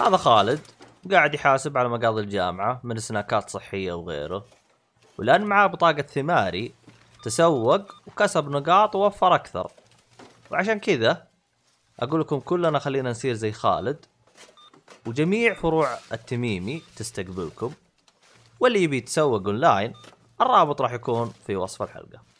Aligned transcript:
هذا 0.00 0.16
خالد 0.16 0.60
قاعد 1.10 1.34
يحاسب 1.34 1.78
على 1.78 1.88
مقاضي 1.88 2.20
الجامعة 2.20 2.80
من 2.84 2.98
سناكات 2.98 3.50
صحية 3.50 3.92
وغيره. 3.92 4.44
ولأن 5.18 5.44
معاه 5.44 5.66
بطاقة 5.66 6.02
ثماري 6.02 6.74
تسوق 7.22 7.80
وكسب 8.06 8.48
نقاط 8.48 8.96
ووفر 8.96 9.34
أكثر. 9.34 9.70
وعشان 10.50 10.78
كذا 10.78 11.26
أقول 12.00 12.20
لكم 12.20 12.40
كلنا 12.40 12.78
خلينا 12.78 13.10
نصير 13.10 13.34
زي 13.34 13.52
خالد. 13.52 14.06
وجميع 15.06 15.54
فروع 15.54 15.98
التميمي 16.12 16.82
تستقبلكم. 16.96 17.72
واللي 18.60 18.82
يبي 18.82 18.96
يتسوق 18.96 19.46
أونلاين 19.46 19.92
الرابط 20.40 20.82
راح 20.82 20.92
يكون 20.92 21.32
في 21.46 21.56
وصف 21.56 21.82
الحلقة. 21.82 22.35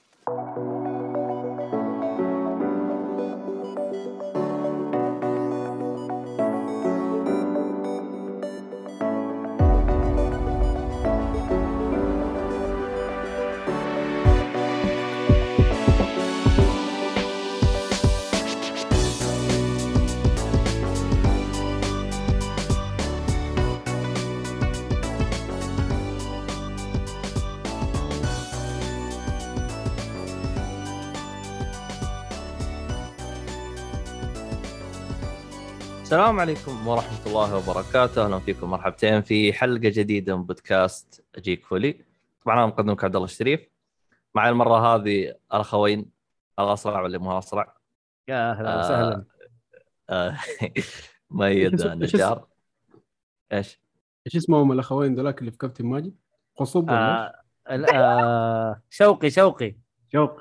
السلام 36.16 36.40
عليكم 36.40 36.88
ورحمة 36.88 37.26
الله 37.26 37.56
وبركاته، 37.56 38.24
أهلا 38.24 38.38
فيكم 38.38 38.70
مرحبتين 38.70 39.22
في 39.22 39.52
حلقة 39.52 39.88
جديدة 39.88 40.36
من 40.36 40.46
بودكاست 40.46 41.24
أجيك 41.34 41.66
فولي. 41.66 42.04
طبعا 42.44 42.56
أنا 42.56 42.66
مقدمك 42.66 43.04
عبد 43.04 43.16
الله 43.16 43.24
الشريف. 43.24 43.68
معي 44.34 44.50
المرة 44.50 44.94
هذه 44.94 45.34
الأخوين 45.54 46.10
الأصرع 46.58 47.00
واللي 47.00 47.18
مو 47.18 47.38
أصرع. 47.38 47.76
يا 48.28 48.50
أهلا 48.50 48.78
وسهلا 48.78 49.24
آه 50.10 50.36
ميد 51.30 51.72
إيش 51.72 51.74
اسم- 51.74 52.02
إيش 52.02 52.14
نجار. 52.14 52.46
إيش؟ 53.52 53.80
إيش 54.26 54.36
اسمهم 54.36 54.72
الأخوين 54.72 55.14
ذولاك 55.14 55.40
اللي 55.40 55.50
في 55.50 55.58
كابتن 55.58 55.86
ماجد؟ 55.86 56.14
قصب 56.56 56.90
ولا 56.90 57.42
إيش؟ 57.70 57.90
آه 57.90 57.94
آه 57.94 58.82
شوقي 58.90 59.30
شوقي 59.30 59.76
شوق 60.12 60.40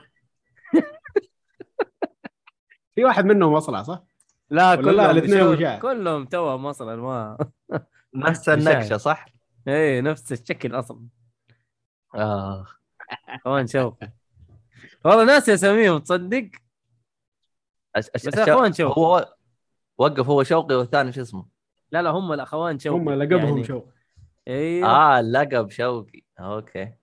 في 2.96 3.04
واحد 3.04 3.26
منهم 3.26 3.54
أصلع 3.54 3.84
صح؟ 3.84 4.15
لا 4.56 4.76
كلهم 4.76 5.10
الاثنين. 5.10 5.80
كلهم 5.80 6.26
توهم 6.26 6.66
أصلا 6.66 6.96
ما 6.96 7.38
نفس 8.16 8.50
النكشة 8.50 8.98
صح؟ 8.98 9.26
إيه 9.68 10.02
نفس 10.02 10.32
الشكل 10.32 10.80
أصلا 10.80 11.08
آه. 12.16 12.66
اخوان 13.30 13.68
شوقي 13.68 14.12
والله 15.06 15.26
ناس 15.26 15.50
اساميهم 15.50 16.00
تصدق 16.00 16.50
أش... 17.96 18.10
أش... 18.16 18.28
بس 18.28 18.38
أش... 18.38 18.50
أخوان 18.50 18.74
شوقي. 18.74 19.02
هو 19.02 19.36
وقف 19.98 20.28
هو 20.30 20.44
شوقي 20.44 20.76
والثاني 20.76 21.12
شو 21.12 21.22
اسمه؟ 21.22 21.46
لا 21.92 22.02
لا 22.02 22.10
هم 22.10 22.34
الأخوان 22.34 22.80
شوقي 22.80 22.98
هم 22.98 23.10
لقبهم 23.10 23.48
يعني. 23.48 23.64
شوق 23.64 23.90
أيوه 24.48 24.90
آه 24.90 25.20
اللقب 25.20 25.70
شوقي 25.70 26.22
أوكي 26.40 26.94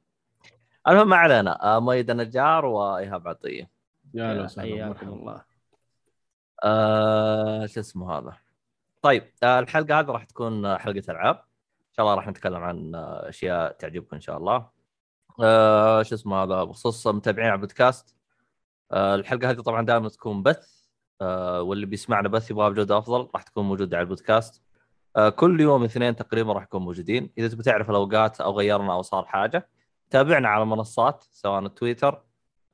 المهم 0.89 1.09
ما 1.09 1.17
علينا 1.17 1.77
آه 1.77 1.81
ميد 1.81 2.11
النجار 2.11 2.65
وإيهاب 2.65 3.29
عطية 3.29 3.71
يا 4.15 4.49
حياكم 4.59 4.89
مرحبا. 4.89 5.13
الله 5.13 5.52
آه 6.65 7.67
شو 7.67 7.81
اسمه 7.81 8.19
هذا؟ 8.19 8.37
طيب 9.03 9.33
آه 9.43 9.59
الحلقة 9.59 10.01
هذه 10.01 10.07
راح 10.07 10.25
تكون 10.25 10.79
حلقة 10.79 11.03
ألعاب. 11.09 11.37
إن 11.37 11.93
شاء 11.97 12.07
الله 12.07 12.15
راح 12.15 12.29
نتكلم 12.29 12.63
عن 12.63 12.93
أشياء 12.95 13.73
تعجبكم 13.73 14.17
إن 14.17 14.21
شاء 14.21 14.37
الله. 14.37 14.69
آه 15.43 16.03
شو 16.03 16.15
اسمه 16.15 16.37
هذا؟ 16.43 16.65
بخصوص 16.65 17.07
متابعين 17.07 17.49
على 17.49 17.55
البودكاست. 17.55 18.17
آه 18.93 19.15
الحلقة 19.15 19.51
هذه 19.51 19.61
طبعا 19.61 19.87
دائما 19.87 20.09
تكون 20.09 20.43
بث. 20.43 20.89
آه 21.21 21.63
واللي 21.63 21.87
بيسمعنا 21.87 22.29
بث 22.29 22.51
يبغاها 22.51 22.69
بجودة 22.69 22.99
أفضل 22.99 23.29
راح 23.35 23.43
تكون 23.43 23.65
موجودة 23.65 23.97
على 23.97 24.05
البودكاست. 24.05 24.63
آه 25.17 25.29
كل 25.29 25.61
يوم 25.61 25.85
اثنين 25.85 26.17
تقريبا 26.17 26.53
راح 26.53 26.63
نكون 26.63 26.83
موجودين. 26.83 27.33
إذا 27.39 27.49
تبي 27.49 27.63
تعرف 27.63 27.91
الأوقات 27.91 28.41
أو 28.41 28.59
غيرنا 28.59 28.93
أو 28.93 29.03
صار 29.03 29.25
حاجة 29.25 29.69
تابعنا 30.11 30.49
على 30.49 30.63
المنصات 30.63 31.25
سواء 31.31 31.67
تويتر 31.67 32.23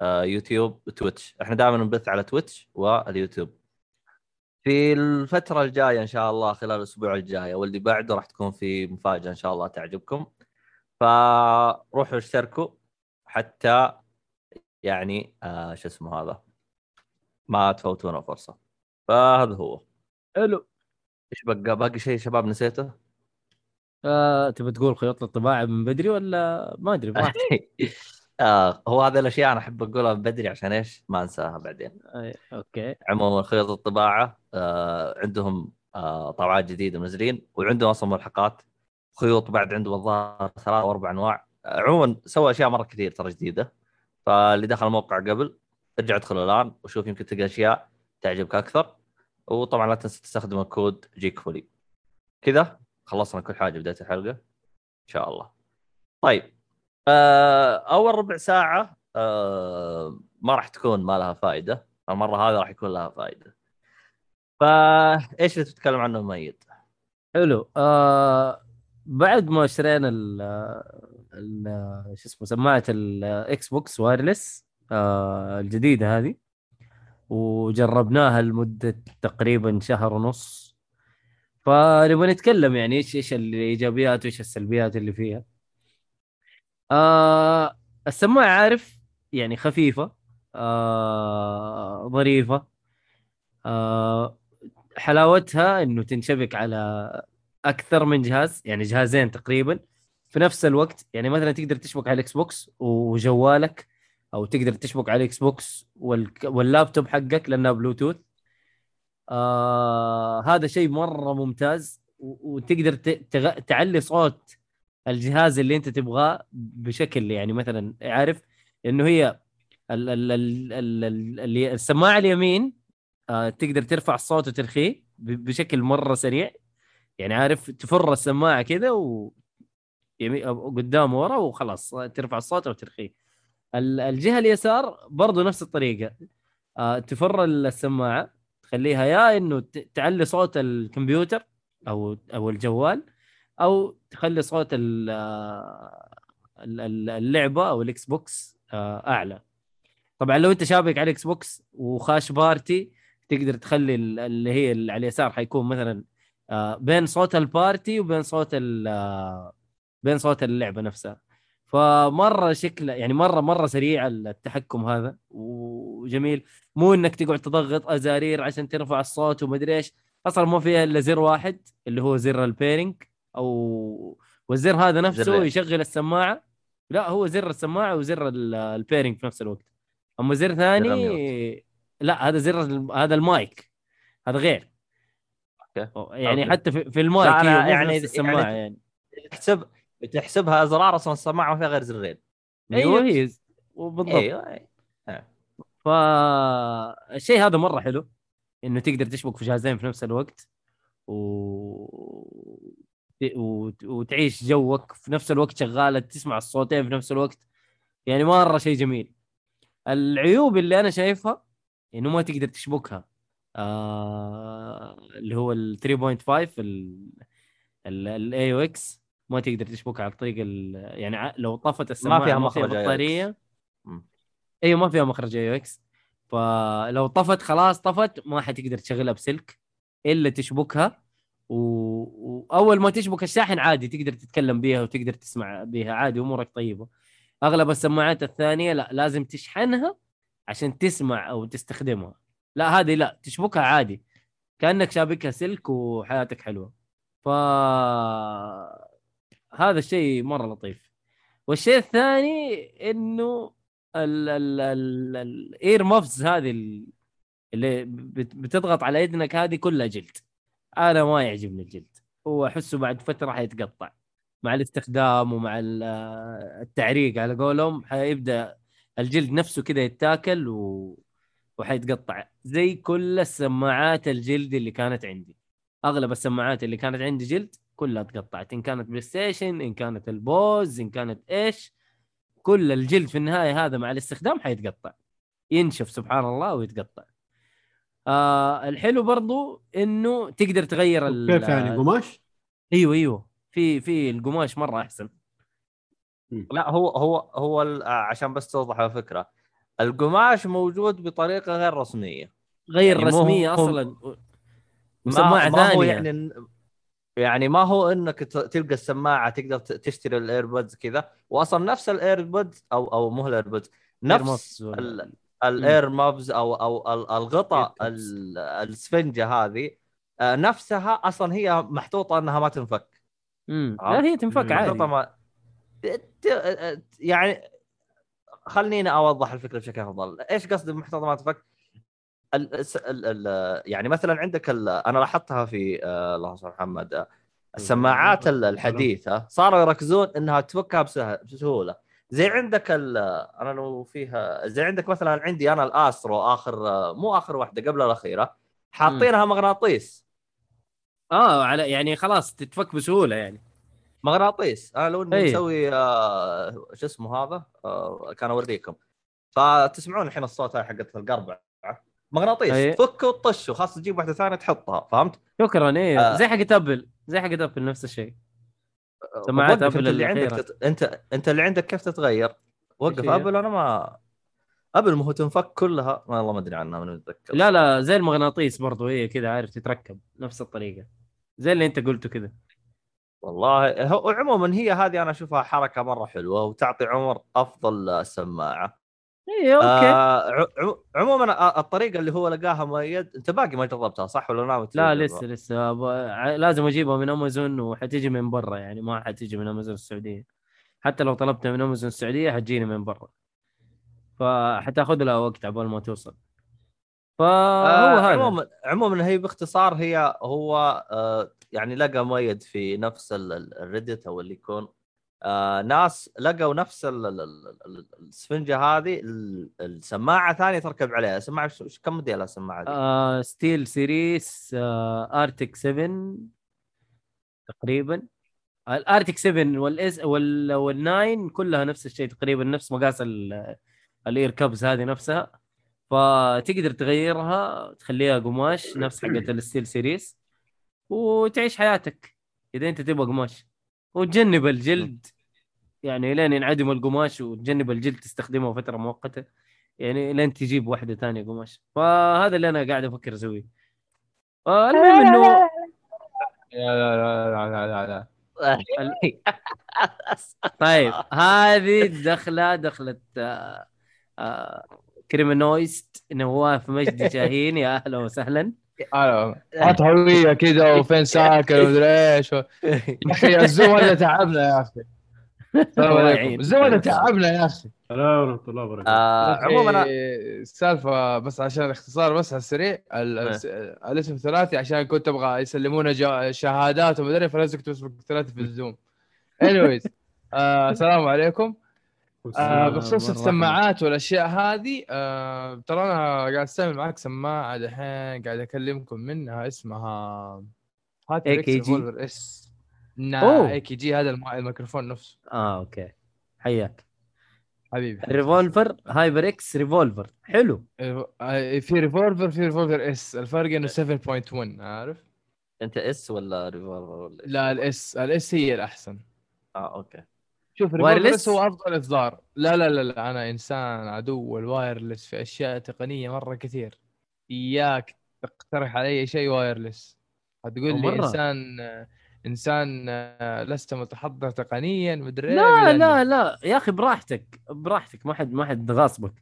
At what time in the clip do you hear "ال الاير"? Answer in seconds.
254.61-255.85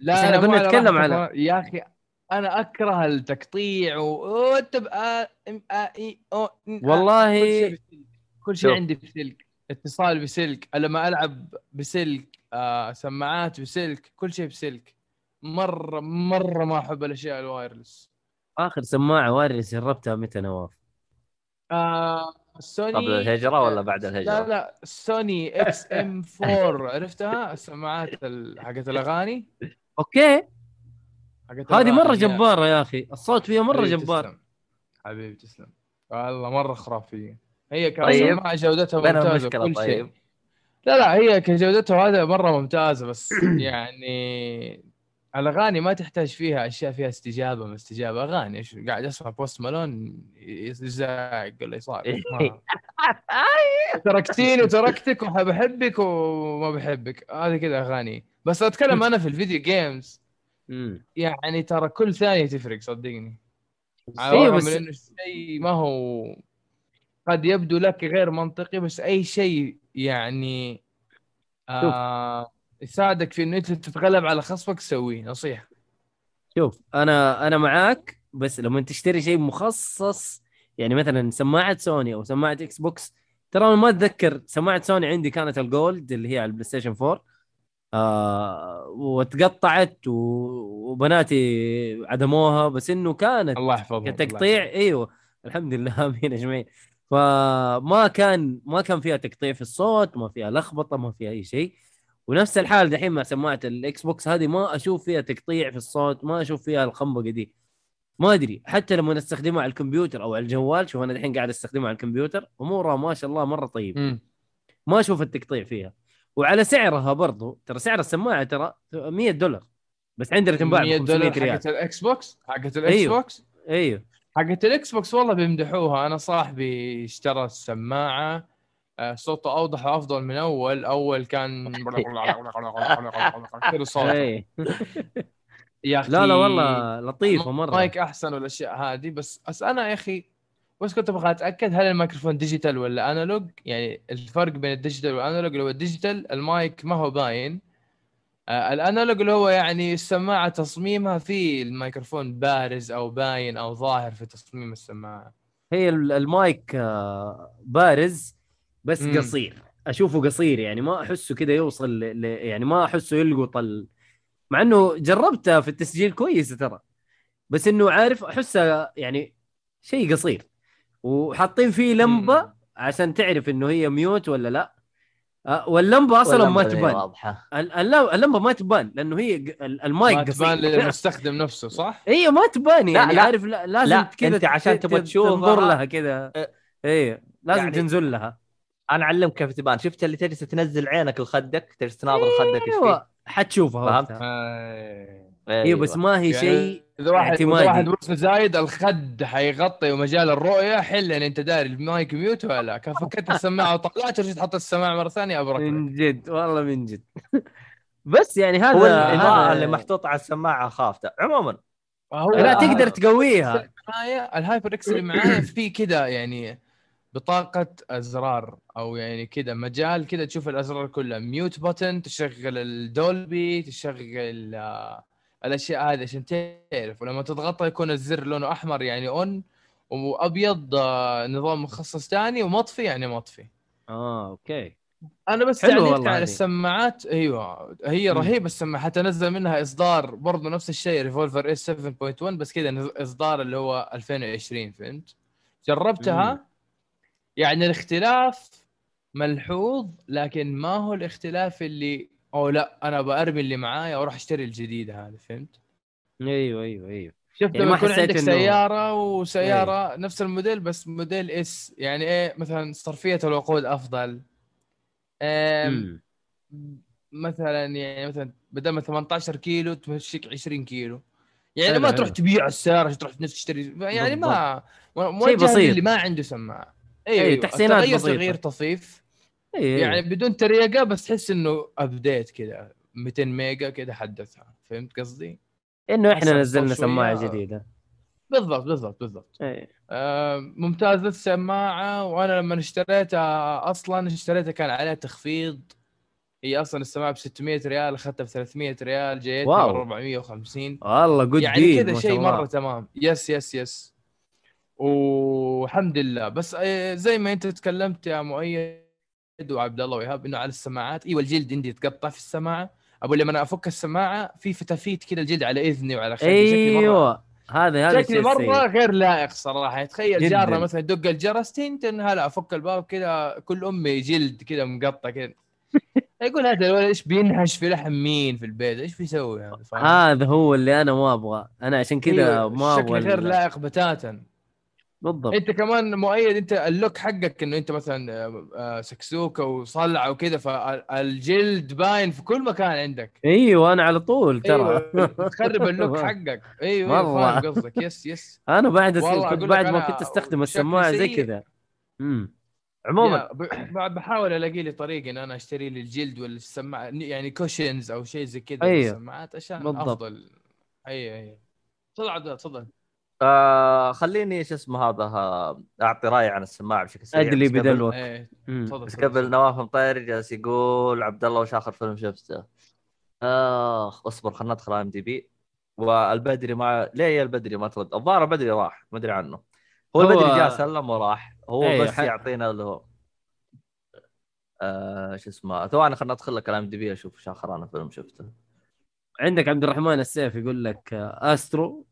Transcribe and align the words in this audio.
لا 0.00 0.40
مو 0.40 0.52
على 0.52 0.66
نتكلم 0.66 0.98
على- 1.02 1.30
يا 1.34 1.60
أخي 1.60 1.80
أنا 2.32 2.60
أكره 2.60 3.04
التقطيع 3.06 3.96
و 3.98 4.58
تبقى 4.72 5.30
إم 5.48 5.62
آ 5.70 5.74
إي 5.98 6.20
أو 6.32 6.48
ن- 6.66 6.86
آ. 6.86 6.88
والله 6.90 7.78
كل 8.44 8.56
شيء. 8.56 8.70
عندي 8.70 8.94
بسلك 8.94 9.45
اتصال 9.70 10.22
بسلك 10.22 10.68
لما 10.74 11.08
ألعب 11.08 11.54
بسلك 11.72 12.38
آه 12.52 12.92
سماعات 12.92 13.60
بسلك 13.60 14.12
كل 14.16 14.32
شيء 14.32 14.46
بسلك. 14.46 14.94
مرة 15.42 16.00
مرة 16.00 16.64
ما 16.64 16.78
أحب 16.78 17.04
الأشياء 17.04 17.40
الوايرلس. 17.40 18.10
آخر 18.58 18.82
سماعة 18.82 19.32
وايرلس 19.32 19.74
جربتها 19.74 20.16
متى 20.16 20.40
نواف؟ 20.40 20.70
آه 21.70 22.32
سوني 22.58 22.92
قبل 22.92 23.10
الهجرة 23.12 23.62
ولا 23.62 23.80
بعد 23.80 24.04
الهجرة؟ 24.04 24.32
لا 24.40 24.48
لا 24.48 24.74
سوني 24.84 25.60
XM 25.60 26.22
4 26.42 26.90
عرفتها؟ 26.94 27.52
السماعات 27.52 28.24
ال- 28.24 28.60
حقت 28.60 28.88
الأغاني. 28.88 29.46
أوكي. 29.98 30.42
هذه 31.70 31.90
مرة 31.92 32.14
جبارة 32.14 32.66
يا 32.66 32.82
أخي. 32.82 33.06
الصوت 33.12 33.46
فيها 33.46 33.62
مرة 33.62 33.86
جبار. 33.86 34.38
حبيبي 35.04 35.34
تسلم. 35.34 35.72
والله 36.10 36.50
مرة 36.50 36.74
خرافية. 36.74 37.38
هي 37.72 37.90
طيب. 37.90 38.10
كسماعه 38.34 38.54
جودتها 38.56 39.12
ممتازة 39.12 39.48
كل 39.48 39.64
شيء. 39.66 39.74
طيب. 39.74 40.10
لا 40.86 40.98
لا 40.98 41.14
هي 41.14 41.40
كجودتها 41.40 42.08
هذا 42.08 42.24
مرة 42.24 42.60
ممتازة 42.60 43.06
بس 43.06 43.32
يعني 43.58 44.84
الأغاني 45.36 45.80
ما 45.80 45.92
تحتاج 45.92 46.28
فيها 46.28 46.66
أشياء 46.66 46.92
فيها 46.92 47.08
استجابة 47.08 47.66
ما 47.66 47.74
استجابة. 47.74 48.24
أغاني 48.24 48.58
إيش 48.58 48.76
قاعد 48.88 49.04
أسمع 49.04 49.30
بوست 49.30 49.60
مالون 49.60 50.18
يزعق 50.36 51.52
ولا 51.62 51.80
ما- 52.32 52.60
تركتيني 54.04 54.62
وتركتك 54.62 55.22
وبحبك 55.22 55.98
وما 55.98 56.70
بحبك. 56.70 57.32
هذه 57.32 57.56
كذا 57.56 57.80
أغاني. 57.80 58.24
بس 58.44 58.62
أتكلم 58.62 59.02
أنا 59.02 59.18
في 59.18 59.28
الفيديو 59.28 59.60
جيمز. 59.60 60.20
يعني 61.16 61.62
ترى 61.62 61.88
كل 61.88 62.14
ثانية 62.14 62.46
تفرق 62.46 62.80
صدقني. 62.80 63.38
على 64.18 64.38
الرغم 64.38 64.56
بس 64.56 64.64
من 64.66 64.72
إنه 64.72 64.88
الشيء 64.88 65.60
ما 65.60 65.70
هو 65.70 66.24
قد 67.28 67.44
يبدو 67.44 67.78
لك 67.78 68.04
غير 68.04 68.30
منطقي 68.30 68.80
بس 68.80 69.00
أي 69.00 69.24
شيء 69.24 69.78
يعني 69.94 70.82
آه 71.68 72.52
يساعدك 72.82 73.32
في 73.32 73.42
إنه 73.42 73.56
أنت 73.56 73.72
تتغلب 73.72 74.26
على 74.26 74.42
خصمك 74.42 74.80
سويه 74.80 75.24
نصيحة. 75.24 75.68
شوف 76.58 76.80
أنا 76.94 77.46
أنا 77.46 77.58
معاك 77.58 78.20
بس 78.32 78.60
لما 78.60 78.80
تشتري 78.80 79.22
شيء 79.22 79.38
مخصص 79.38 80.42
يعني 80.78 80.94
مثلا 80.94 81.30
سماعة 81.30 81.76
سوني 81.78 82.14
أو 82.14 82.24
سماعة 82.24 82.52
إكس 82.52 82.80
بوكس 82.80 83.14
ترى 83.50 83.66
أنا 83.66 83.74
ما 83.76 83.88
أتذكر 83.88 84.42
سماعة 84.46 84.82
سوني 84.82 85.06
عندي 85.06 85.30
كانت 85.30 85.58
ال 85.58 85.69
Gold 85.69 86.12
اللي 86.12 86.28
هي 86.28 86.38
على 86.38 86.46
البلاي 86.46 86.64
ستيشن 86.64 86.90
4 86.90 87.24
آه 87.94 88.86
وتقطعت 88.96 90.06
و- 90.08 90.90
وبناتي 90.92 91.36
عدموها 92.08 92.68
بس 92.68 92.90
إنه 92.90 93.14
كانت 93.14 93.58
الله 93.58 93.74
يحفظهم 93.74 94.04
كتقطيع 94.04 94.64
إيوه 94.64 95.10
الحمد 95.46 95.74
لله 95.74 96.06
آمين 96.06 96.32
اجمعين 96.32 96.66
فما 97.10 98.08
كان 98.14 98.60
ما 98.64 98.82
كان 98.82 99.00
فيها 99.00 99.16
تقطيع 99.16 99.52
في 99.52 99.60
الصوت 99.60 100.16
ما 100.16 100.28
فيها 100.28 100.50
لخبطة 100.50 100.96
ما 100.96 101.12
فيها 101.12 101.30
أي 101.30 101.44
شيء. 101.44 101.72
ونفس 102.26 102.58
الحال 102.58 102.90
دحين 102.90 103.12
مع 103.12 103.22
سماعة 103.22 103.60
الإكس 103.64 104.02
بوكس 104.02 104.28
هذه 104.28 104.46
ما 104.46 104.76
أشوف 104.76 105.04
فيها 105.04 105.20
تقطيع 105.20 105.70
في 105.70 105.76
الصوت 105.76 106.24
ما 106.24 106.42
أشوف 106.42 106.62
فيها 106.62 106.84
الخنبقة 106.84 107.30
دي. 107.30 107.52
ما 108.18 108.34
أدري 108.34 108.62
حتى 108.64 108.96
لما 108.96 109.18
استخدمها 109.18 109.62
على 109.62 109.70
الكمبيوتر 109.70 110.22
أو 110.22 110.34
على 110.34 110.42
الجوال 110.42 110.88
شوف 110.88 111.02
أنا 111.02 111.12
دحين 111.12 111.32
قاعد 111.34 111.48
أستخدمها 111.48 111.86
على 111.88 111.94
الكمبيوتر 111.94 112.48
أمورها 112.60 112.96
ما 112.96 113.14
شاء 113.14 113.30
الله 113.30 113.44
مرة 113.44 113.66
طيب 113.66 113.98
مم. 113.98 114.20
ما 114.86 115.00
أشوف 115.00 115.22
التقطيع 115.22 115.64
فيها. 115.64 115.92
وعلى 116.36 116.64
سعرها 116.64 117.12
برضو 117.12 117.58
ترى 117.66 117.78
سعر 117.78 118.00
السماعة 118.00 118.44
ترى 118.44 118.74
100 118.92 119.30
دولار. 119.30 119.66
بس 120.18 120.32
عندنا 120.32 120.56
تنباع 120.56 120.82
ب 120.82 120.84
100 120.84 120.98
500 120.98 121.18
دولار 121.18 121.50
حقت 121.50 121.66
الإكس 121.66 122.00
بوكس؟ 122.00 122.38
حقت 122.46 122.76
الإكس 122.76 122.96
أيوه. 122.96 123.16
بوكس؟ 123.16 123.46
أيوه. 123.68 124.02
حقت 124.36 124.64
الاكس 124.64 124.94
بوكس 124.94 125.14
والله 125.14 125.34
بيمدحوها. 125.34 126.06
أنا 126.06 126.16
صاحبي 126.16 127.04
اشترى 127.04 127.44
السماعة 127.44 128.48
آه، 128.98 129.14
صوته 129.14 129.52
أوضح 129.52 129.86
وأفضل 129.86 130.22
من 130.22 130.36
أول. 130.36 130.84
أول 130.84 131.26
كان 131.26 131.72
كذا 133.72 133.84
صوت 133.84 134.02
إيه. 134.02 134.46
يا 135.84 136.00
أخي 136.00 136.12
لا 136.12 136.26
لا 136.26 136.34
والله 136.34 137.00
لطيفة 137.00 137.50
مرة. 137.50 137.70
مايك 137.70 137.98
أحسن 137.98 138.34
والأشياء 138.34 138.76
هذه. 138.76 139.10
بس 139.10 139.42
بس 139.48 139.62
أنا 139.62 139.88
يا 139.88 139.94
أخي 139.94 140.24
بس 140.80 140.94
كنت 140.94 141.08
أبغى 141.08 141.30
أتأكد 141.30 141.74
هل 141.74 141.86
الميكروفون 141.86 142.38
digital 142.38 142.78
ولا 142.78 143.12
analog 143.12 143.50
يعني 143.64 144.00
الفرق 144.10 144.52
بين 144.52 144.72
الديجيتال 144.72 145.14
والانالوج 145.14 145.56
لو 145.56 145.68
الديجيتال 145.68 146.32
المايك 146.32 146.84
ما 146.84 146.94
هو 146.94 147.10
باين. 147.10 147.60
ال 148.48 148.58
analog 148.58 149.20
اللي 149.20 149.32
هو 149.32 149.48
يعني 149.48 149.94
السماعة 149.94 150.48
تصميمها 150.48 151.18
في 151.18 151.62
الميكروفون 151.62 152.38
بارز 152.38 152.92
أو 152.92 153.10
باين 153.10 153.56
أو 153.56 153.74
ظاهر 153.74 154.10
في 154.10 154.26
تصميم 154.26 154.72
السماعة. 154.72 155.34
هي 155.72 155.88
ال- 155.88 156.12
المايك 156.12 156.74
آه، 156.74 157.56
بارز 157.64 158.36
بس 158.84 159.02
مم. 159.02 159.18
قصير. 159.18 159.62
أشوفه 159.86 160.20
قصير 160.20 160.58
يعني 160.58 160.80
ما 160.80 161.02
أحسه 161.02 161.34
كذا 161.34 161.54
يوصل 161.54 161.90
ل... 162.00 162.24
يعني 162.24 162.64
ما 162.64 162.84
أحسه 162.84 163.16
يلقط 163.16 163.56
ال... 163.56 163.86
مع 164.50 164.62
إنه 164.62 164.96
جربتها 164.98 165.60
في 165.60 165.68
التسجيل 165.68 166.12
كويس 166.12 166.48
ترى. 166.48 166.80
بس 167.50 167.68
إنه 167.68 167.90
عارف 167.90 168.24
احسها 168.24 168.92
يعني 168.96 169.34
شيء 169.82 170.12
قصير. 170.12 170.42
وحاطين 171.02 171.70
فيه 171.70 171.94
لمبة 171.94 172.42
مم. 172.42 172.52
عشان 172.76 173.14
تعرف 173.14 173.48
إنه 173.48 173.68
هي 173.68 173.88
ميوت 173.88 174.28
ولا 174.28 174.48
لا. 174.48 174.62
آه، 174.62 174.75
واللمبة 175.66 176.22
أصلا 176.22 176.48
ما 176.48 176.62
تبان 176.62 177.10
الل- 177.54 177.94
اللمبة 177.94 178.38
ما 178.38 178.52
تبان 178.52 178.92
لأنه 178.94 179.18
هي 179.18 179.56
المايك 179.62 180.16
ما 180.18 180.24
تبان 180.24 180.58
للمستخدم 180.58 181.34
نفسه 181.34 181.68
صح؟ 181.68 182.02
هي 182.08 182.30
ما 182.30 182.46
تبان 182.46 182.88
يعني 182.88 183.14
لا. 183.14 183.22
عارف 183.22 183.44
لا 183.44 183.66
لازم 183.66 183.90
لا، 183.90 184.02
كذا 184.02 184.36
أنت 184.36 184.44
عشان 184.44 184.80
تبغى 184.80 185.00
تشوفها. 185.00 185.30
تنظر 185.34 185.60
لها 185.60 185.84
كذا 185.84 186.32
أه. 186.36 186.50
إيه 186.84 187.22
لازم 187.42 187.60
يعني- 187.60 187.70
تنزل 187.76 188.10
لها 188.10 188.38
أنا 188.90 189.04
أعلمك 189.04 189.32
كيف 189.34 189.52
تبان 189.52 189.78
شفت 189.78 190.04
اللي 190.04 190.16
تجلس 190.16 190.38
تنزل 190.38 190.88
عينك 190.88 191.20
لخدك 191.20 191.76
تجلس 191.80 191.96
تناظر 191.96 192.26
خدك 192.38 192.62
إيش 192.62 192.74
فيه 192.74 192.84
أيوه 192.84 193.06
حتشوفها 193.26 194.02
فهمت؟ 194.02 194.22
آه. 195.48 195.62
أيوه 195.62 195.80
بس 195.80 195.96
ما 195.96 196.20
هي 196.20 196.30
يعني 196.30 196.40
شيء 196.40 196.82
إذا 197.00 197.10
واحد 197.10 197.40
إذا. 197.40 197.50
واحد 197.50 197.88
وزنه 197.88 198.16
زايد 198.16 198.56
الخد 198.56 199.22
حيغطي 199.24 199.92
ومجال 199.92 200.30
الرؤية 200.30 200.80
حل 200.80 201.12
ان 201.12 201.22
أنت 201.22 201.40
داري 201.40 201.68
المايك 201.68 202.14
ميوت 202.14 202.44
ولا 202.44 202.62
لا 202.62 202.78
كان 202.78 202.94
فكيت 202.94 203.30
السماعة 203.30 203.74
وطلعت 203.74 204.18
ورجعت 204.18 204.38
حط 204.38 204.54
السماعة 204.54 204.96
مرة 204.96 205.08
ثانية 205.08 205.40
ابرك. 205.40 205.60
من 205.60 205.94
جد 205.94 206.30
والله 206.30 206.62
من 206.62 206.84
جد 206.84 207.02
بس 208.04 208.36
يعني 208.36 208.58
هذا 208.58 208.78
هو 208.78 208.86
الإضاءة 208.86 209.52
اللي 209.52 209.66
محطوطة 209.66 210.08
على 210.08 210.20
السماعة 210.20 210.68
خافته 210.68 211.10
عموما 211.18 211.56
هو 212.12 212.30
لا 212.30 212.54
تقدر 212.54 212.64
الهايبر 212.64 212.88
تقويها 212.88 213.70
معايا 213.88 214.38
الهايبر 214.38 214.74
إكس 214.74 214.88
اللي 214.88 215.02
معايا 215.02 215.40
في 215.54 215.70
كذا 215.70 216.06
يعني 216.06 216.60
بطاقة 217.12 217.66
أزرار 217.90 218.58
أو 218.76 218.96
يعني 218.96 219.26
كذا 219.26 219.54
مجال 219.54 220.06
كذا 220.06 220.24
تشوف 220.24 220.48
الأزرار 220.48 220.86
كلها 220.86 221.18
ميوت 221.18 221.60
بutton 221.60 222.02
تشغل 222.02 222.58
الدولبي 222.58 223.62
تشغل 223.62 224.54
آه، 224.54 225.04
الأشياء 225.44 225.92
هذه 225.92 226.02
عشان 226.02 226.24
تعرف 226.24 227.02
ولما 227.02 227.22
تضغطها 227.22 227.66
يكون 227.66 227.90
الزر 227.90 228.24
لونه 228.24 228.52
أحمر 228.52 228.82
يعني 228.82 229.08
on 229.08 229.42
وأبيض 229.90 230.74
آه، 230.74 231.26
نظام 231.26 231.62
مخصص 231.62 232.08
ثاني 232.08 232.42
ومطفي 232.42 232.82
يعني 232.82 233.06
مطفي 233.06 233.46
آه 233.88 234.28
أوكي 234.30 234.76
أنا 235.28 235.44
بس 235.44 235.62
حلو 235.62 235.84
تعليقت 235.86 236.06
على. 236.06 236.22
السماعات 236.22 237.06
أيوه 237.06 237.76
هي 237.84 238.12
مم. 238.12 238.18
رهيبة 238.18 238.46
السماعة 238.46 238.84
حتى 238.84 239.02
نزل 239.02 239.30
منها 239.30 239.62
إصدار 239.62 240.14
برضه 240.14 240.50
نفس 240.50 240.70
الشيء 240.70 241.02
Revolver 241.02 241.52
S 241.52 241.70
7.1 241.70 241.74
بس 242.22 242.52
كذا 242.52 242.90
إصدار 242.96 243.42
اللي 243.42 243.56
هو 243.56 243.90
2020 243.94 244.72
فهمت؟ 244.72 245.16
جربتها 245.68 246.46
يعني 247.36 247.66
الاختلاف 247.66 248.50
ملحوظ 249.14 249.86
لكن 250.08 250.56
ما 250.56 250.74
هو 250.74 250.94
الاختلاف 250.94 251.62
اللي 251.62 252.08
أو 252.36 252.48
لا 252.48 252.78
أنا 252.88 253.00
برمي 253.00 253.40
اللي 253.40 253.56
معايا 253.56 253.96
وأروح 253.96 254.14
أشتري 254.14 254.44
الجديده 254.44 255.06
هذه 255.06 255.16
فهمت؟ 255.28 255.60
أيوه 256.22 256.62
أيوه 256.62 256.88
أيوه 256.88 257.12
شفت 257.40 257.54
يعني 257.54 257.66
ما 257.70 257.76
يكون 257.76 257.92
عندك 257.92 258.16
إنه- 258.16 258.20
سيارة 258.24 258.94
وسيارة 258.94 259.96
نفس 259.96 260.22
الموديل 260.22 260.60
بس 260.60 260.88
موديل 260.88 261.30
إس 261.30 261.74
يعني 261.78 262.04
إيه 262.04 262.34
مثلا 262.38 262.72
صرفية 262.72 263.18
الوقود 263.24 263.64
أفضل. 263.64 264.20
مثلا 267.12 267.66
يعني 267.66 268.08
مثلا 268.08 268.32
بدل 268.52 268.70
ما 268.70 268.80
18 268.80 269.36
كيلو 269.36 269.74
تمشيك 269.74 270.26
20 270.26 270.64
كيلو 270.64 271.02
يعني 271.56 271.72
حلو، 271.72 271.82
ما 271.82 271.90
تروح 271.90 272.06
حلو. 272.08 272.14
تبيع 272.14 272.46
السياره 272.46 272.92
تروح 272.92 273.12
تشتري 273.12 273.74
يعني 273.80 274.16
ما 274.16 274.62
موجه 274.96 275.34
بسيط. 275.44 275.56
اللي 275.56 275.80
ما 275.80 275.96
عنده 275.96 276.22
سماعة 276.22 276.74
أيوه 277.08 277.20
أي، 277.24 277.28
أيوة. 277.30 277.42
تحسينات 277.42 277.82
بسيطة. 277.88 277.98
تغيير 278.14 278.34
طفيف 278.34 279.02
أيوه 279.56 279.80
يعني 279.80 280.02
بدون 280.02 280.36
تريقة 280.36 280.84
بس 280.84 281.06
تحس 281.06 281.30
إنه 281.30 281.68
update 281.78 282.30
كذا 282.30 282.72
200 282.94 283.24
ميجا 283.24 283.70
كذا 283.70 283.92
حدثها. 283.94 284.54
فهمت 284.70 284.92
قصدي؟ 285.00 285.38
إنه 285.90 286.12
إحنا 286.12 286.32
نزلنا. 286.40 286.74
سماعة 286.74 287.24
جديدة. 287.28 287.66
بالضبط 288.30 288.64
بالضبط 288.64 289.00
بالضبط. 289.00 289.36
إيه. 289.42 289.70
آه، 289.90 290.38
ممتاز 290.56 291.04
السماعة. 291.04 292.04
وأنا 292.06 292.40
لما 292.40 292.58
اشتريتها 292.58 293.70
أصلا 293.70 294.06
اشتريتها 294.06 294.50
كان 294.50 294.70
عليها 294.70 294.94
تخفيض. 294.94 295.60
هي 296.44 296.60
أصلا 296.60 296.80
السماعة 296.80 297.12
ب 297.12 297.16
600 297.18 297.60
ريال 297.66 297.94
أخذتها 297.94 298.24
ب 298.24 298.26
300 298.26 298.76
ريال 298.82 299.20
جايتني 299.20 299.44
ب 299.44 299.48
wow. 299.48 299.70
450 299.70 300.78
والله 300.82 301.24
good 301.24 301.42
يعني 301.42 301.84
كذا 301.84 302.00
شيء. 302.00 302.20
مرة 302.20 302.46
تمام. 302.46 302.88
yes 302.94 303.30
yes 303.30 303.54
yes 303.54 303.94
والحمد 304.76 305.98
لله. 305.98 306.28
بس 306.28 306.56
آه، 306.58 306.94
زي 306.94 307.18
ما 307.18 307.32
أنت 307.32 307.46
تكلمت 307.46 308.06
يا 308.06 308.22
مؤيد 308.22 308.85
وعبد 309.50 309.80
الله 309.80 309.96
وإيهاب 309.96 310.26
إنه 310.26 310.38
على 310.38 310.48
السماعات. 310.48 311.06
أيوة 311.06 311.20
الجلد 311.20 311.52
عندي 311.52 311.68
يتقطع 311.68 312.08
في 312.08 312.18
السماعة. 312.18 312.70
أبو 313.02 313.14
لما 313.14 313.30
أنا 313.30 313.42
أفك 313.42 313.66
السماعة 313.66 314.32
في 314.38 314.52
فتافيت 314.52 315.04
كذا 315.04 315.20
الجلد 315.20 315.42
على 315.42 315.68
إذني 315.68 315.96
وعلى 315.96 316.16
خدي. 316.16 316.28
أيوه 316.28 317.22
هذا 317.50 317.90
هذا 317.90 318.02
شكلي 318.02 318.20
مرة 318.20 318.32
السيء 318.32 318.66
غير 318.66 318.90
لائق 318.92 319.30
صراحة. 319.30 319.84
تخيل. 319.84 320.28
جارنا 320.28 320.58
مثلا 320.58 320.80
يدق 320.80 321.10
الجرس 321.10 321.52
تنتن 321.52 322.00
هلا 322.00 322.26
أفك 322.26 322.54
الباب 322.54 322.82
كذا 322.82 323.42
كل 323.44 323.64
أمي 323.64 324.00
جلد 324.00 324.42
كذا 324.42 324.64
مقطع 324.64 325.10
كذا 325.10 325.32
يقول 326.22 326.46
هذا 326.46 326.66
الولد 326.66 326.84
إيش 326.84 327.02
بينهش 327.02 327.56
في 327.56 327.68
لحم 327.68 327.92
مين 327.92 328.36
في 328.36 328.46
البيت؟ 328.46 328.78
إيش 328.78 328.96
بيسوي؟ 328.96 329.50
هذا 329.74 330.26
هو 330.26 330.54
اللي 330.54 330.80
أنا 330.80 330.92
ما 330.92 331.14
أبغى 331.14 331.48
أنا 331.62 331.78
عشان 331.78 332.00
كذا 332.00 332.32
أيوه، 332.32 332.48
ما 332.48 332.74
أبغى 332.74 333.00
شكلي 333.00 333.10
غير 333.10 333.20
لائق 333.20 333.58
بتاتا. 333.58 334.22
بالضبط. 335.02 335.34
انت 335.34 335.50
كمان 335.50 335.94
مؤيد 335.94 336.36
انت 336.36 336.52
ال 336.52 336.61
look 336.61 336.98
حقك 336.98 337.42
انه 337.42 337.56
انت 337.58 337.72
مثلا 337.72 338.12
آه، 338.26 338.48
آه، 338.56 338.80
سكسوكه 338.80 339.44
وصلعه 339.44 340.10
وكذا 340.10 340.38
فالجلد 340.38 341.74
باين 341.74 342.10
في 342.10 342.22
كل 342.22 342.44
مكان 342.44 342.70
عندك. 342.70 343.20
أيوه 343.24 343.72
أنا 343.72 343.82
على 343.82 344.00
طول 344.00 344.40
ترى. 344.42 344.90
أيوه 344.94 345.06
تخرب 345.06 345.62
ال 345.68 345.74
look 345.74 345.98
حقك. 345.98 346.42
أيوه 346.62 346.98
أيوه 346.98 347.02
مرة. 347.02 347.40
فاهم 347.40 347.52
قصدك. 347.52 347.76
yes 347.76 348.06
yes. 348.06 348.40
أنا 348.48 348.68
بعد 348.68 348.96
والله 348.98 349.30
كنت 349.30 349.44
بعد 349.44 349.66
ما 349.66 349.80
كنت 349.80 350.02
أستخدم 350.02 350.42
السماعة 350.42 350.92
زي. 350.92 351.08
كذا. 351.08 351.42
امم 352.00 352.32
عموما. 352.86 353.28
بحاول 353.88 354.32
ألاقي 354.32 354.62
لي 354.62 354.72
طريقه 354.72 355.10
إن 355.10 355.18
أنا 355.18 355.36
أشتري 355.36 355.68
لي 355.70 355.80
الجلد 355.80 356.18
ولا 356.18 356.36
السماعه 356.36 356.90
يعني 356.92 357.30
cushions 357.30 357.90
أو 357.90 358.04
شيء 358.04 358.24
زي 358.24 358.40
كذا 358.40 358.58
أيوه. 358.62 358.90
السماعات 358.92 359.36
عشان 359.36 359.58
بالضبط. 359.58 359.88
أفضل. 359.88 360.30
اي 360.88 361.14
اي 361.20 361.38
تفضل 361.96 362.36
تفضل. 362.36 362.66
آه 363.22 363.92
خليني 363.92 364.44
شو 364.44 364.54
اسمه 364.54 364.82
هذا 364.88 365.04
أعطي 365.82 366.08
راي 366.08 366.28
عن 366.28 366.42
السماعه 366.42 366.84
بشكل 366.84 367.06
سريع 367.06 367.28
أدلي 367.28 367.46
إيه 367.94 368.30
مم. 368.48 368.66
تفضل 368.66 368.84
بس. 368.86 368.96
قبل 368.96 369.30
نواف 369.30 369.54
مطير 369.58 369.98
جالس 369.98 370.32
يقول 370.32 371.02
عبد 371.02 371.24
الله 371.24 371.40
وش 371.40 371.54
آخر 371.54 371.72
فيلم 371.72 371.96
شفته؟ 371.96 372.44
آخ 373.22 374.06
اصبر 374.06 374.30
خلنا 374.30 374.52
ندخل 374.54 374.72
IMDb 374.72 375.28
والبدري 375.76 376.54
ما 376.54 376.90
ليه 376.94 377.04
يا 377.04 377.22
البدري 377.22 377.56
ما 377.56 377.68
ترد؟ 377.68 377.94
الظاهر 377.94 378.22
البدري 378.24 378.50
راح 378.50 378.86
ما 378.92 378.98
أدري 378.98 379.12
عنه 379.12 379.40
هو 379.96 380.02
هو- 380.02 380.10
البدري 380.10 380.36
جاء 380.36 380.48
سلم 380.48 380.90
وراح 380.90 381.36
هو 381.50 381.62
أيوه، 381.62 381.86
بس 381.86 381.98
يعطينا 381.98 382.50
اللي 382.50 382.62
هو 382.62 382.82
آه 384.62 385.16
شو 385.16 385.30
اسمه 385.30 385.66
ثواني 385.66 385.96
خلنا 385.96 386.12
ندخل 386.12 386.36
لك 386.36 386.48
ال 386.48 386.68
IMDb 386.68 386.92
أشوف 386.92 387.14
إيش 387.18 387.28
آخر 387.28 387.54
أنا 387.56 387.66
فيلم 387.66 387.90
شفته 387.90 388.24
عندك 389.20 389.48
عبد 389.48 389.64
الرحمن 389.64 390.00
السيف 390.00 390.34
يقول 390.34 390.64
لك 390.64 390.94
آه، 390.94 391.34
أسترو 391.34 391.86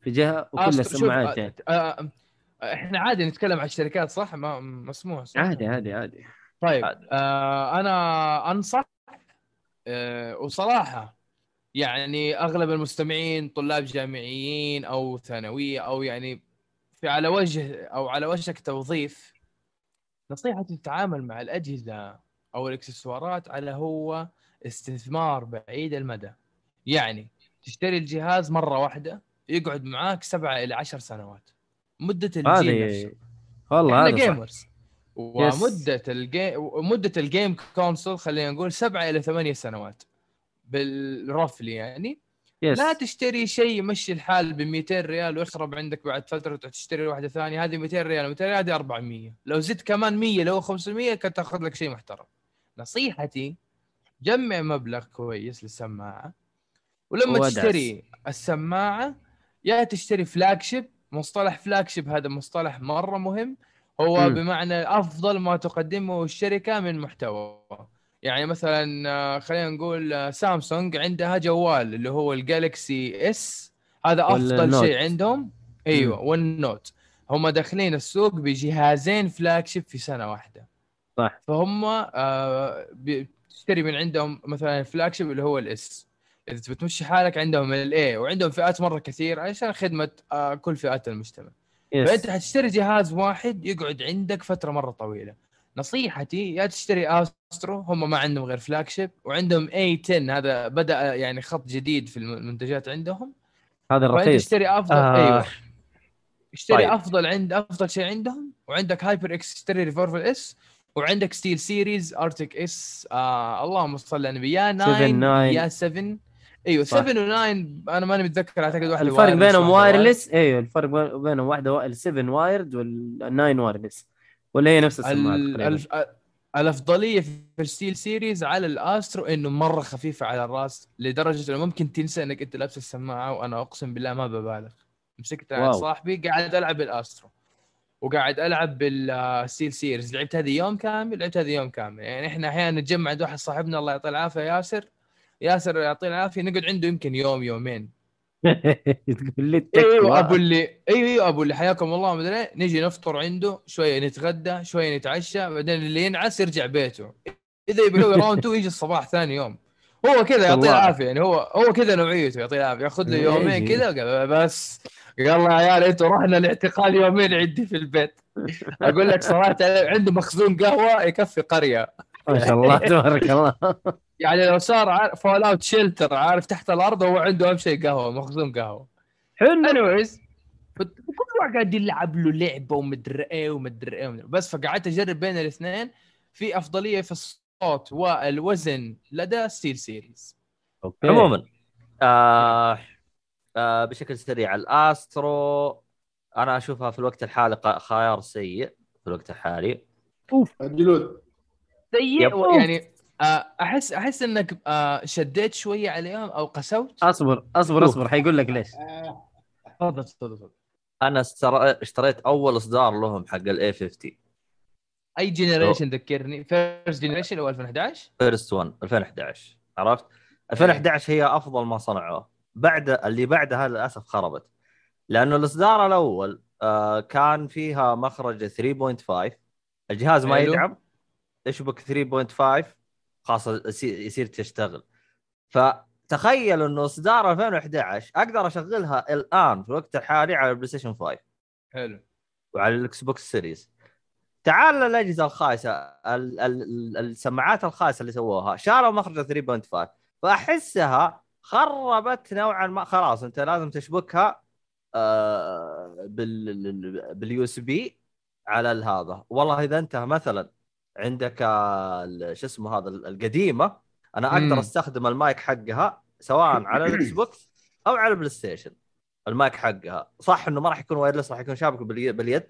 في 0.00 0.10
جهة 0.10 0.48
وكل 0.52 0.62
آه، 0.62 0.70
شوف، 0.70 0.80
السماعات 0.80 1.38
يعني 1.38 1.54
آه، 1.68 1.72
آه، 1.72 2.08
آه، 2.62 2.74
إحنا 2.74 2.98
عادي 2.98 3.24
نتكلم 3.24 3.58
عن 3.58 3.64
الشركات 3.64 4.10
صح 4.10 4.34
ما 4.34 4.60
مسموح 4.60 5.24
صح؟ 5.24 5.40
عادي 5.40 5.66
عادي 5.66 5.92
عادي 5.92 6.24
طيب 6.60 6.84
عادي. 6.84 7.06
آه 7.12 7.80
أنا 7.80 8.50
أنصح 8.50 8.84
آه 9.86 10.36
وصراحة 10.36 11.16
يعني 11.74 12.36
أغلب 12.36 12.70
المستمعين 12.70 13.48
طلاب 13.48 13.84
جامعيين 13.84 14.84
أو 14.84 15.18
ثانوية 15.18 15.80
أو 15.80 16.02
يعني 16.02 16.42
في 17.00 17.08
على 17.08 17.28
وجه 17.28 17.84
أو 17.84 18.08
على 18.08 18.26
وشك 18.26 18.60
توظيف 18.60 19.32
نصيحتي 20.30 20.76
تتعامل 20.76 21.24
مع 21.24 21.40
الأجهزة 21.40 22.20
أو 22.54 22.68
الإكسسوارات 22.68 23.48
على 23.48 23.70
هو 23.70 24.28
استثمار 24.66 25.44
بعيد 25.44 25.94
المدى 25.94 26.30
يعني 26.86 27.28
تشتري 27.62 27.96
الجهاز 27.98 28.50
مرة 28.50 28.78
واحدة 28.78 29.22
يقعد 29.50 29.84
معاك 29.84 30.22
سبعة 30.22 30.64
إلى 30.64 30.74
عشر 30.74 30.98
سنوات. 30.98 31.50
مدة 32.00 32.30
الجيل 32.36 32.86
نفسه. 32.86 33.12
والله 33.70 33.96
إحنا 33.96 34.08
هذا 34.08 34.16
gamers 34.16 34.66
ومدة 35.14 36.02
ال 36.08 36.24
game 36.24 36.90
مده 36.90 37.12
ال 37.16 37.24
game 37.24 37.56
console 37.74 38.18
خلينا 38.18 38.50
نقول 38.50 38.72
سبعة 38.72 39.10
إلى 39.10 39.22
ثمانية 39.22 39.52
سنوات. 39.52 40.02
بال 40.64 40.88
roughly 40.88 41.74
يعني. 41.74 42.20
yes 42.62 42.78
لا 42.78 42.92
تشتري 42.92 43.46
شيء 43.46 43.78
يمشي 43.78 44.12
الحال 44.12 44.52
ب 44.52 44.62
200 44.62 45.00
ريال 45.00 45.38
ويخرب 45.38 45.74
عندك 45.74 46.04
بعد 46.04 46.28
فترة 46.28 46.56
تشتري 46.56 47.06
واحدة 47.06 47.28
ثانية. 47.28 47.64
هذه 47.64 47.76
200 47.76 48.02
ريال 48.02 48.28
200 48.28 48.44
ريال 48.44 48.56
هذه 48.56 48.74
400 48.74 49.34
لو 49.46 49.60
زدت 49.60 49.82
كمان 49.82 50.16
100 50.16 50.44
لو 50.44 50.60
500 50.60 51.14
كنت 51.14 51.36
تأخذ 51.36 51.62
لك 51.62 51.74
شيء 51.74 51.90
محترم. 51.90 52.24
نصيحتي 52.78 53.56
جمع 54.22 54.62
مبلغ 54.62 55.04
كويس 55.04 55.62
للسماعة. 55.62 56.34
ولما 57.10 57.32
وادعس. 57.32 57.54
تشتري 57.54 58.04
السماعة 58.28 59.29
يا 59.64 59.84
تشتري 59.84 60.24
flagship 60.24 60.90
مصطلح 61.12 61.58
flagship 61.58 62.08
هذا 62.08 62.28
مصطلح 62.28 62.80
مرة 62.80 63.18
مهم. 63.18 63.56
هو 64.00 64.28
مم. 64.28 64.34
بمعنى 64.34 64.82
أفضل 64.82 65.38
ما 65.38 65.56
تقدمه 65.56 66.24
الشركة 66.24 66.80
من 66.80 66.98
محتوى. 66.98 67.60
يعني 68.22 68.46
مثلا 68.46 69.08
آه، 69.10 69.38
خلينا 69.38 69.70
نقول 69.70 70.12
آه، 70.12 70.30
سامسونج 70.30 70.96
عندها 70.96 71.38
جوال 71.38 71.94
اللي 71.94 72.10
هو 72.10 72.32
ال 72.32 72.46
Galaxy 72.46 73.30
S. 73.30 73.72
هذا 74.06 74.24
أفضل. 74.26 74.80
شيء 74.86 74.98
عندهم. 74.98 75.50
أيوه 75.86 76.20
وال 76.20 76.41
Note. 76.41 76.92
هم 77.30 77.48
داخلين 77.48 77.94
السوق 77.94 78.34
بجهازين 78.34 79.28
flagship 79.28 79.84
في 79.88 79.98
سنة 79.98 80.30
واحدة. 80.30 80.68
صح. 81.16 81.40
فهم 81.42 81.84
آه، 81.84 82.86
بتشتري 82.92 83.82
من 83.82 83.94
عندهم 83.94 84.40
مثلا 84.44 84.80
ال 84.80 85.14
flagship 85.14 85.30
اللي 85.30 85.42
هو 85.42 85.58
ال 85.58 85.75
S. 85.75 86.09
إذا 86.50 86.60
تبي 86.60 86.74
تمشي 86.74 87.04
حالك 87.04 87.38
عندهم 87.38 87.72
ال 87.72 87.94
A 87.94 88.16
وعندهم 88.16 88.50
فئات 88.50 88.80
مرة 88.80 88.98
كثير 88.98 89.40
عشان 89.40 89.72
خدمة 89.72 90.10
آه، 90.32 90.54
كل 90.54 90.76
فئات 90.76 91.08
المجتمع. 91.08 91.48
فأنت 91.92 92.24
يس 92.24 92.30
حتشتري 92.30 92.68
جهاز 92.68 93.12
واحد 93.12 93.64
يقعد 93.64 94.02
عندك 94.02 94.42
فترة 94.42 94.70
مرة 94.70 94.90
طويلة. 94.90 95.34
نصيحتي 95.76 96.54
يا 96.54 96.66
تشتري 96.66 97.08
Astro 97.52 97.80
هم 97.80 98.10
ما 98.10 98.18
عندهم 98.18 98.44
غير 98.44 98.58
flagship 98.58 99.10
وعندهم 99.24 99.68
A 99.68 100.00
10 100.04 100.38
هذا 100.38 100.68
بدأ 100.68 101.14
يعني 101.14 101.42
خط 101.42 101.66
جديد 101.68 102.08
في 102.08 102.16
المنتجات 102.16 102.88
عندهم. 102.88 103.32
هذا 103.92 104.08
فأنت 104.08 104.10
الرخيص. 104.20 104.44
تشتري 104.44 104.68
أفضل 104.68 104.96
آه. 104.96 105.16
أيوه. 105.26 105.46
اشتري 106.54 106.76
طيب. 106.76 106.90
أفضل 106.90 107.26
عند 107.26 107.52
أفضل 107.52 107.90
شيء 107.90 108.04
عندهم 108.04 108.52
وعندك 108.68 109.04
HyperX 109.04 109.54
اشتري 109.54 109.84
Revolver 109.84 110.30
S 110.30 110.56
وعندك 110.96 111.32
SteelSeries 111.32 112.14
Arctis 112.14 113.08
آه 113.12 113.64
اللهم 113.64 113.96
صل 113.96 114.16
على 114.16 114.28
النبي. 114.30 114.52
يا 114.52 114.72
9 114.72 115.08
9. 115.10 115.44
يا 115.44 115.68
7 115.68 116.16
أيوه 116.66 116.84
صح. 116.84 116.98
7 116.98 117.12
و9 117.14 117.88
أنا 117.90 118.06
ماني 118.06 118.22
متذكر 118.22 118.64
أعتقد 118.64 118.82
واحدة 118.84 119.08
الفرق 119.08 119.34
بينهم 119.34 119.70
wireless 119.70 120.28
أيوه 120.28 120.58
الفرق 120.58 120.88
بين- 120.88 121.22
بينهم 121.22 121.46
واحدة 121.46 121.92
7 121.92 122.30
wired 122.34 122.74
وال9 122.74 123.58
wireless 123.60 124.06
ولا 124.54 124.70
هي 124.70 124.80
نفس 124.80 125.00
السماعات 125.00 125.40
ال- 125.40 126.06
الأفضلية 126.56 127.20
في 127.20 127.30
ال 127.60 127.96
SteelSeries 127.96 128.44
على 128.44 128.66
ال 128.66 128.76
Astro 128.76 129.24
إنه 129.24 129.48
مرة 129.48 129.80
خفيفة 129.80 130.26
على 130.26 130.44
الراس 130.44 130.88
لدرجة 130.98 131.50
إنه 131.54 131.64
ممكن 131.64 131.92
تنسى 131.92 132.22
إنك 132.22 132.42
أنت 132.42 132.56
لابس 132.56 132.76
السماعة 132.76 133.32
وأنا 133.32 133.60
أقسم 133.60 133.94
بالله 133.94 134.14
ما 134.14 134.26
ببالغ. 134.26 134.70
مسكت 135.18 135.52
عند. 135.52 135.72
صاحبي 135.74 136.16
قاعد 136.16 136.54
ألعب 136.54 136.76
بال 136.76 136.91
Astro 136.91 137.30
وقاعد 138.00 138.40
ألعب 138.40 138.78
بال 138.78 139.72
SteelSeries 139.72 140.14
لعبت 140.14 140.36
هذه 140.36 140.56
يوم 140.56 140.76
كامل 140.76 141.18
لعبت 141.18 141.36
هذه 141.36 141.50
يوم 141.54 141.68
كامل. 141.70 142.02
يعني 142.02 142.26
إحنا 142.26 142.48
أحيانا 142.48 142.80
نتجمع 142.80 143.10
عند 143.10 143.22
واحد 143.22 143.38
صاحبنا 143.38 143.78
الله 143.78 143.92
يعطيه 143.92 144.08
العافية 144.08 144.40
ياسر. 144.40 144.84
ياسر 145.40 145.78
يعطيه 145.78 146.08
العافية 146.08 146.42
نقعد 146.42 146.64
عنده 146.64 146.88
يمكن 146.88 147.14
يوم 147.14 147.42
يومين. 147.42 148.00
تقول 149.36 149.46
لي. 149.50 149.66
أيوه 149.76 150.18
أبو 150.18 150.34
اللي 150.34 150.70
أيوه 150.88 151.08
أيوه 151.08 151.28
أبو 151.28 151.42
اللي 151.42 151.54
حياكم 151.54 151.94
الله 151.94 152.14
مدري 152.14 152.46
نجي 152.56 152.80
نفطر 152.80 153.16
عنده 153.16 153.58
شوية 153.66 154.00
نتغدى 154.00 154.64
شوية 154.64 154.96
نتعشى 154.96 155.38
بعدين 155.38 155.74
اللي 155.74 156.04
ينعس 156.04 156.40
يرجع 156.40 156.66
بيته. 156.66 157.12
إذا 157.68 157.84
يبي 157.84 157.98
يسوي 157.98 158.14
round 158.14 158.38
2 158.38 158.54
يجي 158.54 158.66
الصباح 158.66 159.08
ثاني 159.08 159.34
يوم. 159.34 159.56
هو 160.06 160.24
كذا 160.24 160.46
يعطيه. 160.46 160.70
العافية 160.70 161.04
يعني 161.04 161.20
هو 161.20 161.34
هو 161.34 161.72
كذا 161.72 161.94
نوعيته 161.94 162.40
يعطيه 162.40 162.56
العافية. 162.56 162.84
ياخذ 162.84 163.08
له 163.08 163.16
يومين. 163.16 163.68
كذا 163.68 164.24
بس. 164.24 164.82
يلا 165.18 165.30
يا 165.30 165.52
عيال 165.52 165.84
أنتوا 165.84 166.08
رحنا 166.08 166.36
الاعتقال 166.36 166.94
يومين 166.94 167.34
عندي 167.34 167.66
في 167.66 167.76
البيت. 167.76 168.20
أقول 168.82 169.08
لك 169.08 169.22
صراحة 169.22 169.56
عنده 169.60 170.12
مخزون 170.12 170.56
قهوة 170.56 171.02
يكفي 171.02 171.40
قرية. 171.40 171.92
ما 172.32 172.38
شاء 172.38 172.54
الله 172.54 172.78
تبارك 172.88 173.30
الله. 173.30 173.54
يعني 174.18 174.46
لو 174.46 174.58
صار 174.58 175.16
Fallout 175.16 175.62
Shelter 175.62 176.14
عارف 176.14 176.46
تحت 176.46 176.70
الأرض 176.70 177.02
هو 177.02 177.18
عنده 177.18 177.50
أهم 177.50 177.56
شيء 177.56 177.86
قهوة 177.86 178.10
مخزون 178.10 178.52
قهوة. 178.52 178.86
حلو. 179.36 179.50
anyways 179.70 180.20
كل 180.78 180.88
واحد 181.40 181.52
قاعد 181.52 181.74
يلعب 181.74 182.16
له 182.16 182.32
لعبة 182.32 182.76
ومدري 182.76 183.22
إيه 183.22 183.50
ومدري 183.50 183.96
إيه 183.96 184.08
بس 184.08 184.56
فقعدت 184.56 184.86
أجرب 184.86 185.20
بين 185.20 185.36
الاثنين. 185.38 185.90
في 186.32 186.58
أفضلية 186.58 187.00
في 187.00 187.12
الصوت 187.12 187.92
والوزن 187.92 188.96
لدى 189.12 189.48
SteelSeries 189.48 190.36
okay. 190.84 191.08
عموما 191.08 191.42
آه 192.02 192.78
آه 193.56 193.84
بشكل 193.84 194.18
سريع. 194.18 194.54
ال 194.54 194.75
Astro 194.75 195.82
أنا 196.36 196.56
أشوفها 196.56 196.90
في 196.90 196.98
الوقت 196.98 197.22
الحالي 197.22 197.60
خيار 197.78 198.20
سيء 198.20 198.66
في 199.00 199.06
الوقت 199.06 199.30
الحالي. 199.30 199.84
الجلود. 200.60 201.20
سيء 201.94 202.56
يعني 202.58 202.90
آه، 203.20 203.46
أحس 203.60 203.92
أحس 203.92 204.22
إنك 204.22 204.58
آه، 204.66 205.04
شديت 205.04 205.54
شوية 205.54 205.90
عليهم 205.90 206.30
أو 206.30 206.46
قسوت. 206.46 207.02
أصبر 207.02 207.44
أصبر 207.56 207.84
أصبر 207.84 208.08
حيقول 208.08 208.38
لك 208.38 208.50
ليش. 208.50 208.68
تفضل 209.80 210.04
تفضل 210.04 210.36
تفضل. 210.36 210.50
أنا 211.02 211.22
اشتريت 211.82 212.20
أول 212.20 212.56
إصدار 212.56 213.00
لهم 213.00 213.26
حق 213.26 213.36
ال 213.36 213.54
A 213.54 213.72
50 213.72 214.16
أي 215.18 215.30
generation 215.30 215.90
ذكرني؟ 215.90 216.44
first 216.44 217.02
generation 217.02 217.38
أو 217.38 217.48
2011 217.48 218.10
first 218.18 218.52
1 218.52 218.72
2011 218.82 219.56
عرفت؟ 219.78 220.04
2011 220.52 221.12
هي 221.12 221.26
أفضل 221.26 221.64
ما 221.64 221.78
صنعوه. 221.78 222.28
بعد 222.54 222.90
اللي 222.90 223.26
بعدها 223.26 223.68
للأسف 223.68 224.06
خربت. 224.06 224.46
لأنه 225.08 225.36
الإصدار 225.36 225.86
الأول 225.86 226.42
آه 226.62 227.00
كان 227.00 227.48
فيها 227.48 227.94
مخرج 227.94 228.46
3.5 228.46 229.38
الجهاز 229.90 230.26
ما. 230.26 230.38
يدعم. 230.38 230.76
اشبك 231.46 231.80
3.5 231.80 232.66
خلاص 233.22 233.46
يصير 233.82 234.26
تشتغل. 234.26 234.82
فتخيل 235.48 236.62
إنه 236.62 236.84
إصدار 236.84 237.32
2011 237.32 238.10
أقدر 238.16 238.46
أشغلها 238.46 239.12
الآن 239.14 239.62
في 239.62 239.68
الوقت 239.68 239.96
الحالي 239.96 240.34
على 240.34 240.50
ال 240.50 240.66
PlayStation 240.68 240.94
5 240.94 241.18
حلو. 241.72 242.00
وعلى 242.54 242.74
ال 242.74 243.04
Xbox 243.04 243.30
Series. 243.30 243.70
تعال 244.44 244.74
للأجهزة 244.74 245.24
الخايسة 245.24 245.70
ال- 245.72 246.40
ال- 246.40 246.62
ال- 246.62 246.96
السماعات 246.96 247.64
الخايسة 247.64 248.00
اللي 248.02 248.12
سووها. 248.12 248.56
شالوا 248.56 248.90
مخرج 248.90 249.22
3.5 249.26 249.88
فأحسها 250.22 251.22
خربت 251.42 252.34
نوعا 252.34 252.66
ما. 252.66 252.84
خلاص 252.84 253.22
أنت 253.22 253.40
لازم 253.40 253.70
تشبكها 253.70 254.42
آه، 254.94 255.96
بال 256.08 257.14
بال 257.14 257.44
USB 257.44 258.00
على 258.46 258.68
هذا. 258.68 259.24
والله 259.30 259.64
إذا 259.64 259.78
انت 259.78 259.96
مثلا 259.96 260.50
عندك 261.00 261.38
شو 262.36 262.46
اسمه 262.46 262.78
هذا 262.78 262.88
القديمة. 262.88 263.76
أنا 264.16 264.38
مم. 264.38 264.44
أقدر 264.50 264.60
أستخدم 264.60 265.06
المايك 265.06 265.40
حقها 265.40 266.02
سواء 266.20 266.46
على 266.66 266.84
ال 266.86 267.10
Xbox 267.10 267.50
أو 267.86 267.94
على 267.96 268.12
ال 268.12 268.28
PlayStation. 268.30 268.70
المايك 269.28 269.56
حقها. 269.56 270.10
صح 270.20 270.48
إنه 270.48 270.60
ما 270.60 270.68
راح 270.68 270.78
يكون 270.80 270.96
wireless 270.96 271.30
راح 271.32 271.40
يكون 271.40 271.56
شابك 271.56 271.82
بالي- 271.82 272.12
باليد 272.12 272.42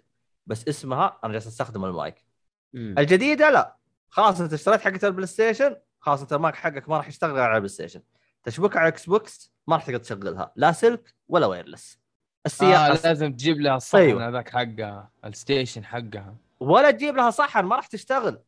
بس 0.46 0.68
اسمها 0.68 1.18
أنا 1.24 1.32
جالس 1.32 1.46
أستخدم 1.46 1.84
المايك. 1.84 2.24
مم. 2.72 2.94
الجديدة 2.98 3.50
لا. 3.50 3.76
خلاص 4.08 4.40
أنت 4.40 4.52
اشتريت 4.52 4.80
حقه 4.80 5.06
ال 5.08 5.26
PlayStation 5.26 5.76
خلاص 6.00 6.20
أنت 6.20 6.32
المايك 6.32 6.54
حقك 6.54 6.88
ما 6.88 6.96
راح 6.96 7.08
يشتغل 7.08 7.38
على 7.38 7.52
ال 7.54 7.68
PlayStation. 7.68 8.02
تشبكها 8.44 8.78
على 8.80 8.88
Xbox 8.88 9.52
ما 9.66 9.76
راح 9.76 9.84
تقدر 9.86 9.98
تشغلها. 9.98 10.52
لا 10.56 10.72
سلك 10.72 11.14
ولا 11.28 11.46
wireless. 11.46 12.00
السياق 12.46 12.80
آه 12.80 13.00
لازم 13.04 13.32
تجيب 13.32 13.60
لها 13.60 13.76
الصحن 13.76 14.02
أيوة. 14.02 14.28
هذاك 14.28 14.48
حقها 14.48 15.10
ال 15.24 15.32
station 15.32 15.84
حقها. 15.84 16.36
ولا 16.60 16.90
تجيب 16.90 17.16
لها 17.16 17.30
صحن 17.30 17.64
ما 17.64 17.76
راح 17.76 17.86
تشتغل. 17.86 18.42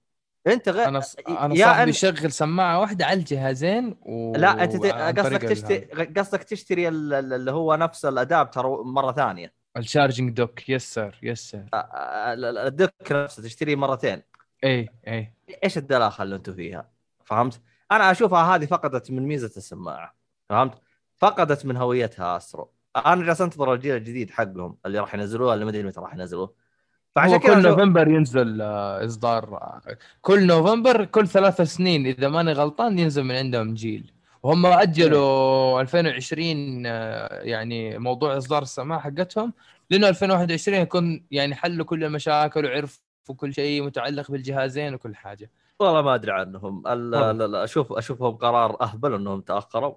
أنت 0.47 0.69
غير 0.69 0.89
أنا 0.89 1.01
ص... 1.01 1.17
أنا 1.29 1.55
يا 1.55 1.65
صاحبي 1.65 1.85
أن- 1.93 1.95
يشغل 1.95 2.33
سماعة 2.33 2.81
واحدة 2.81 3.07
على 3.07 3.19
الجهازين 3.21 3.97
و... 4.03 4.33
لا 4.37 4.65
أنت 4.65 4.77
ت- 4.77 5.19
قصدك 5.19 5.43
تشتري 5.43 5.79
قصدك 6.05 6.43
تشتري 6.43 6.89
ال- 6.89 7.15
ال- 7.15 7.33
اللي 7.33 7.51
هو 7.51 7.75
نفس 7.75 8.05
ال 8.05 8.15
adapter 8.15 8.83
مرة 8.83 9.13
ثانية. 9.13 9.55
ال 9.77 9.83
charging 9.83 10.31
dock. 10.37 10.69
Yes 10.69 10.95
sir 10.95 11.19
yes 11.23 11.51
sir 11.51 11.65
أ- 11.65 11.69
ال- 11.75 12.45
ال- 12.45 12.59
ال 12.59 12.70
dock 12.70 13.13
نفسه 13.13 13.43
تشتريه 13.43 13.77
مرتين. 13.77 14.23
إي 14.65 14.89
إي. 15.09 15.33
إيش 15.65 15.79
الدلاخه 15.79 16.23
اللي 16.23 16.37
أنتم 16.37 16.53
فيها؟ 16.53 16.89
فهمت؟ 17.25 17.61
أنا 17.93 18.11
أشوفها 18.11 18.55
هذه 18.57 18.67
فقدت 18.67 19.11
من 19.11 19.23
ميزة 19.27 19.53
السماعة. 19.57 20.15
فهمت؟ 20.49 20.75
فقدت 21.19 21.67
من 21.67 21.77
هويتها 21.77 22.37
أسترو. 22.37 22.73
أنا 22.97 23.27
جالس 23.27 23.41
أنتظر 23.41 23.75
الجيل 23.75 23.97
الجديد 23.97 24.31
حقهم 24.31 24.79
اللي 24.87 24.99
راح 24.99 25.15
ينزلوه 25.15 25.55
اللي 25.55 25.65
ما 25.65 25.71
أدري 25.71 25.83
متى 25.83 26.01
راح 26.01 26.15
ينزلوه. 26.15 26.55
فعشان 27.15 27.33
هو 27.33 27.39
كذا 27.41 27.55
كل 27.55 27.63
نوفمبر 27.63 28.09
ينزل 28.09 28.63
آه، 28.63 29.05
إصدار 29.07 29.55
آه، 29.55 29.81
كل 30.21 30.47
نوفمبر 30.47 31.05
كل 31.05 31.29
ثلاث 31.29 31.61
سنين 31.61 32.07
إذا 32.07 32.29
ماني 32.29 32.53
غلطان 32.53 32.99
ينزل 32.99 33.25
من 33.25 33.35
عندهم 33.35 33.75
جيل. 33.75 34.13
وهم 34.43 34.67
أجلوا 34.67 35.81
2020 35.81 36.83
آه، 36.87 37.41
يعني 37.43 37.99
موضوع 37.99 38.37
إصدار 38.37 38.63
السماعه 38.63 39.01
حقتهم 39.01 39.53
لأنه 39.91 40.09
2021 40.09 40.79
يكون 40.79 41.25
يعني 41.31 41.55
حلوا 41.55 41.87
كل 41.87 42.05
المشاكل 42.05 42.65
وعرفوا 42.67 43.35
كل 43.37 43.55
شيء 43.55 43.83
متعلق 43.83 44.31
بالجهازين 44.31 44.95
وكل 44.95 45.17
حاجة. 45.17 45.51
والله 45.81 46.03
ما 46.03 46.15
أدري 46.15 46.33
عنهم. 46.33 46.83
أشوف 47.55 47.93
أشوفهم 47.93 48.35
قرار 48.37 48.83
أهبل 48.83 49.15
إنهم 49.15 49.41
تأخروا. 49.41 49.95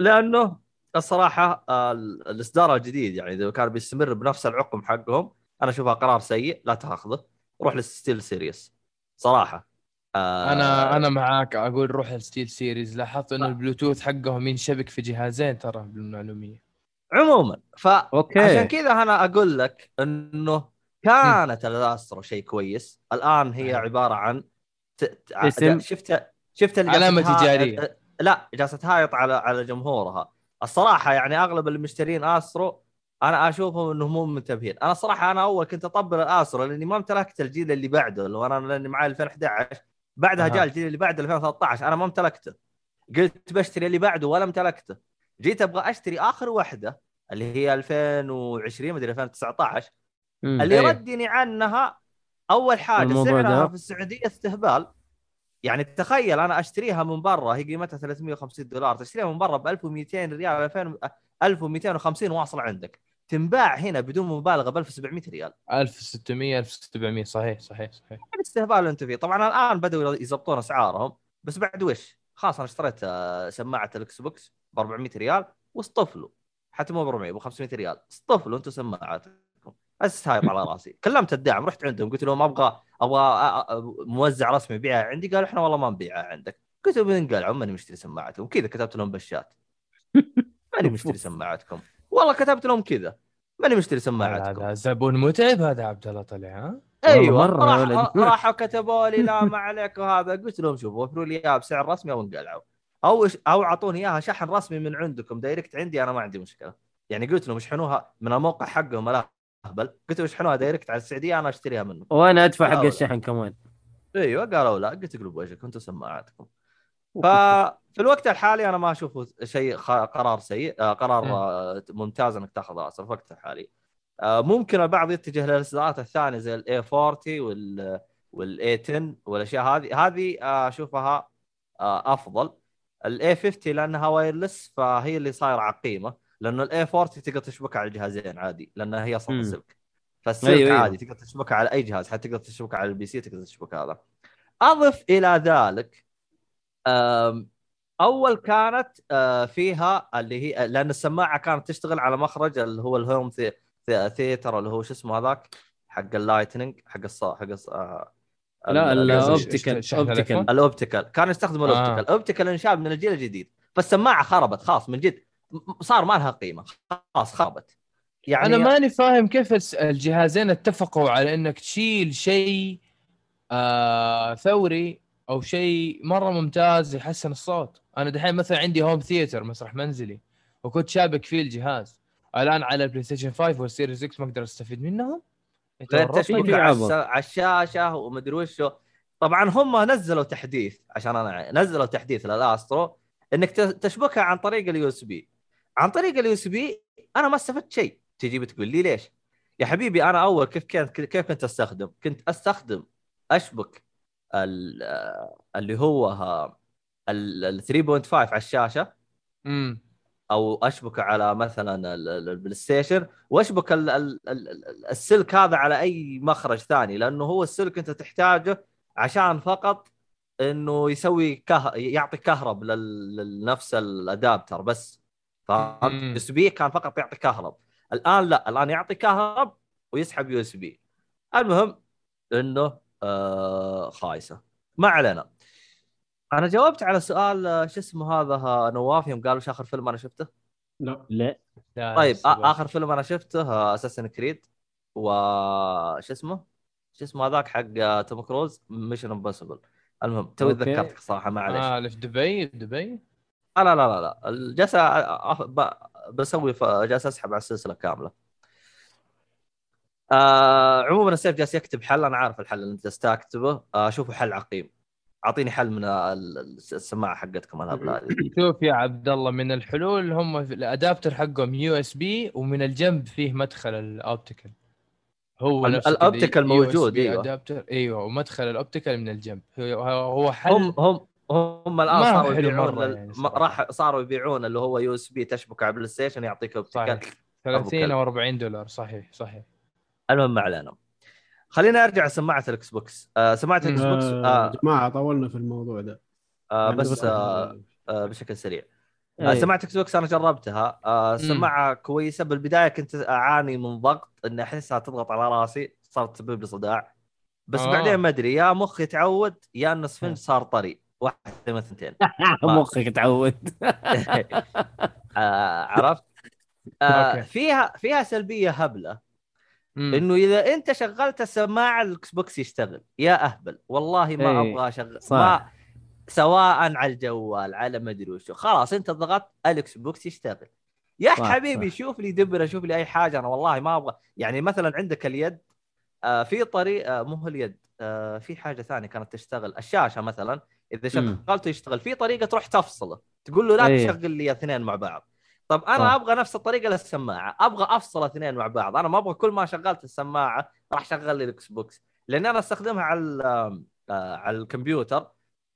لأنه 0.00 0.56
الصراحة 0.96 1.64
ال- 1.70 2.28
الإصدار 2.28 2.74
الجديد 2.74 3.14
يعني 3.14 3.32
إذا 3.34 3.50
كان 3.50 3.68
بيستمر 3.68 4.14
بنفس 4.14 4.46
العقم 4.46 4.82
حقهم 4.82 5.30
أنا 5.62 5.70
أشوفها 5.70 5.94
قرار 5.94 6.20
سيء 6.20 6.62
لا 6.64 6.74
تأخذه. 6.74 7.24
روح 7.62 7.74
لل 7.74 8.22
SteelSeries 8.22 8.72
صراحة. 9.16 9.68
آه، 10.16 10.52
أنا 10.52 10.96
أنا 10.96 11.08
معاك 11.08 11.56
أقول 11.56 11.90
روح 11.90 12.10
ال 12.10 12.48
SteelSeries 12.48 12.96
لاحظت 12.96 13.32
إنه. 13.32 13.46
البلوتوث 13.46 14.00
حقهم 14.00 14.46
ينشبك 14.46 14.88
في 14.88 15.02
جهازين 15.02 15.58
ترى 15.58 15.82
بالمعلومية. 15.88 16.62
عموما. 17.12 17.60
فعشان 17.78 18.08
أوكي. 18.14 18.64
كذا 18.64 19.02
أنا 19.02 19.24
أقول 19.24 19.58
لك 19.58 19.90
إنه 20.00 20.68
كانت 21.02 21.64
الأسترو 21.64 22.22
شيء 22.22 22.42
كويس. 22.44 23.00
الآن 23.12 23.52
هي 23.52 23.66
أيوة. 23.66 23.78
عبارة 23.78 24.14
عن 24.14 24.44
ت... 24.96 25.04
ت... 25.04 25.32
اسم. 25.32 25.80
شفت 25.80 26.26
شفت 26.54 26.80
جالسة 26.80 27.22
تها- 27.22 27.40
تجارية. 27.40 27.98
لا 28.20 28.48
جالسة 28.54 28.76
تهايط 28.76 29.14
على 29.14 29.34
على 29.34 29.64
جمهورها. 29.64 30.32
الصراحة 30.62 31.12
يعني 31.12 31.38
أغلب 31.38 31.68
اللي 31.68 31.78
مشترين 31.78 32.24
أسترو 32.24 32.82
أنا 33.22 33.48
أشوفهم 33.48 33.90
إنهم 33.90 34.12
مو 34.12 34.26
منتبهين 34.26 34.78
أنا 34.82 34.94
صراحة 34.94 35.30
أنا 35.30 35.42
أول 35.42 35.64
كنت 35.64 35.84
أطبل 35.84 36.20
الاسترو 36.20 36.64
لأني 36.64 36.84
ما 36.84 36.96
امتلكت 36.96 37.40
الجيل 37.40 37.72
اللي 37.72 37.88
بعده 37.88 38.26
اللي 38.26 38.46
أنا 38.46 38.66
لأني 38.66 38.88
معي 38.88 39.06
2011 39.06 39.68
بعدها 40.16 40.44
أها. 40.46 40.48
جاء 40.48 40.64
الجيل 40.64 40.86
اللي 40.86 40.98
بعده 40.98 41.22
2013 41.22 41.88
أنا 41.88 41.96
ما 41.96 42.04
امتلكته 42.04 42.54
قلت 43.16 43.52
بشتري 43.52 43.86
اللي 43.86 43.98
بعده 43.98 44.26
ولا 44.28 44.44
امتلكته 44.44 44.96
جيت 45.40 45.62
أبغى 45.62 45.90
أشتري 45.90 46.20
آخر 46.20 46.48
واحدة 46.48 47.00
اللي 47.32 47.54
هي 47.54 47.74
2020 47.74 48.92
مدري 48.92 49.10
2019 49.10 49.90
مم. 50.42 50.60
اللي 50.60 50.80
أيه. 50.80 50.88
ردني 50.88 51.26
عنها 51.28 51.98
أول 52.50 52.80
حاجة 52.80 53.14
سعرها 53.24 53.42
ده. 53.42 53.68
في 53.68 53.74
السعودية 53.74 54.26
استهبال 54.26 54.86
يعني 55.62 55.84
تخيل 55.84 56.40
أنا 56.40 56.60
أشتريها 56.60 57.02
من 57.02 57.22
برا 57.22 57.54
هي 57.56 57.62
قيمتها 57.62 57.96
350 57.96 58.68
دولار 58.68 58.96
تشتريها 58.96 59.26
من 59.26 59.38
برا 59.38 59.56
ب 59.56 59.68
1200 59.68 60.24
ريال 60.26 60.52
2000 60.52 60.98
1250 61.42 62.30
واصل 62.30 62.60
عندك 62.60 63.00
تنباع 63.28 63.74
هنا 63.76 64.00
بدون 64.00 64.26
مبالغة 64.26 64.70
ب 64.70 64.76
1700 64.78 65.22
ريال. 65.28 65.52
1600 65.72 66.58
1700 66.58 67.24
صحيح 67.24 67.60
صحيح 67.60 67.92
صحيح. 67.92 68.12
هذا 68.20 68.28
الاستهبال 68.34 68.76
اللي 68.76 68.90
أنتم 68.90 69.06
فيه. 69.06 69.16
طبعا 69.16 69.48
الآن 69.48 69.80
بدأوا 69.80 70.14
يضبطون 70.14 70.58
أسعارهم 70.58 71.12
بس 71.44 71.58
بعد 71.58 71.82
وش؟ 71.82 72.18
خلاص 72.34 72.54
أنا 72.56 72.64
اشتريت 72.64 73.00
آه، 73.04 73.50
سماعة 73.50 73.90
ال 73.96 74.22
Xbox 74.22 74.52
ب 74.72 74.78
400 74.80 75.10
ريال 75.16 75.44
واصطفلوا 75.74 76.28
حتى 76.72 76.92
مو 76.92 77.04
ب 77.04 77.08
400 77.08 77.32
ب 77.32 77.38
500 77.38 77.68
ريال. 77.72 77.96
اصطفلوا 78.12 78.56
أنتم 78.58 78.70
سماعاتكم. 78.70 79.30
جالس 80.02 80.28
تهايط 80.28 80.44
على 80.44 80.62
راسي. 80.64 80.92
كلمت 81.04 81.32
الدعم 81.32 81.66
رحت 81.66 81.84
عندهم 81.84 82.10
قلت 82.10 82.24
لهم 82.24 82.42
أبغى 82.42 82.80
أبغى 83.00 83.20
أ- 83.62 83.64
أ- 83.66 84.06
موزع 84.06 84.50
رسمي 84.50 84.76
يبيعها 84.76 85.04
عندي. 85.04 85.28
قالوا 85.28 85.48
إحنا 85.48 85.60
والله 85.60 85.76
ما 85.76 85.90
نبيعها 85.90 86.22
عندك. 86.26 86.60
قلت 86.84 86.98
لهم 86.98 87.10
انقلعوا 87.10 87.54
ماني 87.54 87.72
مشتري 87.72 87.96
سماعتكم. 87.96 88.46
كذا 88.46 88.66
كتبت 88.66 88.96
لهم 88.96 89.10
بالشات 89.10 89.52
ماني 90.76 90.88
مشتري 90.94 91.18
سماعتكم. 91.18 91.80
والله 92.16 92.32
كتبت 92.32 92.66
لهم 92.66 92.82
كذا. 92.82 93.16
ماني 93.58 93.74
مشتري 93.74 94.00
سماعتكم. 94.00 94.62
هذا 94.62 94.74
زبون 94.74 95.20
متعب 95.20 95.62
هذا 95.62 95.84
عبد 95.84 96.06
الله 96.06 96.22
طلع 96.22 96.48
ها؟ 96.48 96.80
أيوه 97.04 97.50
ولد. 97.50 98.10
راحوا 98.28 98.50
كتبوا 98.50 99.08
لي 99.08 99.22
لا 99.22 99.44
ما 99.44 99.58
عليك 99.58 99.98
وهذا 99.98 100.32
قلت 100.32 100.60
لهم 100.60 100.76
شوفوا 100.76 101.04
وفروا 101.04 101.24
لي 101.24 101.36
اياها 101.36 101.58
بسعر 101.58 101.88
رسمي 101.88 102.12
أو 102.12 102.20
انقلعوا. 102.20 102.62
أو 103.04 103.26
أو 103.46 103.62
أعطوني 103.62 103.98
إياها 103.98 104.20
شحن 104.20 104.50
رسمي 104.50 104.78
من 104.78 104.96
عندكم 104.96 105.40
direct 105.40 105.76
عندي 105.76 106.02
أنا 106.02 106.12
ما 106.12 106.20
عندي 106.20 106.38
مشكلة. 106.38 106.74
يعني 107.10 107.26
قلت 107.26 107.48
لهم 107.48 107.56
اشحنوها 107.56 108.12
من 108.20 108.32
الموقع 108.32 108.66
حقهم 108.66 109.10
لا 109.10 109.28
اهبل 109.66 109.86
قلت 110.08 110.18
لهم 110.18 110.24
اشحنوها 110.24 110.56
direct 110.56 110.90
على 110.90 110.96
السعودية 110.96 111.38
أنا 111.38 111.48
أشتريها 111.48 111.82
منكم 111.82 112.16
وأنا 112.16 112.44
أدفع 112.44 112.70
حق. 112.70 112.84
الشحن 112.84 113.20
كمان. 113.20 113.54
أيوه 114.16 114.44
قالوا 114.44 114.78
لا. 114.78 114.88
قلت 114.88 115.14
اقلبوا 115.14 115.42
وجهكم 115.42 115.64
أنتم 115.64 115.80
سماعاتكم. 115.80 116.46
ففي 117.22 118.00
الوقت 118.00 118.26
الحالي 118.26 118.68
أنا 118.68 118.78
ما 118.78 118.90
أشوفه 118.90 119.26
شيء 119.44 119.76
قرار 119.76 120.38
سيء 120.38 120.74
آه، 120.80 120.92
قرار 120.92 121.24
مم. 121.24 121.82
ممتاز 121.90 122.36
إنك 122.36 122.52
تاخذه 122.52 122.88
أصلا 122.88 123.06
في 123.06 123.12
الوقت 123.12 123.32
الحالي 123.32 123.70
آه، 124.22 124.40
ممكن 124.40 124.80
البعض 124.80 125.10
يتجه 125.10 125.46
للاصدارات 125.46 125.98
الثانية 125.98 126.38
زي 126.38 126.54
ال 126.54 126.82
A40 126.92 127.18
وال 127.40 128.00
وال 128.32 128.82
A10 128.84 129.14
والأشياء 129.26 129.64
هذه 129.64 130.06
هذه 130.06 130.38
آه، 130.42 130.68
أشوفها 130.68 131.28
أفضل 131.80 132.52
ال 133.06 133.36
A50 133.36 133.72
لأنها 133.76 134.06
wireless 134.08 134.72
فهي 134.76 135.16
اللي 135.16 135.32
صايرة 135.32 135.60
عقيمه 135.60 136.14
لأنه 136.40 136.62
ال 136.62 136.82
A40 136.82 137.08
تقدر 137.08 137.40
تشبكها 137.40 137.78
على 137.78 137.88
الجهازين 137.88 138.38
عادي 138.38 138.72
لأنها 138.76 139.04
هي. 139.04 139.16
أصلا 139.16 139.42
سلك 139.42 139.76
فالسلك 140.22 140.50
أيوة، 140.50 140.70
أيوة. 140.70 140.80
عادي 140.80 140.96
تقدر 140.96 141.14
تشبكها 141.14 141.54
على 141.54 141.72
أي 141.72 141.82
جهاز 141.82 142.08
حتى 142.08 142.28
تقدر 142.28 142.44
تشبكها 142.44 142.78
على 142.78 142.88
ال 142.88 143.06
PC 143.06 143.20
تقدر 143.20 143.44
تشبكها 143.44 143.84
هذا 143.84 143.98
أضف 144.62 145.04
إلى 145.10 145.42
ذلك 145.44 146.05
أول 148.00 148.36
كانت 148.36 148.88
آه، 149.10 149.46
فيها 149.46 150.08
اللي 150.14 150.42
هي 150.56 150.68
لأن 150.68 150.90
السماعة 150.90 151.38
كانت 151.38 151.68
تشتغل 151.68 151.98
على 152.00 152.16
مخرج 152.16 152.58
اللي 152.58 152.82
هو 152.82 152.96
ال 152.96 153.03
home 153.03 153.30
thea- 153.30 153.52
thea- 153.86 154.10
theater 154.10 154.58
اللي 154.58 154.70
هو 154.70 154.82
شو 154.82 154.92
اسمه 154.92 155.18
هذاك؟ 155.18 155.54
حق 155.88 156.14
ال 156.14 156.21
lightning 156.21 156.80
حق 156.86 157.00
الص 157.04 157.24
حق 157.24 157.42
الص... 157.42 157.68
آه، 157.68 158.12
لا 158.68 158.92
ال- 158.92 159.10
ال 159.10 159.19
optical 159.19 159.84
شحن 159.84 160.00
ال 160.00 160.05
iPhone؟ 160.05 160.36
optical 160.36 160.50
ال 160.50 160.56
optical. 160.56 161.00
كان 161.12 161.30
يستخدم 161.30 161.62
آه. 161.62 161.66
ال 161.66 161.70
optical. 161.70 161.98
ال 161.98 162.04
optical 162.04 162.48
انشال 162.48 162.78
من 162.80 162.92
الجيل 162.92 163.12
الجديد. 163.12 163.50
فالسماعه 163.74 164.22
خربت 164.22 164.62
خلاص 164.62 164.88
من 164.88 165.00
جد. 165.00 165.22
صار 165.80 166.04
ما 166.04 166.12
لها 166.14 166.30
قيمة. 166.30 166.64
خلاص 167.14 167.34
خربت. 167.34 167.76
يعني 168.26 168.46
أنا 168.46 168.64
ماني 168.64 168.90
فاهم 168.90 169.26
كيف 169.28 169.74
الجهازين 169.74 170.50
اتفقوا 170.50 171.10
على 171.10 171.34
إنك 171.34 171.58
تشيل 171.58 172.14
شيء 172.14 172.80
آه 173.50 174.34
ثوري 174.34 175.00
أو 175.30 175.40
شيء 175.40 176.00
مرة 176.04 176.30
ممتاز 176.30 176.94
يحسن 176.94 177.30
الصوت. 177.30 177.80
أنا 177.98 178.10
دحين 178.10 178.34
مثلا 178.34 178.58
عندي 178.58 178.82
home 178.82 179.00
theater 179.00 179.44
مسرح 179.44 179.74
منزلي 179.74 180.20
وكنت 180.64 180.88
شابك 180.88 181.24
فيه 181.24 181.42
الجهاز. 181.42 182.00
الآن 182.36 182.62
على 182.62 182.84
ال 182.84 183.02
PlayStation 183.02 183.30
5 183.30 183.60
وال 183.60 183.71
Series 183.71 184.04
6 184.04 184.24
ما 184.24 184.30
أقدر 184.30 184.42
أستفيد 184.42 184.82
منهم. 184.82 185.22
غير 185.92 186.08
على, 186.60 187.18
الشاشة 187.18 187.96
ومدري 187.96 188.34
وشو. 188.34 188.70
طبعا 189.20 189.50
هم 189.50 189.90
نزلوا 189.90 190.22
تحديث 190.22 190.78
عشان 190.96 191.16
أنا 191.16 191.52
نزلوا 191.52 191.86
تحديث 191.86 192.26
للأسترو 192.26 192.96
إنك 193.34 193.50
تشبكها 193.50 194.22
عن 194.22 194.36
طريق 194.36 194.68
ال 194.68 194.88
USB 194.88 195.28
عن 195.76 195.90
طريق 195.90 196.18
ال 196.18 196.32
USB 196.32 196.82
أنا 197.16 197.28
ما 197.28 197.36
استفدت 197.36 197.72
شيء. 197.72 197.98
تجي 198.18 198.38
بتقول 198.38 198.68
لي 198.68 198.82
ليش؟ 198.82 199.10
يا 199.58 199.66
حبيبي 199.66 200.04
أنا 200.04 200.22
أول 200.22 200.44
كيف 200.44 200.64
كنت 200.64 201.00
كيف 201.00 201.26
كنت 201.26 201.44
أستخدم؟ 201.44 201.90
كنت 202.02 202.20
أستخدم 202.28 202.84
أشبك 203.30 203.85
اللي 204.34 205.78
هو 205.78 206.06
ها- 206.08 206.58
ال 207.08 207.44
ال 207.44 207.62
3.5 207.62 208.14
على 208.14 208.36
الشاشة 208.38 208.92
امم 209.46 209.80
أو 210.30 210.54
اشبك 210.62 210.98
على 210.98 211.34
مثلا 211.34 211.94
ال- 211.94 212.08
ال- 212.08 212.28
PlayStation 212.28 213.06
وأشبك 213.30 213.72
ال- 213.72 213.90
ال- 213.90 214.20
ال- 214.28 214.48
ال- 214.48 214.86
السلك 214.86 215.34
هذا 215.34 215.56
على 215.56 215.80
أي 215.80 216.18
مخرج 216.22 216.58
ثاني 216.58 216.98
لأنه 216.98 217.24
هو 217.24 217.42
السلك 217.42 217.78
أنت 217.78 217.90
تحتاجه 217.90 218.64
عشان 218.96 219.40
فقط 219.40 219.88
إنه 220.40 220.90
يسوي 220.90 221.36
كه... 221.36 221.72
يعطي 221.74 222.16
كهرب. 222.16 222.64
لنفس 222.64 223.74
ال 223.74 223.85
adapter 223.85 224.62
بس. 224.62 225.00
فهمت؟ 225.44 225.92
USB 225.92 226.50
كان 226.50 226.70
فقط 226.70 226.98
يعطي 226.98 227.16
كهرب 227.16 227.56
الآن 227.92 228.28
لا 228.28 228.48
الآن 228.48 228.70
يعطي 228.70 228.94
كهرب 228.94 229.56
ويسحب 229.92 230.30
USB 230.30 230.80
المهم 231.34 231.80
إنه 232.32 232.78
آه 233.02 233.90
خايسة. 233.90 234.40
ما 234.76 234.88
علينا. 234.88 235.30
أنا 236.32 236.46
جاوبت 236.46 236.82
على 236.82 237.00
سؤال 237.00 237.46
آه، 237.46 237.66
شو 237.66 237.80
اسمه 237.80 238.12
هذا 238.20 238.70
نواف 238.70 239.06
يوم 239.06 239.20
قالوا 239.22 239.40
شو 239.40 239.50
آخر 239.50 239.64
فيلم 239.64 239.88
أنا 239.88 239.96
شفته؟ 239.96 240.26
لا. 240.80 241.06
لا. 241.10 241.38
طيب 241.76 242.16
آخر 242.26 242.66
فيلم 242.66 242.90
أنا 242.90 243.02
شفته 243.02 243.74
Assassin's 243.74 244.06
Creed 244.06 244.46
و 244.94 245.10
شو 246.00 246.12
اسمه؟ 246.12 246.44
شو 246.92 247.04
اسمه 247.04 247.26
هذاك 247.26 247.48
حق 247.48 247.64
آه، 247.78 248.02
توم 248.02 248.20
كروز؟ 248.20 248.60
Mission 248.70 249.10
Impossible 249.10 249.58
المهم 250.04 250.34
توي. 250.36 250.54
تذكرتك 250.54 250.98
صراحة 250.98 251.30
معليش 251.30 251.64
آه 251.64 251.78
اللي 251.78 251.90
في 251.90 251.96
دبي؟ 251.96 252.48
في 252.48 252.56
دبي 252.58 253.00
لا 253.56 253.64
لا 253.64 253.74
لا 253.74 254.00
لا. 254.00 254.28
الجلسة 254.28 254.88
ب- 255.44 255.70
بسوي 256.12 256.54
جالس 256.62 257.06
أسحب 257.06 257.28
على 257.32 257.38
السلسلة 257.38 257.74
كاملة. 257.74 258.25
آه 260.12 260.82
عموما 260.82 261.12
السيف 261.12 261.36
جالس 261.36 261.54
يكتب 261.54 261.82
حل 261.82 262.04
أنا 262.04 262.16
عارف 262.16 262.40
الحل 262.40 262.58
اللي 262.58 262.72
أنت 262.72 262.84
جالس 262.84 262.98
تكتبه. 262.98 263.60
آه 263.74 263.88
اشوفه 263.88 264.12
حل 264.12 264.32
عقيم. 264.32 264.70
أعطيني 265.26 265.50
حل 265.50 265.70
من 265.70 265.84
ال- 265.84 266.38
ال- 266.38 266.56
السماعة 266.56 267.14
حقتكم 267.14 267.62
الهبله 267.62 268.00
شوف 268.38 268.62
يا 268.62 268.72
عبد 268.72 269.08
الله 269.08 269.30
من 269.30 269.52
الحلول 269.52 270.12
هم 270.12 270.36
ال 270.36 270.46
adapter 270.46 271.14
حقهم 271.14 271.54
USB 271.54 272.30
ومن 272.34 272.62
الجنب 272.62 273.06
فيه 273.06 273.32
مدخل 273.32 273.74
ال 273.74 273.82
optical. 273.82 274.50
هو 275.40 275.66
ال- 275.66 275.72
نفسه 275.72 275.90
كذا 275.90 275.96
ال 275.98 276.04
optical 276.04 276.44
USB 276.44 276.46
موجود، 276.46 276.96
أيوة. 276.98 277.20
adapter. 277.20 277.64
أيوه 277.72 278.04
ومدخل 278.04 278.44
ال 278.44 278.51
optical 278.51 278.98
من 279.00 279.08
الجنب. 279.08 279.40
هو 279.58 280.32
حل. 280.32 280.52
هم 280.52 280.74
هم 280.78 281.06
هم 281.30 281.80
الآن 281.80 282.02
صاروا 282.02 282.34
يبيعون 282.34 282.78
يعني. 282.96 283.12
راح 283.24 283.70
صاروا 283.70 284.00
يبيعون 284.02 284.44
اللي 284.44 284.58
هو 284.58 284.78
USB 284.78 285.24
تشبك 285.24 285.62
على 285.62 285.72
PlayStation 285.72 286.24
يعطيك 286.24 286.56
optical. 286.56 286.98
صحيح. 287.02 287.14
30 287.44 287.90
أو 287.90 288.02
40 288.02 288.38
دولار. 288.38 288.66
صحيح 288.66 289.12
صحيح. 289.12 289.42
المهم 290.10 290.34
ما 290.34 290.40
علينا. 290.40 290.74
خلينا 291.48 291.84
أرجع 291.84 292.08
سماعة 292.08 292.44
ال 292.48 292.70
Xbox 292.70 293.10
آه 293.16 293.34
سماعة 293.34 293.58
ال 293.58 293.80
Xbox 293.80 294.04
آه 294.04 294.46
آه 294.46 294.52
جماعة 294.62 294.88
طولنا 294.88 295.28
في 295.28 295.34
الموضوع 295.34 295.80
ده. 295.80 296.00
آه 296.52 296.64
يعني 296.64 296.76
بس 296.76 297.04
آه 297.04 297.60
آه 297.88 298.06
بشكل 298.06 298.36
سريع. 298.36 298.62
آه 299.20 299.22
أيوة. 299.22 299.34
سماعة 299.34 299.56
Xbox 299.56 299.96
أنا 299.96 300.06
جربتها. 300.06 300.80
آه 300.84 301.16
سماعة 301.16 301.74
كويسة. 301.74 302.24
بالبداية 302.24 302.68
كنت 302.68 302.94
أعاني 302.94 303.56
من 303.56 303.80
ضغط 303.80 304.08
إني 304.24 304.42
أحسها 304.42 304.78
تضغط 304.78 305.10
على 305.10 305.28
راسي 305.28 305.76
صارت 305.82 306.14
تسبب 306.14 306.40
لي 306.40 306.46
صداع. 306.46 306.94
بس 307.48 307.60
آه. 307.60 307.72
بعدين 307.72 307.94
ما 307.94 308.08
أدري 308.08 308.34
يا 308.34 308.52
مخي 308.52 308.86
تعود 308.86 309.34
يا 309.54 309.72
إن 309.72 309.84
السفنج 309.84 310.16
صار 310.16 310.42
طري. 310.42 310.80
واحدة 311.00 311.18
من 311.48 311.56
الثنتين. 311.56 311.94
مخك 312.42 312.88
تعود. 312.88 313.48
آه 315.16 315.64
عرفت؟ 315.64 316.04
آه. 316.82 317.20
فيها 317.20 317.72
فيها 317.76 318.02
سلبية 318.02 318.50
هبلة. 318.50 319.05
مم. 319.76 319.94
إنه 319.94 320.14
إذا 320.14 320.54
أنت 320.54 320.72
شغلت 320.72 321.20
السماعة 321.20 321.82
ال 321.82 322.14
Xbox 322.14 322.38
يشتغل 322.38 322.80
يا 322.98 323.24
أهبل 323.24 323.58
والله 323.68 324.16
ما 324.16 324.30
إيه، 324.30 324.40
أبغى 324.40 324.68
اشغل 324.68 325.02
صح. 325.02 325.16
ما 325.16 325.48
سواء 326.08 326.76
على 326.76 326.92
الجوال 326.92 327.54
على 327.54 327.78
ما 327.78 327.90
أدري 327.90 328.10
وشو 328.10 328.34
خلاص 328.34 328.72
أنت 328.72 328.90
ضغطت 328.90 329.30
ال 329.46 329.78
Xbox 329.78 330.06
يشتغل 330.06 330.48
يا 331.00 331.14
صح، 331.14 331.32
حبيبي 331.32 331.70
صح. 331.70 331.76
شوف 331.76 332.00
لي 332.00 332.12
دبرة 332.12 332.46
شوف 332.46 332.64
لي 332.64 332.74
أي 332.74 332.84
حاجة 332.84 333.18
أنا 333.18 333.28
والله 333.28 333.60
ما 333.60 333.76
أبغى 333.76 333.94
يعني 334.16 334.40
مثلا 334.40 334.72
عندك 334.76 335.06
اليد 335.06 335.38
آه 336.04 336.22
في 336.22 336.44
طريقه 336.44 337.02
مو 337.02 337.14
هو 337.14 337.28
اليد 337.28 337.56
آه 337.80 338.18
في 338.18 338.36
حاجة 338.36 338.62
ثانية 338.62 338.88
كانت 338.88 339.12
تشتغل 339.12 339.54
الشاشة 339.58 340.00
مثلا 340.00 340.40
إذا. 340.72 340.88
شغلته 340.88 341.48
يشتغل 341.48 341.80
في 341.80 341.94
طريقة 341.94 342.26
تروح 342.26 342.46
تفصله 342.46 343.00
تقول 343.24 343.48
له 343.48 343.56
لا 343.56 343.66
إيه. 343.66 343.90
تشغل 343.90 344.10
لي 344.10 344.32
اثنين 344.32 344.60
مع 344.60 344.74
بعض 344.74 345.08
طب 345.48 345.64
أنا 345.64 345.78
صح. 345.78 345.94
أبغى 345.94 346.14
نفس 346.14 346.36
الطريقة 346.36 346.68
للسماعة. 346.70 347.36
أبغى 347.40 347.66
أفصل 347.70 348.04
اثنين 348.04 348.34
مع 348.34 348.46
بعض. 348.46 348.76
أنا 348.76 348.88
ما 348.88 348.98
أبغى 348.98 349.14
كل 349.14 349.30
ما 349.30 349.46
شغلت 349.46 349.84
السماعة 349.84 350.50
راح 350.72 350.84
شغل 350.84 351.16
لي 351.18 351.24
ال 351.24 351.48
Xbox 351.52 351.82
لأن 352.08 352.26
أنا 352.26 352.38
أستخدمها 352.38 352.82
على 352.82 353.24
آه، 353.90 354.16
على 354.16 354.38
الكمبيوتر. 354.38 355.10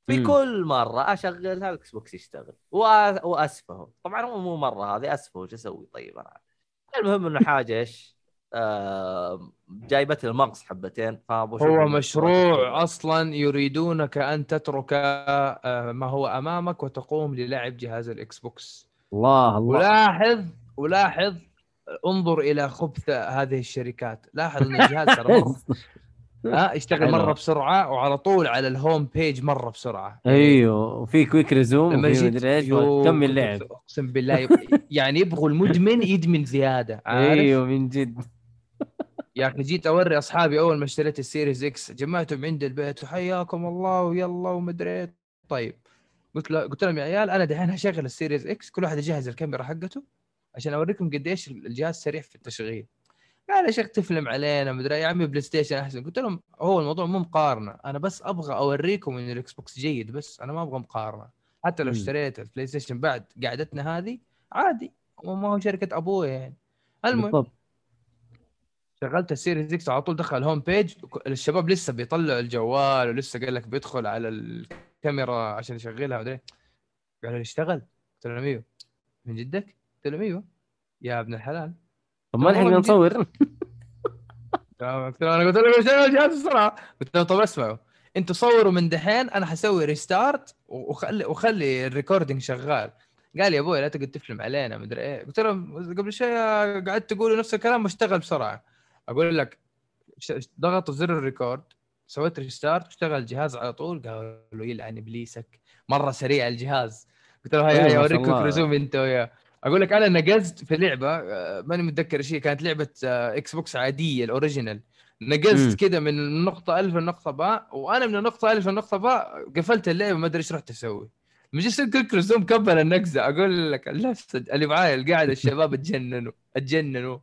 في. 0.06 0.22
كل 0.22 0.64
مرة 0.64 1.12
أشغلها 1.12 1.70
ال 1.70 1.90
Xbox 1.90 2.14
يشتغل. 2.14 2.52
وأ- 2.74 3.24
وأسفه. 3.24 3.90
طبعا 4.04 4.22
هو 4.22 4.38
مو 4.38 4.56
مرة 4.56 4.96
هذه 4.96 5.14
أسفه. 5.14 5.40
وش 5.40 5.54
أسوي؟ 5.54 5.86
طيب 5.94 6.18
أنا 6.18 6.40
المهم 6.98 7.26
إنه 7.26 7.40
حاجة 7.40 7.78
إيش؟ 7.80 8.16
آه 8.54 9.52
جايبت 9.68 10.24
المغص 10.24 10.62
حبتين. 10.62 11.22
هو 11.30 11.88
مشروع 11.88 12.82
أصلا 12.82 13.34
يريدونك 13.34 14.18
أن 14.18 14.46
تترك 14.46 14.88
آه، 14.92 15.92
ما 15.92 16.06
هو 16.06 16.26
أمامك 16.26 16.82
وتقوم 16.82 17.34
للعب 17.34 17.76
جهاز 17.76 18.08
ال 18.08 18.38
Xbox 18.38 18.89
الله 19.12 19.58
الله. 19.58 19.78
ولاحظ 19.78 20.44
ولاحظ 20.76 21.34
انظر 22.06 22.38
إلى 22.40 22.68
خبث 22.68 23.10
هذه 23.10 23.58
الشركات. 23.58 24.26
لاحظ 24.34 24.62
إن 24.62 24.80
الجهاز 24.82 25.16
ترى 25.16 25.42
ها 26.54 26.72
يشتغل. 26.74 27.10
مرة 27.10 27.32
بسرعة 27.32 27.90
وعلى 27.90 28.18
طول 28.18 28.46
على 28.46 28.68
ال 28.68 28.75
home 28.75 29.04
page 29.14 29.42
مرة 29.42 29.70
بسرعة. 29.70 30.20
أيوه 30.26 30.94
وفي 30.96 31.24
quick 31.24 31.52
resume 31.52 32.04
وفي 32.04 32.24
مدري 32.26 32.56
إيش 32.56 32.68
يو- 32.68 33.04
كمل 33.04 33.34
لعب 33.34 33.62
أقسم 33.62 34.06
بالله 34.06 34.48
يعني 34.90 35.20
يبغوا 35.20 35.48
المدمن 35.48 36.02
يدمن 36.02 36.44
زيادة 36.44 37.02
عارف؟ 37.06 37.30
أيوه 37.40 37.64
من 37.64 37.88
جد. 37.88 38.20
يا 39.36 39.46
أخي 39.48 39.62
جيت 39.62 39.86
أوري 39.86 40.18
أصحابي 40.18 40.60
أول 40.60 40.78
ما 40.78 40.84
اشتريت 40.84 41.18
ال 41.18 41.25
Series 41.25 41.64
X 41.64 41.92
جمعتهم 41.92 42.44
عند 42.44 42.64
البيت 42.64 43.04
وحياكم 43.04 43.66
الله 43.66 44.02
ويلا 44.02 44.26
ومدري 44.50 44.90
إيه. 44.90 45.14
طيب. 45.48 45.74
قلت 46.34 46.50
له 46.50 46.60
قلت 46.60 46.84
لهم 46.84 46.98
يا 46.98 47.02
عيال 47.02 47.30
أنا 47.30 47.44
دحين 47.44 47.70
هشغل 47.70 48.04
ال 48.04 48.10
Series 48.10 48.46
X 48.46 48.70
كل 48.70 48.84
واحد 48.84 48.98
يجهز 48.98 49.28
الكاميرا 49.28 49.62
حقته 49.62 50.02
عشان 50.54 50.74
أوريكم 50.74 51.10
قديش 51.10 51.48
الجهاز 51.48 51.96
سريع 51.96 52.20
في 52.20 52.34
التشغيل. 52.34 52.86
قال 53.50 53.66
يا 53.66 53.70
شيخ 53.70 53.88
تفلم 53.88 54.28
علينا 54.28 54.72
مدري. 54.72 55.00
يا 55.00 55.06
عمي 55.06 55.26
PlayStation 55.26 55.76
أحسن. 55.76 56.04
قلت 56.04 56.18
لهم 56.18 56.40
هو 56.60 56.80
الموضوع 56.80 57.06
مو 57.06 57.18
مقارنة. 57.18 57.76
أنا 57.84 57.98
بس 57.98 58.22
أبغى 58.22 58.54
أوريكم 58.54 59.16
ان 59.16 59.30
ال 59.30 59.52
Xbox 59.52 59.78
جيد 59.78 60.12
بس 60.12 60.40
أنا 60.40 60.52
ما 60.52 60.62
أبغى 60.62 60.78
مقارنة. 60.78 61.28
حتى 61.64 61.82
لو. 61.82 61.90
اشتريت 61.90 62.38
ال 62.38 62.66
PlayStation 62.66 63.00
بعد 63.00 63.24
قعدتنا 63.44 63.98
هذه 63.98 64.18
عادي. 64.52 64.92
ما 65.24 65.48
هو 65.48 65.58
شركة 65.58 65.96
ابويا 65.96 66.30
يعني. 66.30 66.56
المهم 67.04 67.30
بالضبط. 67.30 67.52
شغلت 69.00 69.32
ال 69.32 69.38
Series 69.38 69.74
X 69.74 69.88
على 69.88 70.02
طول 70.02 70.16
دخل 70.16 70.36
ال 70.36 70.41
home 70.41 70.60
page 70.60 70.94
الشباب 71.26 71.70
لسه 71.70 71.92
بيطلعوا 71.92 72.40
الجوال 72.40 73.08
ولسه 73.08 73.40
قال 73.40 73.54
لك 73.54 73.66
بيدخل 73.68 74.06
على 74.06 74.28
الكاميرا 75.00 75.52
عشان 75.54 75.76
يشغلها 75.76 76.18
مدري 76.18 76.32
إيه. 76.32 76.42
قالوا 77.22 77.36
لي 77.36 77.42
اشتغل. 77.42 77.82
قلت 78.14 78.26
لهم 78.26 78.44
أيوه 78.44 78.62
من 79.24 79.34
جدك؟ 79.34 79.76
قلت 79.96 80.12
لهم 80.12 80.20
أيوه 80.22 80.44
يا 81.02 81.20
ابن 81.20 81.34
الحلال. 81.34 81.74
طب 82.32 82.40
ما 82.40 82.52
جد. 82.52 82.72
نصور 82.72 83.12
قلت 83.12 84.82
لهم 84.82 85.14
أنا 85.22 85.46
قلت 85.46 85.56
لهم 85.56 85.74
اشتغل 85.78 85.94
الجهاز 85.94 86.40
بسرعة 86.40 86.76
قلت 87.00 87.16
لهم 87.16 87.24
طب 87.24 87.40
اسمعوا. 87.40 87.76
أنتوا 88.16 88.34
صوروا 88.34 88.72
من 88.72 88.88
دحين 88.88 89.30
أنا 89.30 89.46
حسوي 89.46 89.84
restart 89.84 90.56
وخلي 90.68 91.24
وخلي 91.24 91.86
ال 91.86 91.92
recording 91.92 92.42
شغال. 92.42 92.90
قال 93.40 93.54
يا 93.54 93.60
أبوي 93.60 93.80
لا 93.80 93.88
تقعد 93.88 94.10
تفلم 94.10 94.42
علينا 94.42 94.78
مدري 94.78 95.00
إيه. 95.00 95.24
قلت 95.24 95.40
لهم 95.40 95.94
قبل 95.98 96.12
شوي 96.12 96.34
قعدت 96.80 97.10
تقولوا 97.12 97.36
نفس 97.36 97.54
الكلام 97.54 97.82
واشتغل 97.82 98.18
بسرعة. 98.18 98.64
أقول 99.08 99.38
لك 99.38 99.58
ضغطوا 100.60 100.94
زر 100.94 101.18
ال 101.18 101.24
record. 101.24 101.62
سويت 102.10 102.38
restart 102.38 102.86
واشتغل 102.86 103.18
الجهاز 103.18 103.56
على 103.56 103.72
طول 103.72 104.02
قالوا 104.02 104.64
يلعن 104.66 104.98
إبليسك. 104.98 105.60
مرة 105.88 106.10
سريع 106.10 106.48
الجهاز. 106.48 107.06
قلت 107.44 107.54
له 107.54 107.68
هيا 107.68 107.78
أيوة، 107.78 107.86
هيا 107.92 107.98
أوريكم. 107.98 108.32
resume 108.32 108.72
أنت 108.72 108.96
وياه. 108.96 109.30
أقول 109.64 109.80
لك 109.80 109.92
أنا 109.92 110.08
نقزت 110.20 110.64
في 110.64 110.76
لعبة 110.76 111.08
آه، 111.16 111.62
ماني 111.66 111.82
متذكر 111.82 112.22
شيء 112.22 112.40
كانت 112.40 112.62
لعبة 112.62 112.88
آه، 113.04 113.36
Xbox 113.36 113.76
عادية 113.76 114.24
ال 114.24 114.30
original. 114.30 114.80
نقزت 115.22 115.80
كذا 115.80 116.00
من 116.00 116.08
النقطه 116.18 116.80
ألف 116.80 116.94
للنقطه 116.94 117.30
باء 117.30 117.68
وأنا 117.72 118.06
من 118.06 118.16
النقطه 118.16 118.52
ألف 118.52 118.68
للنقطه 118.68 118.96
باء 118.96 119.44
قفلت 119.56 119.88
اللعبة 119.88 120.18
ما 120.18 120.26
أدري 120.26 120.38
إيش 120.38 120.52
رحت 120.52 120.70
أسوي. 120.70 121.08
مش 121.52 121.66
يصير 121.66 121.86
كل 121.90 122.06
resume 122.14 122.46
كمل 122.46 122.78
النقزة. 122.78 123.20
أقول 123.20 123.72
لك 123.72 123.88
اللي 124.52 124.66
معاي 124.66 124.94
القاعدة 124.94 125.32
الشباب 125.32 125.74
اتجننوا 125.74 126.32
اتجننوا 126.56 127.18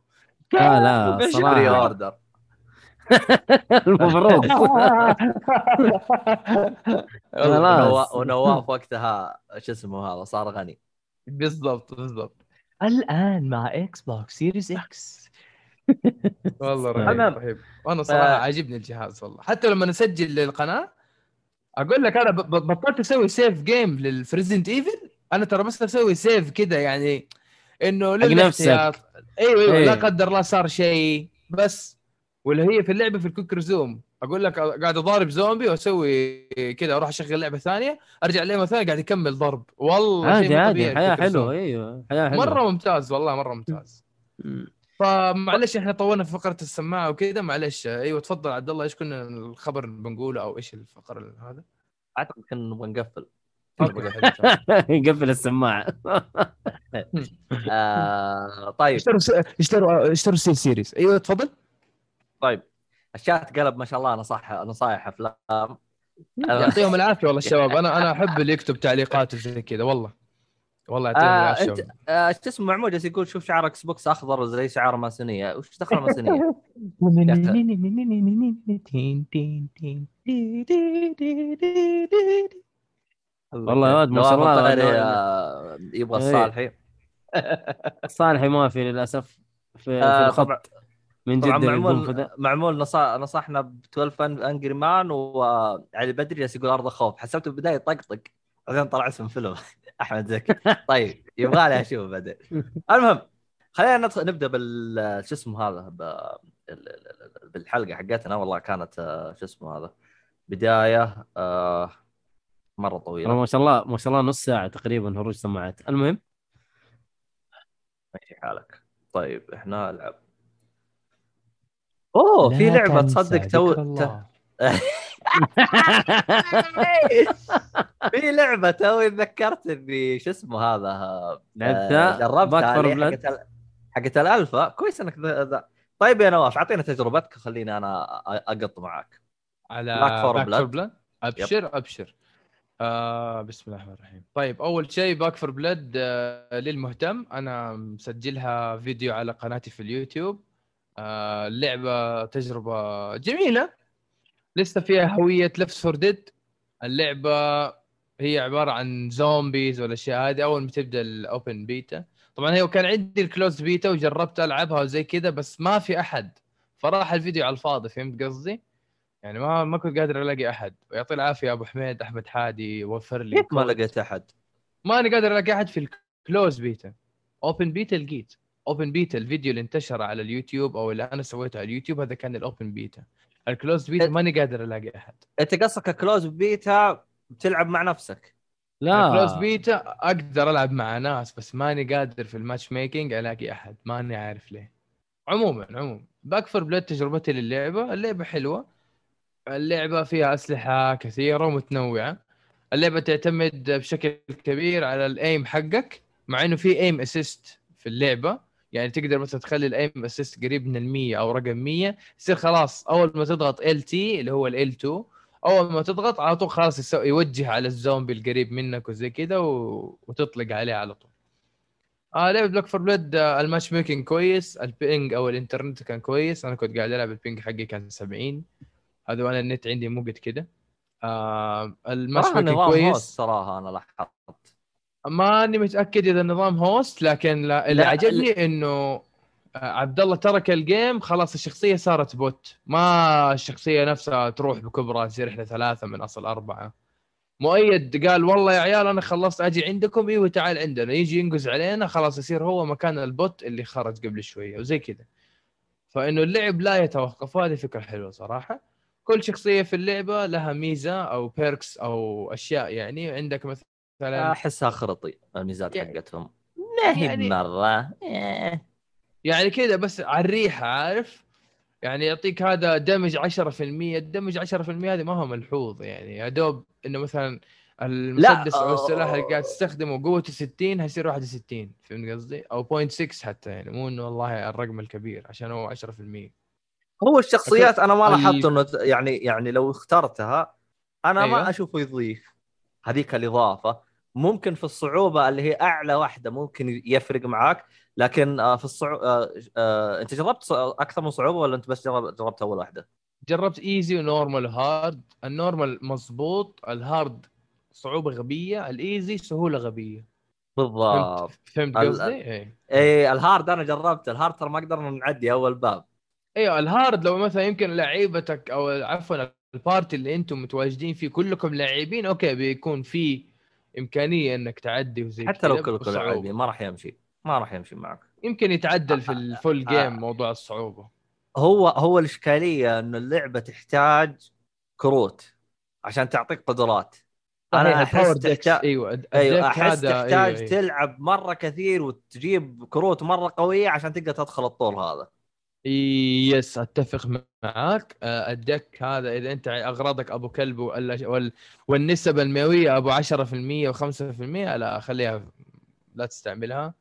لا 0.52 0.58
لا 1.20 1.30
صراحة. 1.32 1.66
order 1.68 2.14
المفروض. 3.86 4.46
ونواف. 8.14 8.68
وقتها 8.68 9.38
شو 9.58 9.72
اسمه 9.72 10.06
هذا 10.06 10.24
صار 10.24 10.48
غني. 10.48 10.78
بالضبط 11.26 11.94
بالضبط. 11.94 12.36
الآن 12.82 13.48
مع 13.48 13.66
Xbox 13.74 14.34
Series 14.34 14.72
X. 14.72 15.30
والله 16.60 16.90
رهيب. 16.90 17.20
رهيب. 17.20 17.58
وأنا 17.84 18.02
صراحة. 18.02 18.28
عاجبني 18.28 18.76
الجهاز 18.76 19.24
والله. 19.24 19.42
حتى 19.42 19.68
لما 19.68 19.86
نسجل 19.86 20.34
للقناة 20.34 20.88
أقول 21.78 22.02
لك 22.02 22.16
أنا 22.16 22.30
بطلت 22.30 23.00
أسوي 23.00 23.28
save 23.28 23.62
game 23.62 23.98
لل 23.98 24.12
Resident 24.12 24.68
Evil. 24.68 25.10
أنا 25.32 25.44
ترى 25.44 25.62
بس 25.62 25.82
أسوي 25.82 26.14
save 26.14 26.50
كذا 26.50 26.80
يعني 26.80 27.28
إنه 27.82 28.16
للاحتياط. 28.16 28.94
أيوه 29.38 29.62
أيوه 29.62 29.76
إيه. 29.76 29.84
لا 29.84 29.94
قدر 29.94 30.28
الله 30.28 30.42
صار 30.42 30.66
شيء. 30.66 31.28
بس 31.50 31.97
ولا 32.44 32.62
هي 32.64 32.82
في 32.82 32.92
اللعبة 32.92 33.18
في 33.18 33.26
ال 33.26 33.30
quick 33.30 33.52
resume 33.52 34.00
أقول 34.22 34.44
لك 34.44 34.58
قاعد 34.58 34.96
أضارب 34.96 35.28
زومبي 35.30 35.68
وأسوي 35.68 36.38
كذا 36.78 36.96
أروح 36.96 37.08
أشغل 37.08 37.40
لعبة 37.40 37.58
ثانية 37.58 37.98
أرجع 38.24 38.42
اللعبه 38.42 38.66
ثانية 38.66 38.86
قاعد 38.86 38.98
يكمل 38.98 39.38
ضرب. 39.38 39.62
والله 39.78 40.26
عادي 40.26 40.56
عادي. 40.56 40.94
حياة. 40.94 41.16
حلوة. 41.16 41.52
أيوه 41.52 42.04
حياة 42.10 42.30
حلوة. 42.30 42.46
مرة 42.46 42.70
ممتاز 42.70 43.12
والله 43.12 43.36
مرة 43.36 43.54
ممتاز. 43.54 44.04
مم. 44.44 44.66
فمعلش 44.98 45.76
إحنا 45.76 45.92
طولنا 45.92 46.24
في 46.24 46.32
فقرة 46.32 46.56
السماعة 46.62 47.10
وكذا. 47.10 47.40
معلش 47.40 47.86
أيوه 47.86 48.20
تفضل 48.20 48.50
عبد 48.50 48.70
الله. 48.70 48.84
إيش 48.84 48.94
كنا 48.94 49.22
الخبر 49.22 49.84
اللي 49.84 50.02
بنقوله 50.02 50.42
أو 50.42 50.56
إيش 50.56 50.74
الفقرة 50.74 51.34
هذا؟ 51.50 51.62
أعتقد 52.18 52.42
كنا 52.50 52.74
نبغى 52.74 52.88
نقفل. 52.88 53.26
okay، 53.80 54.10
حلو، 54.10 54.30
تمام. 54.30 55.02
قفل 55.08 55.30
السماعة. 55.30 55.86
آه 57.70 58.74
طيب. 58.78 58.94
اشتروا 58.94 59.18
س- 59.18 59.30
اشتروا 59.60 60.12
اشتروا 60.12 60.36
سي 60.36 60.54
Series. 60.54 60.94
أيوه 60.98 61.18
تفضل. 61.18 61.48
طيب 62.40 62.62
الشات 63.14 63.58
قلب 63.58 63.76
ما 63.76 63.84
شاء 63.84 63.98
الله 63.98 64.14
نصائح 64.14 64.52
نصائح 64.52 65.08
أفلام. 65.08 65.78
يعطيهم 66.36 66.94
العافية 66.94 67.26
والله 67.26 67.38
الشباب. 67.38 67.70
أنا 67.70 67.98
أنا 67.98 68.12
أحب 68.12 68.40
اللي 68.40 68.52
يكتب 68.52 68.76
تعليقات 68.76 69.34
وزي 69.34 69.62
كذا 69.62 69.84
والله. 69.84 70.12
والله 70.88 71.10
يعطيهم 71.10 71.28
آه 71.28 71.40
العافية 71.40 71.70
انت 71.72 71.80
آه 72.08 72.32
شو 72.32 72.38
اسمه 72.48 72.88
جالس 72.90 73.04
يقول 73.04 73.28
شوف 73.28 73.44
شعار 73.44 73.66
Xbox 73.66 74.08
أخضر 74.08 74.44
زي 74.44 74.68
شعار 74.68 74.96
ماسونية. 74.96 75.54
وش 75.56 75.78
دخل 75.78 75.96
ماسونية؟ 75.96 76.54
والله 83.52 83.90
يا 83.90 83.94
واد 83.94 84.08
ما 84.08 84.22
شاء 84.22 84.34
الله 84.34 84.72
آه، 84.72 85.78
يبغى 85.92 86.20
إيه. 86.20 86.26
الصالحي. 86.28 86.70
صالحي 88.06 88.48
ما 88.48 88.68
في 88.68 88.92
للأسف 88.92 89.38
في, 89.76 90.00
في 90.00 90.26
الخط. 90.26 90.70
من 91.28 91.40
جد 91.40 91.48
معمول 91.48 92.28
معمول 92.38 92.78
نصحنا 92.78 93.60
ب 93.60 93.80
12 93.92 94.50
انجري 94.50 94.74
مان 94.74 95.10
وعلي 95.10 96.12
بدري 96.12 96.40
جالس 96.40 96.56
يقول 96.56 96.70
أرض 96.70 96.88
خوف. 96.88 97.18
حسبته 97.18 97.50
بالبداية 97.50 97.74
يطقطق 97.74 98.18
بعدين 98.68 98.84
طلع 98.84 99.08
اسم 99.08 99.28
فيلم 99.28 99.54
أحمد 100.00 100.26
زكي. 100.26 100.54
طيب 100.88 101.28
يبغى 101.38 101.68
لي 101.68 101.80
أشوف 101.80 102.10
بعدين. 102.10 102.34
المهم 102.90 103.20
خلينا 103.72 103.96
ندخل 103.96 104.26
نبدأ 104.26 104.46
بال 104.46 105.24
شو 105.26 105.34
اسمه 105.34 105.62
هذا 105.68 105.94
بالحلقة 107.54 107.94
حقتنا. 107.94 108.36
والله 108.36 108.58
كانت 108.58 108.98
آه، 108.98 109.34
شو 109.34 109.44
اسمه 109.44 109.78
هذا 109.78 109.94
بداية 110.48 111.26
آه، 111.36 111.90
مرة 112.78 112.98
طويلة. 112.98 113.34
ما 113.34 113.46
شاء 113.46 113.60
الله 113.60 113.84
ما 113.84 113.98
شاء 113.98 114.12
الله 114.12 114.28
نص 114.28 114.44
ساعة 114.44 114.68
تقريبا 114.68 115.20
هروج 115.20 115.34
سماعات. 115.34 115.88
المهم؟ 115.88 116.20
ماشي 118.14 118.34
حالك. 118.42 118.82
طيب 119.12 119.50
إحنا 119.54 119.90
العب 119.90 120.27
أوه 122.16 122.56
في 122.58 122.70
لعبة 122.70 123.02
تصدق 123.02 123.46
تو 123.46 123.74
في 128.10 128.32
لعبة 128.32 128.70
توي 128.70 129.10
تذكرت 129.10 129.66
اني 129.66 130.18
شو 130.18 130.30
اسمه 130.30 130.60
هذا؟ 130.62 130.88
آه، 130.88 131.42
لعبتها 131.56 132.18
جربتها 132.18 132.80
اللي 132.80 133.10
Blood. 133.10 133.14
حقت 133.14 133.24
ال- 133.32 133.44
حقت 133.92 134.16
الألفا. 134.18 134.68
كويس 134.68 135.00
إنك 135.00 135.18
ذا-. 135.18 135.64
طيب 135.98 136.20
يا 136.20 136.30
نواف 136.30 136.58
أعطينا 136.58 136.82
تجربتك 136.82 137.34
خليني 137.34 137.76
أنا 137.76 138.04
أقط 138.26 138.78
معاك. 138.78 139.20
على 139.70 139.94
Back. 140.00 140.22
4 140.22 140.44
Blood 140.44 140.90
أبشر 141.22 141.76
أبشر. 141.76 142.14
آه 142.80 143.42
بسم 143.42 143.62
الله 143.66 143.76
الرحمن 143.76 143.94
الرحيم. 143.94 144.24
طيب 144.34 144.62
أول 144.62 144.92
شيء 144.92 145.14
Back 145.18 145.36
4 145.36 145.50
Blood 145.50 145.92
آه 145.96 146.60
للمهتم. 146.60 147.24
أنا 147.32 147.72
مسجلها 147.72 148.76
فيديو 148.76 149.14
على 149.14 149.32
قناتي 149.32 149.70
في 149.70 149.80
اليوتيوب. 149.82 150.36
آه 150.36 150.47
اللعبه 150.98 152.24
تجربة 152.24 153.16
جميلة. 153.16 153.78
لسه 154.56 154.80
فيها 154.80 155.06
هوية 155.06 155.52
Left 155.58 155.82
4 155.82 155.94
Dead 155.94 156.30
اللعبة 156.84 157.66
هي 158.20 158.38
عبارة 158.38 158.70
عن 158.70 159.10
zombies 159.10 159.80
والأشياء 159.80 160.30
هذه 160.30 160.44
أول 160.44 160.62
ما 160.62 160.70
تبدأ 160.70 161.00
ال 161.00 161.13
open 161.13 161.66
beta 161.66 162.04
طبعا 162.36 162.54
هي 162.54 162.66
كان 162.66 162.84
عندي 162.84 163.20
ال 163.20 163.27
close 163.27 163.62
beta 163.62 163.90
وجربت 163.90 164.40
ألعبها 164.40 164.80
وزي 164.80 165.04
كذا 165.04 165.30
بس 165.30 165.60
ما 165.60 165.78
في 165.78 166.00
أحد. 166.00 166.38
فراح 166.78 167.12
الفيديو 167.12 167.44
على 167.44 167.52
الفاضي 167.52 167.88
فهمت 167.88 168.22
قصدي؟ 168.22 168.62
يعني 169.22 169.38
ما 169.38 169.64
ما 169.64 169.78
كنت 169.78 169.98
قادر 169.98 170.22
ألاقي 170.22 170.50
أحد. 170.50 170.74
ويعطي 170.90 171.14
العافية 171.14 171.52
أبو 171.52 171.64
حميد 171.64 172.02
أحمد 172.02 172.26
حادي 172.26 172.84
وفر 172.84 173.22
لي 173.22 173.36
كيف 173.36 173.52
ما. 173.52 173.60
لقيت 173.60 173.98
أحد؟ 173.98 174.22
ماني 174.84 175.08
قادر 175.08 175.38
ألاقي 175.38 175.52
أحد 175.52 175.68
في 175.68 175.88
ال 176.26 176.32
close 176.32 176.60
beta 176.60 176.92
open 177.44 177.72
beta 177.72 177.96
لقيت. 177.96 178.34
open 178.68 178.92
beta 178.92 179.18
الفيديو 179.18 179.50
اللي 179.50 179.60
انتشر 179.60 180.02
على 180.02 180.22
اليوتيوب 180.22 180.76
أو 180.76 180.90
اللي 180.90 181.02
أنا 181.02 181.22
سويته 181.22 181.58
على 181.58 181.64
اليوتيوب 181.66 182.00
هذا 182.00 182.14
كان 182.14 182.36
ال 182.36 182.43
open 182.43 182.72
beta 182.72 183.02
ال 183.48 183.55
close 183.55 183.90
beta. 183.90 184.08
ماني 184.08 184.30
قادر 184.38 184.64
ألاقي 184.64 184.92
أحد. 184.96 185.14
أنت 185.40 185.62
قصدك 185.62 185.96
close 185.96 186.26
beta 186.26 187.04
بتلعب 187.30 187.68
مع 187.68 187.82
نفسك؟ 187.82 188.34
لا. 188.80 189.10
closed 189.10 189.32
beta 189.34 189.74
أقدر 189.86 190.50
ألعب 190.50 190.72
مع 190.72 190.98
ناس 190.98 191.32
بس 191.32 191.54
ماني 191.54 191.94
قادر 191.94 192.24
في 192.24 192.36
ال 192.36 192.72
matchmaking 192.72 193.12
ألاقي 193.12 193.52
أحد. 193.52 193.76
ماني 193.84 194.16
عارف 194.16 194.52
ليه. 194.52 194.72
عموما 195.28 195.66
عموما. 195.70 196.00
Back 196.24 196.46
4 196.46 196.64
Blood 196.64 196.82
تجربتي 196.82 197.32
للعبة. 197.32 197.92
اللعبة 197.92 198.24
حلوة. 198.24 198.66
اللعبة 199.48 200.02
فيها 200.02 200.34
أسلحة 200.34 200.94
كثيرة 200.94 201.46
ومتنوعة. 201.46 202.16
اللعبة 202.72 203.00
تعتمد 203.00 203.70
بشكل 203.70 204.18
كبير 204.44 204.84
على 204.84 205.06
ال 205.06 205.16
aim 205.16 205.46
حقك 205.46 206.02
مع 206.28 206.44
إنه 206.44 206.56
في 206.56 206.80
aim 206.80 207.00
assist 207.00 207.58
في 207.78 207.88
اللعبة. 207.88 208.47
يعني 208.72 208.90
تقدر 208.90 209.18
مثلا 209.18 209.40
تخلي 209.40 209.66
ال 209.66 209.76
aim 209.76 210.04
assist 210.04 210.44
قريب 210.44 210.66
من 210.66 210.74
ال100 211.14 211.18
أو 211.18 211.32
رقم 211.32 211.56
100 211.56 211.96
يصير 212.20 212.36
خلاص 212.36 212.86
أول 212.86 213.12
ما 213.14 213.24
تضغط 213.24 213.60
ال 213.60 213.82
T 213.82 214.20
اللي 214.20 214.32
هو 214.32 214.46
ال 214.46 214.56
2 214.56 215.04
أول 215.46 215.72
ما 215.72 215.82
تضغط 215.82 216.20
على 216.20 216.36
طول 216.36 216.50
خلاص 216.50 216.94
يوجه 216.94 217.50
على 217.50 217.68
الزومبي 217.68 218.12
القريب 218.12 218.52
منك 218.52 218.88
وزي 218.88 219.10
كذا 219.10 219.38
و... 219.38 219.98
وتطلق 220.08 220.52
عليه 220.56 220.74
على 220.74 220.94
طول. 220.94 221.10
آه 222.14 222.32
لعبه 222.32 222.46
Back 222.46 222.66
4 222.66 222.82
Blood 222.82 223.14
آه 223.14 223.40
ال 223.40 223.72
matchmaking 223.72 224.04
كويس 224.04 224.56
ال 224.56 224.68
ping 224.68 225.14
أو 225.14 225.28
الانترنت 225.28 225.82
كان 225.82 226.00
كويس. 226.00 226.44
أنا 226.44 226.54
كنت 226.54 226.76
قاعد 226.76 226.92
ألعب 226.92 227.10
ال 227.10 227.16
ping 227.16 227.40
حقي 227.40 227.66
كان 227.66 227.90
70 227.90 228.44
هذا 229.08 229.24
وأنا 229.24 229.40
النت 229.40 229.66
عندي 229.66 229.88
مو 229.88 230.00
قد 230.00 230.10
كده. 230.10 230.48
آه 231.04 231.76
ال 231.88 232.28
matchmaking 232.28 232.54
كويس. 232.54 232.96
صراحة 232.96 233.58
أنا 233.58 233.68
لاحظت. 233.68 234.57
ماني 235.06 235.58
متأكد 235.58 236.06
إذا 236.06 236.20
النظام 236.20 236.56
host 236.56 237.02
لكن 237.02 237.42
لا 237.42 237.70
اللي 237.70 237.82
لا، 237.82 237.88
عجبني 237.88 238.44
إنه 238.44 238.66
آه، 238.66 239.02
عبد 239.56 240.00
الله 240.00 240.16
ترك 240.16 240.50
ال 240.50 240.60
game 240.60 241.00
خلاص 241.00 241.34
الشخصية 241.34 241.76
صارت 241.76 242.16
bot 242.16 242.56
ما 242.66 243.32
الشخصية 243.32 243.84
نفسها 243.84 244.30
تروح 244.30 244.58
بكبرى 244.58 245.08
تصير 245.08 245.28
إحنا 245.28 245.44
ثلاثة 245.44 245.86
من 245.86 246.00
أصل 246.00 246.26
أربعة. 246.26 246.74
مؤيد 247.40 248.06
قال 248.08 248.24
والله 248.24 248.52
يا 248.54 248.60
عيال 248.60 248.86
أنا 248.86 249.00
خلصت 249.00 249.40
أجي 249.40 249.64
عندكم 249.64 250.08
إيوه 250.08 250.28
تعال 250.28 250.58
عندنا. 250.58 250.92
يجي 250.92 251.18
ينقز 251.18 251.48
علينا 251.48 251.86
خلاص 251.86 252.18
يصير 252.18 252.44
هو 252.44 252.64
مكان 252.66 252.98
ال 252.98 253.09
bot 253.09 253.42
اللي 253.42 253.64
خرج 253.64 254.06
قبل 254.06 254.22
شوية 254.22 254.58
وزي 254.58 254.78
كذا. 254.78 255.04
فإنه 255.88 256.22
اللعب 256.22 256.60
لا 256.60 256.76
يتوقف 256.76 257.36
هذه 257.36 257.54
فكرة 257.54 257.80
حلوة 257.80 258.10
صراحة. 258.10 258.60
كل 259.04 259.24
شخصية 259.24 259.62
في 259.62 259.76
اللعبة 259.76 260.26
لها 260.26 260.52
ميزة 260.52 261.02
أو 261.02 261.28
perks 261.28 261.76
أو 261.78 262.32
أشياء 262.32 262.72
يعني. 262.74 263.10
عندك 263.10 263.46
مثلا 263.46 263.67
احسها 264.02 264.70
خرطي 264.70 265.14
الميزات 265.36 265.76
يعني- 265.76 265.94
حقتهم. 265.94 266.30
ما 266.84 266.96
هي 266.98 267.04
يعني- 267.04 267.28
مرة. 267.28 267.90
يعني 269.24 269.50
كذا 269.50 269.76
بس 269.76 270.00
على 270.00 270.24
الريحه 270.24 270.66
عارف؟ 270.66 271.24
يعني 271.82 272.04
يعطيك 272.06 272.42
هذا 272.42 272.76
damage 272.78 273.16
10% 273.16 273.96
ال 273.98 274.04
damage 274.04 274.38
10% 274.38 274.94
هذه 274.94 275.02
ما 275.02 275.12
هو 275.12 275.26
ملحوظ 275.26 275.82
يعني. 275.82 276.16
يا 276.16 276.28
دوب 276.28 276.64
إنه 276.86 276.98
مثلا 276.98 277.40
المسدس 277.82 278.54
أو 278.54 278.74
السلاح 278.74 279.10
اللي 279.10 279.22
قاعد 279.30 279.42
تستخدمه 279.42 280.02
قوته 280.04 280.32
60 280.32 280.80
هيصير 280.80 281.06
61 281.06 281.72
فهمت 281.82 282.10
قصدي؟ 282.12 282.40
أو 282.40 282.64
0.6 282.64 283.22
حتى 283.22 283.50
يعني. 283.50 283.70
مو 283.70 283.88
إنه 283.88 284.04
والله 284.04 284.48
الرقم 284.48 284.80
الكبير 284.80 285.22
عشان 285.28 285.50
هو 285.52 285.68
10% 285.68 286.32
هو 287.08 287.18
الشخصيات 287.18 287.78
أنا 287.78 287.94
ما 287.94 288.04
لاحظت 288.08 288.44
إنه 288.44 288.62
ت- 288.62 288.74
يعني 288.82 289.16
يعني 289.16 289.50
لو 289.50 289.70
اخترتها 289.70 290.54
أنا 291.04 291.26
ما 291.26 291.36
أيوة. 291.36 291.50
أشوفه 291.50 291.80
يضيف. 291.80 292.34
هذيك 292.84 293.14
الإضافة. 293.14 293.80
ممكن 294.14 294.54
في 294.54 294.64
الصعوبة 294.64 295.28
اللي 295.28 295.42
هي 295.42 295.58
أعلى 295.62 295.94
واحدة 295.94 296.30
ممكن 296.30 296.82
يفرق 296.86 297.26
معاك 297.26 297.64
لكن 297.96 298.40
آه، 298.40 298.56
في 298.56 298.64
الصعوبه 298.64 299.06
آه، 299.06 299.30
آه، 299.56 300.02
أنت 300.02 300.14
جربت 300.14 300.46
أكثر 300.52 301.02
من 301.02 301.10
صعوبة 301.10 301.38
ولا 301.38 301.56
أنت 301.56 301.68
بس 301.68 301.84
جرب- 301.84 302.16
جربت 302.16 302.42
أول 302.42 302.58
واحدة؟ 302.58 302.88
جربت 303.28 303.58
easy 303.58 303.98
و 303.98 304.05
normal 304.05 304.46
و 304.46 304.57
hard 304.57 305.02
ال 305.24 305.32
normal 305.32 305.78
مظبوط 305.82 306.60
ال 306.68 306.80
hard 306.80 307.26
صعوبة 307.72 308.10
غبية 308.10 308.70
ال 308.70 308.80
easy 308.80 309.18
سهولة 309.18 309.58
غبية. 309.58 310.04
بالضبط. 310.56 311.30
فهمت 311.44 311.76
قصدي؟ 311.76 312.14
إيه. 312.14 312.58
إيه 312.72 313.12
ال 313.12 313.20
hard 313.20 313.50
أنا 313.50 313.62
جربت 313.62 314.08
ال 314.08 314.14
hard 314.14 314.36
ترى 314.36 314.48
ما 314.50 314.60
قدرنا 314.60 314.90
نعدي 314.90 315.32
أول 315.32 315.54
باب. 315.54 315.84
إيوه 316.36 316.58
ال 316.58 316.67
hard 316.67 317.04
لو 317.04 317.18
مثلا 317.18 317.42
يمكن 317.42 317.70
لعيبتك 317.70 318.50
أو 318.50 318.68
عفوا 318.68 319.16
ال 319.54 319.61
party 319.61 319.96
اللي 319.96 320.14
أنتم 320.14 320.42
متواجدين 320.42 320.94
فيه 320.94 321.08
كلكم 321.08 321.54
لاعبين 321.54 322.06
okay 322.06 322.34
بيكون 322.34 322.82
في 322.82 323.26
إمكانية 323.78 324.34
إنك 324.34 324.60
تعدي 324.60 325.04
وزي 325.04 325.26
حتى 325.26 325.46
لو 325.46 325.62
كلكم. 325.62 325.90
لاعبين 325.90 326.32
ما 326.32 326.46
راح 326.46 326.62
يمشي 326.62 326.98
ما 327.24 327.38
راح 327.38 327.52
يمشي 327.52 327.74
معك 327.74 328.00
يمكن 328.24 328.52
يتعدل 328.52 329.00
في 329.00 329.12
ال 329.12 329.23
full 329.23 329.68
آه. 329.68 329.88
game 329.88 330.00
موضوع 330.00 330.30
الصعوبة 330.30 330.88
هو 331.36 331.68
هو 331.68 331.98
الإشكالية 331.98 332.78
إنه 332.78 332.98
اللعبة 332.98 333.40
تحتاج 333.40 334.30
كروت 334.76 335.34
عشان 335.84 336.08
تعطيك 336.08 336.42
قدرات 336.46 336.96
أنا 337.54 337.82
أحس 337.82 338.18
تحتاج 338.18 338.60
أيوه 338.64 339.02
أيوه 339.14 339.46
أحس 339.46 339.60
هذا 339.60 339.90
تحتاج 339.90 340.12
أيوة 340.12 340.38
أيوة. 340.38 340.48
تلعب 340.48 341.00
مرة 341.00 341.34
كثير 341.34 341.82
وتجيب 341.82 342.64
كروت 342.70 343.02
مرة 343.02 343.34
قوية 343.36 343.68
عشان 343.68 343.92
تقدر 343.92 344.12
تدخل 344.12 344.44
الطور 344.44 344.80
هذا 344.80 345.08
yes 345.64 346.58
أتفق 346.58 347.06
معاك. 347.42 347.96
آه، 348.02 348.32
ال 348.32 348.42
deck 348.42 348.82
هذا 348.82 349.12
إذا 349.16 349.32
أنت 349.32 349.48
أغراضك 349.48 350.10
أبو 350.10 350.28
كلب 350.28 350.58
وال... 350.58 351.06
وال... 351.06 351.32
والنسب 351.68 352.18
المئوية 352.18 352.76
أبو 352.76 352.90
10% 352.90 353.72
و5% 353.72 354.20
لا 354.22 354.80
خليها 354.80 355.24
لا 355.94 356.06
تستعملها. 356.06 356.74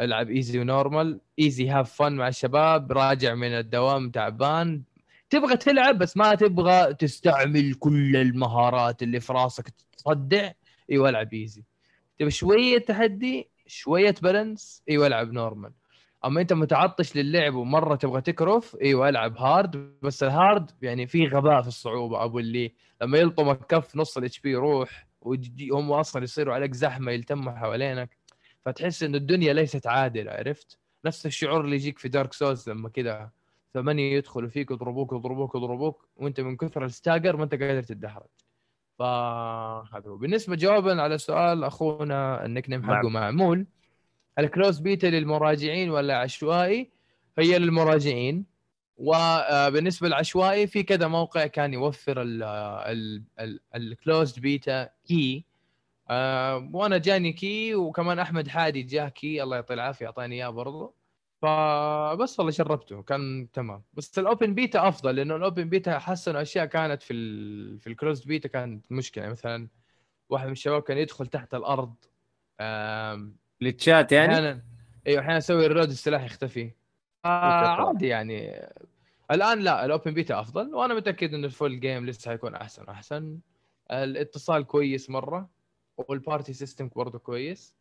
العب 0.00 0.30
easy 0.30 0.58
و 0.58 0.66
normal. 0.66 1.20
easy 1.38 1.68
have 1.68 1.94
fun 1.94 2.12
مع 2.12 2.28
الشباب. 2.28 2.92
راجع 2.92 3.34
من 3.34 3.52
الدوام 3.52 4.10
تعبان. 4.10 4.82
تبغى 5.30 5.56
تلعب 5.56 5.98
بس 5.98 6.16
ما 6.16 6.34
تبغى 6.34 6.94
تستعمل 6.94 7.74
كل 7.74 8.16
المهارات 8.16 9.02
اللي 9.02 9.20
في 9.20 9.32
راسك 9.32 9.68
تصدع. 9.96 10.52
إيوه 10.90 11.08
العب 11.08 11.34
easy 11.34 11.64
تبغى 12.18 12.30
شوية 12.30 12.78
تحدي 12.78 13.48
شوية 13.66 14.14
balance 14.22 14.82
إيوه 14.88 15.06
العب 15.06 15.32
normal 15.32 15.72
أما 16.24 16.40
أنت 16.40 16.52
متعطش 16.52 17.16
للعب 17.16 17.54
ومرة 17.54 17.94
تبغى 17.94 18.20
تكرف 18.20 18.76
إيوه 18.82 19.08
ألعب 19.08 19.36
hard 19.38 19.94
بس 20.02 20.22
ال 20.22 20.32
hard 20.32 20.70
يعني 20.82 21.06
في 21.06 21.26
غباء 21.26 21.62
في 21.62 21.68
الصعوبة 21.68 22.24
أبو 22.24 22.38
اللي 22.38 22.72
لما 23.02 23.18
يلطمك 23.18 23.66
كف 23.66 23.96
نص 23.96 24.16
ال 24.18 24.40
HP 24.40 24.50
يروح 24.50 25.06
وهم 25.20 25.92
أصلا 25.92 26.22
يصيروا 26.24 26.54
عليك 26.54 26.74
زحمة 26.74 27.12
يلتموا 27.12 27.52
حوالينك 27.52 28.16
فتحس 28.64 29.02
إن 29.02 29.14
الدنيا 29.14 29.52
ليست 29.52 29.86
عادلة 29.86 30.32
عرفت؟ 30.32 30.78
نفس 31.04 31.26
الشعور 31.26 31.60
اللي 31.60 31.76
يجيك 31.76 31.98
في 31.98 32.08
Dark 32.08 32.32
Souls 32.32 32.70
لما 32.70 32.88
كذا 32.88 33.30
ثمانية 33.74 34.16
يدخلوا 34.16 34.48
فيك 34.48 34.70
يضربوك 34.70 35.12
يضربوك 35.12 35.54
يضربوك 35.54 36.08
وأنت 36.16 36.40
من 36.40 36.56
كثر 36.56 36.84
ال 36.84 36.90
stagger 36.90 37.36
ما 37.36 37.44
أنت 37.44 37.54
قادر 37.54 37.82
تتدحرج 37.82 38.28
فهذا 38.98 40.08
هو 40.10 40.16
بالنسبة 40.16 40.56
جوابا 40.56 41.02
على 41.02 41.18
سؤال 41.18 41.64
أخونا 41.64 42.44
ال 42.44 42.70
nickname 42.70 42.82
حقه. 42.82 43.08
معمول 43.08 43.66
ال 44.38 44.44
closed 44.44 44.78
beta 44.78 45.06
للمراجعين 45.06 45.90
ولا 45.90 46.16
عشوائي 46.18 46.90
هي 47.38 47.58
للمراجعين. 47.58 48.52
وبالنسبه 48.96 50.08
للعشوائي 50.08 50.66
في 50.66 50.82
كذا 50.82 51.08
موقع 51.08 51.46
كان 51.46 51.74
يوفر 51.74 52.22
ال 53.74 53.83
closed 53.83 54.40
beta 54.40 54.88
key 55.06 55.44
آه 56.10 56.70
وأنا 56.72 56.98
جاني 56.98 57.32
key 57.32 57.74
وكمان 57.74 58.18
أحمد 58.18 58.48
حادي 58.48 58.82
جاه 58.82 59.08
key 59.08 59.42
الله 59.42 59.56
يعطيه 59.56 59.74
العافية 59.74 60.06
أعطاني 60.06 60.34
إياه 60.34 60.48
برضه 60.50 60.94
فبس 61.42 62.38
والله 62.40 62.52
جربته 62.52 63.02
كان 63.02 63.48
تمام. 63.52 63.82
بس 63.94 64.18
ال 64.18 64.25
open 64.25 64.54
beta 64.54 64.88
أفضل 64.88 65.16
لأنه 65.16 65.36
ال 65.36 65.42
open 65.42 65.68
beta 65.68 65.98
حسنوا 65.98 66.42
أشياء 66.42 66.66
كانت 66.66 67.02
في 67.02 67.14
في 67.78 67.86
ال 67.86 67.92
closed 67.92 68.26
beta 68.26 68.48
كانت 68.48 68.92
مشكلة. 68.92 69.28
مثلا 69.28 69.68
واحد 70.28 70.46
من 70.46 70.52
الشباب 70.52 70.82
كان 70.82 70.98
يدخل 70.98 71.26
تحت 71.26 71.54
الأرض 71.54 71.94
glitchات 73.62 74.12
يعني؟ 74.12 74.32
أحيانا. 74.32 74.62
أيوه 75.06 75.20
أحيانا 75.20 75.38
أسوي 75.38 75.66
reload 75.66 75.88
السلاح 75.88 76.24
يختفي. 76.24 76.70
آه 77.24 77.28
عادي 77.28 78.06
يعني. 78.06 78.68
الآن 79.30 79.58
لا 79.58 79.84
ال 79.84 79.90
open 79.90 80.14
beta 80.14 80.40
أفضل 80.40 80.74
وأنا 80.74 80.94
متأكد 80.94 81.34
انه 81.34 81.46
ال 81.46 81.53
full 81.53 81.80
game 81.80 82.06
لسه 82.06 82.30
حيكون 82.30 82.54
أحسن 82.54 82.82
وأحسن. 82.88 83.38
الاتصال 83.90 84.66
كويس 84.66 85.10
مرة 85.10 85.50
وال 85.98 86.13
party 86.13 86.52
system 86.52 86.90
برضه 86.96 87.18
كويس. 87.18 87.76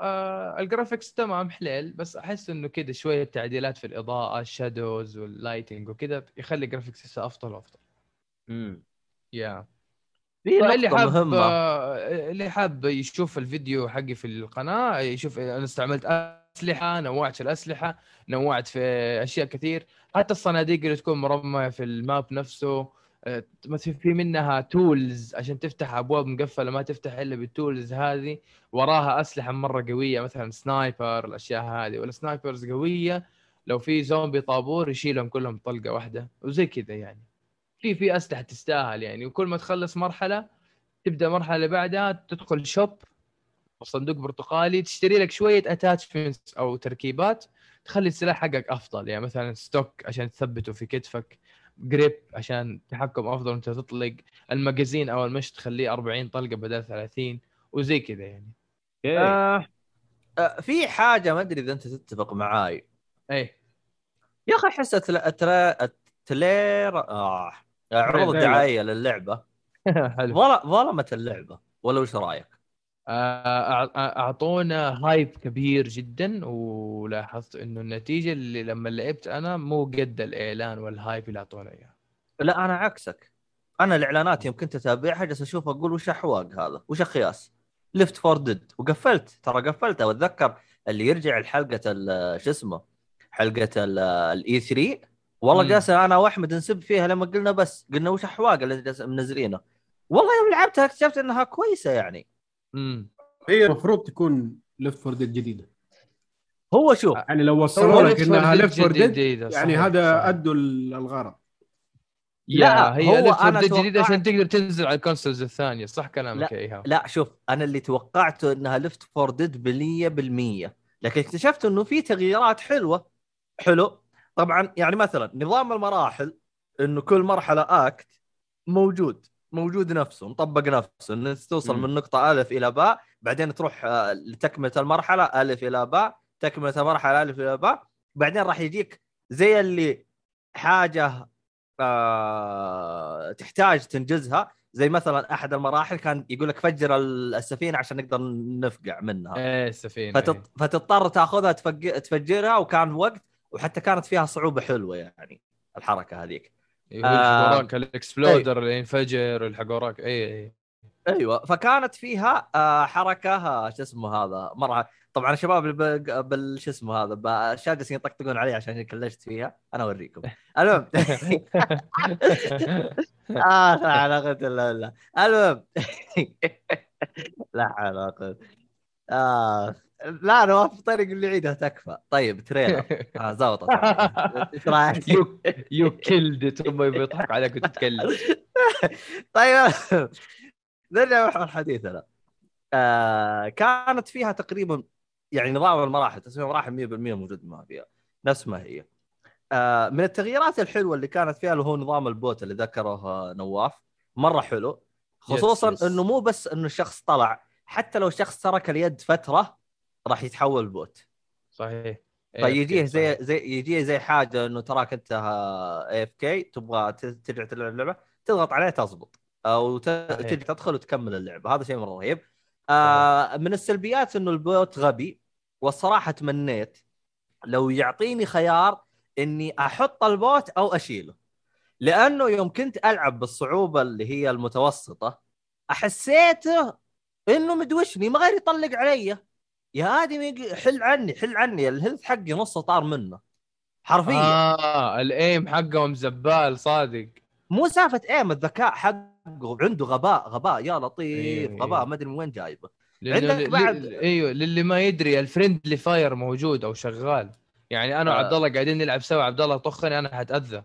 آه 0.00 0.58
ال 0.58 0.64
graphics 0.64 1.14
تمام 1.14 1.50
حليل 1.50 1.92
بس 1.92 2.16
أحس 2.16 2.50
إنه 2.50 2.68
كذا 2.68 2.92
شوية 2.92 3.24
تعديلات 3.24 3.78
في 3.78 3.86
الإضاءة 3.86 4.40
ال 4.40 4.49
shadows 4.49 5.16
وال 5.16 5.30
lighting 5.30 5.88
وكذا 5.88 6.24
يخلي 6.36 6.64
ال 6.64 6.69
graphics 6.69 7.06
لسه 7.06 7.26
أفضل 7.26 7.52
وأفضل. 7.52 7.78
مم. 8.48 8.82
يا 9.32 9.66
فاللي 10.44 10.88
نقطه 10.88 11.12
حاب 11.12 11.34
آه، 11.34 12.30
اللي 12.30 12.50
حاب 12.50 12.84
يشوف 12.84 13.38
الفيديو 13.38 13.88
حقي 13.88 14.14
في 14.14 14.26
القناة 14.26 14.98
يشوف 15.00 15.38
أنا 15.38 15.64
استعملت 15.64 16.04
أسلحة 16.56 17.00
نوعت 17.00 17.34
في 17.36 17.40
الأسلحة 17.40 17.98
نوعت 18.28 18.66
في 18.68 18.80
أشياء 19.22 19.46
كثير. 19.46 19.86
حتى 20.14 20.32
الصناديق 20.34 20.80
اللي 20.84 20.96
تكون 20.96 21.20
مرمية 21.20 21.68
في 21.68 21.84
ال 21.84 21.94
map 21.94 22.26
نفسه 22.32 22.88
آه، 23.24 23.44
مثل 23.66 23.94
في 23.94 24.08
منها 24.14 24.60
tools 24.60 25.34
عشان 25.34 25.58
تفتح 25.58 25.94
أبواب 25.94 26.26
مقفلة 26.26 26.70
ما 26.70 26.82
تفتح 26.82 27.12
إلا 27.12 27.36
بال 27.36 27.52
tools 27.52 27.92
هذه. 27.92 28.38
وراها 28.72 29.20
أسلحة 29.20 29.52
مرة 29.52 29.84
قوية 29.88 30.20
مثلا 30.20 30.50
sniper 30.50 31.24
الأشياء 31.24 31.64
هذه. 31.64 31.98
وال 31.98 32.13
snipers 32.13 32.66
قوية 32.70 33.26
لو 33.66 33.78
في 33.78 34.02
زومبي 34.02 34.40
طابور 34.40 34.90
يشيلهم 34.90 35.28
كلهم 35.28 35.60
طلقه 35.64 35.92
واحدة. 35.92 36.28
وزي 36.42 36.66
كذا 36.66 36.94
يعني. 36.94 37.20
في 37.84 37.94
في 37.94 38.16
اسلحه 38.16 38.42
تستاهل 38.42 39.02
يعني. 39.02 39.26
وكل 39.26 39.46
ما 39.46 39.56
تخلص 39.56 39.96
مرحلة 39.96 40.46
تبدأ 41.04 41.26
المرحله 41.26 41.56
اللي 41.56 41.68
بعدها 41.68 42.24
تدخل 42.28 42.66
shop 42.66 42.98
صندوق 43.82 44.16
برتقالي 44.16 44.82
تشتري 44.82 45.18
لك 45.18 45.30
شوية 45.30 45.62
attachments 45.66 46.54
أو 46.54 46.76
تركيبات 46.76 47.44
تخلي 47.84 48.08
السلاح 48.08 48.40
حقك 48.40 48.68
أفضل. 48.68 49.08
يعني 49.08 49.20
مثلا 49.20 49.54
stock 49.54 50.06
عشان 50.06 50.30
تثبته 50.30 50.72
في 50.72 50.86
كتفك 50.86 51.38
grip 51.78 52.12
عشان 52.34 52.80
تحكم 52.88 53.26
أفضل 53.26 53.50
وأنت 53.50 53.70
تطلق 53.70 54.16
ال 54.52 54.58
magazine 54.58 55.08
أو 55.08 55.24
المش 55.24 55.52
تخليه 55.52 55.92
40 55.92 56.28
طلقة 56.28 56.56
بدل 56.56 56.84
30 56.84 57.40
وزي 57.72 58.00
كذا 58.00 58.24
يعني. 58.24 58.52
okay. 59.04 59.18
آه 59.18 59.66
آه 60.38 60.60
في 60.60 60.88
حاجة 60.88 61.34
ما 61.34 61.40
أدري 61.40 61.60
إذا 61.60 61.72
أنت 61.72 61.88
تتفق 61.88 62.32
معاي. 62.32 62.86
اي 63.30 63.58
يا 64.46 64.56
أخي 64.56 64.68
أحس 64.68 64.94
ال 64.94 65.19
trailer 65.19 66.98
آه. 66.98 67.52
عروض 67.92 68.32
trailer. 68.32 68.38
الدعايه 68.38 68.82
للعبة 68.82 69.42
ظلمت 70.66 71.12
اللعبة 71.12 71.58
ولا 71.82 72.00
وش 72.00 72.16
رأيك؟ 72.16 72.46
آه، 73.08 73.90
أعطونا 73.96 75.06
hype 75.06 75.30
كبير 75.30 75.88
جدا 75.88 76.40
ولاحظت 76.44 77.56
إنه 77.56 77.80
النتيجة 77.80 78.32
اللي 78.32 78.62
لما 78.62 78.88
لعبت 78.88 79.28
أنا 79.28 79.56
مو 79.56 79.84
قد 79.84 80.20
الإعلان 80.20 80.78
وال 80.78 80.95
hype 80.95 81.28
اللي 81.28 81.38
أعطونا 81.38 81.70
إياه 81.70 81.94
لا 82.40 82.64
أنا 82.64 82.76
عكسك 82.76 83.32
أنا 83.80 83.96
الإعلانات 83.96 84.44
يوم 84.44 84.56
كنت 84.56 84.74
أتابعها 84.74 85.24
جالس 85.24 85.42
أشوف 85.42 85.68
أقول 85.68 85.92
وش 85.92 86.08
الخياس 86.08 86.46
هذا؟ 86.60 86.82
وش 86.88 87.00
الخياس؟ 87.00 87.52
Left 87.94 88.16
4 88.16 88.36
Dead 88.36 88.72
وقفلت 88.78 89.38
ترى 89.42 89.68
قفلتها 89.68 90.04
واتذكر 90.04 90.56
اللي 90.88 91.06
يرجع 91.06 91.38
لحلقة 91.38 91.80
شو 92.36 92.50
اسمه 92.50 92.82
حلقة 93.30 93.70
ال 94.32 94.60
E3 94.60 94.98
والله. 95.48 95.64
جالس 95.64 95.90
أنا 95.90 96.16
وأحمد 96.16 96.54
نسب 96.54 96.82
فيها 96.82 97.08
لما 97.08 97.26
قلنا 97.26 97.50
بس 97.50 97.86
قلنا 97.92 98.10
وش 98.10 98.24
أحواق 98.24 98.62
اللي 98.62 98.82
جالس 98.82 99.00
منزلينه. 99.00 99.60
والله 100.10 100.30
يوم 100.42 100.50
لعبتها 100.52 100.84
اكتشفت 100.84 101.18
إنها 101.18 101.44
كويسة 101.44 101.90
يعني. 101.90 102.26
امم 102.74 103.10
هي 103.48 103.66
المفروض 103.66 103.98
تكون 103.98 104.56
Left 104.78 104.98
4 104.98 105.14
Dead 105.14 105.32
جديدة. 105.32 105.70
هو 106.74 106.94
شوف 106.94 107.18
يعني 107.28 107.42
لو 107.42 107.64
وصلوا 107.64 108.02
لك 108.02 108.16
Left 108.16 108.20
4 108.20 108.38
إنها 108.38 108.54
Left 108.54 108.80
4 108.80 108.92
Dead 108.92 109.16
يعني 109.52 109.76
هذا. 109.76 110.28
أدوا 110.28 110.54
الغرض 110.54 111.34
لا، 112.48 112.58
لا 112.58 112.96
هي 112.96 113.08
هو 113.08 113.14
هو 113.14 113.32
أنا 113.32 113.48
أنا 113.48 113.60
جديدة 113.60 114.00
عشان 114.00 114.22
تقدر 114.22 114.44
تنزل 114.44 114.86
على 114.86 114.94
ال 114.94 114.99
consoles 114.99 115.42
الثانية 115.42 115.86
صح 115.86 116.06
كلامك 116.06 116.52
إيهاب؟ 116.52 116.86
لا 116.86 117.06
شوف 117.06 117.28
أنا 117.48 117.64
اللي 117.64 117.80
توقعته 117.80 118.52
إنها 118.52 118.78
Left 118.78 119.02
4 119.02 119.30
Dead 119.30 119.62
بالمية 119.62 120.08
بالمية. 120.08 120.76
لكن 121.02 121.20
اكتشفت 121.20 121.64
إنه 121.64 121.84
في 121.84 122.02
تغييرات 122.02 122.60
حلوة. 122.60 123.06
حلو. 123.60 124.03
طبعا 124.34 124.72
يعني 124.76 124.96
مثلا 124.96 125.30
نظام 125.34 125.72
المراحل 125.72 126.34
إنه 126.80 127.00
كل 127.00 127.22
مرحلة 127.22 127.66
اكت 127.68 128.20
موجود 128.66 129.26
موجود 129.52 129.92
نفسه 129.92 130.28
مطبق 130.28 130.68
نفسه 130.68 131.14
انك 131.14 131.38
توصل. 131.50 131.78
من 131.78 131.94
نقطة 131.94 132.32
ألف 132.32 132.52
إلى 132.52 132.70
باء 132.70 133.00
بعدين 133.22 133.54
تروح 133.54 133.84
آه، 133.84 134.12
لتكملة 134.12 134.72
المرحلة 134.76 135.24
ألف 135.24 135.64
إلى 135.64 135.86
باء 135.86 136.16
تكملة 136.40 136.74
المرحلة 136.76 137.22
ألف 137.22 137.40
إلى 137.40 137.56
باء 137.56 137.82
بعدين 138.14 138.42
راح 138.42 138.60
يجيك 138.60 139.02
زي 139.30 139.60
اللي 139.60 140.06
حاجة 140.56 141.28
آه 141.80 143.32
تحتاج 143.32 143.86
تنجزها 143.86 144.52
زي 144.72 144.88
مثلا 144.88 145.34
أحد 145.34 145.54
المراحل 145.54 145.96
كان 145.96 146.26
يقول 146.30 146.48
لك 146.48 146.58
فجر 146.58 146.96
السفينة 146.96 147.78
عشان 147.78 147.96
نقدر 147.96 148.18
نفقع 148.60 149.00
منها 149.00 149.36
إيه 149.36 149.68
السفينة 149.68 150.20
فتط... 150.20 150.50
فتضطر 150.58 151.08
تاخذها 151.08 151.52
تفج... 151.52 151.90
تفجرها 151.90 152.56
وكان 152.56 152.92
وقت 152.92 153.22
وحتى 153.54 153.80
كانت 153.80 154.04
فيها 154.06 154.26
صعوبة 154.26 154.60
حلوة 154.60 154.96
يعني 154.96 155.42
الحركة 155.76 156.22
هذيك. 156.22 156.52
إيه. 156.92 157.04
آه، 157.04 157.08
يلحق 157.08 157.56
وراك 157.56 157.74
الإكسبلودر 157.74 158.58
اللي 158.58 158.78
ينفجر 158.78 159.42
يلحق 159.44 159.70
وراك 159.70 160.00
اي 160.00 160.24
اي 160.24 160.54
أيوه 161.08 161.44
فكانت 161.46 161.94
فيها 161.94 162.48
آه 162.54 162.86
حركة 162.86 163.36
آه، 163.36 163.70
شو 163.70 163.82
اسمه 163.82 164.14
هذا 164.16 164.52
مرة 164.54 164.88
طبعا 165.12 165.32
الشباب 165.32 165.76
بال 166.28 166.60
شو 166.60 166.70
اسمه 166.70 166.94
هذا 166.96 167.54
جالسين 167.54 167.96
يطقطقون 167.96 168.36
علي 168.36 168.54
عشان 168.54 168.82
كلشت 168.82 169.22
فيها. 169.22 169.56
أنا 169.74 169.82
أوريكم. 169.82 170.22
المهم. 170.58 170.86
آه 173.46 173.74
لا 173.76 174.08
لا 174.08 174.20
قوة 174.24 174.32
الا 174.32 174.72
بالله 174.72 174.92
المهم. 175.18 175.64
لا 177.54 178.14
قوة. 178.18 178.38
آه. 179.10 179.74
لا 180.22 180.44
نواف 180.44 180.80
طريق 180.80 181.10
اللي 181.10 181.26
عيدها 181.26 181.52
تكفى. 181.52 181.96
طيب 182.10 182.44
trailer. 182.44 182.84
آه 183.20 183.32
زبطت 183.32 183.68
إيش 184.54 184.68
رايك؟ 184.68 185.08
you 185.08 185.40
you 185.70 185.96
killed 185.96 186.68
him 186.68 186.90
بيضحك 186.90 187.30
عليك 187.30 187.56
وتتكلم. 187.56 188.16
طيب 189.32 189.72
نرجع 190.92 191.26
محور 191.28 191.46
حديثنا 191.46 192.02
آه 192.72 193.48
كانت 193.48 194.08
فيها 194.08 194.32
تقريبا 194.32 194.82
يعني 195.32 195.52
نظام 195.52 195.82
المراحل 195.82 196.20
تسمية 196.20 196.46
مراحل 196.46 196.88
100% 196.88 196.92
موجود 196.92 197.44
ما 197.44 197.64
فيها. 197.68 197.84
نفس 198.24 198.48
ما 198.48 198.62
هي. 198.62 198.84
آه 199.52 199.88
من 199.88 200.04
التغييرات 200.04 200.60
الحلوة 200.60 200.96
اللي 200.96 201.08
كانت 201.08 201.36
فيها 201.38 201.52
اللي 201.52 201.64
هو 201.64 201.76
نظام 201.76 202.08
ال 202.08 202.16
bot 202.16 202.42
اللي 202.42 202.54
ذكره 202.54 203.32
نواف 203.32 203.72
مرة 204.16 204.40
حلو. 204.40 204.82
خصوصا 205.20 205.72
yes. 205.72 205.82
إنه 205.82 206.02
مو 206.02 206.20
بس 206.20 206.48
إنه 206.48 206.66
الشخص 206.66 207.00
طلع 207.00 207.43
حتى 207.66 207.98
لو 207.98 208.08
الشخص 208.08 208.42
ترك 208.42 208.70
اليد 208.70 209.00
فترة 209.00 209.58
راح 210.06 210.22
يتحول 210.22 210.68
bot 210.68 211.06
صحيح. 211.50 211.96
فيجيه 212.40 212.84
زي 212.84 213.14
صحيح. 213.14 213.22
زي 213.22 213.36
يجيه 213.36 213.82
زي 213.82 213.98
حاجة 213.98 214.46
إنه 214.46 214.60
تراك 214.60 214.92
أنت 214.92 215.12
AFK 215.90 216.42
تبغى 216.42 216.92
ترجع 216.92 217.44
تلعب 217.44 217.72
اللعبة 217.72 217.96
تضغط 218.24 218.52
عليه 218.52 218.70
تزبط. 218.70 219.20
أو. 219.46 219.78
تجي 219.78 220.36
تدخل 220.36 220.74
وتكمل 220.74 221.14
اللعبة. 221.14 221.54
هذا 221.54 221.64
شيء 221.64 221.76
مرة 221.76 221.90
رهيب. 221.90 222.18
آه 222.70 223.36
من 223.36 223.52
السلبيات 223.52 224.16
إنه 224.16 224.30
ال 224.30 224.42
bot 224.42 224.78
غبي 224.78 225.20
والصراحة 225.60 226.10
تمنيت. 226.10 226.78
لو 227.46 227.70
يعطيني 227.70 228.26
خيار 228.26 228.84
إني 229.18 229.54
أحط 229.58 230.04
ال 230.04 230.15
bot 230.15 230.48
أو 230.50 230.74
أشيله. 230.74 231.14
لأنه 231.80 232.30
يوم 232.30 232.48
كنت 232.48 232.76
ألعب 232.76 233.18
بالصعوبة 233.18 233.82
اللي 233.82 234.10
هي 234.10 234.30
المتوسطة 234.30 235.20
أحسيته 235.70 236.83
إنه 237.28 237.54
مدوشني 237.54 238.08
ما 238.08 238.18
غير 238.18 238.34
يطلق 238.34 238.76
علي. 238.78 239.16
يا 239.74 239.86
آدمي 240.02 240.54
حل 240.54 240.82
عني 240.82 241.14
حل 241.14 241.36
عني. 241.36 241.68
ال 241.68 241.73
health 241.73 242.02
حقي 242.02 242.32
نصه 242.32 242.60
طار 242.60 242.84
منه. 242.84 243.18
حرفيا. 243.82 244.14
آه 244.14 245.00
ال 245.00 245.12
aim 245.12 245.48
حقهم 245.48 245.94
زبال 245.94 246.58
صادق. 246.58 247.08
مو 247.50 247.68
سالفة 247.68 248.00
aim 248.10 248.32
الذكاء 248.32 248.70
حقه. 248.70 249.56
عنده 249.60 249.84
غباء 249.86 250.28
غباء. 250.28 250.64
يا 250.64 250.78
لطيف 250.78 251.18
إيه. 251.18 251.56
غباء 251.62 251.86
ما 251.86 251.94
أدري 251.94 252.08
من 252.08 252.18
وين 252.18 252.30
جايبه. 252.30 252.68
عندك 253.06 253.48
بعد- 253.48 253.76
ل- 253.76 253.94
أيوه 253.94 254.32
للي 254.32 254.62
ما 254.62 254.80
يدري 254.80 255.20
ال 255.20 255.26
friendly 255.26 255.76
fire 255.76 256.14
موجود 256.14 256.64
أو 256.64 256.74
شغال. 256.74 257.30
يعني 257.70 258.00
أنا 258.00 258.10
آه. 258.10 258.14
وعبد 258.14 258.32
الله 258.32 258.52
قاعدين 258.52 258.78
نلعب 258.78 259.02
سوا. 259.02 259.22
عبد 259.22 259.40
الله 259.40 259.56
طخني 259.56 259.98
أنا 259.98 260.16
حتأذى. 260.16 260.62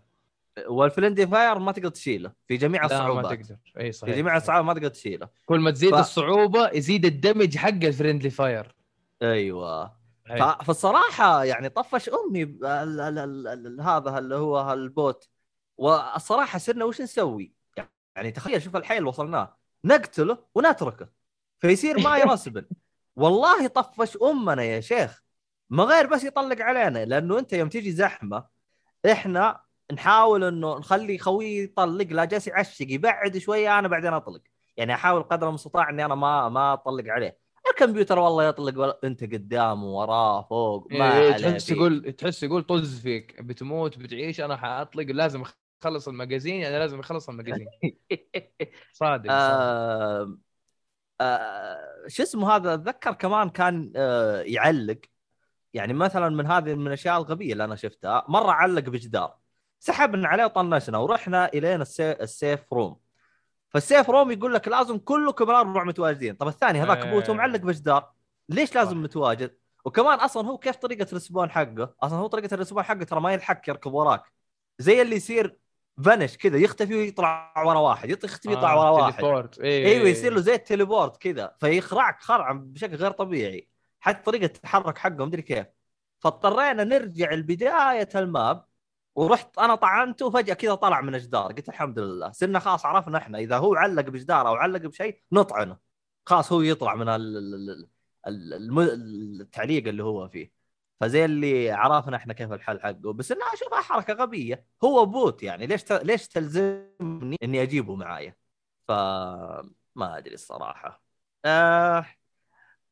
وال 0.68 0.80
friendly 0.80 1.26
fire 1.26 1.58
ما 1.58 1.72
تقدر 1.72 1.88
تشيله 1.88 2.32
في 2.48 2.56
جميع 2.56 2.82
لا 2.82 2.88
ما 2.88 2.94
الصعوبات. 2.94 3.40
تقدر. 3.40 3.56
إي 3.80 3.92
صحيح 3.92 4.14
في 4.14 4.20
جميع. 4.20 4.36
الصعوبات 4.36 4.64
ما 4.66 4.74
تقدر 4.74 4.88
تشيله. 4.88 5.28
كل 5.46 5.60
ما 5.60 5.70
تزيد 5.70 5.90
ف- 5.94 5.98
الصعوبة 5.98 6.68
يزيد 6.70 7.04
ال 7.04 7.11
damage 7.11 7.56
حق 7.56 7.68
ال 7.68 7.75
friendly 7.75 8.30
fire. 8.30 8.74
أيوه. 9.22 10.00
ف- 10.26 10.32
فالصراحة 10.64 11.44
يعني 11.44 11.68
طفش 11.68 12.08
أمي 12.08 12.42
ال- 12.42 12.64
ال- 12.66 13.00
ال- 13.18 13.46
ال- 13.66 13.80
هذا 13.80 14.18
اللي 14.18 14.34
هو 14.34 14.72
ال 14.72 14.86
bot 14.86 15.28
والصراحة 15.78 16.58
صرنا 16.58 16.84
وش 16.84 17.00
نسوي؟ 17.00 17.52
يعني 18.16 18.30
تخيل 18.30 18.62
شوف 18.62 18.76
الحيل 18.76 19.06
وصلناه. 19.06 19.56
نقتله 19.84 20.38
ونتركه. 20.54 21.08
فيصير 21.58 22.00
ما 22.00 22.16
ي 22.18 22.24
respawn 22.24 22.64
والله 23.16 23.66
طفش 23.66 24.16
أمنا 24.22 24.62
يا 24.62 24.80
شيخ. 24.80 25.22
ما 25.70 25.84
غير 25.84 26.06
بس 26.06 26.24
يطلق 26.24 26.62
علينا 26.62 27.04
لأنه 27.04 27.38
أنت 27.38 27.52
يوم 27.52 27.68
تيجي 27.68 27.92
زحمة 27.92 28.44
إحنا 29.12 29.60
نحاول 29.92 30.44
إنه 30.44 30.78
نخلي 30.78 31.18
خوي 31.18 31.58
يطلق 31.64 32.06
لا 32.12 32.24
جالس 32.24 32.46
يعشق 32.46 32.86
يبعد 32.90 33.38
شوية 33.38 33.78
أنا 33.78 33.88
بعدين 33.88 34.12
أطلق. 34.12 34.40
يعني 34.76 34.94
أحاول 34.94 35.22
قدر 35.22 35.48
المستطاع 35.48 35.90
إني 35.90 36.04
أنا 36.04 36.14
ما 36.14 36.48
ما 36.48 36.72
أطلق 36.72 37.04
عليه. 37.08 37.38
الكمبيوتر 37.70 38.18
والله 38.18 38.44
يطلق 38.44 38.78
ولا 38.80 38.98
أنت 39.04 39.24
قدامه 39.24 39.84
وراه 39.86 40.42
فوق 40.42 40.88
ما 40.92 41.18
إيه 41.18 41.32
تحس. 41.32 41.70
يقول 41.70 42.12
تحس 42.12 42.42
يقول 42.42 42.62
طز 42.62 43.00
فيك. 43.00 43.42
بتموت 43.42 43.98
بتعيش 43.98 44.40
أنا 44.40 44.56
حأطلق. 44.56 45.04
لازم 45.04 45.42
أخلص 45.84 46.08
المجازين 46.08 46.54
يعني 46.60 46.78
لازم 46.78 47.00
أخلص 47.00 47.28
المجازين 47.28 47.66
صادق 48.92 48.92
صادق. 48.92 49.30
آه 49.32 50.38
آه 51.20 52.04
شو 52.08 52.22
اسمه 52.22 52.56
هذا؟ 52.56 52.74
أتذكر 52.74 53.12
كمان 53.12 53.50
كان 53.50 53.92
آه 53.96 54.40
يعلق. 54.42 54.98
يعني 55.74 55.92
مثلا 55.92 56.28
من 56.28 56.46
هذه 56.46 56.74
من 56.74 56.86
الأشياء 56.86 57.16
الغبية 57.18 57.52
اللي 57.52 57.64
أنا 57.64 57.76
شفتها. 57.76 58.24
مرة 58.28 58.50
علق 58.52 58.82
بجدار. 58.82 59.39
سحبنا 59.80 60.28
عليه 60.28 60.44
وطنشنا 60.44 60.98
ورحنا 60.98 61.48
الين 61.48 61.80
السي... 61.80 62.12
ال 62.12 62.24
safe 62.24 62.72
room. 62.72 62.96
فال 63.68 63.82
safe 63.82 64.10
room 64.10 64.30
يقول 64.30 64.54
لك 64.54 64.68
لازم 64.68 64.98
كلكم 64.98 65.50
الاربع 65.50 65.84
متواجدين. 65.84 66.34
طب 66.34 66.48
الثاني 66.48 66.82
هذاك 66.82 66.98
آه. 66.98 67.10
bot 67.10 67.26
ه 67.26 67.32
معلق 67.32 67.60
بجدار. 67.60 68.12
ليش 68.48 68.74
لازم. 68.74 69.02
متواجد؟ 69.02 69.56
وكمان 69.84 70.18
أصلا 70.18 70.48
هو 70.48 70.58
كيف 70.58 70.76
طريقة 70.76 71.06
ال 71.10 71.15
respawn 71.15 71.50
حقه؟ 71.50 71.94
أصلا 72.02 72.18
هو 72.18 72.26
طريقة 72.26 72.54
ال 72.54 72.57
respawn 72.57 72.82
حقه 72.82 73.04
ترى 73.04 73.20
ما 73.20 73.32
يلحق 73.32 73.68
يركب 73.68 73.92
وراك. 73.92 74.22
زي 74.78 75.02
اللي 75.02 75.16
يصير 75.16 75.56
vanish 76.04 76.36
كذا 76.36 76.58
يختفي 76.58 76.94
ويطلع 76.94 77.52
ورا 77.66 77.78
واحد 77.78 78.10
يختفي 78.10 78.52
يطلع 78.52 78.74
ورا 78.74 78.90
واحد. 78.90 79.12
teleport. 79.12 79.60
أيوه 79.60 80.08
يصير 80.08 80.32
له 80.32 80.40
زي 80.40 80.54
ال 80.54 80.61
teleport 80.61 81.16
كذا. 81.16 81.54
فيخرعك 81.60 82.20
خرع 82.20 82.52
بشكل 82.52 82.96
غير 82.96 83.10
طبيعي. 83.10 83.68
حتى 84.00 84.22
طريقة 84.22 84.44
التحرك 84.44 84.98
حقه 84.98 85.24
مدري 85.24 85.42
كيف؟ 85.42 85.66
فاضطرينا 86.18 86.84
نرجع 86.84 87.32
لبداية 87.32 88.08
ال 88.14 88.24
map. 88.24 88.64
ورحت 89.20 89.58
أنا 89.58 89.74
طعنته 89.74 90.26
وفجأة 90.26 90.54
كذا 90.54 90.74
طلع 90.74 91.00
من 91.00 91.14
الجدار. 91.14 91.52
قلت 91.52 91.68
الحمد 91.68 91.98
لله. 91.98 92.32
صرنا 92.32 92.58
خلاص 92.58 92.86
عرفنا 92.86 93.18
إحنا 93.18 93.38
إذا 93.38 93.58
هو 93.58 93.74
علق 93.74 94.02
بجدار 94.02 94.48
أو 94.48 94.54
علق 94.54 94.80
بشيء 94.80 95.22
نطعنه. 95.32 95.78
خلاص 96.26 96.52
هو 96.52 96.60
يطلع 96.60 96.94
من 96.94 97.08
التعليق 99.40 99.88
اللي 99.88 100.02
هو 100.04 100.28
فيه. 100.28 100.52
فزي 101.00 101.24
اللي 101.24 101.70
عرفنا 101.70 102.16
إحنا 102.16 102.32
كيف 102.34 102.52
الحل 102.52 102.80
حقه. 102.80 103.12
بس 103.12 103.32
انها 103.32 103.54
اشوفها 103.54 103.80
حركة 103.80 104.12
غبية. 104.14 104.66
هو 104.84 105.06
bot 105.06 105.42
يعني. 105.42 105.66
ليش. 105.66 105.92
ليش 105.92 106.28
تلزمني 106.28 107.36
إني 107.42 107.62
أجيبه 107.62 107.94
معايا؟ 107.96 108.36
فما 108.88 110.18
أدري 110.18 110.34
الصراحة. 110.34 111.02
آه 111.44 112.06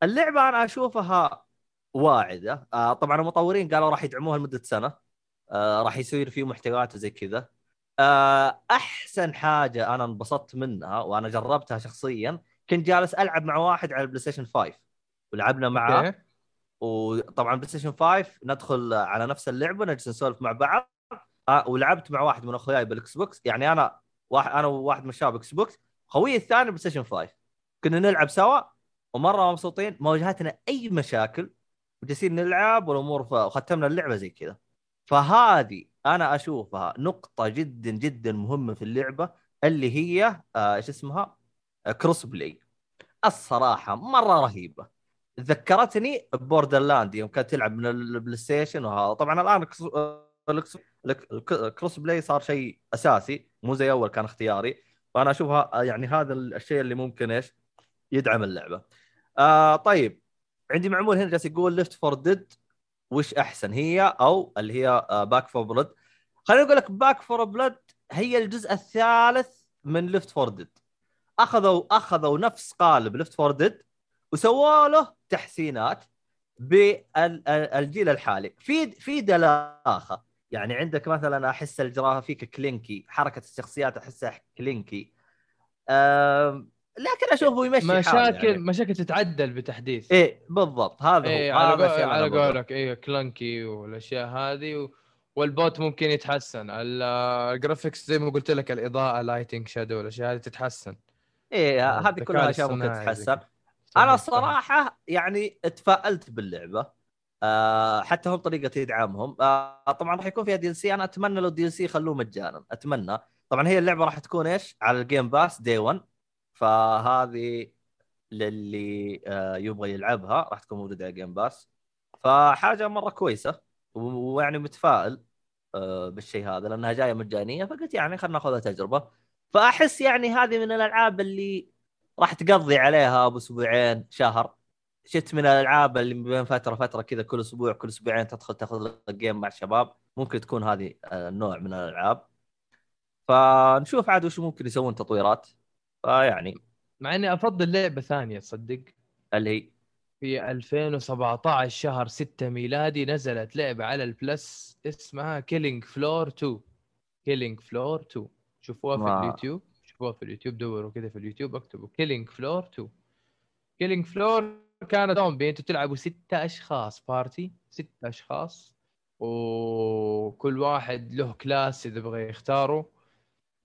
اللعبة 0.03 0.49
أنا 0.49 0.65
أشوفها 0.65 1.45
واعدة. 1.95 2.69
آه 2.75 2.93
طبعا 2.93 3.21
المطورين 3.21 3.69
قالوا 3.69 3.91
راح 3.91 4.05
يدعموها 4.05 4.39
لمدة 4.39 4.61
سنة. 4.63 5.08
آه 5.51 5.83
راح 5.83 5.97
يصير 5.97 6.31
فيه 6.31 6.45
محتويات 6.47 6.95
وزي 6.95 7.11
كذا. 7.11 7.49
آه 7.99 8.63
أحسن 8.71 9.35
حاجة 9.35 9.95
أنا 9.95 10.05
انبسطت 10.05 10.55
منها 10.55 11.01
وأنا 11.01 11.29
جربتها 11.29 11.79
شخصيا 11.79 12.43
كنت 12.71 12.87
جالس 12.87 13.15
ألعب 13.15 13.45
مع 13.45 13.57
واحد 13.57 13.93
على 13.93 14.03
ال 14.03 14.21
PlayStation 14.21 14.45
5 14.45 14.73
ولعبنا 15.33 15.69
معاه. 15.69 16.07
أوكي. 16.07 16.19
وطبعا 16.81 17.55
PlayStation 17.55 17.93
5 18.01 18.31
ندخل 18.45 18.95
على 18.95 19.27
نفس 19.27 19.49
اللعبة 19.49 19.85
نجلس 19.85 20.09
نسولف 20.09 20.43
مع 20.43 20.53
بعض. 20.53 20.91
آه 21.49 21.69
ولعبت 21.69 22.11
مع 22.11 22.21
واحد 22.21 22.45
من 22.45 22.55
أخوياي 22.55 22.85
بال 22.85 23.17
Xbox 23.19 23.43
يعني 23.45 23.73
أنا 23.73 24.01
واحد 24.31 24.51
أنا 24.51 24.67
وواحد 24.67 25.03
من 25.05 25.09
الشباب 25.09 25.35
Xbox 25.35 25.79
خويي 26.07 26.37
الثاني 26.37 26.65
PlayStation 26.65 27.03
5 27.03 27.29
كنا 27.85 27.99
نلعب 27.99 28.29
سوا 28.29 28.61
ومرة 29.15 29.51
مبسوطين 29.51 29.97
ما 30.01 30.11
واجهتنا 30.11 30.59
أي 30.69 30.89
مشاكل. 30.89 31.51
وجالسين 32.03 32.35
نلعب 32.35 32.89
والأمور. 32.89 33.29
وختمنا 33.35 33.87
اللعبة 33.87 34.17
زي 34.17 34.31
كذا. 34.31 34.57
فهذه 35.09 35.85
أنا 36.07 36.35
أشوفها 36.35 36.95
نقطة 36.99 37.49
جدا 37.49 37.91
جدا 37.91 38.33
مهمة 38.33 38.75
في 38.75 38.83
اللعبة 38.83 39.31
اللي 39.65 39.91
هي 39.97 40.43
آه، 40.57 40.75
إيش 40.75 40.89
اسمها؟ 40.89 41.37
آه، 41.87 41.93
cross-play 41.93 42.61
الصراحة 43.25 43.95
مرة 43.97 44.41
رهيبة. 44.41 44.89
ذكرتني 45.41 46.29
ب 46.33 46.79
Borderlands 46.79 47.15
يوم 47.15 47.29
كانت 47.29 47.51
تلعب 47.51 47.73
من 47.77 47.87
ال 47.87 48.37
PlayStation 48.37 48.85
وهذا 48.85 49.15
طبعا 49.15 49.41
الآن 49.41 49.67
ال 51.53 51.99
cross-play 51.99 52.21
صار 52.23 52.41
شيء 52.41 52.81
أساسي 52.95 53.51
مو 53.63 53.75
زي 53.75 53.91
أول 53.91 54.09
كان 54.09 54.25
اختياري. 54.25 54.83
فأنا 55.15 55.31
أشوفها 55.31 55.83
يعني 55.83 56.07
هذا 56.07 56.33
الشيء 56.35 56.81
اللي 56.81 56.95
ممكن 56.95 57.31
إيش؟ 57.31 57.55
يدعم 58.13 58.43
اللعبة. 58.45 58.83
آه 59.39 59.77
طيب 59.77 60.23
عندي 60.71 60.89
معمول 60.89 61.19
هنا 61.19 61.31
جالس 61.31 61.45
يقول 61.47 61.73
Left 61.73 61.93
4 61.93 62.15
Dead 62.15 62.53
وش 63.11 63.35
أحسن 63.35 63.73
هي 63.73 64.17
أو 64.21 64.53
اللي 64.59 64.85
هي 64.85 65.07
Back 65.31 65.49
4 65.49 65.63
Blood 65.63 65.95
خليني 66.45 66.63
أقول 66.63 66.77
لك 66.77 66.91
Back 66.91 67.23
4 67.23 67.45
Blood 67.45 67.77
هي 68.13 68.39
الجزء 68.39 68.73
الثالث 68.73 69.49
من 69.85 70.07
Left 70.07 70.31
4 70.31 70.49
Dead 70.49 70.79
اخذوا 71.39 71.97
أخذوا 71.97 72.39
نفس 72.39 72.73
قالب 72.73 73.17
Left 73.17 73.35
4 73.35 73.51
Dead 73.51 73.83
وسووا 74.33 74.89
له 74.89 75.15
تحسينات 75.29 76.05
بالجيل 76.59 78.09
الحالي. 78.09 78.55
في 78.59 78.91
في 78.91 79.21
دلاخة. 79.21 80.25
يعني 80.51 80.75
عندك 80.75 81.09
مثلا 81.09 81.51
أحس 81.51 81.81
ال 81.81 81.89
graphic 81.89 82.45
clunky 82.45 83.07
حركة 83.09 83.39
الشخصيات 83.39 83.97
أحسها 83.97 84.41
clunky. 84.59 85.13
لكن 86.99 87.33
اشوفه 87.33 87.67
يمشي 87.67 87.87
حاله 87.87 87.99
مشاكل 87.99 88.47
يعني. 88.47 88.59
مشاكل 88.59 88.95
تتعدل 88.95 89.53
بتحديث. 89.53 90.13
إيه 90.13 90.43
بالضبط. 90.51 91.03
هذا 91.03 91.29
إيه 91.29 91.53
هو 91.55 91.59
على 91.59 91.71
قول 91.73 91.83
اللي 91.83 92.03
على. 92.05 92.29
قولك 92.29 92.73
إيه 92.73 92.95
clunky 92.95 93.65
والأشياء 93.65 94.29
هذه 94.29 94.77
و... 94.77 94.91
وال 95.37 95.54
bot 95.54 95.81
ممكن 95.81 96.11
يتحسن. 96.11 96.71
ال- 96.71 97.03
ال 97.55 97.61
graphics 97.61 98.07
زي 98.07 98.19
ما 98.19 98.31
قلت 98.31 98.51
لك 98.51 98.71
الإضاءة 98.71 99.21
lighting 99.21 99.69
shadow 99.69 100.01
الأشياء 100.01 100.33
هذه 100.33 100.39
تتحسن. 100.39 100.97
إيه 101.53 101.91
هذه 101.91 102.09
الذكاء 102.09 102.25
كلها 102.25 102.51
أشياء 102.51 102.73
ممكن 102.75 102.93
تتحسن. 102.93 103.39
أنا. 103.97 104.15
الصراحه 104.15 105.01
يعني 105.09 105.49
تفائلت 105.77 106.31
باللعبة. 106.31 106.99
آه 107.43 108.01
حتى 108.03 108.29
هم 108.29 108.37
طريقة 108.37 108.79
يدعمهم 108.79 109.37
آه 109.41 109.93
طبعا 110.01 110.17
راح 110.17 110.27
يكون 110.27 110.45
فيها 110.45 110.57
DLC 110.57 110.95
أنا 110.95 111.05
أتمنى 111.05 111.41
لو 111.41 111.49
DLC 111.49 111.85
يخلوه 111.85 112.15
مجانا. 112.15 112.65
أتمنى. 112.73 113.19
طبعا 113.49 113.69
هي 113.69 113.79
اللعبة 113.79 114.05
راح 114.05 114.19
تكون 114.19 114.47
إيش؟ 114.47 114.77
على 114.83 115.01
ال 115.01 115.07
Game 115.07 115.31
Pass 115.31 115.63
day 115.63 115.79
1 115.79 116.01
فهذه 116.59 117.73
للي 118.33 119.23
آه 119.27 119.57
يبغى 119.57 119.93
يلعبها 119.93 120.43
راح 120.53 120.61
تكون 120.61 120.79
موجودة 120.79 121.05
على 121.05 121.11
ال 121.13 121.17
Game 121.17 121.35
Pass 121.35 121.69
فحاجة 122.25 122.89
مرة 122.89 123.11
كويسة 123.11 123.61
ويعني 123.95 124.59
متفائل 124.59 125.23
آه 125.75 126.09
بالشيء 126.09 126.49
هذا 126.49 126.69
لأنها 126.69 126.93
جاية 126.93 127.13
مجانية 127.15 127.65
فقلت 127.65 127.95
يعني 127.95 128.17
خلينا 128.19 128.35
ناخذها 128.39 128.59
تجربة. 128.61 129.11
فأحس 129.51 130.01
يعني 130.01 130.29
هذه 130.31 130.59
من 130.59 130.73
الألعاب 130.73 131.21
اللي 131.21 131.71
راح 132.19 132.33
تقضي 132.35 132.77
عليها 132.79 133.29
باسبوعين 133.29 134.07
شهر. 134.11 134.55
شفت 135.07 135.35
من 135.35 135.47
الألعاب 135.47 135.99
اللي 135.99 136.15
بين 136.15 136.45
فترة 136.45 136.75
فترة 136.75 137.03
كذا 137.03 137.23
كل 137.23 137.41
أسبوع 137.41 137.73
كل 137.73 137.89
أسبوعين 137.89 138.27
تدخل 138.27 138.55
تاخذ 138.55 138.93
جيم 139.11 139.41
مع 139.41 139.49
الشباب. 139.49 139.95
ممكن 140.17 140.41
تكون 140.41 140.65
هذه 140.65 140.95
آه، 141.05 141.29
النوع 141.29 141.59
من 141.59 141.73
الألعاب. 141.75 142.27
فنشوف 143.29 144.11
عاد 144.11 144.25
وش 144.25 144.39
ممكن 144.39 144.67
يسوون 144.67 144.95
تطويرات. 144.95 145.49
فيعني 146.09 146.55
مع 147.01 147.15
إني 147.15 147.33
أفضل 147.33 147.73
لعبة 147.73 148.01
ثانية 148.01 148.39
تصدق؟ 148.39 148.81
اللي 149.35 149.51
هي؟ 149.51 149.69
في 150.21 150.51
2017 150.51 151.69
شهر 151.69 152.07
6 152.07 152.49
ميلادي 152.49 153.05
نزلت 153.05 153.57
لعبة 153.57 153.85
على 153.85 154.05
ال 154.05 154.20
Plus 154.20 154.79
اسمها 154.87 155.41
Killing 155.41 155.85
Floor 155.85 156.29
2 156.29 156.61
Killing 157.25 157.61
Floor 157.61 158.01
2 158.01 158.27
شوفوها 158.61 158.97
في 158.97 159.03
ما- 159.03 159.21
اليوتيوب. 159.21 159.63
شوفوها 159.85 160.13
في 160.13 160.23
اليوتيوب 160.23 160.59
دوروا 160.59 160.91
كذا 160.91 161.09
في 161.09 161.19
اليوتيوب 161.19 161.55
اكتبوا 161.57 161.89
Killing 161.97 162.29
Floor 162.29 162.65
2 162.75 162.89
Killing 163.79 164.07
Floor 164.07 164.55
كانت 164.89 165.17
زومبي 165.19 165.49
أنتوا 165.51 165.65
تلعبوا 165.65 165.97
ستة 165.97 166.45
أشخاص 166.45 167.05
party 167.09 167.53
ستة 167.71 168.09
أشخاص. 168.09 168.75
وكل 169.21 170.59
واحد 170.59 171.13
له 171.15 171.33
class 171.33 171.87
إذا 171.87 172.01
بغى 172.01 172.29
يختاره. 172.29 172.87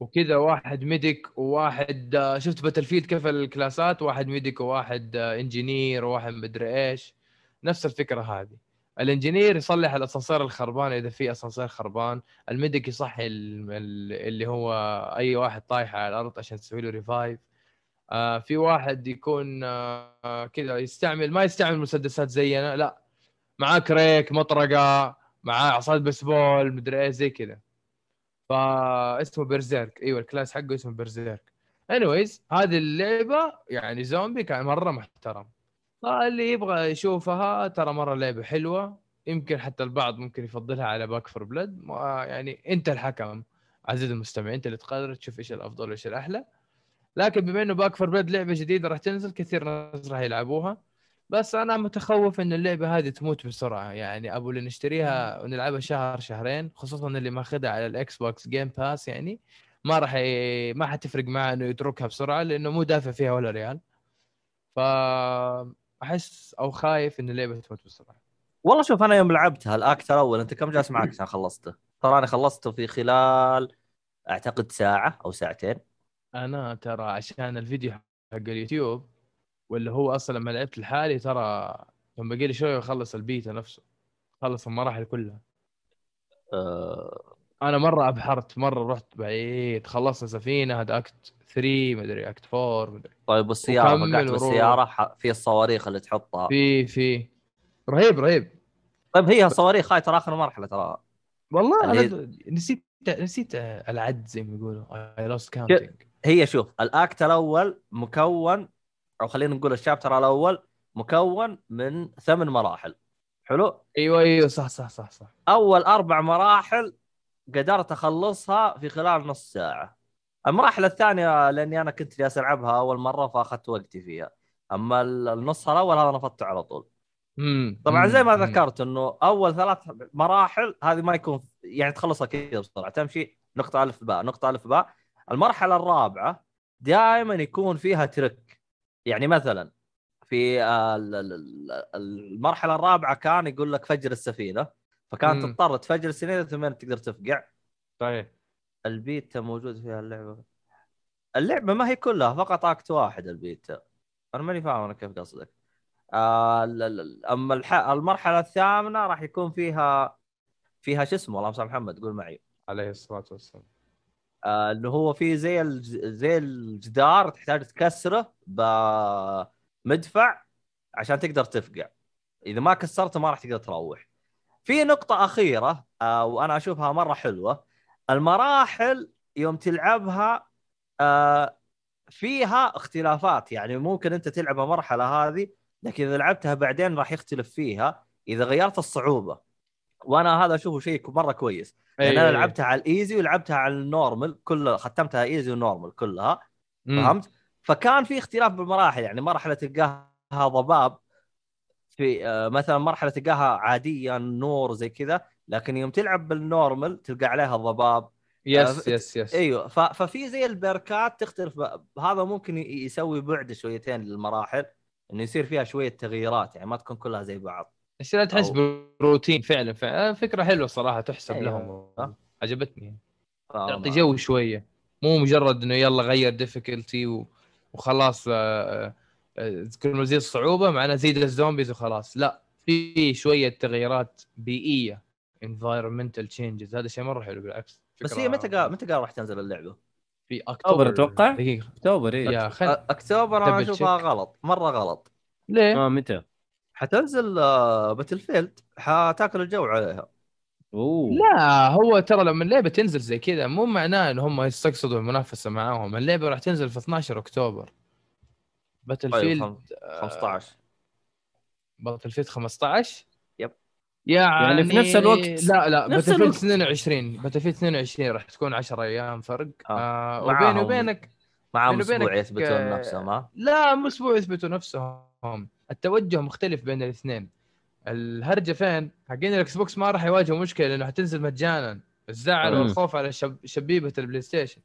وكذا 0.03 0.35
واحد 0.35 0.83
medic 0.83 1.27
وواحد 1.37 2.15
آه، 2.15 2.37
شفت 2.39 2.63
Battlefield 2.63 3.05
كيف 3.05 3.27
الكلاسات؟ 3.27 4.01
واحد 4.01 4.27
medic 4.27 4.59
وواحد 4.61 5.15
آه، 5.15 5.39
engineer 5.39 6.05
وواحد 6.05 6.33
مدري 6.33 6.89
إيش. 6.89 7.15
نفس 7.63 7.85
الفكرة 7.85 8.21
هذه. 8.21 8.57
ال 8.99 9.05
engineer 9.05 9.55
يصلح 9.55 9.93
الأسانسير 9.93 10.41
الخربان 10.41 10.91
إذا 10.91 11.09
في 11.09 11.31
أسانسير 11.31 11.67
خربان. 11.67 12.21
ال 12.51 12.57
medic 12.57 12.87
يصحي 12.87 13.27
ال- 13.27 13.71
ال- 13.71 14.27
اللي 14.27 14.47
هو 14.47 14.73
أي 15.17 15.35
واحد 15.35 15.61
طايح 15.61 15.95
على 15.95 16.09
الأرض 16.09 16.39
عشان 16.39 16.57
تسوي 16.57 16.81
له 16.81 16.89
revive 16.89 17.39
آه 18.11 18.39
في 18.39 18.57
واحد 18.57 19.07
يكون 19.07 19.63
آه 19.63 20.15
آه، 20.25 20.45
كذا 20.47 20.77
يستعمل 20.77 21.31
ما 21.31 21.43
يستعمل 21.43 21.79
مسدسات 21.79 22.29
زينا 22.29 22.75
لا. 22.75 23.01
معاه 23.59 23.79
كريك 23.79 24.31
مطرقة 24.31 25.17
معاه 25.43 25.71
عصايه 25.71 25.97
بيسبول 25.99 26.73
مدري 26.73 27.01
إيش 27.03 27.15
زي 27.15 27.29
كذا. 27.29 27.59
فاسمه 28.49 29.45
berserk 29.45 30.03
إيوه 30.03 30.19
ال 30.19 30.25
class 30.25 30.53
حقه 30.53 30.75
اسمه 30.75 30.91
berserk 30.91 31.53
anyways 31.91 32.43
هذه 32.51 32.77
اللعبة 32.77 33.53
يعني 33.69 34.03
زومبي 34.03 34.43
كان 34.43 34.65
مرة 34.65 34.91
محترم. 34.91 35.49
فاللي 36.01 36.51
يبغى 36.51 36.91
يشوفها 36.91 37.67
ترى 37.67 37.93
مرة 37.93 38.13
لعبة 38.15 38.43
حلوة. 38.43 38.99
يمكن 39.27 39.57
حتى 39.57 39.83
البعض 39.83 40.17
ممكن 40.17 40.43
يفضلها 40.43 40.85
على 40.85 41.07
Back 41.07 41.27
4 41.27 41.43
Blood 41.43 41.81
يعني 42.27 42.63
أنت 42.69 42.89
الحكم. 42.89 43.43
عزيزي 43.85 44.13
المستمع 44.13 44.53
أنت 44.53 44.65
اللي 44.65 44.77
تقرر 44.77 45.15
تشوف 45.15 45.39
إيش 45.39 45.51
الأفضل 45.51 45.89
وإيش 45.89 46.07
الأحلى. 46.07 46.45
لكن 47.15 47.41
بما 47.41 47.61
إنه 47.61 47.73
Back 47.73 47.95
4 47.95 48.09
Blood 48.09 48.31
لعبة 48.31 48.53
جديدة 48.53 48.87
راح 48.89 48.97
تنزل 48.97 49.31
كثير 49.31 49.63
ناس 49.63 50.11
راح 50.11 50.19
يلعبوها. 50.19 50.77
بس 51.33 51.55
أنا 51.55 51.77
متخوف 51.77 52.39
إن 52.39 52.53
اللعبة 52.53 52.97
هذه 52.97 53.09
تموت 53.09 53.47
بسرعة. 53.47 53.91
يعني 53.91 54.35
أبو 54.35 54.49
اللي 54.49 54.61
نشتريها 54.61 55.41
ونلعبها 55.41 55.79
شهر 55.79 56.19
شهرين 56.19 56.71
خصوصا 56.75 57.07
اللي 57.07 57.29
ماخذها 57.29 57.69
على 57.69 57.85
ال 57.85 58.17
Xbox 58.17 58.47
Game 58.47 58.67
Pass 58.77 59.07
يعني 59.07 59.39
ما 59.83 59.99
راح 59.99 60.15
ي... 60.15 60.73
ما 60.73 60.85
حتفرق 60.85 61.25
معه 61.25 61.53
إنه 61.53 61.65
يتركها 61.65 62.07
بسرعة 62.07 62.43
لأنه 62.43 62.69
مو 62.69 62.83
دافع 62.83 63.11
فيها 63.11 63.31
ولا 63.31 63.51
ريال. 63.51 63.79
فاحس 64.75 66.55
أو 66.59 66.71
خايف 66.71 67.19
إن 67.19 67.29
اللعبة 67.29 67.59
تموت 67.59 67.85
بسرعة. 67.85 68.15
والله 68.63 68.83
شوف 68.83 69.03
أنا 69.03 69.15
يوم 69.15 69.31
لعبتها 69.31 69.75
ال 69.75 69.84
act 69.84 70.11
الأول 70.11 70.39
أنت 70.39 70.53
كم 70.53 70.71
جالس 70.71 70.91
معك؟ 70.91 71.09
عشان 71.09 71.25
خلصته؟ 71.25 71.73
ترى 72.01 72.17
أنا 72.17 72.27
خلصته 72.27 72.71
في 72.71 72.87
خلال 72.87 73.75
أعتقد 74.29 74.71
ساعة 74.71 75.19
أو 75.25 75.31
ساعتين. 75.31 75.75
أنا 76.35 76.75
ترى 76.75 77.03
عشان 77.03 77.57
الفيديو 77.57 77.91
حق 77.91 78.01
اليوتيوب 78.33 79.12
واللي 79.69 79.91
هو 79.91 80.15
أصلا 80.15 80.37
لما 80.39 80.51
لعبت 80.51 80.77
لحالي 80.77 81.19
ترى 81.19 81.75
كان 82.17 82.29
باقي 82.29 82.47
لي 82.47 82.53
شوية 82.53 82.75
واخلص 82.75 83.15
البيتا 83.15 83.51
نفسه. 83.51 83.81
خلص 84.41 84.67
المراحل 84.67 85.03
كلها. 85.03 85.39
آه، 86.53 87.35
أنا 87.61 87.77
مرة 87.77 88.09
ابحرت 88.09 88.57
مرة 88.57 88.93
رحت 88.93 89.05
بعيد 89.17 89.87
خلصنا 89.87 90.29
سفينة 90.29 90.81
هذا 90.81 90.97
act 90.97 91.33
3 91.53 91.95
مدري 91.95 92.29
act 92.29 92.45
4 92.53 92.93
مدري 92.93 93.13
طيب 93.27 93.49
والسيارة 93.49 93.93
وقعت. 94.11 94.25
بالسيارة 94.31 95.15
في 95.19 95.29
الصواريخ 95.31 95.87
اللي 95.87 95.99
تحطها. 95.99 96.47
في 96.47 96.87
في. 96.87 97.27
رهيب 97.89 98.19
رهيب. 98.19 98.51
طيب 99.13 99.29
هي 99.29 99.49
صواريخ 99.49 99.93
هاي 99.93 100.01
ترى 100.01 100.17
آخر 100.17 100.35
مرحلة 100.35 100.67
ترى. 100.67 100.97
والله 101.51 101.91
اللي- 101.91 102.05
أنا 102.15 102.31
نسيت 102.47 102.83
نسيت 103.19 103.55
العد 103.55 104.27
زي 104.27 104.43
ما 104.43 104.55
يقولوا. 104.55 104.83
I 105.19 105.27
lost 105.27 105.49
counting 105.53 105.89
هي 106.25 106.45
شوف 106.45 106.73
ال 106.81 106.91
act 106.91 107.21
الأول 107.23 107.81
مكون 107.91 108.69
أو 109.21 109.27
خلينا 109.27 109.55
نقول 109.55 109.73
ال 109.73 109.79
chapter 109.79 110.17
الأول 110.17 110.63
مكون 110.95 111.59
من 111.69 112.11
ثمان 112.11 112.49
مراحل. 112.49 112.95
حلو؟ 113.43 113.85
أيوه 113.97 114.19
أيوه 114.19 114.47
صح 114.47 114.67
صح 114.67 114.89
صح 114.89 115.11
صح. 115.11 115.27
أول 115.47 115.81
أربع 115.83 116.21
مراحل 116.21 116.95
قدرت 117.55 117.91
أخلصها 117.91 118.77
في 118.77 118.89
خلال 118.89 119.27
نص 119.27 119.51
ساعة. 119.51 119.97
المراحل 120.47 120.85
الثانية 120.85 121.49
لأني 121.51 121.81
أنا 121.81 121.91
كنت 121.91 122.17
جالس 122.19 122.37
ألعبها 122.37 122.77
أول 122.77 122.97
مرة 122.97 123.27
فأخذت 123.27 123.69
وقتي 123.69 124.01
فيها. 124.01 124.31
أما 124.71 125.01
ال- 125.01 125.27
النص 125.27 125.69
الأول 125.69 125.97
هذا 125.97 126.11
نفضته 126.11 126.45
على 126.45 126.63
طول. 126.63 126.87
مم. 127.37 127.81
طبعا. 127.85 128.07
زي 128.07 128.23
ما. 128.23 128.35
ذكرت 128.35 128.81
إنه 128.81 129.17
أول 129.23 129.55
ثلاث 129.55 129.77
مراحل 130.13 130.75
هذه 130.83 131.01
ما 131.01 131.15
يكون 131.15 131.43
يعني 131.63 131.91
تخلصها 131.91 132.27
كذا 132.27 132.59
بسرعة. 132.59 132.89
تمشي 132.89 133.39
نقطة 133.57 133.83
ألف 133.83 134.03
باء 134.03 134.25
نقطة 134.25 134.49
ألف 134.49 134.67
باء. 134.67 134.93
المرحلة 135.31 135.75
الرابعة 135.75 136.45
دائما 136.79 137.33
يكون 137.33 137.77
فيها 137.77 138.05
ترك 138.05 138.62
يعني 139.05 139.27
مثلا 139.27 139.71
في 140.27 140.63
آه، 140.63 140.95
ال- 140.95 141.15
ال- 141.15 141.33
ال- 141.33 141.95
المرحلة 141.95 142.75
الرابعة 142.75 143.15
كان 143.15 143.47
يقول 143.47 143.73
لك 143.73 143.85
فجر 143.85 144.11
السفينة 144.11 144.67
فكانت 145.11 145.45
مم. 145.45 145.53
تضطر 145.53 145.77
تفجر 145.77 146.09
السفينة 146.09 146.43
ثم 146.43 146.67
تقدر 146.67 146.97
تفقع. 146.97 147.43
صحيح 147.99 148.27
البيتا 148.85 149.41
موجود 149.41 149.81
فيها 149.81 149.99
اللعبة. 149.99 150.43
اللعبة 151.35 151.73
ما 151.73 151.87
هي 151.89 151.95
كلها 151.95 152.33
فقط 152.33 152.65
act 152.65 152.91
واحد 152.91 153.27
البيتا. 153.27 153.81
أنا 154.35 154.43
ماني 154.43 154.61
فاهم 154.61 154.83
أنا 154.83 154.93
كيف 154.93 155.11
قصدك. 155.11 155.49
آه 156.13 156.63
أما 157.31 157.53
الح... 157.53 157.73
المرحلة 157.73 158.39
الثامنة 158.39 159.07
راح 159.07 159.21
يكون 159.21 159.51
فيها 159.51 160.17
فيها 160.81 161.05
شو 161.05 161.15
اسمه 161.15 161.39
اللهم 161.39 161.53
صل 161.53 161.65
محمد 161.65 161.99
قول 161.99 162.13
معي. 162.13 162.41
عليه 162.69 162.89
الصلاة 162.89 163.25
والسلام. 163.31 163.72
اللي 164.45 164.89
هو 164.89 165.13
في 165.13 165.37
زي. 165.37 165.63
زي 166.03 166.37
الجدار 166.37 167.29
تحتاج 167.29 167.65
تكسره 167.65 168.33
بمدفع 168.47 170.41
عشان 170.95 171.19
تقدر 171.19 171.45
تفقع. 171.45 171.87
إذا 172.45 172.59
ما 172.59 172.73
كسرته 172.73 173.19
ما 173.19 173.29
راح 173.29 173.39
تقدر 173.39 173.57
تروح. 173.57 174.07
في 174.63 174.83
نقطة 174.83 175.25
أخيرة 175.25 175.85
آه 176.01 176.25
وأنا 176.25 176.57
أشوفها 176.57 176.91
مرة 176.91 177.13
حلوة. 177.13 177.65
المراحل 178.09 179.11
يوم 179.35 179.57
تلعبها 179.57 180.47
آه 181.01 181.57
فيها 182.09 182.75
اختلافات. 182.75 183.51
يعني 183.51 183.77
ممكن 183.77 184.13
أنت 184.13 184.27
تلعب 184.27 184.59
المرحلة 184.59 185.03
هذه 185.27 185.47
لكن 185.83 186.07
إذا 186.07 186.17
لعبتها 186.17 186.53
بعدين 186.53 186.97
راح 186.97 187.11
يختلف 187.11 187.49
فيها 187.49 188.05
إذا 188.27 188.43
غيرت 188.43 188.77
الصعوبة. 188.79 189.52
وأنا 190.05 190.45
هذا 190.45 190.55
أشوفه 190.55 190.79
شيء 190.79 191.11
مرة 191.11 191.31
كويس 191.31 191.75
لأن 191.99 192.07
أيوة، 192.07 192.21
أنا 192.21 192.29
أيوة. 192.29 192.39
لعبتها 192.39 192.65
على 192.65 192.81
ال 192.81 192.88
easy 192.88 193.15
ولعبتها 193.15 193.55
على 193.55 193.73
ال 193.73 193.83
normal 193.83 194.43
كل 194.43 194.77
ختمتها 194.77 195.23
easy 195.23 195.51
و 195.51 195.57
normal 195.57 195.95
كلها. 195.95 196.39
فهمت؟ 196.87 197.29
فكان 197.63 198.03
في 198.03 198.17
اختلاف 198.17 198.51
بالمراحل 198.51 199.03
يعني 199.03 199.21
مرحلة 199.21 199.53
تلقاها 199.53 200.07
ضباب 200.33 200.97
في 201.89 202.27
آه، 202.27 202.49
مثلا 202.49 202.77
مرحلة 202.77 203.09
تلقاها 203.09 203.57
عاديه 203.57 204.17
نور 204.17 204.73
زي 204.73 204.89
كذا 204.89 205.21
لكن 205.47 205.77
يوم 205.77 205.91
تلعب 205.91 206.27
بال 206.27 206.46
normal 206.46 207.01
تلقى 207.01 207.25
عليها 207.25 207.57
ضباب 207.57 208.09
yes 208.45 208.87
yes 208.87 209.17
yes 209.17 209.35
أيوه 209.35 209.67
ففي 209.67 210.29
زي 210.29 210.45
البركات 210.45 211.19
تختلف 211.19 211.59
هذا 211.99 212.23
ممكن 212.23 212.57
يسوي 212.57 213.21
بعد 213.21 213.51
شويتين 213.51 214.01
للمراحل 214.01 214.65
إنه 215.13 215.23
يصير 215.23 215.45
فيها 215.45 215.63
شوية 215.63 215.89
تغييرات 215.89 216.55
يعني 216.55 216.67
ما 216.67 216.77
تكون 216.77 216.97
كلها 216.97 217.23
زي 217.23 217.37
بعض 217.37 217.73
عشان 218.03 218.27
تحس 218.27 218.49
أو- 218.49 218.53
بروتين 218.99 219.41
فعلا 219.41 219.73
فعلا 219.73 220.13
فكرة 220.13 220.43
حلوة 220.43 220.67
صراحة 220.67 221.01
تحسب 221.01 221.35
أيوة. 221.35 221.45
لهم 221.97 222.13
عجبتني 222.41 222.97
تعطي 223.53 223.83
فما- 223.91 223.95
جو 223.95 224.15
شوية 224.15 224.65
مو 225.01 225.17
مجرد 225.17 225.63
إنه 225.63 225.75
يلا 225.75 226.03
غير 226.03 226.33
difficulty 226.35 227.05
و... 227.05 227.27
وخلاص 227.73 228.25
آه، 228.27 228.93
آه، 229.37 229.69
كل 229.81 229.89
ما 229.89 230.03
تزيد 230.03 230.15
الصعوبه 230.17 230.69
معناه 230.71 230.95
زيد 230.95 231.17
ال 231.17 231.24
zombies 231.24 231.71
وخلاص 231.71 232.17
لا 232.17 232.41
في 232.65 233.13
شوية 233.13 233.49
تغيرات 233.49 234.21
بيئية 234.37 235.01
environmental 235.45 236.23
changes 236.37 236.75
هذا 236.75 236.87
شيء 236.87 237.03
مرة 237.03 237.21
حلو 237.21 237.41
بالعكس 237.41 237.81
بس 238.03 238.13
هي 238.19 238.29
متى 238.29 238.47
قا- 238.49 238.71
متى 238.71 238.85
قال 238.85 239.01
راح 239.01 239.11
تنزل 239.11 239.39
اللعبة؟ 239.39 239.75
في 240.29 240.41
أكتوبر 240.47 240.89
أتوقع؟ 240.89 241.31
دقيقة 241.31 241.67
أكتوبر 241.77 242.49
خل 242.49 242.65
أكتوبر 242.89 243.37
أنا 243.37 243.61
أشوفها. 243.61 243.97
غلط 243.97 244.39
مرة 244.43 244.71
غلط 244.71 245.11
ليه؟ 245.49 245.85
آه 245.85 245.89
متى؟ 245.89 246.21
حتنزل 246.73 247.33
Battlefield 247.95 248.59
حتاكل 248.77 249.41
الجو 249.41 249.65
عليها 249.65 250.07
أوه 250.73 251.11
لا 251.13 251.67
هو 251.67 251.99
ترى 251.99 252.23
لما 252.23 252.43
اللعبة 252.43 252.69
تنزل 252.69 252.99
زي 252.99 253.19
كذا 253.19 253.47
مو 253.47 253.65
معناه 253.65 254.11
إن 254.11 254.19
هم 254.19 254.41
يستقصدوا 254.41 254.99
المنافسة 254.99 255.49
معاهم 255.49 255.95
اللعبة 255.95 256.29
راح 256.29 256.39
تنزل 256.39 256.69
في 256.69 256.79
12 256.79 257.17
أكتوبر 257.19 257.71
Battle 258.83 259.11
طيب 259.11 259.21
field 259.21 259.41
خم- 259.41 259.57
15 260.01 260.51
Battlefield 261.79 262.27
15 262.27 263.05
yep. 263.39 263.51
يعني 264.05 264.45
يعني 264.45 264.63
في 264.63 264.77
نفس 264.77 264.95
الوقت. 264.95 265.43
لا 265.43 265.69
لا 265.69 265.87
Battlefield 265.87 266.21
الوقت. 266.21 266.35
22 266.37 267.17
Battlefield 267.17 267.55
22 267.55 268.11
راح 268.11 268.23
تكون 268.23 268.53
10 268.53 268.83
أيام 268.83 269.21
فرق 269.21 269.47
آه. 269.69 269.73
آه. 269.79 270.23
وبيني 270.23 270.61
وبينك 270.61 271.11
معاهم 271.53 271.77
بيني 271.77 272.05
وبينك، 272.05 272.11
أسبوع 272.11 272.43
يثبتون 272.43 272.57
آه، 272.67 272.77
نفسهم 272.77 273.09
ها 273.09 273.29
لا 273.35 273.75
مو 273.75 273.87
أسبوع 273.87 274.17
يثبتوا 274.17 274.49
نفسهم 274.49 275.49
التوجه 275.71 276.21
مختلف 276.21 276.63
بين 276.63 276.83
الاثنين. 276.83 277.29
الهرجة 277.87 278.51
فين؟ 278.51 278.91
حقين 279.09 279.33
ال 279.33 279.57
Xbox 279.57 279.77
ما 279.77 279.91
راح 279.91 280.05
يواجهوا 280.05 280.39
مشكلة 280.39 280.67
لأنه 280.67 280.85
حتنزل 280.85 281.21
مجانا. 281.21 281.79
الزعل. 282.09 282.53
والخوف 282.53 282.95
على 282.95 283.11
شب... 283.11 283.37
شبيبة 283.45 283.93
ال 283.97 284.21
PlayStation 284.21 284.61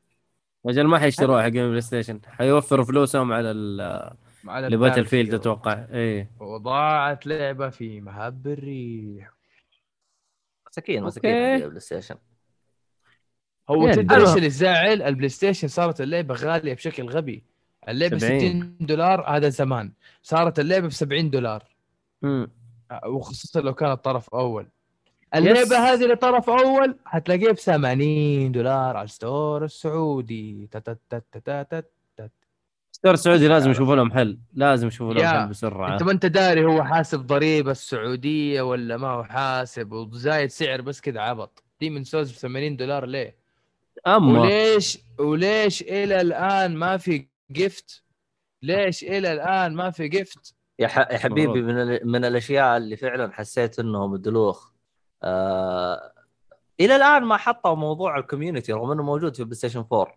أجل 0.67 0.85
ما 0.87 0.99
حيشتروها 0.99 1.41
حق 1.43 1.47
ال 1.47 1.81
PlayStation 1.81 2.21
حيوفروا 2.27 2.85
فلوسهم 2.85 3.33
على 3.33 3.51
ال- 3.51 4.15
على 4.47 4.67
ل 4.69 4.72
Battle 4.72 4.93
البارد 4.93 5.07
field. 5.07 5.35
أتوقع. 5.35 5.87
إيه. 5.93 6.31
وضاعت 6.41 7.27
لعبة 7.27 7.69
في 7.69 8.01
مهب 8.01 8.47
الريح. 8.47 9.33
مساكين 10.71 11.03
مساكين 11.03 11.33
ال 11.33 11.81
PlayStation 11.81 12.17
هو 13.71 13.87
يعني 13.87 14.03
تدري 14.03 14.21
إيش 14.21 14.29
أنا- 14.29 14.35
اللي 14.35 14.47
يزعل 14.47 15.03
ال 15.03 15.29
PlayStation 15.29 15.69
صارت 15.69 16.01
اللعبة 16.01 16.35
غالية 16.35 16.75
بشكل 16.75 17.09
غبي. 17.09 17.43
اللعبة 17.89 18.19
70. 18.19 18.41
60 18.41 18.77
دولار 18.81 19.37
هذا 19.37 19.49
زمان. 19.49 19.93
صارت 20.23 20.59
اللعبة 20.59 20.87
ب 20.87 20.93
70 20.93 21.31
دولار. 21.31 21.63
مم. 22.23 22.51
وخصوصا 23.07 23.61
لو 23.61 23.75
كانت 23.75 24.05
طرف 24.05 24.29
أول. 24.35 24.67
اللعبة 25.35 25.79
هذه 25.79 26.03
اللي 26.05 26.17
طرف 26.17 26.51
أول 26.51 26.97
حتلاقيها 27.05 27.53
ب 27.53 27.57
80 27.59 28.53
دولار 28.53 28.97
على 28.97 29.05
ال 29.05 29.15
store 29.15 29.65
السعودي. 29.65 30.69
تا- 30.71 30.79
تا- 30.79 30.97
تا- 31.11 31.23
تا- 31.33 31.39
تا- 31.41 31.63
تا- 31.63 31.83
تا. 32.17 32.29
store 32.93 33.15
سعودي 33.17 33.49
لازم 33.49 33.71
يشوفوا 33.71 33.97
لهم 33.97 34.13
حل. 34.13 34.39
لازم 34.55 34.87
يشوفوا 34.87 35.15
لهم 35.15 35.27
حل 35.27 35.49
بسرعة. 35.49 35.93
أنت 35.93 36.03
ما 36.03 36.13
أنت 36.13 36.27
داري 36.27 36.65
هو 36.65 36.85
حاسب 36.85 37.27
ضريبة 37.27 37.71
السعودية 37.71 38.63
ولا 38.63 38.97
ما 38.97 39.09
هو 39.09 39.25
حاسب؟ 39.25 39.93
وزايد 39.93 40.51
سعر 40.51 40.81
بس 40.81 41.01
كذا 41.01 41.21
عبط. 41.21 41.63
Demon's 41.81 42.05
Souls 42.05 42.33
ب 42.33 42.35
80 42.35 42.77
دولار 42.77 43.07
ليه؟ 43.07 43.37
أما 44.07 44.41
وليش 44.41 44.99
وليش 45.19 45.83
إلى 45.83 46.21
الآن 46.21 46.77
ما 46.77 46.97
في 46.97 47.27
gift؟ 47.51 48.05
ليش 48.63 49.03
إلى 49.05 49.33
الآن 49.33 49.75
ما 49.75 49.91
في 49.91 50.09
جفت؟ 50.09 50.55
يا, 50.79 50.89
حبيبي. 50.89 51.63
من 51.63 51.79
ال... 51.81 52.01
من 52.11 52.25
الأشياء 52.25 52.77
اللي 52.77 52.97
فعلا 52.97 53.33
حسيت 53.33 53.79
إنهم 53.79 54.17
دلوخ 54.17 54.71
آه... 55.23 56.13
إلى 56.81 56.97
الآن 56.97 57.23
ما 57.23 57.37
حطوا 57.37 57.75
موضوع 57.75 58.19
ال 58.19 58.24
community 58.24 58.73
رغم 58.73 58.91
إنه 58.91 59.03
موجود 59.03 59.37
في 59.37 59.45
بلاي 59.45 59.55
ستيشن 59.55 59.85
4 59.93 60.15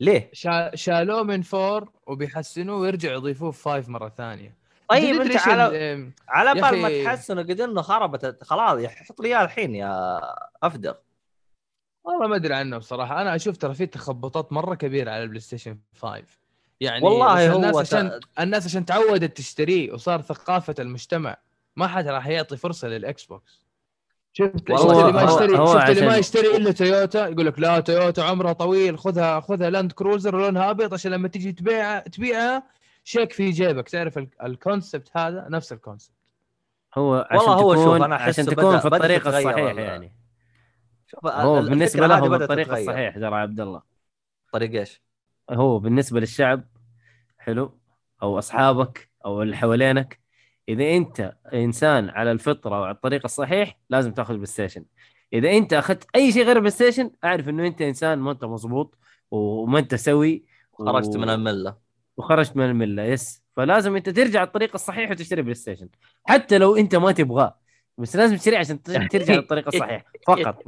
ليه؟ 0.00 0.30
شا... 0.32 0.76
شالوه 0.76 1.22
من 1.22 1.42
four 1.42 1.90
وبيحسنوه 2.06 2.76
ويرجعوا 2.80 3.14
يضيفوه 3.14 3.50
في 3.50 3.62
five 3.62 3.88
مرة 3.88 4.08
ثانية 4.08 4.56
طيب 4.88 5.20
أنت 5.20 5.36
على 5.36 5.66
ال- 5.92 6.10
على 6.28 6.54
بال 6.54 6.82
ما 6.82 6.88
أخي- 6.88 7.04
تحسن 7.04 7.38
قد 7.38 7.60
إنه 7.60 7.82
خربت 7.82 8.44
خلاص 8.44 8.80
يا 8.80 8.88
حط 8.88 9.20
لي 9.20 9.28
إياه 9.28 9.44
الحين 9.44 9.74
يا 9.74 10.20
افدغ 10.62 10.94
والله 12.04 12.26
ما 12.28 12.36
أدري 12.36 12.54
عنه 12.54 12.78
بصراحة 12.78 13.22
أنا 13.22 13.34
أشوف 13.36 13.56
ترى 13.56 13.74
في 13.74 13.86
تخبطات 13.86 14.52
مرة 14.52 14.74
كبيرة 14.74 15.10
على 15.10 15.22
البلاي 15.22 15.40
ستيشن 15.40 15.78
5 15.96 16.24
يعني 16.82 17.04
والله 17.04 17.50
هو 17.52 17.56
الناس 17.56 17.76
ت- 17.76 17.78
عشان 17.80 18.20
الناس 18.40 18.66
عشان 18.66 18.84
تعودت 18.84 19.36
تشتريه 19.36 19.92
وصار 19.92 20.20
ثقافة 20.22 20.74
المجتمع 20.78 21.36
ما 21.76 21.86
حد 21.86 22.08
راح 22.08 22.26
يعطي 22.26 22.56
فرصة 22.56 22.88
للاكس 22.88 23.24
بوكس 23.24 23.62
شفت 24.32 24.70
والله 24.70 25.00
اللي 25.08 25.12
ما 25.12 25.22
هو- 25.22 25.34
يشتري 25.40 25.58
هو 25.58 25.78
شفت 25.78 25.90
اللي 25.90 26.06
ما 26.06 26.16
يشتري 26.16 26.56
إلا 26.56 26.72
تويوتا 26.72 27.26
يقول 27.28 27.46
لك 27.46 27.58
لا 27.58 27.80
تويوتا 27.80 28.20
عمرها 28.20 28.52
طويل 28.52 28.98
خذها 28.98 29.40
خذها 29.40 29.70
لاند 29.70 29.92
كروزر 29.92 30.38
لونها 30.38 30.70
ابيض 30.70 30.94
عشان 30.94 31.10
لما 31.12 31.28
تجي 31.28 31.52
تبيعها 31.52 32.00
تبيعها 32.00 32.62
شيك 33.04 33.32
في 33.32 33.50
جيبك. 33.50 33.88
تعرف 33.88 34.18
ال- 34.18 34.28
ال 34.42 34.50
concept 34.50 35.10
هذا؟ 35.16 35.46
نفس 35.50 35.72
ال 35.72 35.77
concept 35.77 36.14
هو 36.98 37.26
عشان 37.30 37.38
والله 37.48 37.54
هو 37.62 37.74
شوف، 37.74 37.84
تكون 37.84 38.02
أنا 38.04 38.16
أحس 38.16 38.38
عشان 38.40 38.44
بدأ- 38.52 38.56
تكون 38.56 38.78
في 38.78 38.86
الطريق 38.88 39.26
الصحيح 39.28 39.56
ال- 39.56 39.78
يعني. 39.78 40.12
شوف 41.06 41.26
هو 41.26 41.58
ال- 41.58 41.70
بالنسبة 41.70 42.06
بدأت 42.06 42.42
الطريق. 42.42 42.72
الصحيح 42.74 43.14
ترى 43.14 43.34
عبد 43.36 43.60
الله. 43.60 43.82
طريق 44.52 44.80
إيش؟ 44.80 45.02
هو 45.50 45.78
بالنسبة 45.78 46.20
للشعب 46.20 46.64
حلو؟ 47.42 47.78
أو 48.22 48.38
أصحابك 48.38 49.10
أو 49.24 49.42
اللي 49.42 49.56
حوالينك. 49.56 50.20
إذا 50.68 50.84
أنت 50.96 51.34
إنسان 51.54 52.08
على 52.08 52.32
الفطرة 52.32 52.80
وعلى 52.80 52.94
الطريق 52.94 53.20
الصحيح 53.24 53.78
لازم 53.90 54.12
تأخذ 54.12 54.34
بلاي 54.34 54.46
ستيشن. 54.46 54.84
إذا 55.32 55.50
أنت 55.50 55.72
أخذت 55.72 56.06
أي 56.16 56.32
شيء 56.32 56.44
غير 56.44 56.56
البلاي 56.56 56.70
ستيشن 56.70 57.10
أعرف 57.24 57.48
إنه 57.48 57.66
أنت 57.66 57.82
إنسان 57.82 58.18
ما 58.18 58.30
أنت 58.30 58.44
مضبوط 58.44 58.98
وما 59.30 59.78
أنت 59.78 59.94
سوي 59.94 60.44
و- 60.78 60.84
خرجت 60.86 61.16
من 61.16 61.28
الملة. 61.30 61.76
وخرجت 62.16 62.56
من 62.56 62.64
الملة 62.64 63.02
yes. 63.02 63.42
فلازم 63.56 63.96
أنت 63.96 64.08
ترجع 64.08 64.42
الطريق 64.42 64.70
الصحيح 64.74 65.10
وتشتري 65.10 65.42
بلاي 65.42 65.54
ستيشن. 65.54 65.88
حتى 66.24 66.58
لو 66.58 66.76
أنت 66.76 66.94
ما 66.96 67.12
تبغاه 67.12 67.58
بس 67.98 68.16
لازم 68.16 68.36
تشتري 68.36 68.56
عشان 68.56 68.82
ترجع 68.82 69.34
للطريق 69.34 69.68
الصحيح 69.74 70.04
فقط. 70.26 70.62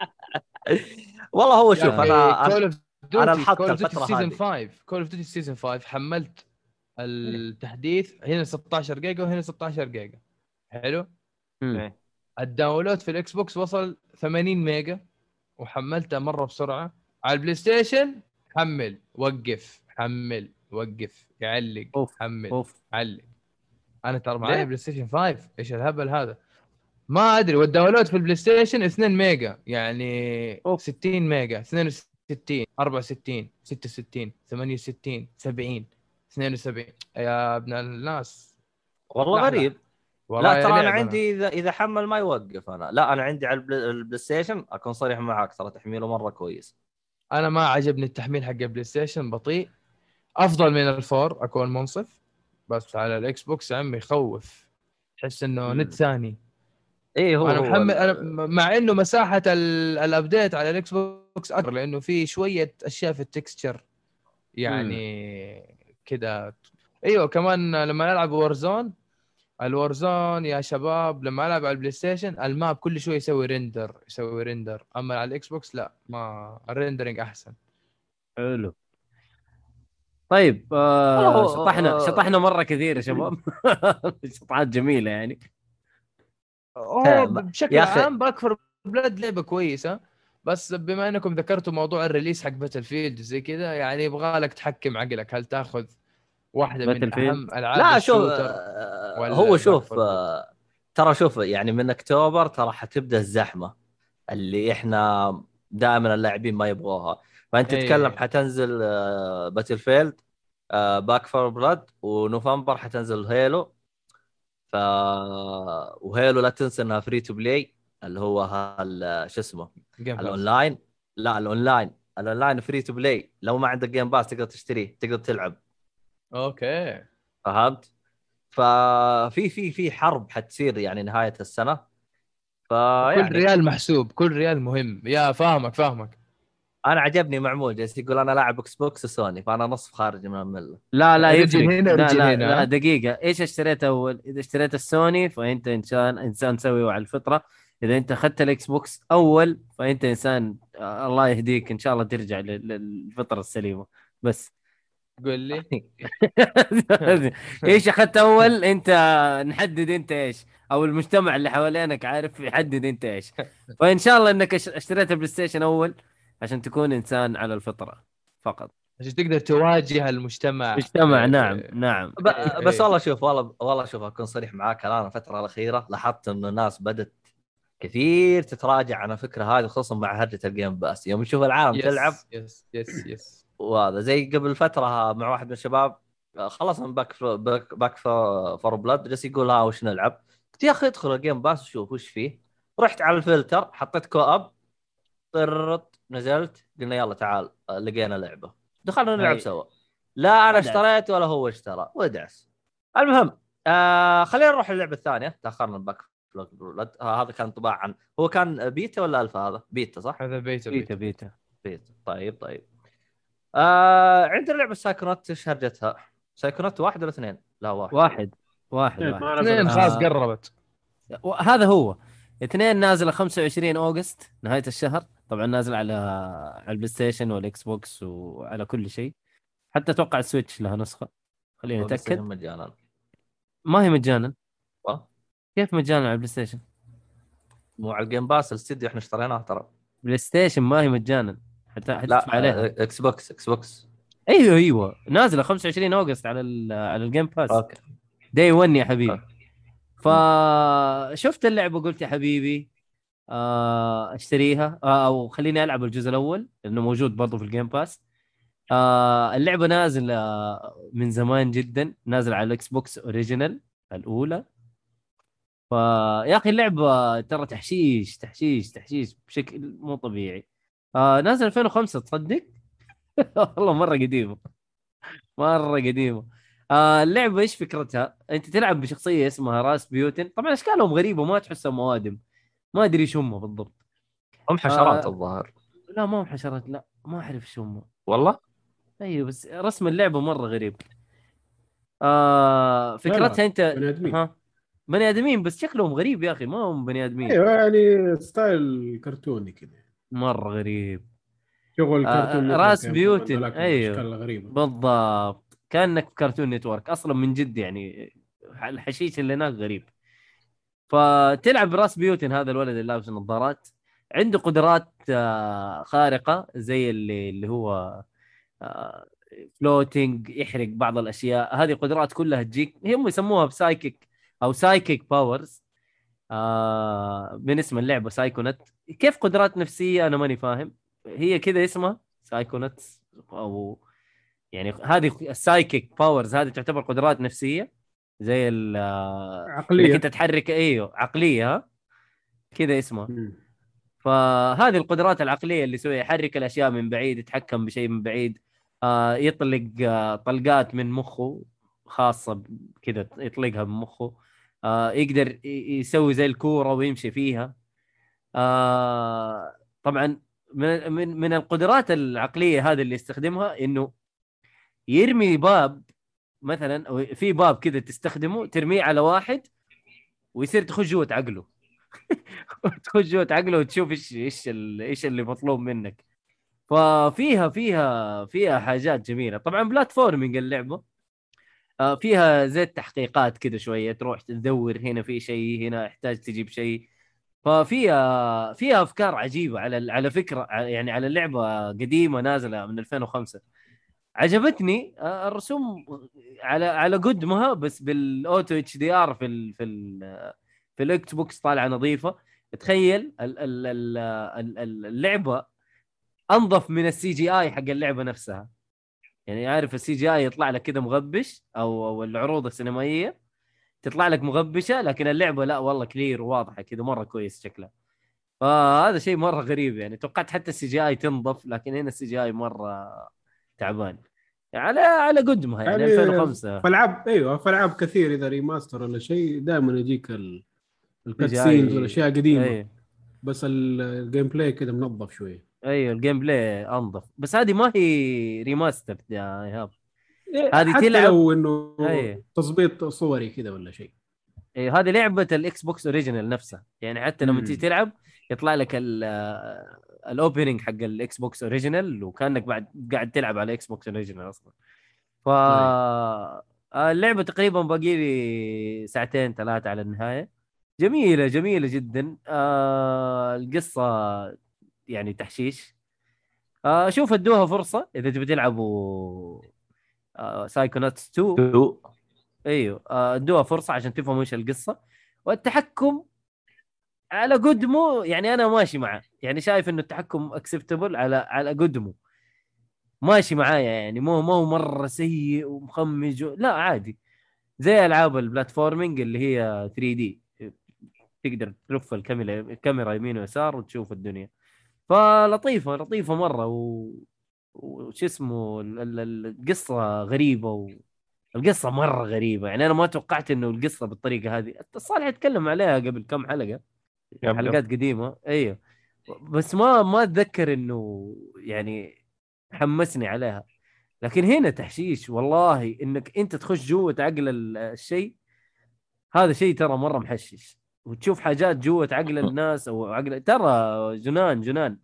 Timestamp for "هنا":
8.24-8.44, 141.62-141.90, 142.34-142.44, 384.78-385.02, 385.68-385.86, 421.74-421.88, 514.24-514.50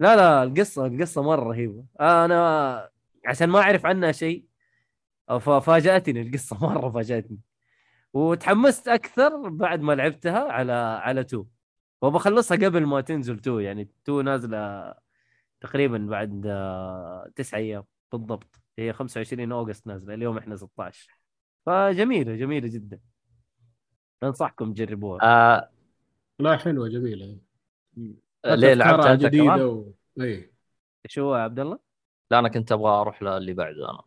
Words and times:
لا 0.00 0.16
لا 0.16 0.42
القصة 0.42 0.86
القصة 0.86 1.22
مرة 1.22 1.44
رهيبة. 1.44 1.84
أنا 2.00 2.90
عشان 3.26 3.48
ما 3.48 3.60
أعرف 3.60 3.86
عنها 3.86 4.12
شيء 4.12 4.46
ففاجاتني 5.40 6.22
القصة 6.22 6.56
مرة 6.66 6.90
فاجأتني. 6.90 7.38
وتحمست 8.12 8.88
أكثر 8.88 9.48
بعد 9.48 9.80
ما 9.80 9.92
لعبتها 9.92 10.52
على 10.52 10.72
على 10.72 11.20
2 11.20 11.44
وبخلصها 12.04 12.56
قبل 12.56 12.86
ما 12.86 13.00
تنزل 13.00 13.34
2 13.34 13.60
يعني 13.60 13.88
2 14.02 14.24
نازلة 14.24 14.94
تقريبا 15.60 15.98
بعد 15.98 16.42
آه، 16.46 17.30
تسعة 17.36 17.58
أيام 17.58 17.84
بالضبط. 18.12 18.60
هي 18.78 18.92
25 18.92 19.52
اوغست 19.52 19.86
نازلة 19.86 20.14
اليوم 20.14 20.38
إحنا 20.38 20.56
16 20.56 21.18
فجميلة 21.66 22.36
جميلة 22.36 22.68
جدا. 22.68 23.00
أنصحكم 24.22 24.72
تجربوها. 24.72 25.20
آه 25.22 25.70
لا 26.38 26.56
حلوة 26.56 26.88
جميلة. 26.88 27.38
ليه 28.46 28.74
لعبتها 28.74 29.12
انت 29.12 29.26
كمان؟ 29.26 29.30
جديدة 29.30 29.68
و... 29.68 29.92
اي 30.20 30.52
شو 31.06 31.34
يا 31.34 31.40
عبد 31.40 31.60
الله؟ 31.60 31.78
لا 32.30 32.38
أنا 32.38 32.48
كنت 32.48 32.72
أبغى 32.72 32.90
أروح 32.90 33.22
للي 33.22 33.52
بعده 33.52 33.90
أنا. 33.90 34.02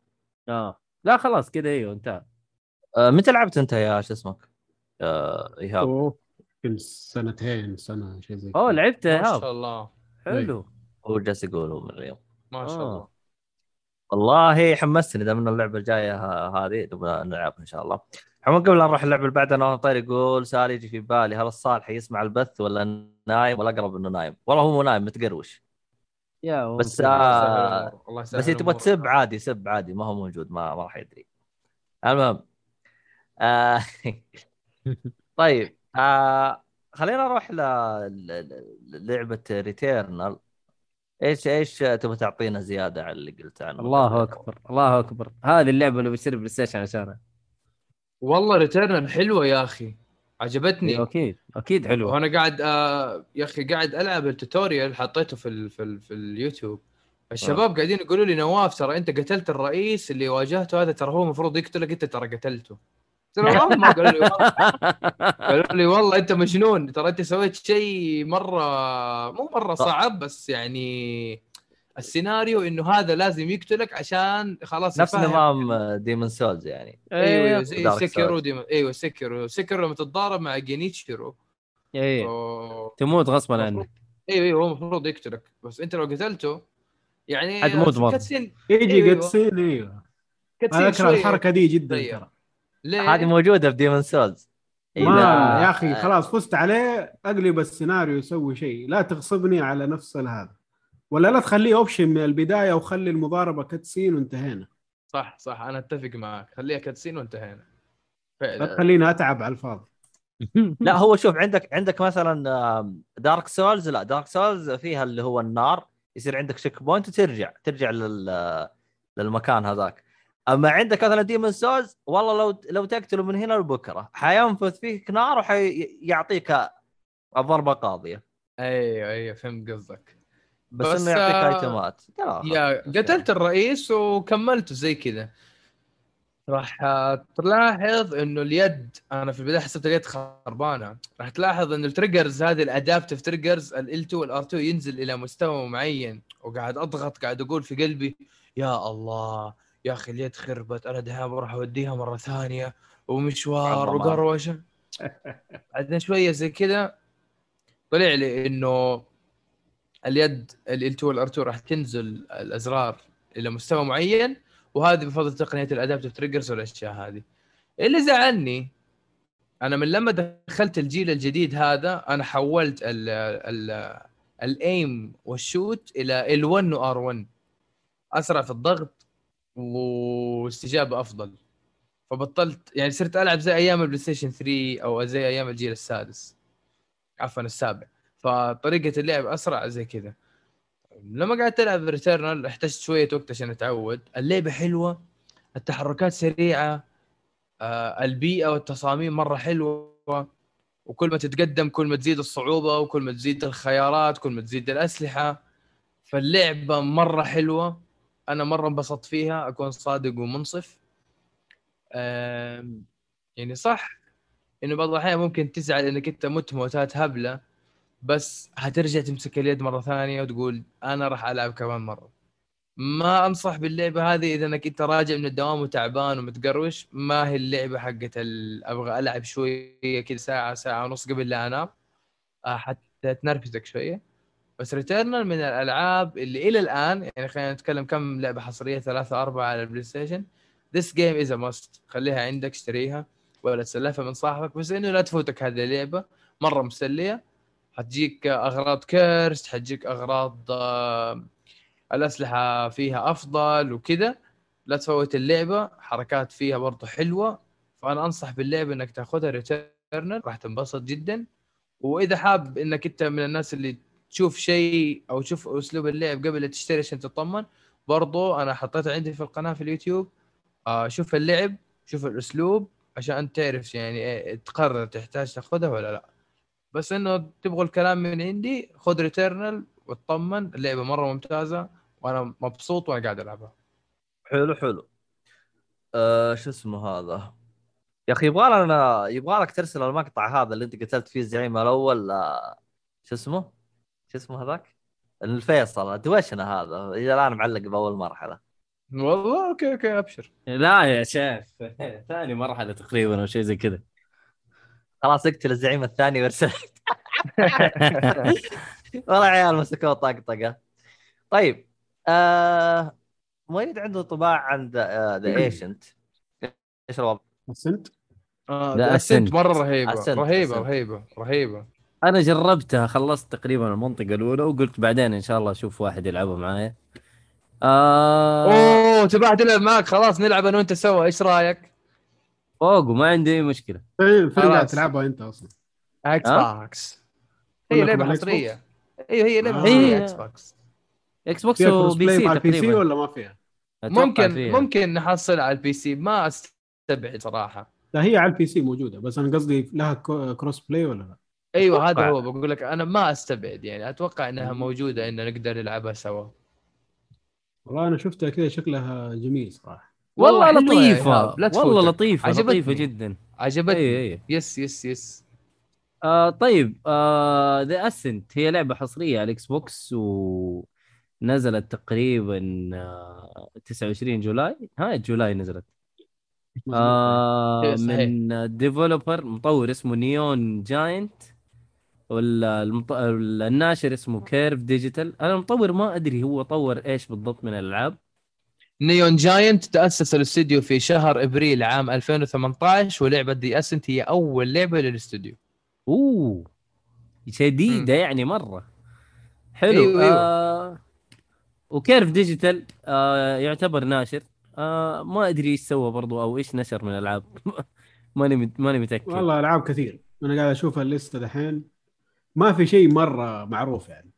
آه. 0.49 0.79
لا 1.03 1.17
خلاص 1.17 1.51
كذا 1.51 1.69
أيوه 1.69 1.93
انتهى. 1.93 2.25
آه 2.97 3.09
متى 3.09 3.31
لعبت 3.31 3.57
أنت 3.57 3.73
يا 3.73 4.01
شو 4.01 4.13
اسمك؟ 4.13 4.49
آه 5.01 5.55
إيهاب. 5.61 6.13
يمكن 6.63 6.77
سنتين 6.77 7.77
سنه 7.77 8.21
شيء 8.21 8.35
زي 8.35 8.51
أوه 8.55 8.71
كذا. 8.71 8.81
لعبته 8.81 9.17
ما 9.17 9.23
شاء 9.39 9.51
الله. 9.51 9.89
حلو. 10.25 10.65
هو 11.05 11.19
جالس 11.19 11.43
يقول 11.43 11.71
هو 11.71 11.79
من 11.81 11.89
اليوم 11.91 12.17
ما 12.51 12.67
شاء 12.67 12.79
آه. 12.79 12.83
الله. 12.83 13.07
والله 14.11 14.75
حمستني 14.75 15.23
دام 15.23 15.37
ان 15.37 15.47
اللعبة 15.47 15.77
الجاية 15.79 16.15
هذه. 16.47 16.83
نبغى 16.93 17.23
نلعب 17.23 17.53
إن 17.59 17.65
شاء 17.65 17.83
الله. 17.83 17.99
عموما 18.43 18.63
قبل 18.63 18.77
لا 18.77 18.87
نروح 18.87 19.03
اللعبة 19.03 19.21
اللي 19.23 19.33
بعدها 19.33 19.57
نواف 19.57 19.79
طير 19.79 19.95
يقول 19.95 20.45
سؤال 20.47 20.71
يجي 20.71 20.89
في 20.89 20.99
بالي. 20.99 21.35
هل 21.35 21.47
الصالح 21.47 21.89
يسمع 21.89 22.21
البث 22.21 22.61
ولا 22.61 23.07
نايم؟ 23.27 23.59
ولا 23.59 23.69
أقرب 23.69 23.95
إنه 23.95 24.09
نايم؟ 24.09 24.35
والله 24.47 24.63
هو 24.63 24.71
مو 24.71 24.81
نايم 24.81 25.05
متقروش. 25.05 25.63
يا 26.43 26.75
بس. 26.77 27.01
آه، 27.01 28.01
الله 28.09 28.21
يسهل 28.21 28.39
بس 28.39 28.45
تبغى. 28.45 28.73
تسب 28.73 29.07
عادي 29.07 29.39
سب 29.39 29.67
عادي 29.67 29.93
ما 29.93 30.05
هو 30.05 30.15
موجود 30.15 30.51
ما 30.51 30.75
ما 30.75 30.83
راح 30.83 30.97
يدري. 30.97 31.25
المهم 32.05 32.43
آه 33.41 33.81
طيب. 35.37 35.76
آه 35.97 36.63
خلينا 36.93 37.23
نروح 37.23 37.51
ل- 37.51 37.61
ل- 38.27 38.63
للعبة 38.87 39.43
Returnal 39.51 40.39
إيش 41.23 41.47
إيش 41.47 41.79
تبغى 41.79 42.15
تعطينا 42.15 42.59
زيادة 42.59 43.03
على 43.03 43.11
اللي 43.11 43.31
قلت 43.31 43.61
عنه؟ 43.61 43.79
الله 43.79 44.23
أكبر 44.23 44.59
الله 44.69 44.99
أكبر. 44.99 45.31
هذه 45.43 45.69
اللعبة 45.69 45.99
اللي 45.99 46.09
بشتري 46.09 46.35
PlayStation 46.35 46.79
عشانها. 46.79 47.19
والله 48.21 48.57
Returnal 48.57 49.09
حلوة 49.09 49.45
يا 49.45 49.63
أخي. 49.63 49.95
عجبتني. 50.41 50.91
إيه، 50.91 51.03
أكيد 51.03 51.37
أكيد 51.55 51.87
حلوة. 51.87 52.13
وأنا 52.13 52.37
قاعد 52.37 52.61
آه 52.61 53.25
يا 53.35 53.43
أخي 53.43 53.63
قاعد 53.63 53.95
ألعب 53.95 54.27
ال 54.27 54.35
tutorial 54.35 54.95
حطيته 54.95 55.37
في 55.37 55.49
ال 55.49 55.69
في, 55.69 55.83
ال 55.83 56.01
في 56.01 56.13
اليوتيوب 56.13 56.81
الشباب 57.31 57.75
قاعدين 57.75 57.97
يقولوا 57.97 58.25
لي 58.25 58.35
نواف 58.35 58.77
ترى 58.77 58.97
أنت 58.97 59.09
قتلت 59.09 59.49
الرئيس 59.49 60.11
اللي 60.11 60.29
واجهته 60.29 60.81
هذا 60.81 60.91
ترى 60.91 61.11
هو 61.11 61.23
المفروض 61.23 61.57
يقتلك 61.57 61.91
أنت 61.91 62.05
ترى 62.05 62.35
قتلته. 62.35 62.77
قلت 63.39 63.77
ما 63.77 63.91
قالوا 63.91 64.11
لي 64.11 64.19
والله 64.19 64.49
قالوا 65.49 65.73
لي 65.73 65.85
والله 65.85 66.17
أنت 66.17 66.31
مجنون 66.31 66.91
ترى 66.91 67.09
أنت 67.09 67.21
سويت 67.21 67.55
شيء 67.55 68.25
مرة 68.25 68.61
مو 69.31 69.49
مرة 69.53 69.75
صعب 69.75 70.19
بس 70.19 70.49
يعني 70.49 71.41
السيناريو 71.97 72.61
إنه 72.61 72.89
هذا 72.91 73.15
لازم 73.15 73.49
يقتلك 73.49 73.93
عشان 73.93 74.57
خلاص 74.63 74.99
نفس. 74.99 75.15
نظام 75.15 75.73
Demon's 75.95 76.29
Souls 76.29 76.67
يعني 76.67 76.99
أيوه 77.11 77.47
أيوه 77.47 77.63
زي 77.63 78.07
Sekiro 78.07 78.27
Souls. 78.27 78.41
دي 78.41 78.55
أيوه 78.71 78.91
Sekiro 78.91 79.47
Sekiro 79.47 79.85
لما 79.85 79.95
تتضارب 79.95 80.41
مع 80.41 80.57
Genichiro 80.57 81.35
أوه. 81.95 82.95
تموت 82.97 83.29
غصبا 83.29 83.63
عنك 83.63 83.89
أيوه 84.29 84.45
أيوه 84.45 84.61
هو 84.61 84.67
المفروض 84.67 85.07
يقتلك 85.07 85.51
بس 85.63 85.81
أنت 85.81 85.95
لو 85.95 86.03
قتلته 86.03 86.61
يعني 87.27 87.61
حتموت 87.63 87.97
مرة. 87.97 88.11
cutscene 88.11 88.53
يجي 88.69 88.93
أيوة. 88.93 89.13
كاتسين 89.15 89.57
إيوه 89.59 90.03
كاتسين 90.59 90.81
أنا 90.81 90.89
أكره 90.89 91.09
الحركة 91.09 91.49
دي 91.49 91.67
جدا. 91.67 91.97
ترى 92.11 92.29
ليه؟ 92.87 93.13
هذه 93.13 93.25
موجودة 93.25 93.69
في 93.69 93.75
Demon's 93.75 94.01
Souls 94.01 94.49
ما 94.97 95.21
يا 95.61 95.69
أخي 95.69 95.95
خلاص 95.95 96.31
فزت 96.31 96.53
عليه 96.53 97.13
اقلب 97.25 97.59
السيناريو 97.59 98.17
يسوي 98.17 98.55
شيء. 98.55 98.89
لا 98.89 99.01
تغصبني 99.01 99.61
على 99.61 99.87
نفس 99.87 100.17
هذا 100.17 100.55
ولا 101.11 101.27
لا 101.31 101.39
تخليه 101.39 101.75
option 101.75 102.07
من 102.07 102.23
البداية 102.23 102.73
وخلي 102.73 103.09
المضاربة 103.09 103.63
كاتسين 103.63 104.15
وانتهينا. 104.15 104.67
صح 105.07 105.37
صح. 105.39 105.61
أنا 105.61 105.77
أتفق 105.77 106.09
معك. 106.15 106.47
خليها 106.57 106.77
cutscene 106.77 107.17
وانتهينا. 107.17 107.65
لا 108.41 108.57
فعلا 108.57 108.75
تخليني 108.75 109.09
أتعب 109.09 109.43
على 109.43 109.51
الفاضي. 109.51 109.85
لا 110.79 110.97
هو 110.97 111.15
شوف 111.15 111.35
عندك 111.35 111.69
عندك 111.73 112.01
مثلا 112.01 112.93
Dark 113.17 113.47
Souls 113.47 113.89
لا 113.89 114.03
Dark 114.03 114.27
Souls 114.27 114.71
فيها 114.71 115.03
اللي 115.03 115.23
هو 115.23 115.39
النار. 115.39 115.87
يصير 116.15 116.37
عندك 116.37 116.55
checkpoint 116.55 117.07
وترجع. 117.07 117.53
ترجع 117.63 117.89
لل 117.89 118.69
للمكان 119.17 119.65
هذاك. 119.65 120.06
أما 120.47 120.69
عندك 120.69 121.03
مثلا 121.03 121.21
Demon's 121.21 121.51
Souls 121.51 121.97
والله 122.05 122.37
لو 122.37 122.61
لو 122.71 122.85
تقتله 122.85 123.23
من 123.23 123.35
هنا 123.35 123.53
لبكرة 123.53 124.09
حينفث 124.13 124.79
فيك 124.79 125.11
نار 125.11 125.37
وحيعطيك 125.37 126.57
الضربة 127.37 127.73
قاضيه 127.73 128.23
أيوه 128.59 129.09
أيوه 129.09 129.35
فهمت 129.35 129.71
قصدك. 129.71 130.17
بس, 130.71 130.87
بس، 130.87 131.01
إنه 131.01 131.11
يعطيك 131.11 131.35
آه، 131.35 131.55
item 131.55 131.92
ات 131.92 132.01
يا 132.43 132.81
قتلت 132.81 133.29
الرئيس 133.29 133.91
وكملته 133.91 134.75
زي 134.75 134.95
كذا. 134.95 135.29
راح 136.49 136.77
تلاحظ 137.35 138.13
إنه 138.13 138.41
اليد 138.41 138.97
أنا 139.11 139.31
في 139.31 139.39
البداية 139.39 139.59
حسبت 139.59 139.85
اليد 139.85 140.05
خربانة. 140.05 140.97
راح 141.19 141.29
تلاحظ 141.29 141.73
إنه 141.73 141.87
ال 141.87 141.94
triggers 141.94 142.43
هذه 142.43 143.73
ال 143.73 143.89
adaptive 143.89 144.21
triggers 144.21 144.43
ال 144.43 144.46
L2 144.46 144.52
وال 144.52 144.58
R2 144.58 144.63
ينزل 144.63 144.99
إلى 144.99 145.17
مستوى 145.17 145.69
معين. 145.69 146.21
وقاعد 146.41 146.77
أضغط 146.77 147.17
قاعد 147.17 147.41
أقول 147.41 147.63
في 147.63 147.75
قلبي 147.75 148.17
يا 148.57 148.89
الله 148.89 149.53
يا 149.85 149.93
أخي 149.93 150.11
اليد 150.11 150.35
خربت 150.35 150.87
أنا 150.87 150.99
دحين 150.99 151.27
بروح 151.27 151.53
أوديها 151.53 151.95
مرة 151.95 152.17
ثانية 152.17 152.75
ومشوار. 153.07 153.95
وقروشه 153.95 154.61
بعدين 155.73 155.99
شوية 155.99 156.31
زي 156.31 156.49
كذا 156.49 156.95
طلع 157.91 158.13
لي 158.13 158.47
إنه 158.47 159.03
اليد 160.05 160.51
ال 160.69 160.83
L2 160.83 160.95
وال 161.03 161.27
R2 161.27 161.47
راح 161.47 161.59
تنزل 161.59 162.27
الأزرار 162.31 163.01
إلى 163.37 163.49
مستوى 163.49 163.85
معين 163.85 164.35
وهذه 164.73 165.05
بفضل 165.05 165.33
تقنية 165.33 165.67
ال 165.71 165.76
adaptive 165.76 166.13
triggers 166.13 166.51
والأشياء 166.51 166.93
هذه. 166.93 167.21
اللي 167.79 168.01
زعلني 168.01 168.71
أنا 169.61 169.77
من 169.77 169.91
لما 169.91 170.11
دخلت 170.11 170.77
الجيل 170.77 171.09
الجديد 171.09 171.55
هذا 171.55 172.05
أنا 172.09 172.23
حولت 172.23 172.79
ال 172.83 173.09
ال 173.09 173.99
ال 174.43 174.61
aim 174.61 175.13
وال 175.25 175.44
shoot 175.44 175.91
إلى 175.95 176.33
L1 176.33 176.45
و 176.45 176.73
R1 176.73 177.27
أسرع 178.13 178.41
في 178.41 178.51
الضغط 178.51 178.96
واستجابة 179.57 180.99
أفضل. 180.99 181.31
فبطلت 182.09 182.59
يعني 182.75 182.91
صرت 182.91 183.17
ألعب 183.17 183.39
زي 183.39 183.55
أيام 183.55 183.81
البلاي 183.81 183.97
ستيشن 183.97 184.29
3 184.29 184.79
أو 184.83 185.05
زي 185.05 185.27
أيام 185.27 185.49
الجيل 185.49 185.71
السادس 185.71 186.35
عفوا 187.19 187.43
السابع. 187.43 187.87
فطريقة 188.17 188.99
اللعب 188.99 189.25
أسرع 189.25 189.67
زي 189.67 189.85
كذا. 189.85 190.13
لما 191.03 191.43
قعدت 191.43 191.59
ألعب 191.59 191.83
ريتيرنال 191.83 192.45
احتجت 192.45 192.79
شوية 192.79 193.09
وقت 193.13 193.31
عشان 193.31 193.49
أتعود. 193.49 193.99
اللعبة 194.17 194.51
حلوة 194.51 195.01
التحركات 195.55 196.13
سريعة 196.13 196.83
آه 197.61 198.03
البيئة 198.03 198.47
والتصاميم 198.47 199.15
مرة 199.15 199.35
حلوة. 199.35 200.27
وكل 200.85 201.09
ما 201.09 201.17
تتقدم 201.17 201.69
كل 201.69 201.87
ما 201.87 201.95
تزيد 201.95 202.19
الصعوبة 202.19 202.77
وكل 202.79 203.01
ما 203.01 203.11
تزيد 203.11 203.43
الخيارات 203.43 204.17
كل 204.17 204.31
ما 204.31 204.41
تزيد 204.41 204.69
الأسلحة. 204.69 205.43
فاللعبة 206.05 206.79
مرة 206.79 207.23
حلوة. 207.23 207.81
أنا 208.29 208.43
مرة 208.43 208.67
انبسطت 208.67 209.05
فيها 209.05 209.47
أكون 209.47 209.71
صادق 209.71 210.09
ومنصف. 210.19 210.77
يعني 213.37 213.55
صح 213.55 213.89
إنه 214.63 214.75
بعض 214.75 214.89
الأحيان 214.89 215.19
ممكن 215.19 215.51
تزعل 215.51 215.85
إنك 215.85 216.07
أنت 216.07 216.25
مت 216.25 216.53
موتات 216.53 216.97
هبلة 216.97 217.41
بس 218.03 218.51
هترجع 218.57 219.01
تمسك 219.01 219.39
اليد 219.39 219.63
مرة 219.63 219.81
ثانية 219.81 220.21
وتقول 220.21 220.63
أنا 220.83 221.07
راح 221.07 221.25
ألعب 221.25 221.53
كمان 221.53 221.81
مرة. 221.81 222.11
ما 222.77 223.25
أنصح 223.27 223.57
باللعبة 223.57 224.13
هذه 224.15 224.35
إذا 224.35 224.45
إنك 224.45 224.67
أنت 224.67 224.81
راجع 224.81 225.17
من 225.17 225.25
الدوام 225.25 225.61
وتعبان 225.61 226.19
ومتقروش 226.19 226.87
ما 226.93 227.29
هي 227.29 227.35
اللعبة 227.35 227.79
حقت 227.79 228.17
ال... 228.17 228.65
أبغى 228.65 228.99
ألعب 228.99 229.23
شوية 229.23 230.01
كذا 230.01 230.17
ساعة 230.17 230.53
ساعة 230.55 230.85
ونص 230.85 231.09
قبل 231.09 231.29
لا 231.29 231.47
أنام. 231.47 231.69
آه، 232.45 232.57
حتى 232.57 233.15
تنرفزك 233.15 233.65
شوية. 233.65 234.01
بس 234.59 234.73
Returnal 234.73 235.27
من 235.27 235.35
الألعاب 235.35 236.17
اللي 236.17 236.49
إلى 236.49 236.59
الآن 236.59 237.09
يعني 237.15 237.27
خلينا 237.27 237.53
نتكلم 237.53 237.85
كم 237.85 238.21
لعبة 238.21 238.41
حصرية 238.41 238.79
ثلاثة 238.79 239.21
أربعة 239.21 239.45
على 239.45 239.61
البلاي 239.61 239.83
ستيشن 239.83 240.25
game 240.75 241.17
is 241.25 241.29
a 241.31 241.37
must. 241.37 241.79
خليها 241.87 242.21
عندك 242.21 242.51
اشتريها. 242.51 243.05
ولا 243.43 243.63
تسلفها 243.63 244.05
من 244.05 244.13
صاحبك. 244.13 244.57
بس 244.57 244.71
إنه 244.71 244.91
لا 244.91 245.01
تفوتك 245.01 245.43
هذه 245.43 245.63
اللعبة. 245.63 246.03
مرة 246.41 246.61
مسلية. 246.61 247.23
حتجيك 247.73 248.27
أغراض 248.27 248.83
cursed 248.83 249.47
حتجيك 249.47 249.85
أغراض 249.85 250.51
آه، 250.51 251.25
الأسلحة 251.93 252.69
فيها 252.69 253.11
أفضل 253.11 253.73
وكذا. 253.73 254.15
لا 254.65 254.77
تفوت 254.77 255.15
اللعبة. 255.15 255.69
حركات 255.79 256.31
فيها 256.31 256.57
برضه 256.57 256.87
حلوة. 256.87 257.39
فأنا 257.81 258.05
أنصح 258.05 258.31
باللعبة 258.31 258.73
إنك 258.73 258.91
تاخذها 258.91 259.29
Returnal 259.29 260.21
راح 260.25 260.35
تنبسط 260.35 260.81
جدا. 260.81 261.25
وإذا 261.81 262.17
حاب 262.17 262.57
إنك 262.57 262.85
أنت 262.85 263.03
من 263.03 263.25
الناس 263.25 263.53
اللي 263.53 263.77
تشوف 264.17 264.37
شيء 264.37 265.03
أو 265.09 265.21
تشوف 265.21 265.47
أسلوب 265.47 265.87
اللعب 265.87 266.17
قبل 266.17 266.41
لا 266.41 266.47
تشتري 266.47 266.77
عشان 266.77 266.99
تطمن 266.99 267.45
برضو 267.87 268.35
أنا 268.35 268.53
حطيتها 268.53 268.93
عندي 268.93 269.13
في 269.13 269.21
القناة 269.21 269.53
في 269.53 269.61
اليوتيوب 269.61 270.09
آه 270.67 270.87
شوف 270.87 271.15
اللعب 271.15 271.55
شوف 271.85 272.05
الأسلوب 272.05 272.69
عشان 272.97 273.31
تعرف 273.31 273.75
يعني 273.75 273.97
إيه 273.97 274.35
تقرر 274.35 274.85
تحتاج 274.85 275.33
تاخذها 275.33 275.69
ولا 275.69 275.91
لا. 275.91 276.09
بس 276.73 276.91
إنه 276.91 277.31
تبغوا 277.41 277.63
الكلام 277.63 277.97
من 277.97 278.21
عندي 278.21 278.71
خذ 278.75 279.01
ريتيرنال 279.01 279.65
واطمن 279.85 280.55
اللعبة 280.55 280.83
مرة 280.83 281.13
ممتازة 281.13 281.69
وأنا 282.01 282.33
مبسوط 282.41 282.89
وأنا 282.89 283.03
قاعد 283.03 283.19
ألعبها. 283.19 283.53
حلو 284.23 284.55
حلو. 284.55 284.87
آه 285.95 286.35
شو 286.35 286.49
اسمه 286.49 286.87
هذا؟ 286.87 287.33
يا 288.07 288.13
أخي 288.13 288.25
يبغى 288.25 288.63
لنا 288.63 289.07
يبغى 289.07 289.39
لك 289.41 289.51
ترسل 289.51 289.83
المقطع 289.83 290.41
هذا 290.41 290.53
اللي 290.53 290.65
أنت 290.65 290.83
قتلت 290.83 291.07
فيه 291.07 291.19
الزعيم 291.19 291.57
الأول 291.57 292.11
آه، 292.11 292.59
شو 293.03 293.15
اسمه؟ 293.15 293.56
شو 294.07 294.17
اسمه 294.17 294.43
هذاك؟ 294.43 294.75
الفيصل. 295.23 295.97
دوشنا 295.97 296.61
هذا؟ 296.61 296.89
إلى 296.89 297.13
الآن 297.13 297.33
معلق 297.33 297.61
بأول 297.61 297.93
مرحلة. 297.97 298.39
والله 298.93 299.49
أوكي 299.49 299.71
أوكي 299.71 299.99
أبشر. 299.99 300.31
لا 300.47 300.83
يا 300.83 301.03
شيخ 301.03 301.45
ثاني 302.09 302.33
مرحلة 302.33 302.73
تقريبا 302.73 303.21
أو 303.21 303.25
شيء 303.25 303.41
زي 303.41 303.55
كذا. 303.55 303.79
خلاص 305.03 305.25
اقتل 305.25 305.51
الزعيم 305.51 305.83
الثاني 305.83 306.21
وارسل. 306.21 306.51
والله 309.07 309.25
عيال 309.25 309.55
مسكوه 309.55 309.93
طقطقه 309.93 310.55
طيب 311.29 311.67
آه 312.07 312.97
مؤيد 313.49 313.79
عنده 313.79 314.01
طباع 314.01 314.37
عند 314.37 314.77
ذا 314.77 315.37
ايشنت 315.37 315.83
إيش 316.89 316.99
الوضع؟ 316.99 317.19
لا، 318.49 318.95
السنت 318.95 319.29
Ascent. 319.29 319.33
مرة 319.33 319.53
رهيبة. 319.53 319.93
رهيبة. 320.07 320.57
رهيبة 320.59 321.03
رهيبة. 321.17 321.76
أنا 322.03 322.21
جربتها 322.21 322.87
خلصت 322.87 323.31
تقريبا 323.31 323.73
المنطقة 323.73 324.15
الأولى 324.15 324.43
وقلت 324.43 324.79
بعدين 324.79 325.13
إن 325.13 325.21
شاء 325.21 325.37
الله 325.37 325.51
أشوف 325.51 325.81
واحد 325.81 326.05
يلعبها 326.05 326.35
معايا 326.37 326.75
آه 327.63 328.45
أوه 328.45 329.07
تبغى 329.07 329.35
تلعب 329.35 329.61
معك 329.61 329.87
خلاص 329.87 330.19
نلعب 330.21 330.45
أنا 330.45 330.57
وأنت 330.57 330.73
سوا 330.73 331.03
إيش 331.05 331.21
رأيك؟ 331.21 331.71
فوق 332.59 332.87
وما 332.89 333.07
عندي 333.07 333.33
أي 333.35 333.41
مشكلة 333.41 333.81
قاعد 333.99 334.31
خلاص. 334.35 334.71
تلعبها 334.71 335.05
أنت 335.05 335.21
أصلا؟ 335.21 335.49
Xbox؟ 336.05 337.03
هي 337.71 337.83
لعبة 337.83 338.05
حصريه 338.05 338.59
أيوه 339.09 339.27
هي 339.27 339.41
لعبة 339.41 339.57
آه. 339.57 339.61
حصريه 339.61 339.97
إكس 339.97 340.13
بوكس 340.13 340.55
إكس 341.27 341.45
بوكس 341.45 341.61
وبي 341.61 342.05
بلاي 342.05 342.17
سي 342.17 342.25
مع 342.25 342.33
البي 342.33 342.51
سي 342.51 342.57
تقريبا 342.59 342.79
ولا 342.79 342.95
ما 342.95 343.07
فيها؟ 343.07 343.37
ممكن 343.83 344.33
فيها. 344.33 344.59
ممكن 344.59 344.93
نحصل 344.93 345.39
على 345.39 345.57
ال 345.57 345.73
PC 345.73 345.95
ما 345.95 346.27
أستبعد 346.27 347.21
صراحة 347.21 347.73
لا 347.93 348.03
هي 348.03 348.17
على 348.17 348.31
ال 348.31 348.45
PC 348.45 348.61
موجودة 348.61 348.99
بس 348.99 349.17
أنا 349.17 349.37
قصدي 349.37 349.69
لها 349.73 349.93
cross 350.33 350.59
play 350.59 350.85
ولا 350.85 351.03
لا؟ 351.03 351.15
أيوه 351.55 351.89
هذا. 351.89 352.09
هو 352.09 352.21
بقول 352.21 352.49
لك 352.49 352.63
أنا 352.63 352.85
ما 352.85 353.11
أستبعد 353.11 353.63
يعني 353.63 353.89
أتوقع 353.89 354.29
إنها. 354.29 354.53
موجودة 354.53 355.09
إن 355.09 355.25
نقدر 355.27 355.57
نلعبها 355.57 355.93
سوا 355.93 356.27
والله 357.65 357.87
أنا 357.87 357.97
شفتها 357.97 358.29
كذا 358.29 358.47
شكلها 358.47 359.15
جميل 359.15 359.51
صراحة 359.51 359.93
والله 360.17 360.51
لطيفة 360.51 360.81
إيهاب، 360.81 361.39
لا 361.39 361.51
والله. 361.55 361.81
لطيفة 361.91 362.27
عجبتني. 362.27 362.59
لطيفة 362.59 362.73
جدا 362.73 363.15
عجبتني 363.37 363.79
اي 363.79 364.13
اي 364.13 364.21
yes 364.29 364.57
yes 364.57 364.85
yes 364.85 365.25
آه 366.03 366.29
طيب 366.29 366.77
آه 366.85 367.61
The 367.61 367.87
Ascent 367.87 368.37
هي 368.37 368.51
لعبة 368.51 368.75
حصرية 368.75 369.19
على 369.19 369.23
ال 369.23 369.45
Xbox 369.45 369.93
ونزلت 369.93 371.71
تقريبا 371.71 372.69
آه 372.73 373.49
29 373.65 374.19
July 374.19 374.69
ها 374.79 374.95
July 374.95 375.33
نزلت 375.33 375.65
آه 376.73 377.63
إيه،. 377.63 377.75
من 377.75 378.57
developer 378.57 379.25
مطور 379.25 379.71
اسمه 379.71 379.95
Neon 379.95 380.63
Giant 380.63 381.23
ولا 382.09 382.63
المط... 382.63 382.91
الناشر 382.91 383.93
اسمه 383.93 384.21
Curve 384.21 384.59
Digital 384.61 385.21
أنا 385.21 385.33
المطور 385.33 385.71
ما 385.71 385.95
أدري 385.95 386.23
هو 386.23 386.41
طور 386.41 386.77
إيش 386.77 387.07
بالضبط 387.07 387.43
من 387.43 387.53
الألعاب. 387.53 387.97
Neon 388.81 389.15
Giant 389.15 389.65
تأسس 389.65 390.15
الاستوديو 390.15 390.61
في 390.61 390.79
شهر 390.79 391.23
إبريل 391.23 391.63
عام 391.63 391.89
2018 391.89 393.05
ولعبة 393.05 393.33
The 393.33 393.59
Ascent 393.59 393.89
هي 393.89 394.01
أول 394.01 394.53
لعبة 394.53 394.81
للاستوديو 394.81 395.35
أوه 395.87 396.43
شديده 397.29 397.93
يعني 397.93 398.25
مرة. 398.25 398.67
حلو. 399.53 399.71
أيوة، 399.71 400.03
أيوة. 400.03 400.15
آه 400.17 400.77
و 401.69 401.76
Curve 401.76 402.11
Digital 402.11 402.65
آه 402.85 403.37
يعتبر 403.37 403.83
ناشر. 403.83 404.23
آه 404.57 405.03
ما 405.03 405.29
أدري 405.29 405.49
إيش 405.49 405.61
سوى 405.61 405.91
برضو 405.91 406.21
أو 406.21 406.37
إيش 406.37 406.55
نشر 406.55 406.85
من 406.85 406.91
الألعاب. 406.91 407.23
ماني 408.15 408.51
ماني 408.59 408.79
متأكد. 408.79 409.09
والله 409.09 409.39
ألعاب 409.39 409.63
كثير. 409.63 409.99
أنا 410.23 410.35
قاعد 410.35 410.51
أشوف 410.51 410.79
ال 410.79 410.86
list 410.86 411.13
ة 411.13 411.19
دحين. 411.19 411.76
ما 412.37 412.53
في 412.53 412.65
شيء 412.65 412.93
مرة 412.93 413.45
معروف 413.45 413.89
يعني. 413.89 414.11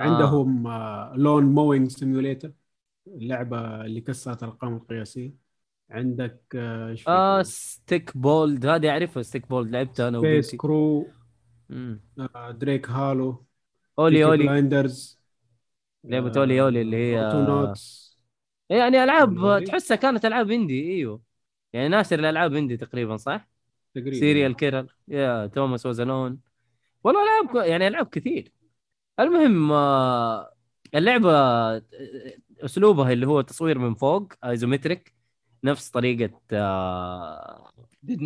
عندهم 0.00 0.66
آه. 0.66 1.12
لون 1.16 1.44
موينج 1.44 1.90
سيميوليتر 1.90 2.52
اللعبة 3.06 3.84
اللي 3.84 4.00
كسرت 4.00 4.42
الارقام 4.42 4.74
القياسية. 4.76 5.34
عندك 5.90 6.42
آه، 6.54 6.96
آه؟ 7.08 7.42
ستيك 7.42 8.16
بولد 8.16 8.66
هذه 8.66 8.90
أعرفها 8.90 9.22
ستيك 9.22 9.48
بولد 9.48 9.70
لعبتها 9.70 10.08
أنا 10.08 10.18
سبيس 10.18 10.54
كرو. 10.54 11.06
آه، 11.70 12.50
دريك 12.50 12.90
هالو 12.90 13.44
اولي 13.98 14.24
اولي 14.24 14.44
بلايندرز 14.44 15.20
لعبة 16.04 16.32
أولي 16.36 16.60
أولي 16.62 16.82
اللي 16.82 16.96
هي- 16.96 17.32
نوتس 17.48 18.18
يعني 18.70 19.04
ألعاب. 19.04 19.64
تحسها 19.66 19.96
كانت 19.96 20.24
ألعاب 20.24 20.50
اندي 20.50 20.92
إيوه. 20.92 21.20
يعني 21.72 21.88
ناشر 21.88 22.18
الالعاب 22.18 22.54
اندي 22.54 22.76
تقريبا 22.76 23.16
صح؟ 23.16 23.48
تقريبا. 23.94 24.16
سيريال 24.16 24.56
كيرر 24.56 24.96
يا 25.08 25.46
توماس 25.46 25.86
وزالون 25.86 26.38
والله 27.04 27.20
ألعاب 27.22 27.66
يعني 27.68 27.88
ألعاب 27.88 28.06
كثير. 28.06 28.52
المهم 29.20 29.72
آه، 29.72 30.54
اللعبة 30.94 31.32
آه، 31.32 31.82
أسلوبها 32.64 33.12
اللي 33.12 33.26
هو 33.26 33.40
تصوير 33.40 33.78
من 33.78 33.94
فوق 33.94 34.32
isometric 34.44 35.14
نفس 35.64 35.90
طريقة 35.90 36.40
آه، 36.52 37.70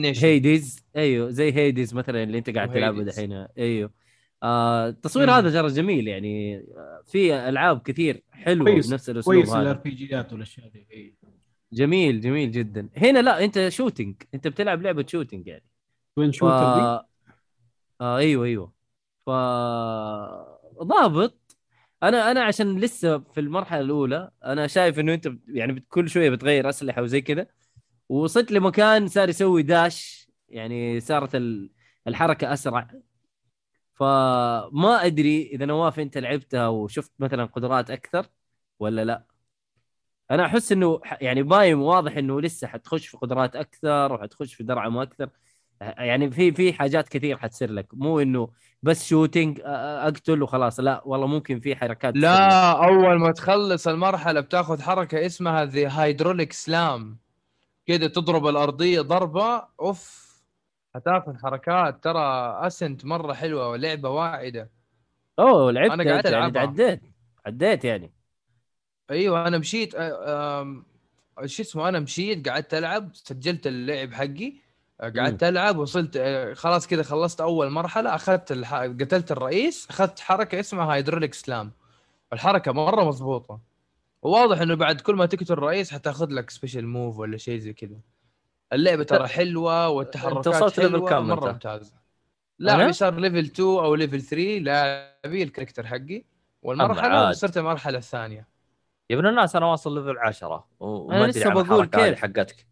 Hades 0.05 0.85
أيوه 0.97 1.31
زي 1.31 1.53
Hades 1.53 1.95
مثلا 1.95 2.23
اللي 2.23 2.39
أنت 2.39 2.51
قاعد 2.51 2.71
تلعبه. 2.73 3.03
دحين. 3.03 3.33
أيوه. 3.59 3.91
آه 4.43 4.89
التصوير. 4.89 5.31
هذا 5.31 5.51
ترى 5.51 5.69
جميل 5.69 6.09
يعني. 6.09 6.57
آه، 6.57 7.03
في 7.07 7.35
ألعاب 7.49 7.83
كثير 7.83 8.23
حلوة 8.31 8.65
كويس- 8.71 8.91
بنفس 8.91 9.11
الأسلوب 9.11 9.35
كويس 9.35 9.51
هذا. 9.51 9.63
الار 9.63 9.75
بي 9.77 9.91
جيات 9.91 10.33
والاشياء 10.33 10.69
دي. 10.69 11.15
جميل 11.73 12.21
جميل 12.21 12.51
جدا. 12.51 12.89
هنا 12.97 13.19
لا 13.19 13.45
أنت 13.45 13.69
shooting 13.69 14.15
أنت 14.35 14.49
بتلعب 14.49 14.83
لعبة 14.83 15.05
shooting 15.09 15.47
يعني. 15.47 15.65
توين 16.17 16.31
ف... 16.31 16.35
شوتر 16.35 17.01
آه 18.01 18.17
أيوه 18.19 18.45
أيوه. 18.47 18.73
ف 19.27 19.31
ضابط. 20.83 21.57
أنا 22.03 22.31
أنا 22.31 22.45
عشان 22.45 22.81
لسه 22.81 23.19
في 23.19 23.41
المرحلة 23.41 23.81
الأولى 23.81 24.31
أنا 24.45 24.67
شايف 24.67 24.99
إنه 24.99 25.15
أنت 25.15 25.29
يعني 25.49 25.81
كل 25.89 26.09
شوية 26.11 26.31
بتغير 26.31 26.69
أسلحة 26.69 27.03
وزي 27.03 27.21
كذا. 27.21 27.47
وصلت 28.09 28.53
لمكان 28.53 29.09
صار 29.09 29.29
يسوي 29.29 29.63
داش 29.63 30.29
يعني 30.49 31.01
صارت 31.01 31.35
ال- 31.35 31.71
الحركة 32.09 32.53
أسرع. 32.53 32.91
فما 33.95 35.07
أدري 35.07 35.43
إذا 35.53 35.67
نواف 35.67 36.01
أنت 36.01 36.19
لعبتها 36.19 36.69
وشفت 36.69 37.13
مثلا 37.19 37.45
قدرات 37.45 37.91
أكثر 37.91 38.27
ولا 38.79 39.05
لا. 39.05 39.27
أنا 40.31 40.47
أحس 40.47 40.73
إنه 40.73 41.01
يعني 41.21 41.43
باين 41.43 41.75
واضح 41.75 42.17
إنه 42.17 42.41
لسه 42.41 42.67
حتخش 42.67 43.07
في 43.07 43.17
قدرات 43.17 43.57
أكثر 43.57 44.13
وحتخش 44.13 44.55
في 44.55 44.63
درعم 44.65 44.99
أكثر. 44.99 45.31
يعني 45.81 46.31
في 46.31 46.53
في 46.53 46.73
حاجات 46.73 47.09
كثير 47.09 47.39
حتصير 47.39 47.71
لك. 47.73 47.87
مو 47.93 48.21
إنه 48.21 48.49
بس 48.83 49.07
shooting 49.09 49.61
أقتل 49.65 50.43
وخلاص. 50.43 50.81
لا 50.81 51.03
والله 51.05 51.27
ممكن 51.27 51.61
في 51.61 51.77
حركات. 51.77 52.15
لا 52.15 52.71
أول 52.87 53.19
ما 53.19 53.33
تخلص 53.33 53.89
المرحلة 53.89 54.41
بتاخذ 54.41 54.83
حركة 54.83 55.27
اسمها 55.27 55.65
the 55.65 56.03
hydraulic 56.03 56.53
slam 56.53 57.19
كده 57.87 58.07
تضرب 58.09 58.47
الأرضية 58.47 59.01
ضربة 59.01 59.63
أوف 59.81 60.29
هتاخذ 60.97 61.37
حركات. 61.43 62.05
ترى 62.05 62.21
Ascent 62.67 63.05
مرة 63.05 63.33
حلوة 63.33 63.69
ولعبة 63.69 64.09
واعدة. 64.11 64.71
أوه 65.39 65.73
لعبت 65.73 65.91
أنا 65.93 66.05
قاعد 66.05 66.27
أنت 66.27 66.57
يعني. 66.57 66.59
عديت 66.59 67.01
عديت 67.47 67.85
يعني. 67.85 68.13
أيوه 69.11 69.49
أنا 69.49 69.59
مشيت 69.59 69.93
شو 71.45 71.63
اسمه 71.63 71.89
أنا 71.89 72.01
مشيت 72.01 72.49
قعدت 72.49 72.75
ألعب 72.75 73.11
سجلت 73.15 73.67
اللعب 73.67 74.13
حقي. 74.13 74.68
قعدت 75.01 75.43
ألعب 75.45 75.79
وصلت 75.79 76.17
آه، 76.17 76.55
خلاص 76.55 76.87
كذا 76.87 77.03
خلصت 77.03 77.41
أول 77.41 77.71
مرحلة 77.71 78.15
أخذت 78.15 78.53
الح... 78.53 78.75
قتلت 78.75 79.33
الرئيس 79.33 79.87
أخذت 79.91 80.21
حركة 80.21 80.61
اسمها 80.61 80.95
hydraulic 80.95 81.35
slam. 81.35 81.73
الحركة 82.33 82.73
مرة 82.73 83.05
مضبوطه 83.05 83.61
وواضح 84.23 84.61
إنه 84.61 84.75
بعد 84.75 85.01
كل 85.01 85.15
ما 85.15 85.27
تقتل 85.27 85.53
الرئيس 85.53 85.91
حتاخذ 85.93 86.27
لك 86.31 86.51
special 86.51 86.87
move 86.87 87.19
ولا 87.19 87.37
شيء 87.37 87.59
زي 87.59 87.73
كذا 87.73 87.97
اللعبة 88.73 89.03
ترى 89.05 89.29
حلوة 89.29 89.89
والتحركات 89.89 90.47
وصلت 90.47 90.79
level 90.79 90.93
حلوة 90.93 91.09
كام 91.09 91.29
مرة؟ 91.29 91.53
ممتازة؟ 91.53 91.93
لاعبي 92.59 92.93
صار 92.93 93.15
level 93.15 93.39
2 93.39 93.69
أو 93.69 93.95
level 93.95 94.21
3 94.23 94.59
لاعبي 94.59 95.43
ال 95.43 95.47
character 95.47 95.87
حقي. 95.87 96.25
والمرحلة. 96.63 97.29
وصلت 97.29 97.59
المرحلة 97.59 97.99
الثانية. 97.99 98.49
يا 99.11 99.17
ابن 99.17 99.27
الناس 99.27 99.57
أنا 99.57 99.67
واصل 99.67 99.95
level 99.99 100.19
10 100.19 100.67
وما 100.81 101.27
لسه 101.27 101.51
عن 101.51 101.63
بقول 101.63 101.87
كيف. 101.87 102.19
حقتك. 102.19 102.67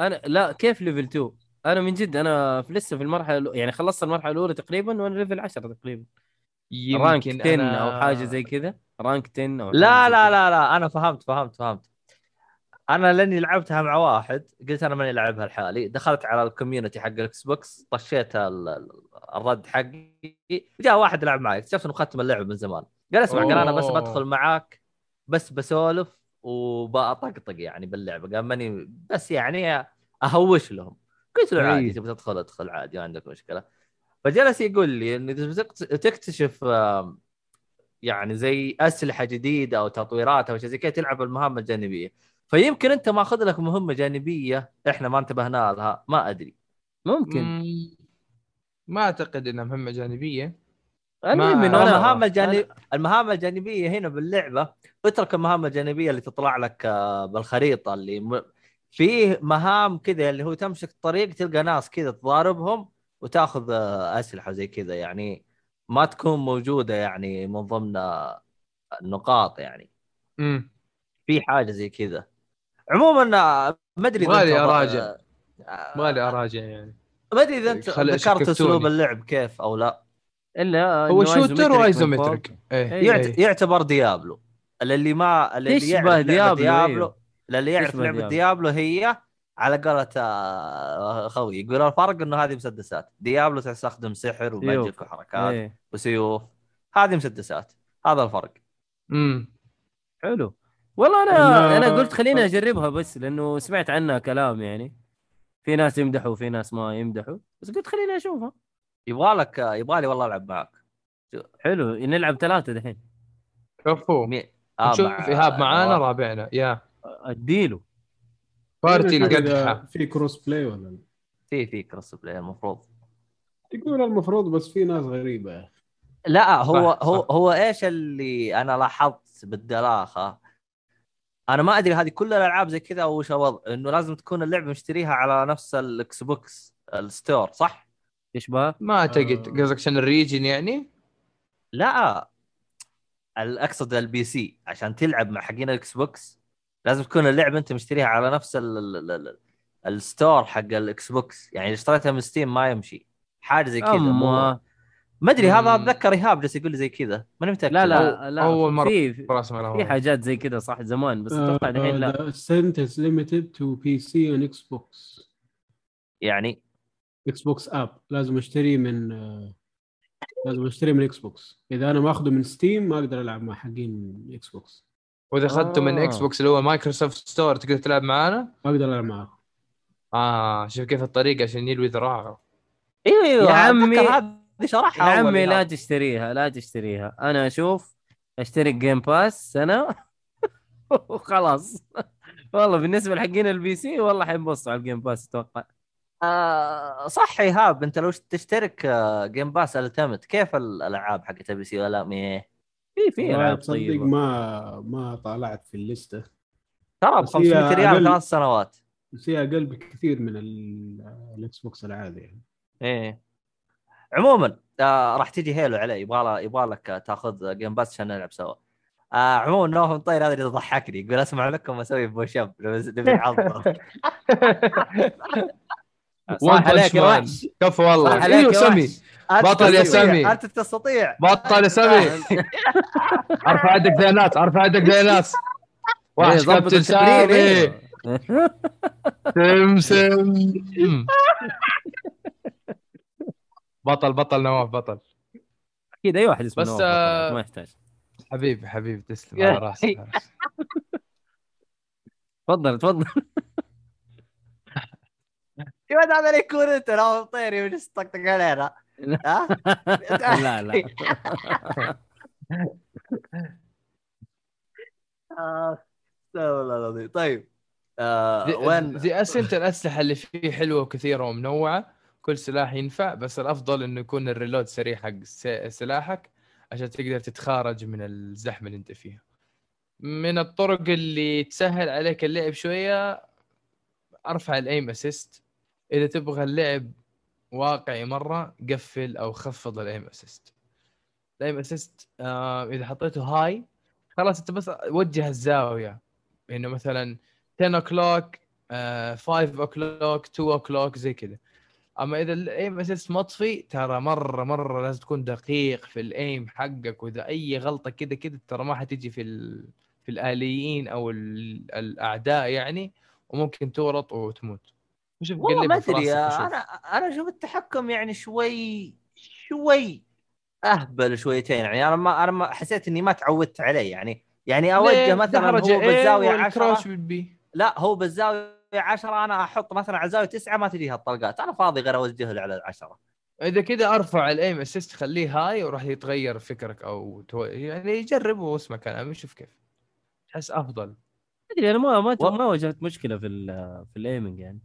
أنا 0.00 0.20
لا 0.26 0.52
كيف 0.52 0.80
level 0.80 0.98
2 1.04 1.30
أنا 1.66 1.80
من 1.80 1.94
جد 1.94 2.16
أنا 2.16 2.62
في 2.62 2.72
لسه 2.72 2.96
في 2.96 3.02
المرحلة 3.02 3.54
يعني 3.54 3.72
خلصت 3.72 4.02
المرحلة 4.02 4.32
الأولى 4.32 4.54
تقريبا 4.54 5.02
وأنا 5.02 5.14
level 5.14 5.40
10 5.40 5.72
تقريبا. 5.72 6.04
rank 6.94 7.28
10 7.28 7.62
أو 7.62 8.00
حاجة 8.00 8.24
زي 8.24 8.42
كذا. 8.42 8.74
rank 9.00 9.30
10 9.38 9.62
أو 9.62 9.70
لا 9.70 10.08
لا. 10.08 10.30
لا 10.30 10.50
لا 10.50 10.76
أنا 10.76 10.88
فهمت 10.88 11.22
فهمت 11.22 11.54
فهمت. 11.54 11.86
أنا 12.90 13.12
لأني 13.12 13.40
لعبتها 13.40 13.82
مع 13.82 13.96
واحد 13.96 14.44
قلت 14.68 14.82
أنا 14.82 14.94
ماني 14.94 15.12
لعبها 15.12 15.46
لحالي. 15.46 15.88
دخلت 15.88 16.24
على 16.24 16.42
ال 16.42 16.48
community 16.48 17.00
حق 17.00 17.06
ال 17.06 17.42
Xbox 17.42 17.86
خشيت 17.90 18.36
ال- 18.36 18.68
ال- 18.68 18.88
الرد 19.34 19.66
حقي. 19.66 20.14
جاء 20.80 20.98
واحد 20.98 21.22
يلعب 21.22 21.40
معي. 21.40 21.58
اكتشفت 21.58 21.84
إنه 21.84 21.94
ختم 21.94 22.20
اللعب 22.20 22.46
من 22.48 22.56
زمان. 22.56 22.84
قال 23.14 23.22
اسمع 23.22 23.42
قال 23.42 23.52
أنا 23.58 23.72
بس. 23.72 23.84
بدخل 23.86 24.24
معاك 24.24 24.82
بس 25.28 25.50
بسولف 25.52 26.16
وبطقطق 26.42 27.54
يعني 27.60 27.86
باللعبة. 27.86 28.36
قال 28.36 28.40
ماني 28.46 28.88
بس 29.10 29.30
يعني 29.30 29.86
أهوش 30.22 30.72
لهم. 30.72 30.96
قلت 31.36 31.52
له 31.52 31.62
عادي. 31.62 31.92
تبي 31.92 32.08
تدخل 32.14 32.38
ادخل 32.38 32.70
عادي 32.70 32.98
ما 32.98 33.04
عندك 33.04 33.26
مشكلة 33.28 33.64
فجلس 34.24 34.60
يقول 34.60 34.88
لي 34.88 35.16
إذا 35.16 35.46
بتقت- 35.46 35.82
تكتشف 35.84 36.64
يعني 38.02 38.36
زي 38.36 38.76
أسلحة 38.80 39.24
جديدة 39.24 39.78
أو 39.78 39.88
تطويرات 39.88 40.50
أو 40.50 40.58
شيء 40.58 40.68
زي 40.68 40.78
كذا 40.78 40.90
تلعب 40.90 41.22
المهام 41.22 41.58
الجانبية 41.58 42.12
فيمكن 42.48 42.90
أنت 42.90 43.08
ماخذ 43.08 43.44
لك 43.44 43.58
مهمة 43.58 43.92
جانبية 43.94 44.72
إحنا 44.88 45.08
ما 45.08 45.18
انتبهنا 45.18 45.72
لها 45.76 46.04
ما 46.08 46.30
أدري 46.30 46.54
ممكن 47.04 47.42
مم. 47.42 47.90
ما 48.88 49.00
أعتقد 49.02 49.48
إنها 49.48 49.64
مهمة 49.64 49.90
جانبية 49.90 50.56
المهم 51.24 51.60
ما- 51.60 51.66
انه 51.66 51.82
المهام 51.82 52.24
الجانب 52.24 52.68
المهام 52.94 53.30
الجانبية 53.30 53.88
هنا 53.90 54.08
باللعبة 54.08 54.74
اترك 55.04 55.34
المهام 55.34 55.66
الجانبية 55.66 56.10
اللي 56.10 56.20
تطلع 56.20 56.56
لك 56.56 56.82
آه، 56.86 57.26
بالخريطة 57.26 57.94
اللي 57.94 58.20
م... 58.20 58.42
فيه 58.94 59.38
مهام 59.42 59.98
كذا 59.98 60.30
اللي 60.30 60.44
هو 60.44 60.54
تمشي 60.54 60.86
الطريق 60.86 61.34
تلقى 61.34 61.62
ناس 61.62 61.90
كذا 61.90 62.10
تضاربهم 62.10 62.88
وتاخذ 63.20 63.70
آه، 63.70 64.20
أسلحة 64.20 64.52
زي 64.52 64.66
كذا 64.66 64.94
يعني 64.94 65.44
ما 65.88 66.04
تكون 66.04 66.38
موجودة 66.38 66.94
يعني 66.94 67.46
من 67.46 67.60
ضمن 67.60 67.96
آه، 67.96 68.42
النقاط 69.02 69.58
يعني 69.58 69.90
امم 70.40 70.70
في 71.26 71.40
حاجة 71.42 71.70
زي 71.70 71.88
كذا 71.88 72.24
عموما 72.90 73.38
آه، 73.38 73.78
ما 73.96 74.08
أدري 74.08 74.26
أراجع. 74.26 75.14
آه، 75.68 75.98
مالي 75.98 76.20
أراجع 76.20 76.60
يعني 76.60 76.96
ما 77.34 77.42
أدري 77.42 77.58
إذا 77.58 77.72
أنت 77.72 77.90
ذكرت. 77.90 78.48
أسلوب 78.48 78.86
اللعب 78.86 79.24
كيف 79.24 79.60
أو 79.60 79.76
لا 79.76 80.02
إلا 80.58 81.06
هو 81.06 81.24
shooter. 81.24 81.72
و 81.72 81.81
isometric 81.81 82.58
إيه. 82.72 82.86
يعت... 82.86 83.26
إيه. 83.26 83.40
يعتبر 83.44 83.82
Diablo 83.82 84.40
اللي 84.82 85.14
ما 85.14 85.58
اللي 85.58 85.90
يعرف 85.90 86.04
لعبة 86.06 86.20
Diablo، 86.20 86.54
Diablo 86.54 87.14
اللي 87.48 87.72
يعرف 87.72 87.94
لعبة 87.94 88.10
Diablo. 88.10 88.28
Diablo 88.28 88.68
هي 88.68 89.16
على 89.58 89.76
قولة 89.76 90.08
آه، 90.16 91.28
خوي 91.28 91.60
يقول 91.60 91.82
الفرق 91.82 92.22
إنه 92.22 92.36
هذه 92.36 92.54
مسدسات. 92.54 93.12
Diablo 93.20 93.60
تستخدم 93.60 94.14
سحر 94.14 94.54
و 94.54 94.62
magic 94.62 95.02
وحركات 95.02 95.52
إيه. 95.52 95.76
وسيوف. 95.92 96.42
هذه 96.94 97.16
مسدسات. 97.16 97.72
هذا 98.06 98.22
الفرق. 98.22 98.52
امم 99.12 99.48
حلو. 100.22 100.54
والله 100.96 101.22
أنا. 101.22 101.76
أنا 101.76 101.96
قلت 101.96 102.12
خليني 102.12 102.44
أجربها 102.44 102.88
بس 102.88 103.18
لأنه 103.18 103.58
سمعت 103.58 103.90
عنها 103.90 104.18
كلام 104.18 104.62
يعني. 104.62 104.96
في 105.62 105.76
ناس 105.76 105.98
يمدحوا 105.98 106.32
وفي 106.32 106.48
ناس 106.48 106.72
ما 106.72 106.98
يمدحوا. 106.98 107.38
بس 107.62 107.70
قلت 107.70 107.86
خليني 107.88 108.16
أشوفها. 108.16 108.52
يبغى 109.06 109.34
لك 109.34 109.58
يبغى 109.58 110.00
لي 110.00 110.06
والله 110.06 110.26
ألعب 110.26 110.48
معك 110.48 110.70
حلو. 111.60 111.94
نلعب 111.94 112.36
ثلاثة 112.36 112.72
دحين. 112.72 112.96
كفو 113.84 114.26
مي... 114.26 114.48
نشوف 114.80 115.06
مع- 115.06 115.28
إيهاب 115.28 115.58
معانا. 115.58 115.98
رابعنا. 115.98 116.48
يا. 116.52 116.80
أديله 117.04 117.80
party 118.82 119.16
إذا 119.16 119.26
القدحة 119.26 119.86
في 119.86 120.06
cross 120.06 120.48
play 120.48 120.64
ولا 120.64 120.88
لا 120.88 120.98
في 121.46 121.66
في 121.66 121.82
كروس 121.82 122.14
بلاي 122.14 122.38
المفروض 122.38 122.84
يقول 123.72 124.02
المفروض 124.02 124.50
بس 124.50 124.68
في 124.68 124.84
ناس 124.84 125.04
غريبة 125.04 125.52
يا 125.52 125.60
أخي. 125.60 125.82
لا 126.26 126.62
هو 126.62 126.98
صح، 127.00 127.06
هو 127.06 127.22
صح. 127.22 127.26
هو 127.30 127.52
إيش 127.52 127.84
اللي 127.84 128.60
أنا 128.60 128.76
لاحظت 128.76 129.44
بالدلاخه 129.44 130.38
أنا 131.48 131.62
ما 131.62 131.78
أدري 131.78 131.94
هذه 131.94 132.08
كل 132.08 132.26
الألعاب 132.26 132.68
زي 132.68 132.80
كذا 132.80 133.04
وش 133.04 133.30
الوضع 133.30 133.74
إنه 133.74 133.90
لازم 133.90 134.14
تكون 134.14 134.42
اللعبة 134.42 134.66
مشتريها 134.66 135.12
على 135.12 135.52
نفس 135.52 135.74
ال 135.74 136.22
Xbox 136.22 136.74
ال 136.94 137.04
store 137.04 137.52
صح؟ 137.52 137.88
إيش 138.36 138.50
بها؟ 138.50 138.74
ما 138.80 138.98
أعتقد 138.98 139.48
آه. 139.48 139.62
قصدك 139.62 139.76
عشان 139.76 139.96
ال 139.96 140.03
region 140.03 140.44
يعني 140.44 140.90
لا 141.72 142.28
أقصد 143.36 143.94
ال 143.94 144.24
PC 144.24 144.58
عشان 144.66 144.96
تلعب 144.96 145.30
مع 145.30 145.40
حقين 145.40 145.70
ال 145.70 145.96
Xbox 145.96 146.43
لازم 146.84 147.02
تكون 147.02 147.26
اللعبة 147.26 147.58
أنت 147.58 147.72
مشتريها 147.72 148.06
على 148.06 148.30
نفس 148.30 148.56
ال 148.56 148.78
ال 148.78 149.10
ال 149.10 149.38
ال 149.86 149.96
store 149.96 150.44
حق 150.44 150.58
ال 150.60 151.12
Xbox 151.12 151.52
يعني 151.52 151.66
إذا 151.68 151.74
اشتريتها 151.74 152.12
من 152.12 152.20
Steam 152.20 152.54
ما 152.54 152.70
يمشي. 152.70 153.06
حاجة 153.40 153.68
زي 153.70 153.80
كذا 153.80 153.96
مو 153.96 154.58
ما 155.20 155.30
أدري 155.32 155.50
هذا. 155.50 155.74
أتذكر 155.74 156.12
إيهاب 156.12 156.40
جالس 156.40 156.56
يقول 156.56 156.70
لي 156.70 156.76
زي 156.76 156.88
كذا. 156.88 157.24
ماني 157.40 157.52
متأكد. 157.52 157.74
لا 157.74 157.86
لا 157.86 158.30
لا 158.30 158.42
أول 158.42 158.72
مرة. 158.72 158.88
في 158.88 159.14
في- 159.14 159.84
حاجات 159.84 160.22
زي 160.24 160.36
كذا 160.36 160.58
صح 160.58 160.82
زمان 160.82 161.24
بس 161.24 161.32
أتوقع 161.32 161.68
الحين 161.68 161.96
لا. 161.96 162.12
Uh, 162.12 162.32
the 162.32 162.36
sentence 162.36 162.98
limited 162.98 163.44
to 163.58 163.76
PC 163.84 164.12
and 164.14 164.54
Xbox. 164.54 165.20
يعني؟ 166.20 166.62
Xbox 167.30 167.74
اب 167.74 167.98
لازم 168.10 168.38
أشتري 168.38 168.76
من 168.76 169.12
آه، 169.12 169.54
لازم 170.46 170.66
أشتري 170.66 170.92
من 170.92 171.04
Xbox 171.04 171.60
إذا 171.70 171.90
أنا 171.90 172.00
ماخذه 172.00 172.30
من 172.30 172.42
Steam 172.42 172.88
ما 172.88 172.98
أقدر 172.98 173.20
ألعب 173.20 173.42
مع 173.42 173.54
حقين 173.54 174.26
Xbox 174.30 174.84
واذا 175.32 175.46
اخذته 175.46 175.80
من 175.80 175.98
آه. 175.98 176.04
X 176.04 176.18
box 176.18 176.40
اللي 176.40 176.50
هو 176.50 176.62
Microsoft 176.62 177.28
Store 177.28 177.56
تقدر 177.56 177.76
تلعب 177.76 178.02
معانا؟ 178.02 178.48
ما 178.64 178.70
أقدر 178.70 178.84
ألعب 178.84 179.04
معاه. 179.04 179.38
آه 180.14 180.68
شوف 180.68 180.84
كيف 180.84 181.02
الطريقة 181.02 181.42
عشان 181.42 181.68
يلوي 181.68 181.88
ذراعه. 181.88 182.40
أيوه 183.06 183.24
أيوه 183.24 183.50
يا 183.50 183.54
عمي- 183.54 184.00
أتذكر 184.00 184.16
هذه 184.16 184.66
شرحها 184.66 185.14
يا 185.14 185.18
عمي. 185.18 185.46
لا 185.46 185.62
تشتريها 185.62 186.34
لا 186.34 186.48
تشتريها. 186.48 187.16
أنا 187.20 187.46
أشوف 187.46 187.96
اشترك 188.38 188.74
Game 188.74 189.00
Pass 189.00 189.52
سنه 189.52 189.88
وخلاص. 191.08 191.84
والله 192.52 192.78
بالنسبة 192.78 193.14
لحقين 193.14 193.46
ال 193.46 193.76
PC 193.76 194.00
والله 194.00 194.24
حينبسطوا 194.24 194.72
على 194.72 194.78
ال 194.78 194.82
Game 194.82 195.00
Pass 195.00 195.28
أتوقع. 195.28 195.64
آه 196.22 197.06
صح 197.08 197.40
ايهاب 197.40 197.82
أنت 197.82 197.98
لو 197.98 198.10
تشترك 198.10 198.86
Game 199.30 199.52
Pass 199.52 199.76
Ultimate 199.76 200.24
كيف 200.24 200.56
الألعاب 200.56 201.24
حقت 201.24 201.50
ال 201.50 201.64
PC 201.64 201.80
ولا 201.80 202.04
مي 202.04 202.42
في 202.94 203.10
في 203.10 203.34
ألعاب 203.34 203.58
تصدق 203.60 203.72
طيبة. 203.74 204.04
ما 204.04 204.80
ما 204.86 205.16
طالعت 205.16 205.66
في 205.66 205.76
الليسته 205.76 206.24
ترى 207.00 207.20
ب 207.22 207.24
بس 207.24 207.36
هي 207.36 207.42
500 207.54 207.74
ريال 207.74 207.86
أقل. 207.94 208.04
ثلاث 208.04 208.22
سنوات. 208.22 208.76
بس 209.12 209.28
هي 209.28 209.38
أقل 209.38 209.66
بكثير 209.66 210.20
من 210.20 210.36
ال- 210.36 211.34
ال 211.38 211.58
Xbox 211.58 211.84
العادي 211.84 212.20
يعني. 212.20 212.40
إيه. 212.82 213.20
عموما 214.12 214.56
آه 214.80 215.16
راح 215.16 215.30
تجي 215.30 215.54
Halo 215.54 215.76
علي. 215.76 216.00
يبغى 216.00 216.44
يبغى 216.44 216.66
لك 216.66 217.02
تاخذ 217.06 217.54
Game 217.54 217.74
Pass 217.74 217.92
عشان 217.94 218.08
نلعب 218.08 218.32
سوا. 218.32 218.54
آه 219.12 219.16
عموما 219.36 219.66
نواف 219.66 219.90
مطير 219.90 220.26
هذا 220.26 220.32
اللي 220.32 220.44
ضحكني 220.44 221.00
يقول 221.00 221.18
أسمع 221.18 221.48
لكم 221.48 221.80
أسوي 221.80 222.06
push 222.06 222.36
up. 222.36 222.54
نبي 222.98 223.12
نعضل 223.12 223.74
صح 226.30 226.68
عليك 226.68 226.94
يا 226.94 227.02
وحش 227.02 227.46
كفو 227.60 227.82
صح 227.82 227.88
والله 227.88 228.10
عليك 228.14 228.46
يا 228.46 228.52
سمي 228.52 228.88
بطل 229.30 229.74
يا 229.74 229.82
تستطيع، 229.82 230.04
سامي. 230.04 230.32
انت 230.32 230.46
تستطيع 230.46 231.16
بطل 231.20 231.64
يا 231.64 231.68
سامي. 231.68 232.06
أرفع 233.48 233.76
يدك 233.76 234.00
زي 234.00 234.08
الناس 234.08 234.36
أرفع 234.36 234.66
يدك 234.66 234.90
زي 234.90 235.00
الناس. 235.00 235.34
إيه، 235.34 235.40
وحش 236.16 236.42
ضبط 236.42 236.48
كابتن 236.62 236.82
سامي. 236.82 237.34
إيه. 237.34 237.80
سمسم 239.34 241.06
بطل 243.84 244.12
بطل 244.12 244.42
نواف 244.42 244.68
بطل. 244.70 244.98
أكيد 245.94 246.16
أي 246.16 246.26
واحد 246.26 246.44
اسمه 246.44 246.64
بس، 246.64 246.68
نواف 246.68 246.80
آه، 246.82 247.32
ما 247.32 247.40
يحتاج. 247.40 247.76
حبيبي 248.32 248.68
حبيبي 248.68 249.02
تسلم 249.02 249.42
على 249.46 249.58
راسي. 249.58 250.04
تفضل 252.48 252.78
تفضل. 252.78 253.04
ولد 255.96 256.10
هذا 256.10 256.36
يكون 256.36 256.68
انت 256.68 256.90
نواف 256.90 257.22
مطيري 257.22 257.64
وجلس 257.64 257.88
تطقطق 257.88 258.20
علينا. 258.20 258.74
ها؟ 259.26 259.48
لا 260.42 260.62
لا. 260.62 260.84
آه، 265.38 265.78
استغفر 266.26 266.60
الله 266.62 266.76
العظيم. 266.76 267.08
طيب 267.08 267.48
آه 267.98 268.56
وين؟ 268.56 268.98
زي 268.98 269.20
أسئلة 269.20 269.56
الأسلحة 269.56 270.00
اللي 270.00 270.14
فيه 270.14 270.50
حلوة 270.50 270.82
وكثيرة 270.82 271.24
ومنوعة. 271.24 271.94
كل 272.22 272.38
سلاح 272.38 272.72
ينفع 272.72 273.14
بس 273.14 273.38
الأفضل 273.38 273.82
إنه 273.82 274.00
يكون 274.00 274.28
الريلود 274.28 274.66
سريع 274.66 274.96
حق 274.96 275.22
سلاحك 275.68 276.30
عشان 276.72 276.90
تقدر 276.90 277.18
تتخارج 277.18 277.84
من 277.84 278.00
الزحمة 278.00 278.66
اللي 278.66 278.78
أنت 278.78 278.92
فيها. 278.92 279.22
من 280.00 280.38
الطرق 280.38 280.80
اللي 280.80 281.44
تسهل 281.44 281.88
عليك 281.88 282.24
اللعب 282.24 282.52
شوية 282.52 283.22
أرفع 284.26 284.58
ال 284.58 284.66
aim 284.66 284.90
assist 284.90 285.43
إذا 285.92 286.06
تبغى 286.06 286.42
اللعب 286.42 286.92
واقعي 287.52 288.04
مرة 288.04 288.56
قفل 288.70 289.16
أو 289.16 289.32
خفض 289.32 289.78
ال 289.78 289.85
aim 289.85 290.06
assist 290.06 290.54
ال 291.40 291.44
aim 291.44 291.58
assist 291.58 292.08
آه 292.20 292.64
إذا 292.64 292.86
حطيته 292.86 293.22
high 293.22 293.64
خلاص 294.16 294.38
أنت 294.38 294.50
بس 294.50 294.70
وجه 294.90 295.28
الزاوية. 295.28 296.00
إنه 296.50 296.68
مثلا 296.68 297.18
10 297.60 297.76
o'clock 297.76 298.36
5 298.70 299.60
o'clock 299.60 300.26
2 300.26 300.48
o'clock 300.48 300.98
زي 300.98 301.14
كذا. 301.14 301.38
أما 302.00 302.22
إذا 302.22 302.32
ال 302.32 302.44
aim 302.44 302.80
assist 302.80 303.10
مطفي 303.10 303.62
ترى 303.62 304.00
مرة 304.00 304.44
مرة 304.44 304.82
لازم 304.82 305.00
تكون 305.00 305.24
دقيق 305.24 305.84
في 305.84 306.00
ال 306.00 306.12
aim 306.12 306.48
حقك. 306.48 307.02
وإذا 307.02 307.26
أي 307.28 307.58
غلطة 307.58 307.90
كذا 307.90 308.14
كذا 308.14 308.38
ترى 308.48 308.64
ما 308.64 308.74
حتجي 308.74 309.10
في 309.10 309.20
ال... 309.22 309.68
في 310.04 310.10
الآليين 310.10 310.88
أو 310.88 311.10
ال... 311.10 311.74
الأعداء 311.74 312.48
يعني 312.48 312.92
وممكن 313.28 313.72
تورط 313.72 314.12
وتموت. 314.12 314.73
وشوف 315.24 315.38
والله 315.40 315.66
ما 315.66 315.76
أدري. 315.76 316.12
أنا 316.12 316.56
أنا 316.96 317.08
أشوف 317.08 317.28
التحكم 317.28 317.90
يعني 317.90 318.14
شوي 318.14 318.94
شوي 319.14 320.02
أهبل 320.64 321.18
شويتين 321.18 321.64
يعني. 321.64 321.88
أنا 321.88 321.96
ما 321.96 322.24
أنا 322.24 322.32
ما 322.32 322.54
حسيت 322.54 322.88
إني 322.88 323.02
ما 323.02 323.12
تعودت 323.12 323.60
عليه 323.60 323.90
يعني. 323.90 324.24
يعني 324.46 324.76
أوجه؟ 324.76 325.14
مثلا 325.14 325.50
هو 325.50 325.78
بالزاوية 325.78 326.28
والكراوش 326.28 326.78
10 326.78 326.90
بالبي 326.90 327.36
لا 327.54 327.80
هو 327.80 327.94
بالزاوية 327.94 328.54
10 328.74 329.24
أنا 329.24 329.44
أحط 329.44 329.72
مثلا 329.72 329.98
على 329.98 330.10
زاوية 330.10 330.26
9 330.26 330.56
ما 330.56 330.68
تجيها 330.68 330.94
الطلقات 330.94 331.40
أنا 331.40 331.52
فاضي 331.52 331.80
غير 331.80 331.96
اوجه 331.96 332.32
له 332.32 332.40
على 332.40 332.54
العشرة. 332.56 332.98
إذا 333.42 333.60
كذا 333.60 333.94
أرفع 333.94 334.30
ال 334.30 334.37
aim 334.37 334.60
assist 334.60 334.92
خليه 334.92 335.38
high 335.38 335.64
وراح 335.64 335.84
يتغير 335.84 336.38
فكرك 336.38 336.82
أو 336.82 337.22
تو... 337.28 337.44
يعني 337.44 338.02
جرب 338.02 338.38
واسمع 338.38 338.76
كلامي 338.76 339.14
شوف 339.14 339.34
كيف. 339.34 339.48
تحس 340.28 340.50
أفضل. 340.50 340.94
أدري 341.52 341.70
أنا 341.70 341.78
ما 341.78 342.00
ما 342.00 342.16
و- 342.20 342.30
ما 342.30 342.46
واجهت 342.46 342.82
مشكلة 342.82 343.18
في 343.18 343.26
ال 343.26 343.46
في 343.92 343.96
ال 343.96 344.02
aiming 344.02 344.38
يعني. 344.38 344.60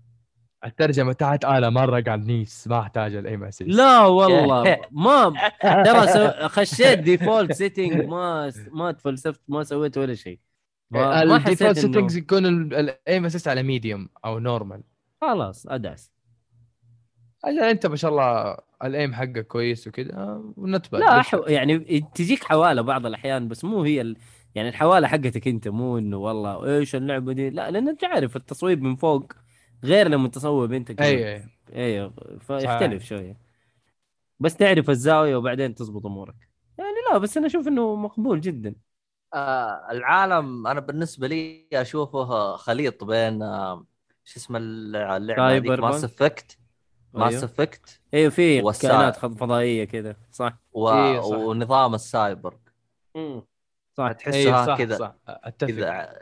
الترجمة 0.66 1.14
تحت 1.14 1.46
أنا 1.46 1.70
مرة 1.70 2.02
قاعد 2.02 2.26
nice 2.26 2.68
ما 2.68 2.80
أحتاج 2.80 3.16
ال 3.16 3.23
aim 3.23 3.44
assist 3.44 3.70
لا 3.70 4.02
والله 4.02 4.64
ما 4.92 5.30
ترى 5.84 6.08
سو... 6.08 6.48
خشيت 6.48 7.00
default 7.00 7.52
setting 7.52 8.06
ما 8.06 8.52
ما 8.72 8.92
تفلسفت 8.92 9.42
ما 9.48 9.64
سويت 9.64 9.98
ولا 9.98 10.16
شيء. 10.16 10.40
ما 10.92 11.24
ال 11.36 11.41
default 11.41 11.80
settings 11.80 12.18
يكون 12.18 12.46
ال 12.74 12.87
aim 12.87 13.26
assist 13.26 13.48
على 13.48 13.64
medium 13.64 14.10
أو 14.26 14.40
normal 14.40 14.84
خلاص 15.22 15.68
ادعس 15.68 16.12
أنت 17.46 17.86
ما 17.86 17.96
شاء 17.96 18.12
الله 18.12 18.58
ال 18.84 18.91
aim 18.91 19.14
حقك 19.14 19.48
كويس 19.48 19.88
وكذا 19.88 20.42
ونتبع 20.58 21.00
لا 21.00 21.22
حو... 21.22 21.38
يعني 21.44 22.00
تجيك 22.16 22.44
حوالة 22.44 22.82
بعض 22.82 23.06
الأحيان 23.06 23.48
بس 23.48 23.64
مو 23.64 23.84
هي 23.84 24.02
ال... 24.02 24.18
يعني 24.56 24.70
الحوالة 24.70 25.08
حقتك 25.08 25.48
أنت 25.48 25.68
مو 25.68 25.98
إنه 25.98 26.18
والله 26.18 26.78
إيش 26.78 26.96
اللعبة 26.96 27.34
دي؟ 27.34 27.50
لا 27.50 27.72
لأن 27.72 27.88
انت 27.90 28.04
عارف 28.04 28.36
التصويب 28.36 28.82
من 28.82 28.96
فوق 28.96 29.34
غير 29.84 30.08
لما 30.08 30.28
تصوب 30.28 30.74
انت 30.74 30.92
كذا. 30.92 31.08
أي. 31.08 31.36
أي 31.36 31.44
أيوه 31.74 32.14
فيختلف 32.40 33.04
شوية. 33.04 33.38
بس 34.40 34.56
تعرف 34.56 34.90
الزاوية 34.90 35.36
وبعدين 35.36 35.76
تزبط 35.76 36.06
أمورك. 36.06 36.50
يعني 36.78 36.96
لا 37.12 37.18
بس 37.18 37.38
أنا 37.38 37.48
أشوف 37.48 37.68
إنه 37.68 37.96
مقبول 37.96 38.42
جدا. 38.42 38.76
آه 39.34 39.88
العالم 39.92 40.68
أنا 40.68 40.80
بالنسبة 40.80 41.28
لي 41.28 41.68
أشوفه 41.74 42.56
خليط 42.56 43.04
بين 43.04 43.42
آه 43.42 43.86
شو 44.26 44.40
اسمه 44.40 44.60
اللعبة 44.62 45.50
هذيك؟ 45.50 45.64
cyber 45.66 45.82
Mass. 45.82 46.04
Effect 46.04 46.58
Mass. 47.14 47.44
Effect 47.44 48.02
أيوه 48.14 48.30
في. 48.30 48.62
كائنات 48.62 49.16
فضائية 49.18 49.84
كذا 49.84 50.16
صح. 50.32 50.58
و... 50.72 50.90
إيه، 50.90 51.22
صح. 51.22 51.38
ونظام 51.38 51.96
السايبر. 51.96 52.58
صح. 53.94 54.06
اي 54.06 54.14
تحسها 54.14 54.66
صح 54.66 54.78
كذا 54.78 54.98
صح. 54.98 55.16
كذا 55.50 56.20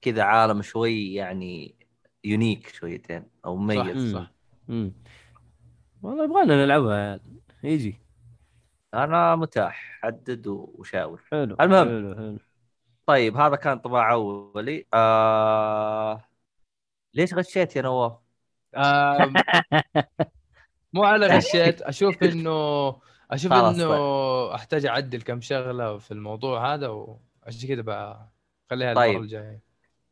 كذا 0.00 0.22
عالم 0.22 0.62
شوي 0.62 1.14
يعني 1.14 1.77
يونيك 2.24 2.68
شويتين 2.68 3.24
أو 3.44 3.56
مميز 3.56 4.12
صح. 4.14 4.30
امم 4.70 4.92
والله 6.02 6.24
يبغانا 6.24 6.64
نلعبها 6.64 7.20
يجي 7.64 8.00
أنا 8.94 9.36
متاح 9.36 9.98
حدد 10.02 10.46
وشاور 10.46 11.22
حلو 11.30 11.56
المهم. 11.60 11.88
حلو 11.88 12.14
حلو 12.14 12.38
طيب 13.06 13.36
هذا 13.36 13.56
كان 13.56 13.78
طباع 13.78 14.12
أولي 14.12 14.86
آه... 14.94 16.24
ليش 17.14 17.34
غشيت 17.34 17.76
يا 17.76 17.82
نواف؟ 17.82 18.12
آم، 18.76 19.34
مو 20.92 21.04
على 21.04 21.26
غشيت 21.26 21.82
أشوف 21.82 22.22
إنه 22.22 22.50
أشوف 23.30 23.52
إنه 23.52 23.88
طيب. 23.88 24.54
أحتاج 24.54 24.86
أعدل 24.86 25.22
كم 25.22 25.40
شغلة 25.40 25.98
في 25.98 26.10
الموضوع 26.10 26.74
هذا 26.74 26.88
وعشان 26.88 27.68
كذا 27.68 27.82
بخليها 27.82 28.94
طيب. 28.94 29.10
المرة 29.10 29.22
الجاية 29.22 29.67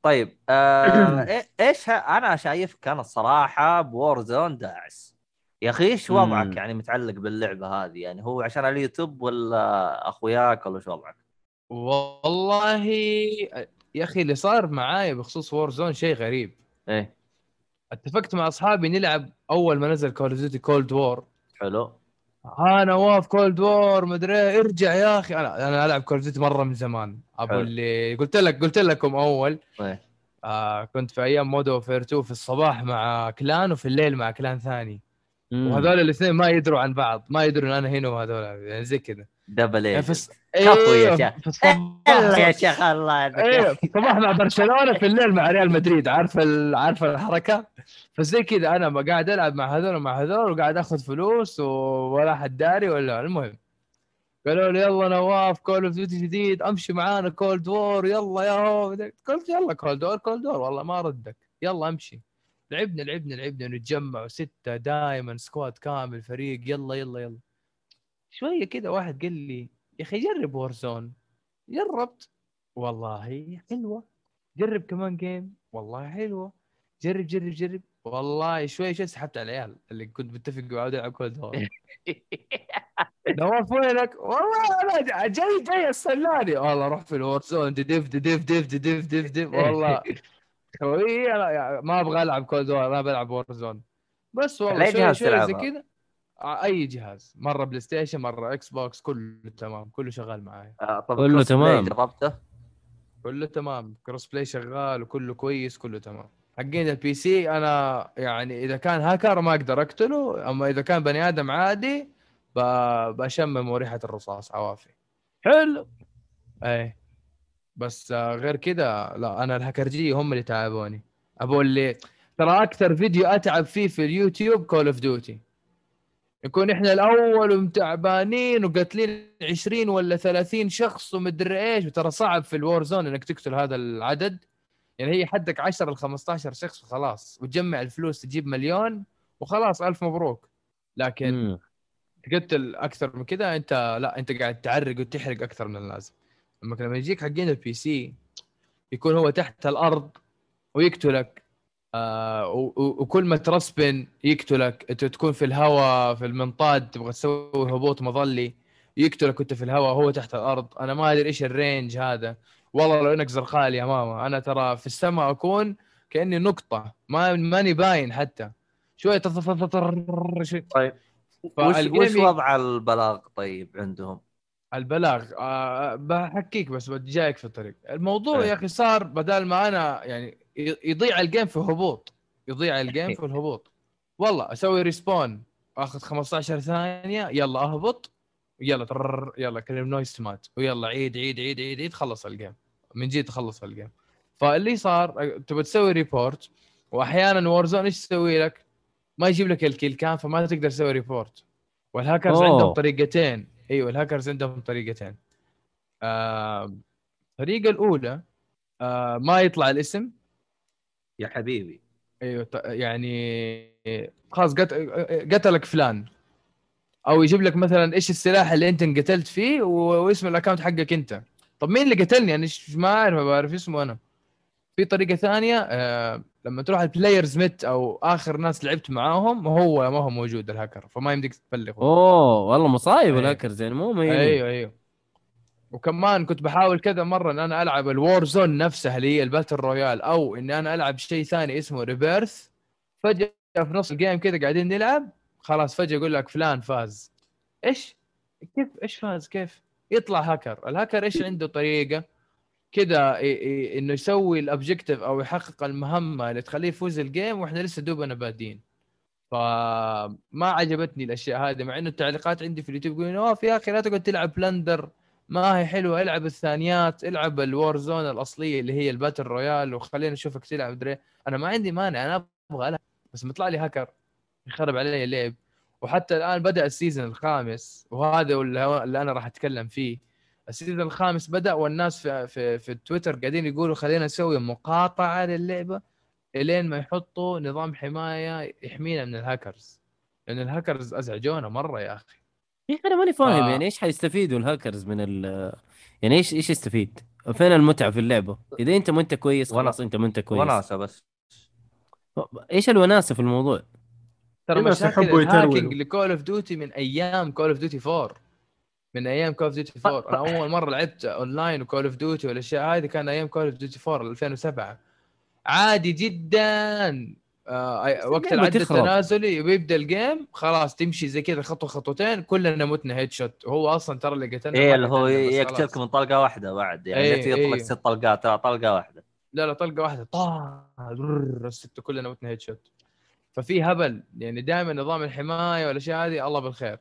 طيب 0.07 0.39
آه... 0.49 1.25
إيه- 1.41 1.47
إيش. 1.61 1.89
أنا 1.89 2.37
شايفك 2.37 2.89
أنا 2.89 3.01
الصراحة 3.01 3.81
ب 3.81 4.21
Warzone 4.23 4.59
داعس 4.59 5.17
يا 5.63 5.71
أخي 5.71 5.85
إيش 5.85 6.11
مم. 6.11 6.17
وضعك 6.17 6.57
يعني 6.57 6.75
متعلق 6.75 7.15
باللعبة 7.15 7.67
هذه 7.67 7.99
يعني 7.99 8.25
هو 8.25 8.43
عشان 8.43 8.65
اليوتيوب 8.65 9.23
ولا 9.23 10.09
أخوياك 10.09 10.67
ولا 10.67 10.77
إيش 10.77 10.89
وضعك؟ 10.89 11.17
والله 11.71 12.85
يا 13.95 14.05
أخي 14.05 14.23
اللي 14.23 14.35
صار 14.35 14.67
معاي 14.67 15.15
بخصوص 15.15 15.53
Warzone 15.53 15.93
شيء 15.93 16.15
غريب 16.15 16.55
إيه 16.89 17.15
اتفقت 17.93 18.35
مع 18.35 18.49
أصحابي 18.49 18.89
نلعب 18.89 19.31
أول 19.51 19.79
ما 19.79 19.89
نزل 19.89 20.11
Call 20.11 20.31
of 20.31 20.41
Duty 20.41 20.59
Cold 20.59 20.93
War 20.93 21.25
حلو 21.55 21.93
ها 22.59 22.85
نواف 22.85 23.27
Cold 23.27 23.61
War 23.61 24.07
مدري 24.07 24.59
ارجع 24.59 24.95
يا 24.95 25.19
أخي 25.19 25.35
أنا 25.35 25.69
أنا 25.69 25.87
ألعب 25.87 26.03
Call 26.03 26.17
of 26.17 26.25
Duty 26.25 26.41
مرة 26.41 26.65
من 26.65 26.75
زمان 26.75 27.19
أبو. 27.39 27.61
اللي 27.61 28.15
قلت 28.15 28.37
لك 28.37 28.61
قلت 28.63 28.79
لكم 28.79 29.15
أول 29.17 29.59
إيه 29.81 30.01
آه 30.45 30.85
كنت 30.85 31.11
في 31.11 31.23
أيام 31.23 31.51
Modern 31.51 31.81
Warfare 31.81 32.01
2 32.01 32.23
في 32.23 32.31
الصباح 32.31 32.83
مع 32.83 33.31
clan 33.31 33.73
وفي 33.73 33.89
الليل 33.89 34.17
مع 34.17 34.31
clan 34.31 34.59
ثاني. 34.59 35.01
وهذول 35.53 36.01
الاثنين 36.01 36.31
ما 36.33 36.49
يدروا 36.49 36.81
عن 36.81 36.95
بعض 36.95 37.27
ما 37.29 37.45
يدروا 37.45 37.69
ان 37.71 37.75
أنا 37.75 37.89
هنا 37.89 38.09
وهذول 38.09 38.43
يعني 38.43 38.85
زي 38.85 38.99
كذا. 38.99 39.25
double 39.49 40.03
في 40.03 40.15
الص- 40.15 40.31
كفو 40.55 40.93
يا 40.93 41.11
إيه، 41.11 41.17
شيخ. 41.17 42.39
يا 42.39 42.53
شيخ 42.53 42.83
الله 42.83 43.27
إيه 43.27 43.73
في 43.75 43.85
الصباح 43.85 44.17
مع 44.17 44.33
برشلونة 44.33 44.93
في 44.99 45.07
الليل 45.07 45.35
مع 45.35 45.51
ريال 45.51 45.71
مدريد. 45.73 46.09
عارف 46.09 46.39
ال... 46.39 46.75
عارف 46.75 47.05
الحركة؟ 47.05 47.67
فزي 48.15 48.43
كذا 48.43 48.77
أنا 48.77 49.03
قاعد 49.03 49.31
ألعب 49.31 49.55
مع 49.55 49.77
هذول 49.77 49.97
ومع 49.97 50.21
هذول 50.23 50.53
وقاعد 50.53 50.77
آخذ 50.77 50.99
فلوس 50.99 51.61
و... 51.61 51.65
ولا 52.15 52.35
حد 52.35 52.57
داري 52.57 52.89
ولا 52.89 53.21
المهم. 53.21 53.59
قالوا 54.47 54.73
لي 54.73 54.81
يلا 54.81 55.09
نواف 55.09 55.59
Call 55.59 55.85
of 55.85 55.95
Duty 55.95 56.19
جديد 56.19 56.63
أمشي 56.63 56.93
معانا 56.93 57.29
Cold 57.29 57.69
War 57.69 58.07
يلا 58.07 58.43
يا 58.43 58.53
هو. 58.53 58.89
قلت 59.27 59.49
يلا 59.49 59.73
Cold 59.75 60.05
War 60.05 60.17
Cold 60.17 60.47
War 60.47 60.57
والله 60.61 60.83
ما 60.83 61.01
ردك 61.01 61.37
يلا 61.63 61.89
أمشي. 61.89 62.21
لعبنا 62.71 63.03
لعبنا 63.03 63.35
لعبنا 63.35 63.69
نتجمع 63.69 64.27
ستة 64.27 64.77
دائما 64.77 65.37
squad 65.37 65.79
كامل 65.79 66.23
فريق 66.23 66.61
يلا 66.67 66.95
يلا 66.95 67.21
يلا. 67.21 67.39
شوية 68.31 68.65
كذا 68.65 68.89
واحد 68.89 69.23
قال 69.23 69.33
لي 69.33 69.71
يا 69.99 70.05
أخي 70.05 70.21
جرب 70.21 70.55
Warzone 70.55 71.15
جربت. 71.69 72.31
والله 72.77 73.61
حلوة. 73.71 74.05
جرب 74.57 74.83
كمان 74.83 75.17
game 75.17 75.55
والله 75.73 76.09
حلوة. 76.09 76.53
جرب 77.03 77.27
جرب 77.27 77.53
جرب. 77.53 77.83
والله 78.05 78.67
شوي 78.67 78.95
شوي 78.95 79.07
سحبت 79.07 79.39
على 79.39 79.51
العيال 79.51 79.77
اللي 79.91 80.07
كنت 80.07 80.33
متفق 80.33 80.63
معاه 80.63 80.89
ألعب 80.89 81.13
Cold 81.13 81.39
War 81.39 81.57
نواف 83.29 83.73
وينك؟ 83.73 84.15
والله 84.21 84.81
أنا 84.83 85.27
جاي 85.27 85.65
جاي 85.69 85.91
استناني 85.91 86.57
والله 86.57 86.89
روح 86.89 87.01
في 87.03 87.17
ال 87.17 87.24
Warzone 87.24 87.75
دف 87.75 87.85
دف 87.85 88.09
دف 88.09 88.45
دف 88.45 88.67
دف 88.75 89.07
دف 89.07 89.31
دف 89.31 89.55
والله 89.55 90.03
خوي 90.81 91.33
أنا 91.33 91.51
يعني 91.51 91.81
ما 91.83 92.01
أبغى 92.01 92.23
ألعب 92.23 92.45
Cold 92.45 92.71
War 92.71 92.87
أنا 92.87 93.03
بلعب 93.03 93.31
Warzone 93.31 93.83
بس 94.33 94.63
على 94.63 94.71
والله 94.71 94.91
شوي 94.91 95.01
جهاز 95.01 95.17
شوي 95.17 95.47
زي؟ 95.47 95.53
كذا. 95.53 95.85
ع- 96.39 96.65
أي 96.65 96.87
جهاز. 96.87 97.35
مرة 97.39 97.65
PlayStation 97.65 98.21
مرة 98.21 98.55
Xbox 98.55 99.01
كله 99.01 99.51
تمام 99.57 99.85
كله 99.89 100.11
شغال 100.11 100.45
معايا. 100.45 100.75
آه 100.81 101.01
طب 101.01 101.17
كله 101.17 101.43
تمام. 101.43 101.85
جربته؟ 101.85 102.33
كله 103.23 103.47
تمام. 103.47 103.97
crossplay 104.07 104.45
شغال 104.45 105.03
وكله 105.03 105.35
كويس 105.35 105.79
كله 105.79 105.99
تمام. 105.99 106.29
حقين 106.59 106.89
ال 106.89 107.15
PC 107.15 107.51
أنا 107.51 108.11
يعني 108.17 108.65
إذا 108.65 108.77
كان 108.77 109.01
هاكر 109.01 109.41
ما 109.41 109.51
أقدر 109.51 109.83
أقتله 109.83 110.51
أما 110.51 110.69
إذا 110.69 110.83
كان 110.83 111.03
بني 111.03 111.29
آدم 111.29 111.51
عادي 111.51 112.09
بشممه 113.19 113.69
ريحة 113.69 114.01
الرصاص 114.05 114.53
عوافي. 114.55 114.89
حلو. 115.45 115.87
إيه. 116.65 116.97
بس 117.77 118.13
غير 118.13 118.57
كذا 118.57 119.15
لا 119.17 119.45
أنا 119.45 119.57
الهكرجيه 119.57 120.15
هم 120.15 120.33
اللي 120.33 120.43
تعبوني. 120.43 121.01
ابو 121.41 121.61
اللي 121.61 121.97
ترى 122.39 122.63
أكثر 122.63 122.97
فيديو 122.97 123.27
أتعب 123.27 123.65
فيه 123.67 123.89
في 123.89 124.05
اليوتيوب 124.05 124.67
Call 124.67 124.87
of 124.87 125.01
Duty 125.01 125.41
يكون 126.45 126.71
إحنا 126.71 126.93
الأول 126.93 127.53
ومتعبانين 127.53 128.65
وقاتلين 128.65 129.31
20 129.43 129.89
ولا 129.89 130.17
30 130.17 130.69
شخص 130.69 131.15
ومدري 131.15 131.75
إيش 131.75 131.87
وترى 131.87 132.11
صعب 132.11 132.45
في 132.45 132.57
ال 132.57 132.83
Warzone 132.83 133.07
إنك 133.07 133.25
تقتل 133.25 133.55
هذا 133.55 133.75
العدد. 133.75 134.45
يعني 134.99 135.13
هي 135.13 135.27
حدك 135.27 135.61
10 135.61 135.91
ل 135.91 135.97
15 135.97 136.53
شخص 136.53 136.85
وخلاص 136.85 137.39
وتجمع 137.43 137.81
الفلوس 137.81 138.21
تجيب 138.21 138.47
مليون 138.47 139.05
وخلاص 139.41 139.83
ألف 139.83 140.05
مبروك. 140.05 140.49
لكن 140.97 141.35
مم. 141.35 141.59
تقتل 142.31 142.77
أكثر 142.77 143.17
من 143.17 143.25
كذا 143.25 143.57
أنت 143.57 143.99
لا 144.01 144.19
أنت 144.19 144.33
قاعد 144.33 144.61
تعرق 144.61 145.01
وتحرق 145.01 145.43
أكثر 145.43 145.69
من 145.69 145.77
اللازم. 145.77 146.13
لما 146.75 146.97
يجيك 146.97 147.21
حقين 147.21 147.49
ال 147.49 147.73
PC 147.73 148.15
يكون 148.93 149.17
هو 149.17 149.31
تحت 149.31 149.67
الأرض 149.67 150.11
ويقتلك 150.75 151.43
آه 151.95 152.73
وكل 152.77 153.25
ما 153.25 153.37
ترسبن 153.37 154.07
يقتلك. 154.25 154.87
أنت 154.91 155.05
تكون 155.05 155.33
في 155.33 155.45
الهواء 155.45 156.15
في 156.15 156.27
المنطاد 156.27 156.91
تبغى 156.91 157.13
تسوي 157.13 157.51
هبوط 157.55 158.03
مظلي 158.03 158.55
يقتلك 158.97 159.41
وأنت 159.41 159.55
في 159.55 159.65
الهواء 159.65 159.91
وهو 159.93 160.11
تحت 160.11 160.35
الأرض. 160.35 160.79
أنا 160.81 160.95
ما 160.95 161.13
أدري 161.13 161.27
إيش 161.29 161.43
ال 161.43 161.52
range 161.52 161.99
هذا. 161.99 162.37
والله 162.73 163.01
لو 163.03 163.13
إنك 163.13 163.29
زرقاء 163.29 163.73
اليمامة. 163.73 164.27
أنا 164.27 164.41
ترى 164.41 164.77
في 164.77 164.87
السماء 164.87 165.31
أكون 165.31 165.77
كأني 166.11 166.39
نقطة. 166.39 166.95
ما 167.09 167.37
ماني 167.37 167.75
باين 167.75 168.13
حتى. 168.13 168.51
شوية 168.97 169.19
طيب. 170.75 170.93
وش 171.59 172.17
وضع 172.17 172.57
البلاغ 172.57 173.19
طيب 173.37 173.71
عندهم؟ 173.77 174.21
البلاغ 174.77 175.25
آه 175.39 175.95
بحكيك 175.95 176.69
بس 176.69 176.91
جايك 176.91 177.37
في 177.37 177.45
الطريق. 177.45 177.75
الموضوع 177.91 178.43
إيه. 178.43 178.49
يا 178.49 178.55
أخي 178.55 178.69
صار 178.69 179.05
بدل 179.05 179.45
ما 179.45 179.69
أنا 179.69 180.05
يعني 180.05 180.39
يضيع 180.85 181.21
ال 181.21 181.26
game 181.26 181.47
في 181.47 181.59
هبوط 181.59 182.13
يضيع 182.49 182.81
ال 182.81 182.88
game 182.88 183.15
في 183.15 183.27
الهبوط. 183.27 183.73
والله 184.19 184.53
أسوي 184.53 184.83
respawn 184.83 185.43
آخذ 185.79 185.99
15 185.99 186.61
ثانية 186.61 187.29
يلا 187.29 187.61
أهبط. 187.61 188.11
يلا 188.61 188.85
ترر 188.85 189.33
يلا 189.39 189.61
كلم 189.61 189.89
نويس 189.89 190.21
مات 190.21 190.47
ويلا 190.57 190.89
عيد 190.89 191.17
عيد 191.17 191.41
عيد 191.41 191.61
عيد 191.61 191.81
عيد 191.81 191.95
خلص 191.95 192.27
ال 192.27 192.32
game 192.32 192.55
من 192.95 193.09
جد 193.09 193.29
خلص 193.29 193.63
ال 193.63 193.69
game 193.69 193.91
فاللي 194.37 194.77
صار 194.77 195.39
تبغى 195.39 195.63
تسوي 195.63 195.93
report 195.93 196.51
واحيانا 196.93 197.49
Warzone 197.49 197.85
إيش 197.85 197.99
يسوي 197.99 198.45
لك؟ 198.45 198.67
ما 199.19 199.29
يجيب 199.29 199.49
لك 199.49 199.65
ال 199.65 199.95
killcam 199.95 200.17
فما 200.17 200.47
تقدر 200.47 200.71
تسوي 200.71 200.93
report 200.93 201.45
والهاكرز 201.95 202.37
أوه. 202.37 202.53
عندهم 202.53 202.73
طريقتين. 202.73 203.49
أيوه 203.71 203.91
الهاكرز 203.91 204.29
عندهم 204.29 204.61
طريقتين. 204.61 205.17
آه 206.03 206.77
الطريقة 207.33 207.71
الأولى 207.71 208.23
آه 208.81 209.19
ما 209.19 209.41
يطلع 209.41 209.71
الاسم. 209.71 210.11
يا 211.19 211.29
حبيبي. 211.29 211.81
أيوه 212.23 212.49
يعني 212.65 213.71
خلاص 214.33 214.55
قت... 214.55 214.75
قتلك 215.35 215.65
فلان. 215.65 216.05
أو 217.09 217.23
يجيب 217.23 217.43
لك 217.43 217.57
مثلا 217.57 217.95
إيش 217.95 218.11
السلاح 218.11 218.53
اللي 218.53 218.69
أنت 218.69 218.83
انقتلت 218.83 219.27
فيه 219.27 219.63
واسم 219.63 220.27
ال 220.29 220.33
account 220.33 220.61
حقك 220.61 220.93
أنت. 220.93 221.23
طب 221.61 221.69
مين 221.69 221.83
اللي 221.83 222.05
قتلني؟ 222.05 222.35
أنا 222.35 222.47
ما 222.77 222.89
أعرف 222.89 223.15
ما 223.15 223.25
بعرف 223.25 223.55
اسمه 223.55 223.83
أنا. 223.83 223.99
في 224.77 224.85
طريقة 224.85 225.15
ثانية 225.15 225.59
آه 225.71 226.23
لما 226.47 226.63
تروح 226.63 226.81
ال 226.81 226.88
players 226.88 227.39
met 227.39 227.65
أو 227.65 227.99
آخر 228.03 228.37
ناس 228.37 228.65
لعبت 228.65 228.91
معاهم 228.91 229.47
هو 229.47 229.91
ما 229.91 229.99
هو 229.99 230.11
موجود 230.11 230.51
الهاكر 230.51 230.89
فما 230.89 231.13
يمديك 231.13 231.35
تبلغه. 231.35 231.79
أوه 231.79 232.41
والله 232.41 232.69
مصايب 232.69 233.07
أيوة. 233.07 233.19
الهاكرز 233.19 233.63
يعني 233.63 233.75
مو 233.75 233.93
مهينين 233.93 234.17
أيوه 234.17 234.49
أيوه. 234.49 234.73
وكمان 235.71 236.27
كنت 236.27 236.43
بحاول 236.43 236.81
كذا 236.81 237.03
مرة 237.03 237.33
إن 237.33 237.39
أنا 237.39 237.63
ألعب 237.63 237.89
ال 237.89 238.25
Warzone 238.25 238.59
نفسها 238.59 238.97
اللي 238.97 239.17
هي 239.17 239.23
ال 239.23 239.28
battle 239.28 239.57
royale 239.57 240.03
أو 240.03 240.37
اني 240.37 240.59
أنا 240.59 240.75
ألعب 240.75 240.99
شيء 240.99 241.25
ثاني 241.25 241.59
اسمه 241.59 241.83
Rebirth 241.83 242.49
فجأة 243.03 243.33
في 243.55 243.71
نص 243.73 243.91
ال 243.91 243.97
game 243.97 244.19
كذا 244.19 244.41
قاعدين 244.41 244.69
نلعب 244.69 245.09
خلاص 245.39 245.75
فجأة 245.75 245.97
يقول 245.97 246.15
لك 246.15 246.29
فلان 246.29 246.61
فاز. 246.61 247.13
إيش؟ 247.65 247.97
كيف؟ 248.55 248.69
إيش 248.83 248.97
فاز؟ 248.97 249.29
كيف؟ 249.29 249.63
يطلع 249.91 250.21
هاكر 250.21 250.69
الهاكر 250.69 251.05
إيش 251.05 251.23
عنده 251.23 251.47
طريقة؟ 251.47 252.05
كذا 252.73 253.21
إنه 253.79 253.93
يسوي 253.93 254.39
ال 254.41 254.47
objective 254.47 255.03
أو 255.03 255.21
يحقق 255.21 255.63
المهمة 255.65 256.31
اللي 256.31 256.43
تخليه 256.43 256.69
يفوز 256.69 256.99
ال 256.99 257.07
game 257.07 257.41
وإحنا 257.41 257.59
لسه 257.59 257.83
دوبنا 257.83 258.15
بادين. 258.15 258.61
فما 259.31 260.17
عجبتني 260.43 261.05
الأشياء 261.05 261.41
هذه 261.51 261.65
مع 261.65 261.79
إنه 261.79 261.89
التعليقات 261.89 262.43
عندي 262.43 262.63
في 262.63 262.69
اليوتيوب 262.69 263.01
يقولون 263.01 263.17
أوه 263.17 263.39
يا 263.43 263.57
أخي 263.57 263.73
لا 263.73 263.81
تقعد 263.81 264.03
تلعب 264.03 264.33
Plunder 264.35 264.91
ما 265.29 265.59
هي 265.59 265.67
حلوة 265.67 266.03
العب 266.03 266.27
الثانيات 266.27 267.05
العب 267.05 267.41
ال 267.41 267.77
Warzone 267.77 268.11
الأصلية 268.11 268.61
اللي 268.61 268.73
هي 268.73 268.91
ال 268.91 268.95
battle 268.95 269.23
royale 269.23 269.75
وخلينا 269.75 270.13
نشوفك 270.13 270.45
تلعب 270.47 270.79
دري. 270.79 270.99
أنا 271.29 271.37
ما 271.37 271.49
عندي 271.49 271.73
مانع 271.73 272.05
أنا 272.05 272.27
أبغى 272.51 272.69
ألعب 272.69 272.81
بس 273.15 273.25
مطلع 273.25 273.49
لي 273.49 273.59
هاكر 273.59 273.91
يخرب 274.47 274.77
علي 274.77 275.05
اللعب. 275.05 275.35
وحتى 275.83 276.17
الآن 276.17 276.43
بدأ 276.43 276.67
ال 276.67 276.72
season 276.72 277.05
الخامس 277.05 277.87
وهذا 277.91 278.35
اللي 278.35 279.03
أنا 279.03 279.13
راح 279.13 279.27
أتكلم 279.27 279.69
فيه. 279.69 279.99
ال 280.49 280.53
season 280.53 280.81
الخامس 280.81 281.31
بدأ 281.31 281.53
والناس 281.53 282.03
في 282.03 282.27
في 282.27 282.59
في 282.59 282.75
تويتر 282.75 283.17
قاعدين 283.17 283.47
يقولوا 283.47 283.75
خلينا 283.75 284.05
نسوي 284.05 284.39
مقاطعة 284.39 285.27
للعبة 285.27 285.81
إلين 286.37 286.69
ما 286.69 286.77
يحطوا 286.77 287.41
نظام 287.41 287.75
حماية 287.75 288.55
يحمينا 288.63 289.05
من 289.05 289.15
الهاكرز 289.15 289.81
لأن 290.29 290.39
الهاكرز 290.39 290.95
أزعجونا 290.95 291.49
مرة 291.49 291.81
يا 291.81 291.95
أخي 291.95 292.17
يا 292.69 292.75
أخي 292.75 292.89
أنا 292.89 292.97
ماني 292.97 293.13
فاهم 293.13 293.43
آه. 293.43 293.51
يعني 293.51 293.65
إيش 293.65 293.79
حيستفيدوا 293.79 294.39
الهاكرز 294.39 294.85
من 294.85 295.01
ال 295.01 295.25
يعني 296.03 296.15
إيش 296.17 296.35
إيش 296.35 296.51
يستفيد؟ 296.51 297.01
فين 297.33 297.53
المتعة 297.53 297.91
في 297.91 298.01
اللعبة؟ 298.01 298.39
إذا 298.61 298.77
أنت 298.77 298.91
ما 298.91 299.01
أنت 299.01 299.15
كويس 299.15 299.53
خلاص 299.53 299.81
أنت 299.81 299.97
ما 299.97 300.07
أنت 300.07 300.21
كويس 300.21 300.41
وناسة 300.41 300.77
بس 300.77 301.05
إيش 302.53 302.71
الوناسة 302.71 303.15
في 303.15 303.21
الموضوع؟ 303.21 303.63
ترى 304.47 304.63
ناس 304.63 304.83
مشاكل 304.83 305.21
ال 305.21 305.27
hacking. 305.27 305.75
ل 305.75 305.82
Call 305.82 306.11
of 306.11 306.23
Duty 306.23 306.57
من 306.57 306.73
أيام 306.73 307.33
Call 307.33 307.49
of 307.49 307.59
Duty 307.59 307.81
4 307.87 308.26
من 308.97 309.07
أيام 309.07 309.33
Call 309.33 309.47
of 309.47 309.55
Duty 309.55 309.73
4 309.87 310.09
أنا 310.09 310.39
أول 310.39 310.49
مرة 310.49 310.71
لعبت 310.71 311.05
اونلاين 311.05 311.63
و 311.63 311.67
Call 311.67 311.85
of 311.85 311.97
Duty 311.97 312.27
والأشياء 312.27 312.77
هذه 312.77 312.87
كان 312.87 313.09
أيام 313.09 313.27
Call 313.27 313.45
of 313.45 313.55
Duty 313.55 313.81
4 313.89 314.11
2007 314.11 314.79
عادي 315.47 315.93
جدا. 315.93 317.17
آه 317.49 318.09
وقت 318.09 318.33
العد. 318.33 318.57
التنازلي 318.57 319.41
ويبدأ 319.41 319.77
ال 319.77 319.87
game 319.87 320.27
خلاص 320.33 320.75
تمشي 320.75 321.09
زي 321.09 321.23
كذا 321.23 321.43
خطوة 321.43 321.69
خطوتين 321.69 322.23
كلنا 322.23 322.65
متنا 322.65 322.97
headshot 322.97 323.47
وهو 323.47 323.69
أصلا 323.69 323.99
ترى 323.99 324.15
اللي 324.15 324.37
قتلنا 324.37 324.59
إيه 324.59 324.75
اللي 324.75 324.89
هو 324.89 325.07
يقتلك. 325.07 325.77
من 325.77 325.87
طلقة 325.87 326.21
واحدة 326.21 326.53
بعد. 326.53 326.87
يعني 326.87 327.03
إيه، 327.03 327.29
يطلق 327.29 327.55
إيه. 327.55 327.63
ست 327.63 327.73
طلقات 327.73 328.23
ترى 328.23 328.39
طلقة 328.39 328.75
واحدة. 328.75 329.05
لا 329.33 329.47
لا 329.47 329.53
طلقة 329.53 329.83
واحدة. 329.83 330.09
طا 330.13 330.67
الست 331.45 331.81
كلنا 331.81 332.09
متنا 332.09 332.29
headshot 332.29 332.71
ففي 333.33 333.63
هبل. 333.63 334.03
يعني 334.19 334.41
دائما 334.41 334.73
نظام 334.73 335.03
الحماية 335.03 335.67
والأشياء 335.67 336.07
هذه 336.07 336.27
الله 336.27 336.41
بالخير. 336.41 336.79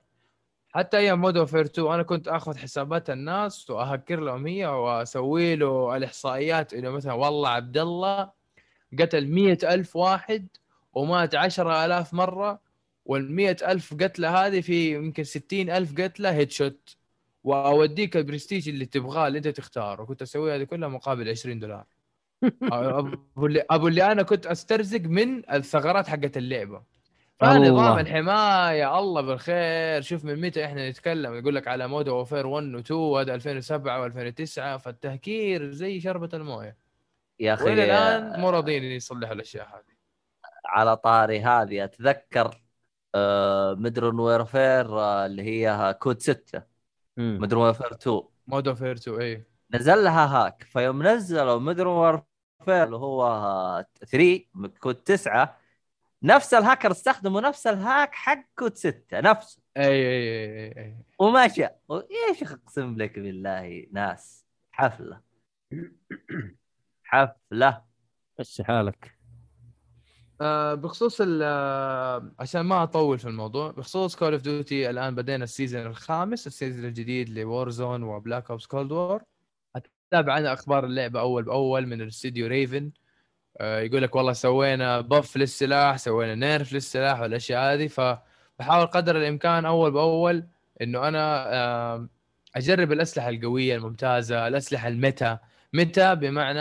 حتى 0.76 0.98
أيام 0.98 1.22
Modern 1.22 1.38
Warfare 1.38 1.66
2 1.66 1.88
أنا 1.94 2.04
كنت 2.04 2.28
آخذ 2.28 2.58
حسابات 2.58 3.10
الناس 3.10 3.70
وأهكر 3.70 4.20
لهم 4.20 4.48
هي 4.48 4.66
وأسوي 4.66 5.56
له 5.56 5.98
الإحصائيات 5.98 6.74
إنه 6.74 6.90
مثلا 6.90 7.14
والله 7.14 7.50
عبد 7.50 7.78
الله 7.78 8.32
قتل 9.00 9.28
مئة 9.28 9.74
ألف 9.74 9.96
واحد 9.96 10.48
ومات 10.94 11.36
عشرة 11.36 11.86
ألاف 11.86 12.14
مرة 12.14 12.60
والمئة 13.06 13.72
ألف 13.72 13.94
قتلة 13.94 14.46
هذه 14.46 14.62
في 14.62 14.94
يمكن 14.96 15.24
ستين 15.24 15.70
ألف 15.70 16.02
قتلة 16.02 16.32
headshot 16.32 16.98
وأوديك 17.44 18.18
البرستيج 18.18 18.70
اللي 18.70 18.86
تبغاه 18.86 19.28
اللي 19.28 19.38
أنت 19.38 19.48
تختاره. 19.48 20.04
كنت 20.04 20.22
أسوي 20.22 20.56
هذه 20.56 20.64
كلها 20.64 20.90
مقابل 20.90 21.30
20 21.30 21.60
دولار. 21.60 21.86
أبو 22.64 23.46
اللي 23.46 23.64
أبو 23.70 23.88
اللي 23.88 24.12
أنا 24.12 24.24
كنت 24.24 24.46
أسترزق 24.46 25.02
من 25.02 25.52
الثغرات 25.52 26.08
حقت 26.08 26.38
اللعبة. 26.38 26.95
فنظام. 27.40 28.00
الحمايه 28.00 29.00
الله. 29.00 29.22
بالخير. 29.22 30.02
شوف 30.02 30.26
من 30.26 30.42
متى 30.42 30.66
إحنا 30.66 30.90
نتكلم؟ 30.90 31.34
يقول 31.34 31.56
لك 31.56 31.68
على 31.68 31.88
Modern 31.88 32.08
Warfare 32.08 32.48
1 32.48 32.84
و2 32.84 32.92
هذا 32.92 33.36
2007 33.36 34.10
و2009 34.10 34.78
فالتهكير 34.78 35.72
زي 35.72 36.00
شربة 36.00 36.30
الموية. 36.34 36.78
يا 37.40 37.54
أخي 37.54 37.64
وإلى 37.64 37.84
الآن 37.84 38.40
مو 38.40 38.50
راضيين 38.50 38.84
يصلحوا 38.84 39.34
الأشياء 39.34 39.68
هذه. 39.68 39.96
على 40.66 40.98
طاري 40.98 41.40
هذه 41.42 41.84
أتذكر 41.84 42.62
آه 43.16 43.74
Modern 43.74 44.20
Warfare 44.20 45.00
آه 45.00 45.26
اللي 45.26 45.44
هي 45.44 45.96
COD 46.00 46.22
6 46.22 46.64
مم. 47.18 47.38
Modern 47.42 47.64
Warfare 47.64 47.94
2 47.94 48.22
Modern 48.48 48.68
Warfare 48.68 48.92
2 48.92 49.22
اي 49.22 49.44
نزل 49.74 50.04
لها 50.04 50.26
hack 50.26 50.64
فيوم 50.64 51.08
نزلوا 51.08 51.60
Modern 51.60 51.98
Warfare 51.98 52.84
اللي 52.84 52.96
هو 52.96 53.86
3 54.08 54.40
COD 54.80 54.96
9 54.96 55.58
نفس 56.26 56.54
الهاكر 56.54 56.92
استخدموا 56.92 57.42
نفس 57.42 57.68
ال 57.68 57.77
hack 57.77 58.16
حق 58.16 58.46
COD 58.60 58.76
6 58.78 59.20
نفسه. 59.20 59.62
أي 59.78 59.84
أي 59.86 60.66
أي, 60.66 60.84
أي. 60.86 60.98
ومشى 61.20 61.62
يا 61.62 62.34
شيخ 62.40 62.52
أقسم 62.54 62.96
لك 62.98 63.20
بالله 63.20 63.86
ناس؟ 63.92 64.46
حفلة. 64.72 65.22
حفلة. 67.04 67.82
مشي 68.40 68.64
حالك. 68.64 69.16
آه 70.42 70.74
بخصوص 70.74 71.22
ال- 71.22 71.40
آه، 71.44 72.32
عشان 72.40 72.62
ما 72.62 72.84
أطول 72.84 73.20
في 73.20 73.28
الموضوع 73.28 73.72
بخصوص 73.72 74.16
Call 74.16 74.34
of 74.34 74.42
Duty 74.42 74.90
الآن 74.90 75.16
بدينا 75.16 75.44
ال 75.44 75.50
season 75.50 75.86
الخامس 75.86 76.48
ال 76.48 76.53
season 76.53 76.86
الجديد 76.86 77.30
ل 77.30 77.70
Warzone 77.70 78.04
و 78.04 78.12
Black 78.12 78.52
Ops 78.52 78.66
Cold 78.66 78.92
War 78.92 79.22
أتابع 79.76 80.38
أنا 80.38 80.54
أخبار 80.54 80.86
اللعبة 80.86 81.20
أول 81.20 81.44
بأول 81.44 81.86
من 81.88 82.02
الاستديو 82.02 82.48
Raven 82.48 82.92
يقول 83.62 84.02
لك 84.02 84.16
والله 84.16 84.34
سوينا 84.34 85.02
buff 85.02 85.38
للسلاح 85.38 85.98
سوينا 85.98 86.36
nerf 86.36 86.74
للسلاح 86.74 87.20
والأشياء 87.22 87.74
هذه. 87.74 87.88
فبحاول 87.88 88.86
قدر 88.86 89.18
الإمكان 89.18 89.66
أول 89.66 89.92
بأول 89.92 90.44
إنه 90.82 91.08
أنا 91.08 91.54
آه 91.54 92.08
أجرب 92.56 92.92
الأسلحة 92.92 93.30
القوية 93.30 93.76
الممتازة 93.76 94.48
الأسلحة 94.48 94.88
ال 94.88 94.96
meta. 94.96 95.40
meta 95.74 96.14
بمعنى 96.14 96.60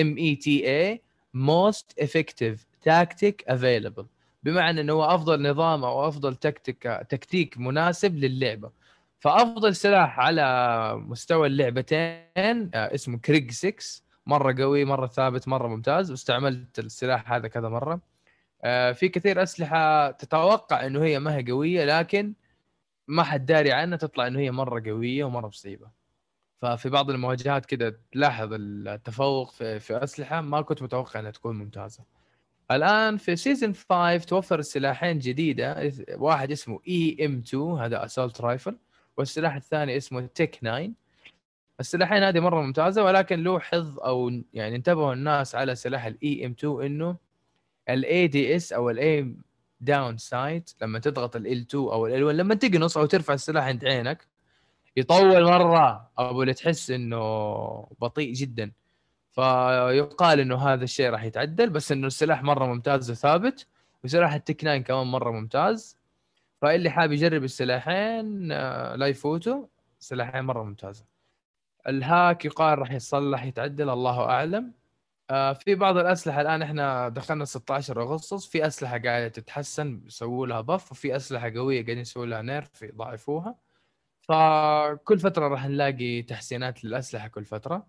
M 0.00 0.16
E 0.18 0.36
T 0.36 0.68
A 0.68 1.02
most 1.34 1.98
effective 2.00 2.66
tactic 2.82 3.44
available 3.48 4.06
بمعنى 4.42 4.80
إنه 4.80 4.92
هو 4.92 5.04
أفضل 5.04 5.50
نظام 5.50 5.84
أو 5.84 6.08
أفضل 6.08 6.34
تكتيك 6.36 6.82
تكتيك 7.08 7.58
مناسب 7.58 8.16
للعبة. 8.16 8.70
فأفضل 9.20 9.74
سلاح 9.76 10.20
على 10.20 10.94
مستوى 10.96 11.46
اللعبتين 11.46 12.70
آه، 12.74 12.94
اسمه 12.94 13.18
Krig 13.18 13.50
6 13.50 14.02
مرة 14.28 14.54
قوي 14.58 14.84
مرة 14.84 15.06
ثابت 15.06 15.48
مرة 15.48 15.68
ممتاز 15.68 16.10
واستعملت 16.10 16.78
السلاح 16.78 17.32
هذا 17.32 17.48
كذا 17.48 17.68
مرة. 17.68 18.00
آه، 18.64 18.92
في 18.92 19.08
كثير 19.08 19.42
أسلحة 19.42 20.10
تتوقع 20.10 20.86
إنه 20.86 21.04
هي 21.04 21.18
ما 21.18 21.36
هي 21.36 21.44
قوية 21.50 21.84
لكن 21.84 22.34
ما 23.08 23.22
حد 23.22 23.46
داري 23.46 23.72
عنها 23.72 23.98
تطلع 23.98 24.26
إنه 24.26 24.40
هي 24.40 24.50
مرة 24.50 24.82
قوية 24.86 25.24
ومرة 25.24 25.46
مصيبة. 25.48 25.90
ففي 26.62 26.88
بعض 26.88 27.10
المواجهات 27.10 27.66
كده 27.66 28.00
تلاحظ 28.12 28.48
التفوق 28.52 29.50
في, 29.52 29.80
في 29.80 30.04
أسلحة 30.04 30.40
ما 30.40 30.60
كنت 30.62 30.82
متوقع 30.82 31.20
إنها 31.20 31.30
تكون 31.30 31.56
ممتازة. 31.58 32.04
الآن 32.70 33.16
في 33.16 33.36
season 33.36 33.74
5 33.74 34.18
توفر 34.18 34.60
سلاحين 34.60 35.18
جديدة 35.18 35.92
واحد 36.16 36.50
اسمه 36.50 36.80
E 36.88 37.16
M 37.26 37.38
2 37.38 37.62
هذا 37.62 38.04
assault 38.04 38.40
rifle 38.40 38.78
والسلاح 39.16 39.54
الثاني 39.54 39.96
اسمه 39.96 40.26
TEC 40.26 40.56
9 40.56 40.88
السلاحين 41.80 42.22
هذه 42.22 42.40
مرة 42.40 42.60
ممتازة 42.60 43.04
ولكن 43.04 43.42
له 43.42 43.58
حظ 43.60 44.00
أو 44.00 44.30
يعني 44.54 44.76
انتبهوا 44.76 45.12
الناس 45.12 45.54
على 45.54 45.74
سلاح 45.74 46.04
ال 46.06 46.46
E 46.46 46.48
M 46.48 46.50
2 46.50 46.82
إنه 46.86 47.16
ال 47.88 48.26
A 48.26 48.41
D 48.41 48.56
S 48.56 48.72
أو 48.72 48.90
ال 48.90 49.03
aim 49.03 49.42
down 49.80 50.16
sight 50.18 50.70
لما 50.82 50.98
تضغط 50.98 51.36
L 51.36 51.46
2 51.46 51.84
أو 51.84 52.06
L 52.06 52.24
1 52.24 52.36
لما 52.36 52.54
تقنص 52.54 52.96
أو 52.98 53.06
ترفع 53.06 53.34
السلاح 53.34 53.64
عند 53.64 53.84
عينك 53.84 54.26
يطول 54.96 55.44
مرة. 55.44 56.10
أبو 56.18 56.42
اللي 56.42 56.54
تحس 56.54 56.90
إنه 56.90 57.18
بطيء 58.00 58.32
جدا. 58.32 58.72
فيقال 59.32 60.40
إنه 60.40 60.56
هذا 60.56 60.84
الشيء 60.84 61.10
راح 61.10 61.24
يتعدل 61.24 61.70
بس 61.70 61.92
إنه 61.92 62.06
السلاح 62.06 62.42
مرة 62.42 62.66
ممتاز 62.66 63.10
وثابت 63.10 63.66
وسلاح 64.04 64.34
ال 64.34 64.40
TEC 64.40 64.60
9 64.60 64.78
كمان 64.78 65.06
مرة 65.06 65.30
ممتاز. 65.30 65.98
فاللي 66.62 66.90
حاب 66.90 67.12
يجرب 67.12 67.44
السلاحين 67.44 68.52
آه، 68.52 68.96
لا 68.96 69.06
يفوتوا 69.06 69.66
سلاحين 69.98 70.44
مرة 70.44 70.62
ممتازة. 70.62 71.04
ال 71.88 71.99
hack 71.99 72.44
يقال 72.44 72.78
راح 72.78 72.92
يتصلح 72.92 73.44
يتعدل 73.44 73.90
الله 73.90 74.20
أعلم. 74.24 74.74
آه 75.30 75.52
في 75.52 75.74
بعض 75.74 75.96
الأسلحة 75.96 76.40
الآن 76.40 76.62
إحنا 76.62 77.08
دخلنا 77.08 77.44
16 77.44 78.02
أغسطس 78.02 78.46
في 78.46 78.66
أسلحة 78.66 78.98
قاعدة 78.98 79.28
تتحسن 79.28 80.02
يسووا 80.06 80.46
لها 80.46 80.60
بف 80.60 80.92
وفي 80.92 81.16
أسلحة 81.16 81.50
قوية 81.50 81.82
قاعدين 81.82 81.98
يسووا 81.98 82.26
لها 82.26 82.42
نيرف 82.42 82.82
يضاعفوها. 82.82 83.58
فكل 84.20 85.18
فترة 85.18 85.48
راح 85.48 85.66
نلاقي 85.66 86.22
تحسينات 86.22 86.84
للأسلحة 86.84 87.28
كل 87.28 87.44
فترة. 87.44 87.86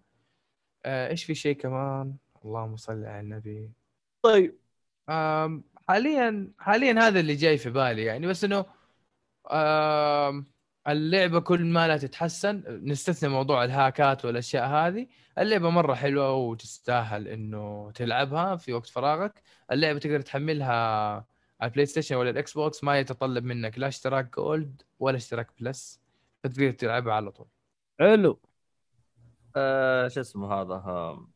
آه 0.86 1.10
إيش 1.10 1.24
في 1.24 1.36
شيء 1.36 1.56
كمان؟ 1.56 2.16
اللهم 2.46 2.76
صل 2.78 3.06
على 3.06 3.20
النبي. 3.20 3.72
طيب. 4.22 4.60
حاليا 5.90 6.52
حاليا 6.60 6.94
هذا 6.94 7.20
اللي 7.20 7.36
جاي 7.36 7.58
في 7.58 7.70
بالي 7.70 8.04
يعني 8.06 8.28
بس 8.28 8.44
إنه 8.44 8.66
اللعبة 10.88 11.40
كل 11.40 11.66
ما 11.66 11.88
لا 11.88 11.98
تتحسن 11.98 12.64
نستثني 12.68 13.30
موضوع 13.30 13.64
الهاكات 13.64 14.26
والأشياء 14.26 14.68
هذه. 14.68 15.08
اللعبة 15.38 15.70
مرة 15.70 15.94
حلوة 15.94 16.34
وتستاهل 16.34 17.28
إنه 17.28 17.92
تلعبها 17.92 18.56
في 18.56 18.74
وقت 18.74 18.88
فراغك. 18.88 19.42
اللعبة 19.72 20.00
تقدر 20.00 20.22
تحملها 20.22 20.76
على 21.62 21.70
ال 21.70 21.86
PlayStation 21.86 22.16
ولا 22.16 22.30
ال 22.30 22.54
Xbox 22.54 22.84
ما 22.84 23.00
يتطلب 23.00 23.44
منك 23.44 23.80
لا 23.80 23.88
اشتراك 23.88 24.36
Gold 24.36 24.82
ولا 25.00 25.18
اشتراك 25.18 25.48
Plus 25.60 26.02
فتقدر 26.44 26.72
تلعبها 26.72 27.14
على 27.14 27.32
طول. 27.32 27.48
حلو. 28.00 28.40
آه 29.56 30.08
شو 30.08 30.22
اسمه 30.22 30.54
هذا؟ 30.54 30.74
ها. 30.74 31.28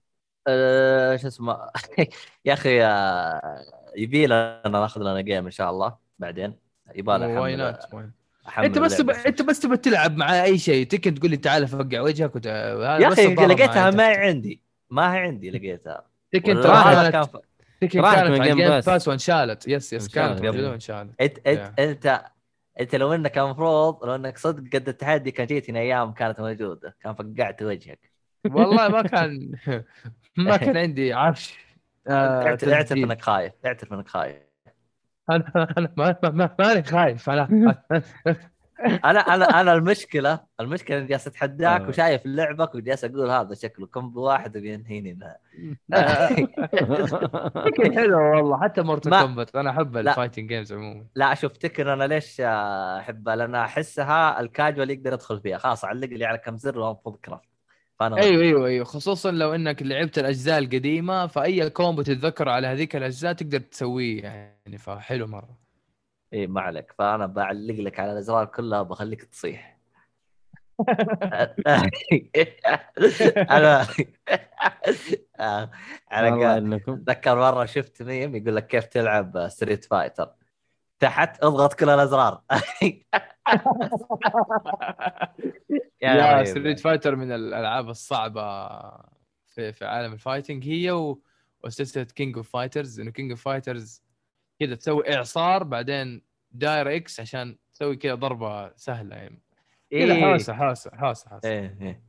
آه 0.48 1.16
شو 1.16 1.28
اسمه؟ 1.28 1.72
يا 2.46 2.54
أخي 2.54 2.84
آه، 2.86 3.66
يبي 3.98 4.26
لنا 4.26 4.62
ناخذ 4.66 5.02
لنا 5.02 5.22
game 5.22 5.46
إن 5.46 5.52
شاء 5.52 5.70
الله 5.70 5.98
بعدين. 6.20 6.56
يبغى 6.96 7.18
لنا 7.18 8.23
أنت 8.58 8.80
بس 8.80 9.00
اللعبة. 9.00 9.26
أنت 9.28 9.42
بس 9.42 9.60
تبى 9.60 9.78
تلعب 9.78 10.18
مع 10.18 10.44
أي 10.44 10.58
شيء 10.58 10.88
Tekken 10.88 11.14
تقول 11.16 11.32
لي 11.32 11.38
تعال 11.38 11.68
فقع 11.68 12.02
وجهك 12.02 12.36
وت... 12.36 12.46
يا 12.46 13.08
أخي 13.08 13.34
لقيتها 13.36 13.92
ما 13.92 14.10
هي 14.10 14.16
عندي. 14.16 14.62
ما 14.90 15.14
هي 15.14 15.20
عندي 15.20 15.50
لقيتها. 15.50 16.06
Tekken 16.32 16.62
ترى 16.62 17.12
كان 17.12 17.24
ف- 17.24 17.38
Tekken 17.82 18.00
راحت 18.02 18.16
كانت 18.16 18.30
من 18.30 18.42
Game 18.42 18.58
Pass. 18.58 18.86
Pass 18.90 19.08
وانشالت. 19.08 19.68
yes 19.68 19.94
yes 19.94 20.08
كانت 20.08 20.30
انشالت. 20.32 20.46
موجوده 20.46 20.70
وانشالت. 20.70 21.22
انت 21.22 21.48
انت 21.48 21.80
انت 21.80 22.22
أنت 22.80 22.96
لو 22.96 23.14
إنك 23.14 23.38
المفروض 23.38 24.06
لو 24.06 24.16
إنك 24.16 24.38
صدق 24.38 24.76
قد 24.76 24.90
التحدي 24.90 25.32
كان 25.32 25.48
جيتني 25.48 25.80
أيام 25.80 26.12
كانت 26.14 26.40
موجودة. 26.40 26.96
كان 27.02 27.14
فقعت 27.14 27.62
وجهك. 27.62 28.12
والله 28.50 28.88
ما 28.88 29.02
كان 29.02 29.52
ما 30.38 30.58
كان 30.58 30.78
عندي 30.78 31.14
عفش 31.14 31.60
اعترف. 32.10 32.92
إنك 32.92 33.22
خايف. 33.22 33.54
اعترف 33.66 33.94
إنك 33.94 34.08
خايف. 34.08 34.43
أنا 35.30 35.74
أنا 35.78 35.94
ما- 35.98 36.16
ما- 36.24 36.30
ما- 36.30 36.56
ماني 36.60 36.84
خايف. 36.84 37.30
أنا 37.30 37.48
أنا 39.06 39.20
أنا 39.20 39.62
أنا 39.62 39.74
المشكلة 39.74 40.40
المشكلة 40.60 40.98
إني 40.98 41.08
جالس 41.08 41.28
أتحداك 41.28 41.82
آه. 41.82 41.88
وشايف 41.88 42.22
لعبك 42.26 42.76
وجالس 42.76 43.04
أقول 43.06 43.30
هذا 43.30 43.54
شكله 43.56 43.88
كم 43.88 44.18
واحد 44.18 44.58
وبينهيني 44.58 45.14
لكن 45.90 46.48
حلو 47.96 48.18
والله 48.36 48.62
حتى 48.64 48.82
Mortal 48.82 49.12
ما- 49.12 49.22
Kombat 49.22 49.56
أنا 49.56 49.70
أحب. 49.70 49.98
ال 49.98 50.04
fighting 50.04 50.50
games 50.50 50.74
عموما. 50.74 51.06
لا 51.16 51.34
شوف 51.34 51.58
Tekken 51.58 51.88
أنا 51.88 52.04
ليش 52.04 52.42
أحبها؟ 52.42 53.36
لأن 53.36 53.56
أحسها 53.56 54.40
الكاجوال 54.40 54.90
يقدر 54.92 55.14
يدخل 55.14 55.42
فيها. 55.42 55.58
خلاص 55.58 55.86
علق 55.86 56.08
لي 56.08 56.26
على 56.26 56.38
كم 56.38 56.58
زر 56.58 56.80
وانفض 56.80 57.16
كرافت. 57.16 57.53
فأنا 58.00 58.18
أيوه 58.18 58.44
أيوه 58.44 58.68
أيوه. 58.68 58.86
خصوصا 58.86 59.32
لو 59.32 59.56
إنك 59.56 59.84
لعبت 59.84 60.18
الأجزاء 60.20 60.60
القديمة 60.60 61.28
فأي 61.28 61.70
combo 61.70 62.02
تتذكر 62.02 62.50
على 62.50 62.68
هذيك 62.68 62.96
الأجزاء 62.96 63.34
تقدر 63.34 63.60
تسويه 63.60 64.22
يعني 64.24 64.78
فحلو 64.78 65.28
مرة. 65.28 65.58
إي 66.34 66.40
إيه، 66.40 66.48
ما 66.48 66.62
عليك. 66.62 66.92
فأنا 66.92 67.26
بعلق 67.26 67.76
لك 67.76 68.00
على 68.00 68.12
الأزرار 68.12 68.46
كلها 68.46 68.80
وبخليك 68.80 69.24
تصيح. 69.24 69.74
أنا 73.52 73.88
آه، 75.40 75.72
إنكم. 76.58 76.92
أتذكر 76.92 77.36
مرة 77.36 77.66
شفت 77.66 78.04
ميم 78.04 78.36
يقول 78.36 78.56
لك 78.56 78.68
كيف 78.68 78.86
تلعب 78.86 79.48
Street 79.50 79.86
Fighter 79.86 80.30
تحت 81.00 81.44
اضغط 81.44 81.74
كل 81.74 81.90
الازرار 81.90 82.42
يا. 86.02 86.44
Street 86.44 86.80
Fighter 86.80 87.16
من 87.16 87.32
الألعاب 87.32 87.90
الصعبة 87.90 88.70
في 89.48 89.74
في 89.74 89.86
عالم 89.86 90.14
ال 90.14 90.20
fighting 90.20 90.68
هي 90.68 90.92
و... 90.92 91.24
وسلسله 91.64 92.04
King 92.04 92.38
of 92.38 92.50
Fighters 92.50 93.00
إنه 93.00 93.12
King 93.12 93.32
of 93.32 93.42
Fighters 93.42 94.04
كذا 94.60 94.76
تسوي 94.76 95.16
إعصار 95.16 95.64
بعدين 95.64 96.22
دايرة 96.52 96.96
X 96.96 97.20
عشان 97.20 97.58
تسوي 97.74 97.96
كذا 97.96 98.16
ضربة 98.16 98.72
سهلة 98.76 99.16
يعني 99.16 99.42
إيه. 99.92 100.24
حوسة 100.24 100.54
حوسة 100.54 100.92
حوسة 100.94 101.30
حوسة 101.30 101.50
إيه 101.50 101.78
إيه 101.82 102.04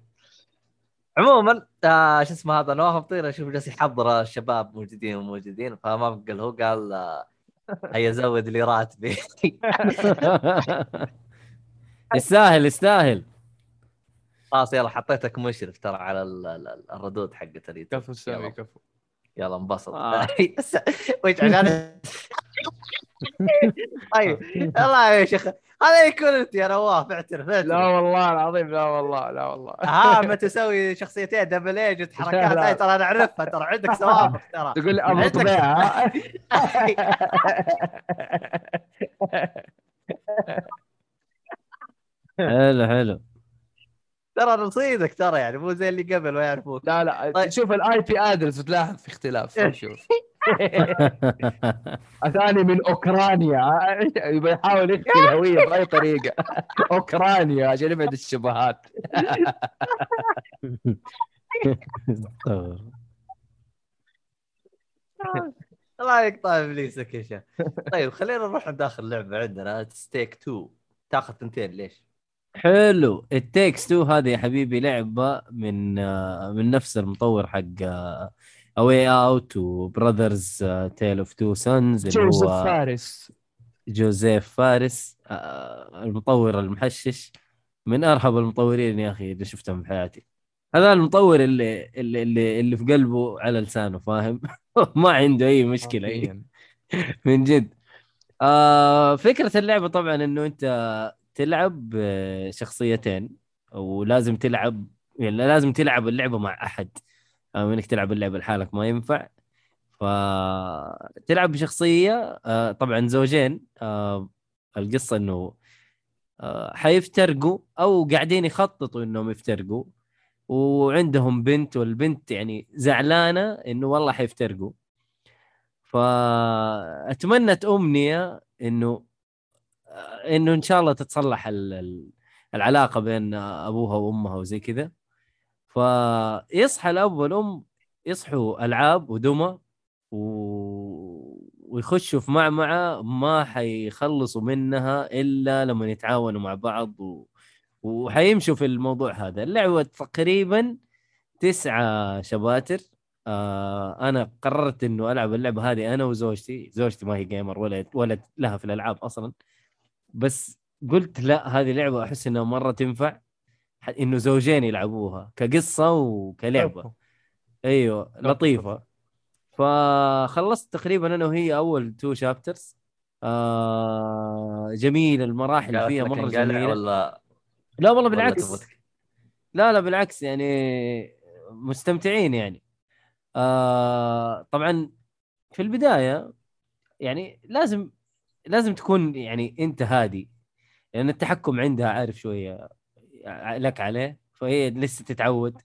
عموما 1.18 1.66
آه 1.84 2.22
شو 2.22 2.32
اسمه 2.32 2.60
هذا 2.60 2.74
نواف 2.74 2.94
مطير 2.94 3.28
أشوف 3.28 3.48
جالس 3.48 3.68
يحضر 3.68 4.20
الشباب 4.20 4.74
موجودين 4.74 5.16
وموجودين 5.16 5.76
فما 5.76 6.10
بقى 6.10 6.34
هو 6.34 6.50
قال 6.50 6.92
آه، 6.92 7.28
هيا 7.94 8.12
زود 8.12 8.48
لي 8.48 8.62
راتبي. 8.62 9.16
يستاهل 12.14 12.66
يستاهل. 12.66 13.24
خلاص 14.52 14.72
يلا 14.72 14.88
حطيتك 14.88 15.38
مشرف 15.38 15.78
ترى 15.78 15.96
على 15.96 16.22
ال- 16.22 16.46
ال- 16.46 16.90
الردود 16.92 17.34
حقت 17.34 17.68
اليوتيوب. 17.70 18.02
كفو 18.02 18.12
سامي. 18.12 18.50
كفو. 18.50 18.80
يلا 19.36 19.56
انبسط. 19.56 19.94
آه. 19.94 20.26
وش 21.24 21.40
عشان 21.42 21.98
طيب 24.14 24.38
الله 24.78 25.10
يا 25.12 25.24
شيخ. 25.24 25.46
هذا 25.84 26.04
يكون 26.06 26.28
انت 26.28 26.54
يا 26.54 26.68
نواف 26.68 27.12
اعترف 27.12 27.48
لا 27.48 27.76
والله 27.86 28.32
العظيم 28.32 28.68
لا 28.70 28.82
والله 28.84 29.30
لا 29.30 29.44
والله. 29.46 29.74
ها 29.84 30.20
ما 30.20 30.34
تسوي 30.34 30.94
شخصيتين 30.94 31.48
double 31.48 31.78
agent 31.88 32.12
حركات. 32.12 32.58
هاي 32.58 32.74
ترى 32.74 32.94
أنا 32.94 33.04
أعرفها 33.04 33.44
ترى 33.44 33.64
عندك 33.64 33.92
سوابق 33.92 34.40
ترى. 34.52 34.72
تقول 34.76 34.94
لي 34.94 35.02
ابو 35.02 35.28
طبيعة 35.28 36.12
حلو 42.38 42.86
حلو. 42.86 43.20
ترى 44.34 44.54
رصيدك 44.62 45.14
ترى 45.14 45.38
يعني 45.38 45.58
مو 45.58 45.72
زي 45.72 45.88
اللي 45.88 46.02
قبل 46.14 46.30
ما 46.30 46.44
يعرفوك. 46.44 46.86
لا 46.86 47.04
لا 47.04 47.30
طيب. 47.30 47.50
شوف 47.50 47.72
ال 47.72 48.00
IP 48.00 48.20
address 48.20 48.58
بتلاحظ 48.58 48.96
في 48.96 49.08
اختلاف 49.08 49.58
شوف 49.80 50.06
الثاني 52.24 52.64
من 52.64 52.86
أوكرانيا. 52.86 53.70
يبغى 54.16 54.52
يحاول 54.52 54.90
يخفي 54.90 55.18
الهوية 55.18 55.66
بأي 55.66 55.86
طريقة. 55.86 56.44
أوكرانيا 56.92 57.68
عشان 57.68 57.92
يبعد 57.92 58.12
الشبهات. 58.12 58.86
الله 66.00 66.20
يقطع 66.22 66.60
إبليسك 66.60 67.14
يا 67.14 67.22
شيخ. 67.22 67.42
طيب 67.92 68.10
خلينا 68.10 68.46
نروح 68.46 68.70
داخل 68.70 69.08
لعبة 69.08 69.38
عندنا 69.38 69.88
ستيك 69.90 70.34
2 70.42 70.68
تاخذ 71.10 71.34
ثنتين 71.34 71.70
ليش؟ 71.70 72.04
حلو. 72.56 73.26
It 73.32 73.48
Takes 73.48 73.86
Two 73.88 74.02
هذه 74.02 74.28
يا 74.28 74.36
حبيبي 74.38 74.80
لعبة 74.80 75.42
من 75.50 75.94
من 76.56 76.70
نفس 76.70 76.98
المطور 76.98 77.46
حق 77.46 77.62
A 78.78 79.08
Way 79.10 79.33
Out 79.33 79.56
و 79.56 79.68
Brothers 79.68 80.64
Tale 80.96 81.18
of 81.18 81.32
Two 81.32 81.54
Sons 81.54 82.06
اللي 82.06 82.20
جوزيف 82.20 82.50
هو 82.50 82.64
فارس. 82.64 83.32
جوزيف 83.88 84.48
فارس 84.48 85.18
آه، 85.26 86.02
المطور 86.04 86.60
المحشش. 86.60 87.32
من 87.86 88.04
أرهب 88.04 88.38
المطورين 88.38 88.98
يا 88.98 89.10
أخي 89.10 89.32
اللي 89.32 89.44
شفتهم 89.44 89.82
في 89.82 89.88
حياتي. 89.88 90.26
هذا 90.74 90.92
المطور 90.92 91.44
اللي 91.44 91.90
اللي 91.96 92.22
اللي, 92.22 92.60
اللي 92.60 92.76
في 92.76 92.84
قلبه 92.84 93.40
على 93.40 93.60
لسانه 93.60 93.98
فاهم؟ 93.98 94.40
ما 94.96 95.10
عنده 95.12 95.46
أي 95.46 95.64
مشكلة. 95.64 96.42
من 97.26 97.44
جد. 97.44 97.74
آه 98.42 99.16
فكرة 99.16 99.58
اللعبة 99.58 99.88
طبعا 99.88 100.14
إنه 100.14 100.46
أنت 100.46 100.64
تلعب 101.34 101.92
آه، 101.96 102.50
شخصيتين 102.50 103.30
ولازم 103.72 104.36
تلعب 104.36 104.86
يعني 105.18 105.36
لازم 105.36 105.72
تلعب 105.72 106.08
اللعبة 106.08 106.38
مع 106.38 106.64
أحد. 106.66 106.88
آه 107.54 107.74
إنك 107.74 107.86
تلعب 107.86 108.12
اللعبة 108.12 108.38
لحالك 108.38 108.74
ما 108.74 108.88
ينفع. 108.88 109.28
فتلعب 110.00 111.52
بشخصية 111.52 112.40
آه 112.46 112.72
طبعا 112.72 113.08
زوجين 113.08 113.60
آه 113.82 114.30
القصة 114.76 115.16
إنه 115.16 115.54
حيفترقوا 116.74 117.58
أو 117.78 118.08
قاعدين 118.12 118.44
يخططوا 118.44 119.02
إنهم 119.02 119.30
يفترقوا. 119.30 119.84
وعندهم 120.48 121.42
بنت 121.42 121.76
والبنت 121.76 122.30
يعني 122.30 122.68
زعلانة 122.74 123.52
إنه 123.52 123.86
والله 123.86 124.12
حيفترقوا. 124.12 124.72
فاتمنت 125.82 127.64
امنيه 127.64 128.40
إنه 128.62 129.04
إنه 130.36 130.54
إن 130.54 130.62
شاء 130.62 130.80
الله 130.80 130.92
تتصلح 130.92 131.46
ال- 131.48 131.72
ال- 131.72 132.10
العلاقة 132.54 133.00
بين 133.00 133.34
أبوها 133.34 133.96
وأمها 133.96 134.36
وزي 134.36 134.60
كذا. 134.60 134.90
فيصحى 135.68 136.90
الأب 136.90 137.12
والأم 137.12 137.64
يصحوا 138.06 138.64
ألعاب 138.64 139.10
ودمى 139.10 139.58
و... 140.10 140.18
ويخشوا 141.68 142.20
في 142.20 142.30
معمعة 142.32 143.02
ما 143.02 143.44
حيخلصوا 143.44 144.42
منها 144.42 145.20
إلا 145.20 145.64
لما 145.64 145.90
يتعاونوا 145.90 146.40
مع 146.40 146.54
بعض 146.54 147.00
و... 147.00 147.26
وحيمشوا 147.82 148.54
في 148.54 148.64
الموضوع 148.64 149.12
هذا. 149.12 149.42
اللعبة 149.42 149.82
تقريبا 149.82 150.76
تسعة 151.40 152.22
شباتر. 152.22 152.78
آه 153.26 154.08
أنا 154.08 154.30
قررت 154.42 154.84
إنه 154.84 155.12
ألعب 155.12 155.34
اللعبة 155.34 155.70
هذه 155.70 155.94
أنا 155.94 156.04
وزوجتي. 156.04 156.70
زوجتي 156.72 157.06
ما 157.06 157.16
هي 157.16 157.24
جيمر 157.24 157.58
ولا 157.58 157.84
ولا 157.94 158.18
لها 158.38 158.56
في 158.56 158.64
الألعاب 158.64 158.96
أصلا. 158.98 159.32
بس 160.14 160.58
قلت 160.90 161.20
لا 161.20 161.48
هذه 161.48 161.72
لعبة 161.72 162.04
أحس 162.04 162.26
إنها 162.26 162.44
مرة 162.44 162.70
تنفع 162.70 163.20
إنه 164.00 164.18
زوجين 164.18 164.64
يلعبوها 164.64 165.32
كقصة 165.36 165.92
وكلعبة. 165.92 166.92
أيوه 167.64 168.12
لطيفة. 168.20 168.82
فخلصت 169.52 170.72
تقريبا 170.72 171.14
أنا 171.14 171.26
وهي 171.26 171.56
أول 171.56 171.94
تو 171.96 172.14
شابترز 172.14 172.76
آه 173.22 174.70
جميل 174.74 175.22
المراحل 175.22 175.88
فيها 175.88 176.04
مرة 176.04 176.28
جميلة. 176.28 176.68
ولا 176.68 177.20
لا 177.78 177.90
والله 177.90 178.10
بالعكس. 178.10 178.66
لا 179.54 179.72
لا 179.72 179.80
بالعكس 179.80 180.22
يعني 180.22 181.16
مستمتعين 181.50 182.34
يعني. 182.34 182.62
آه 183.36 184.46
طبعا 184.50 184.90
في 185.52 185.62
البداية 185.62 186.32
يعني 187.00 187.40
لازم 187.44 187.90
لازم 188.46 188.74
تكون 188.74 189.14
يعني 189.14 189.56
أنت 189.60 189.82
هادي 189.82 190.30
لأن 190.94 191.08
التحكم 191.08 191.60
عندها 191.60 191.88
عارف 191.88 192.16
شوية 192.16 192.68
لك 193.58 193.80
عليه 193.80 194.18
فهي 194.32 194.70
لسه 194.70 195.04
تتعود. 195.04 195.62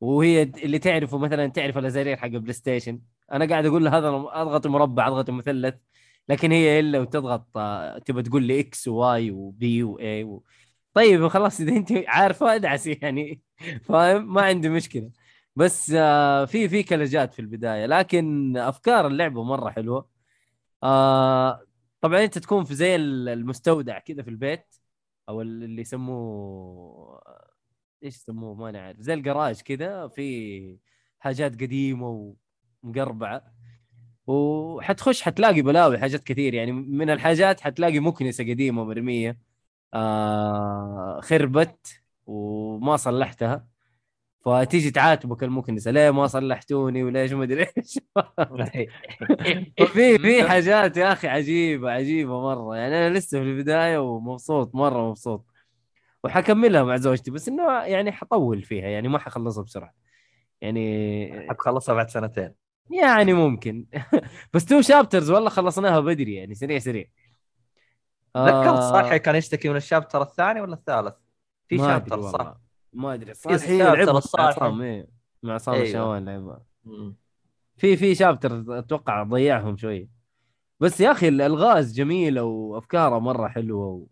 وهي 0.00 0.42
اللي 0.42 0.78
تعرفه 0.78 1.18
مثلا 1.18 1.46
تعرف 1.48 1.78
الأزرير 1.78 2.16
حق 2.16 2.28
PlayStation. 2.28 3.00
أنا 3.32 3.46
قاعد 3.48 3.66
أقول 3.66 3.84
له 3.84 3.98
هذا 3.98 4.08
أضغط 4.08 4.66
مربع 4.66 5.08
أضغط 5.08 5.30
مثلث 5.30 5.82
لكن 6.28 6.52
هي 6.52 6.80
إلا 6.80 7.00
وتضغط 7.00 7.48
آه، 7.56 7.98
تبى 7.98 8.22
تقول 8.22 8.42
لي 8.44 8.60
X 8.60 8.88
و 8.88 9.30
Y 9.30 9.47
و 9.47 9.65
B 9.65 9.82
و 9.82 10.03
A 10.03 10.24
و... 10.24 10.44
طيب 10.94 11.28
خلاص 11.28 11.60
إذا 11.60 11.72
أنت 11.76 11.92
عارفة 12.08 12.54
ادعسي 12.54 12.92
يعني. 13.02 13.40
فاهم؟ 13.88 14.34
ما 14.34 14.42
عندي 14.42 14.68
مشكلة. 14.68 15.10
بس 15.56 15.92
آه، 15.96 16.44
في 16.44 16.68
في 16.68 16.82
كلجات 16.82 17.34
في 17.34 17.38
البداية. 17.40 17.86
لكن 17.86 18.56
أفكار 18.56 19.06
اللعبة 19.06 19.44
مرة 19.44 19.70
حلوة. 19.70 20.08
آه، 20.82 21.62
طبعا 22.00 22.24
أنت 22.24 22.38
تكون 22.38 22.64
في 22.64 22.74
زي 22.74 22.96
المستودع 22.96 23.98
كذا 23.98 24.22
في 24.22 24.30
البيت 24.30 24.74
أو 25.28 25.42
اللي 25.42 25.82
يسموه 25.82 27.22
إيش 28.04 28.16
يسموه؟ 28.16 28.54
ما 28.54 28.68
أنا 28.70 28.80
عارف 28.82 29.00
زي 29.00 29.14
الجراج 29.14 29.60
كذا 29.62 30.08
في 30.08 30.78
حاجات 31.20 31.52
قديمة 31.62 32.34
ومقربعة. 32.84 33.54
وحتخش 34.28 35.22
حتلاقي 35.22 35.62
بلاوي 35.62 35.98
حاجات 35.98 36.24
كثير 36.24 36.54
يعني 36.54 36.72
من 36.72 37.10
الحاجات 37.10 37.60
حتلاقي 37.62 38.00
مكنسة 38.00 38.44
قديمة 38.44 38.84
مرمية 38.84 39.38
آه 39.94 41.20
خربت 41.22 42.02
وما 42.26 42.96
صلحتها. 42.98 43.69
فتيجي 44.44 44.90
تعاتبك 44.90 45.42
المكنسه 45.42 45.90
ليه 45.90 46.10
ما 46.10 46.26
صلحتوني 46.26 47.02
وليش 47.02 47.32
ما 47.32 47.44
أدري 47.44 47.66
إيش؟ 47.78 47.98
ففي 49.78 50.18
في 50.18 50.48
حاجات 50.48 50.96
يا 50.96 51.12
أخي 51.12 51.28
عجيبة 51.28 51.90
عجيبة 51.90 52.40
مرة. 52.40 52.76
يعني 52.76 53.06
أنا 53.06 53.18
لسه 53.18 53.38
في 53.38 53.44
البداية 53.44 53.98
ومبسوط 53.98 54.74
مرة 54.74 55.08
مبسوط. 55.08 55.46
وحكملها 56.24 56.82
مع 56.82 56.96
زوجتي 56.96 57.30
بس 57.30 57.48
إنه 57.48 57.82
يعني 57.82 58.12
حطول 58.12 58.62
فيها 58.62 58.88
يعني 58.88 59.08
ما 59.08 59.18
حخلصها 59.18 59.64
بسرعة. 59.64 59.94
يعني 60.60 61.48
حتخلصها 61.50 61.94
بعد 61.94 62.10
سنتين. 62.10 62.54
يعني 62.90 63.32
ممكن. 63.32 63.86
بس 64.54 64.64
تو 64.64 64.80
شابترز 64.80 65.30
والله 65.30 65.50
خلصناها 65.50 66.00
بدري 66.00 66.34
يعني 66.34 66.54
سريع 66.54 66.78
سريع. 66.78 67.04
ذكرت 68.36 68.78
آه، 68.78 68.90
صالحي 68.92 69.18
كان 69.18 69.36
يشتكي 69.36 69.68
من 69.68 69.76
الشابتر 69.76 70.22
الثاني 70.22 70.60
ولا 70.60 70.74
الثالث؟ 70.74 71.14
في 71.68 71.78
شابتر. 71.78 72.22
صح؟ 72.22 72.56
ما 72.92 73.14
أدري 73.14 73.34
في 73.34 73.40
صالح 73.58 73.70
مع 74.10 74.18
الصالح. 74.18 74.44
عصام 74.44 74.82
إيه. 74.82 75.06
مع 75.42 75.54
عصام 75.54 75.74
أيوة. 75.74 75.86
الشوان 75.86 76.24
لعبها. 76.24 76.62
في 77.76 77.96
في 77.96 78.14
شابتر 78.14 78.78
أتوقع 78.78 79.22
ضيعهم 79.22 79.76
شوية 79.76 80.08
بس 80.80 81.00
يا 81.00 81.10
أخي 81.10 81.28
الألغاز 81.28 81.92
جميلة 81.94 82.42
وافكارها 82.42 83.18
مرة 83.18 83.48
حلوة 83.48 83.86
و... 83.86 84.06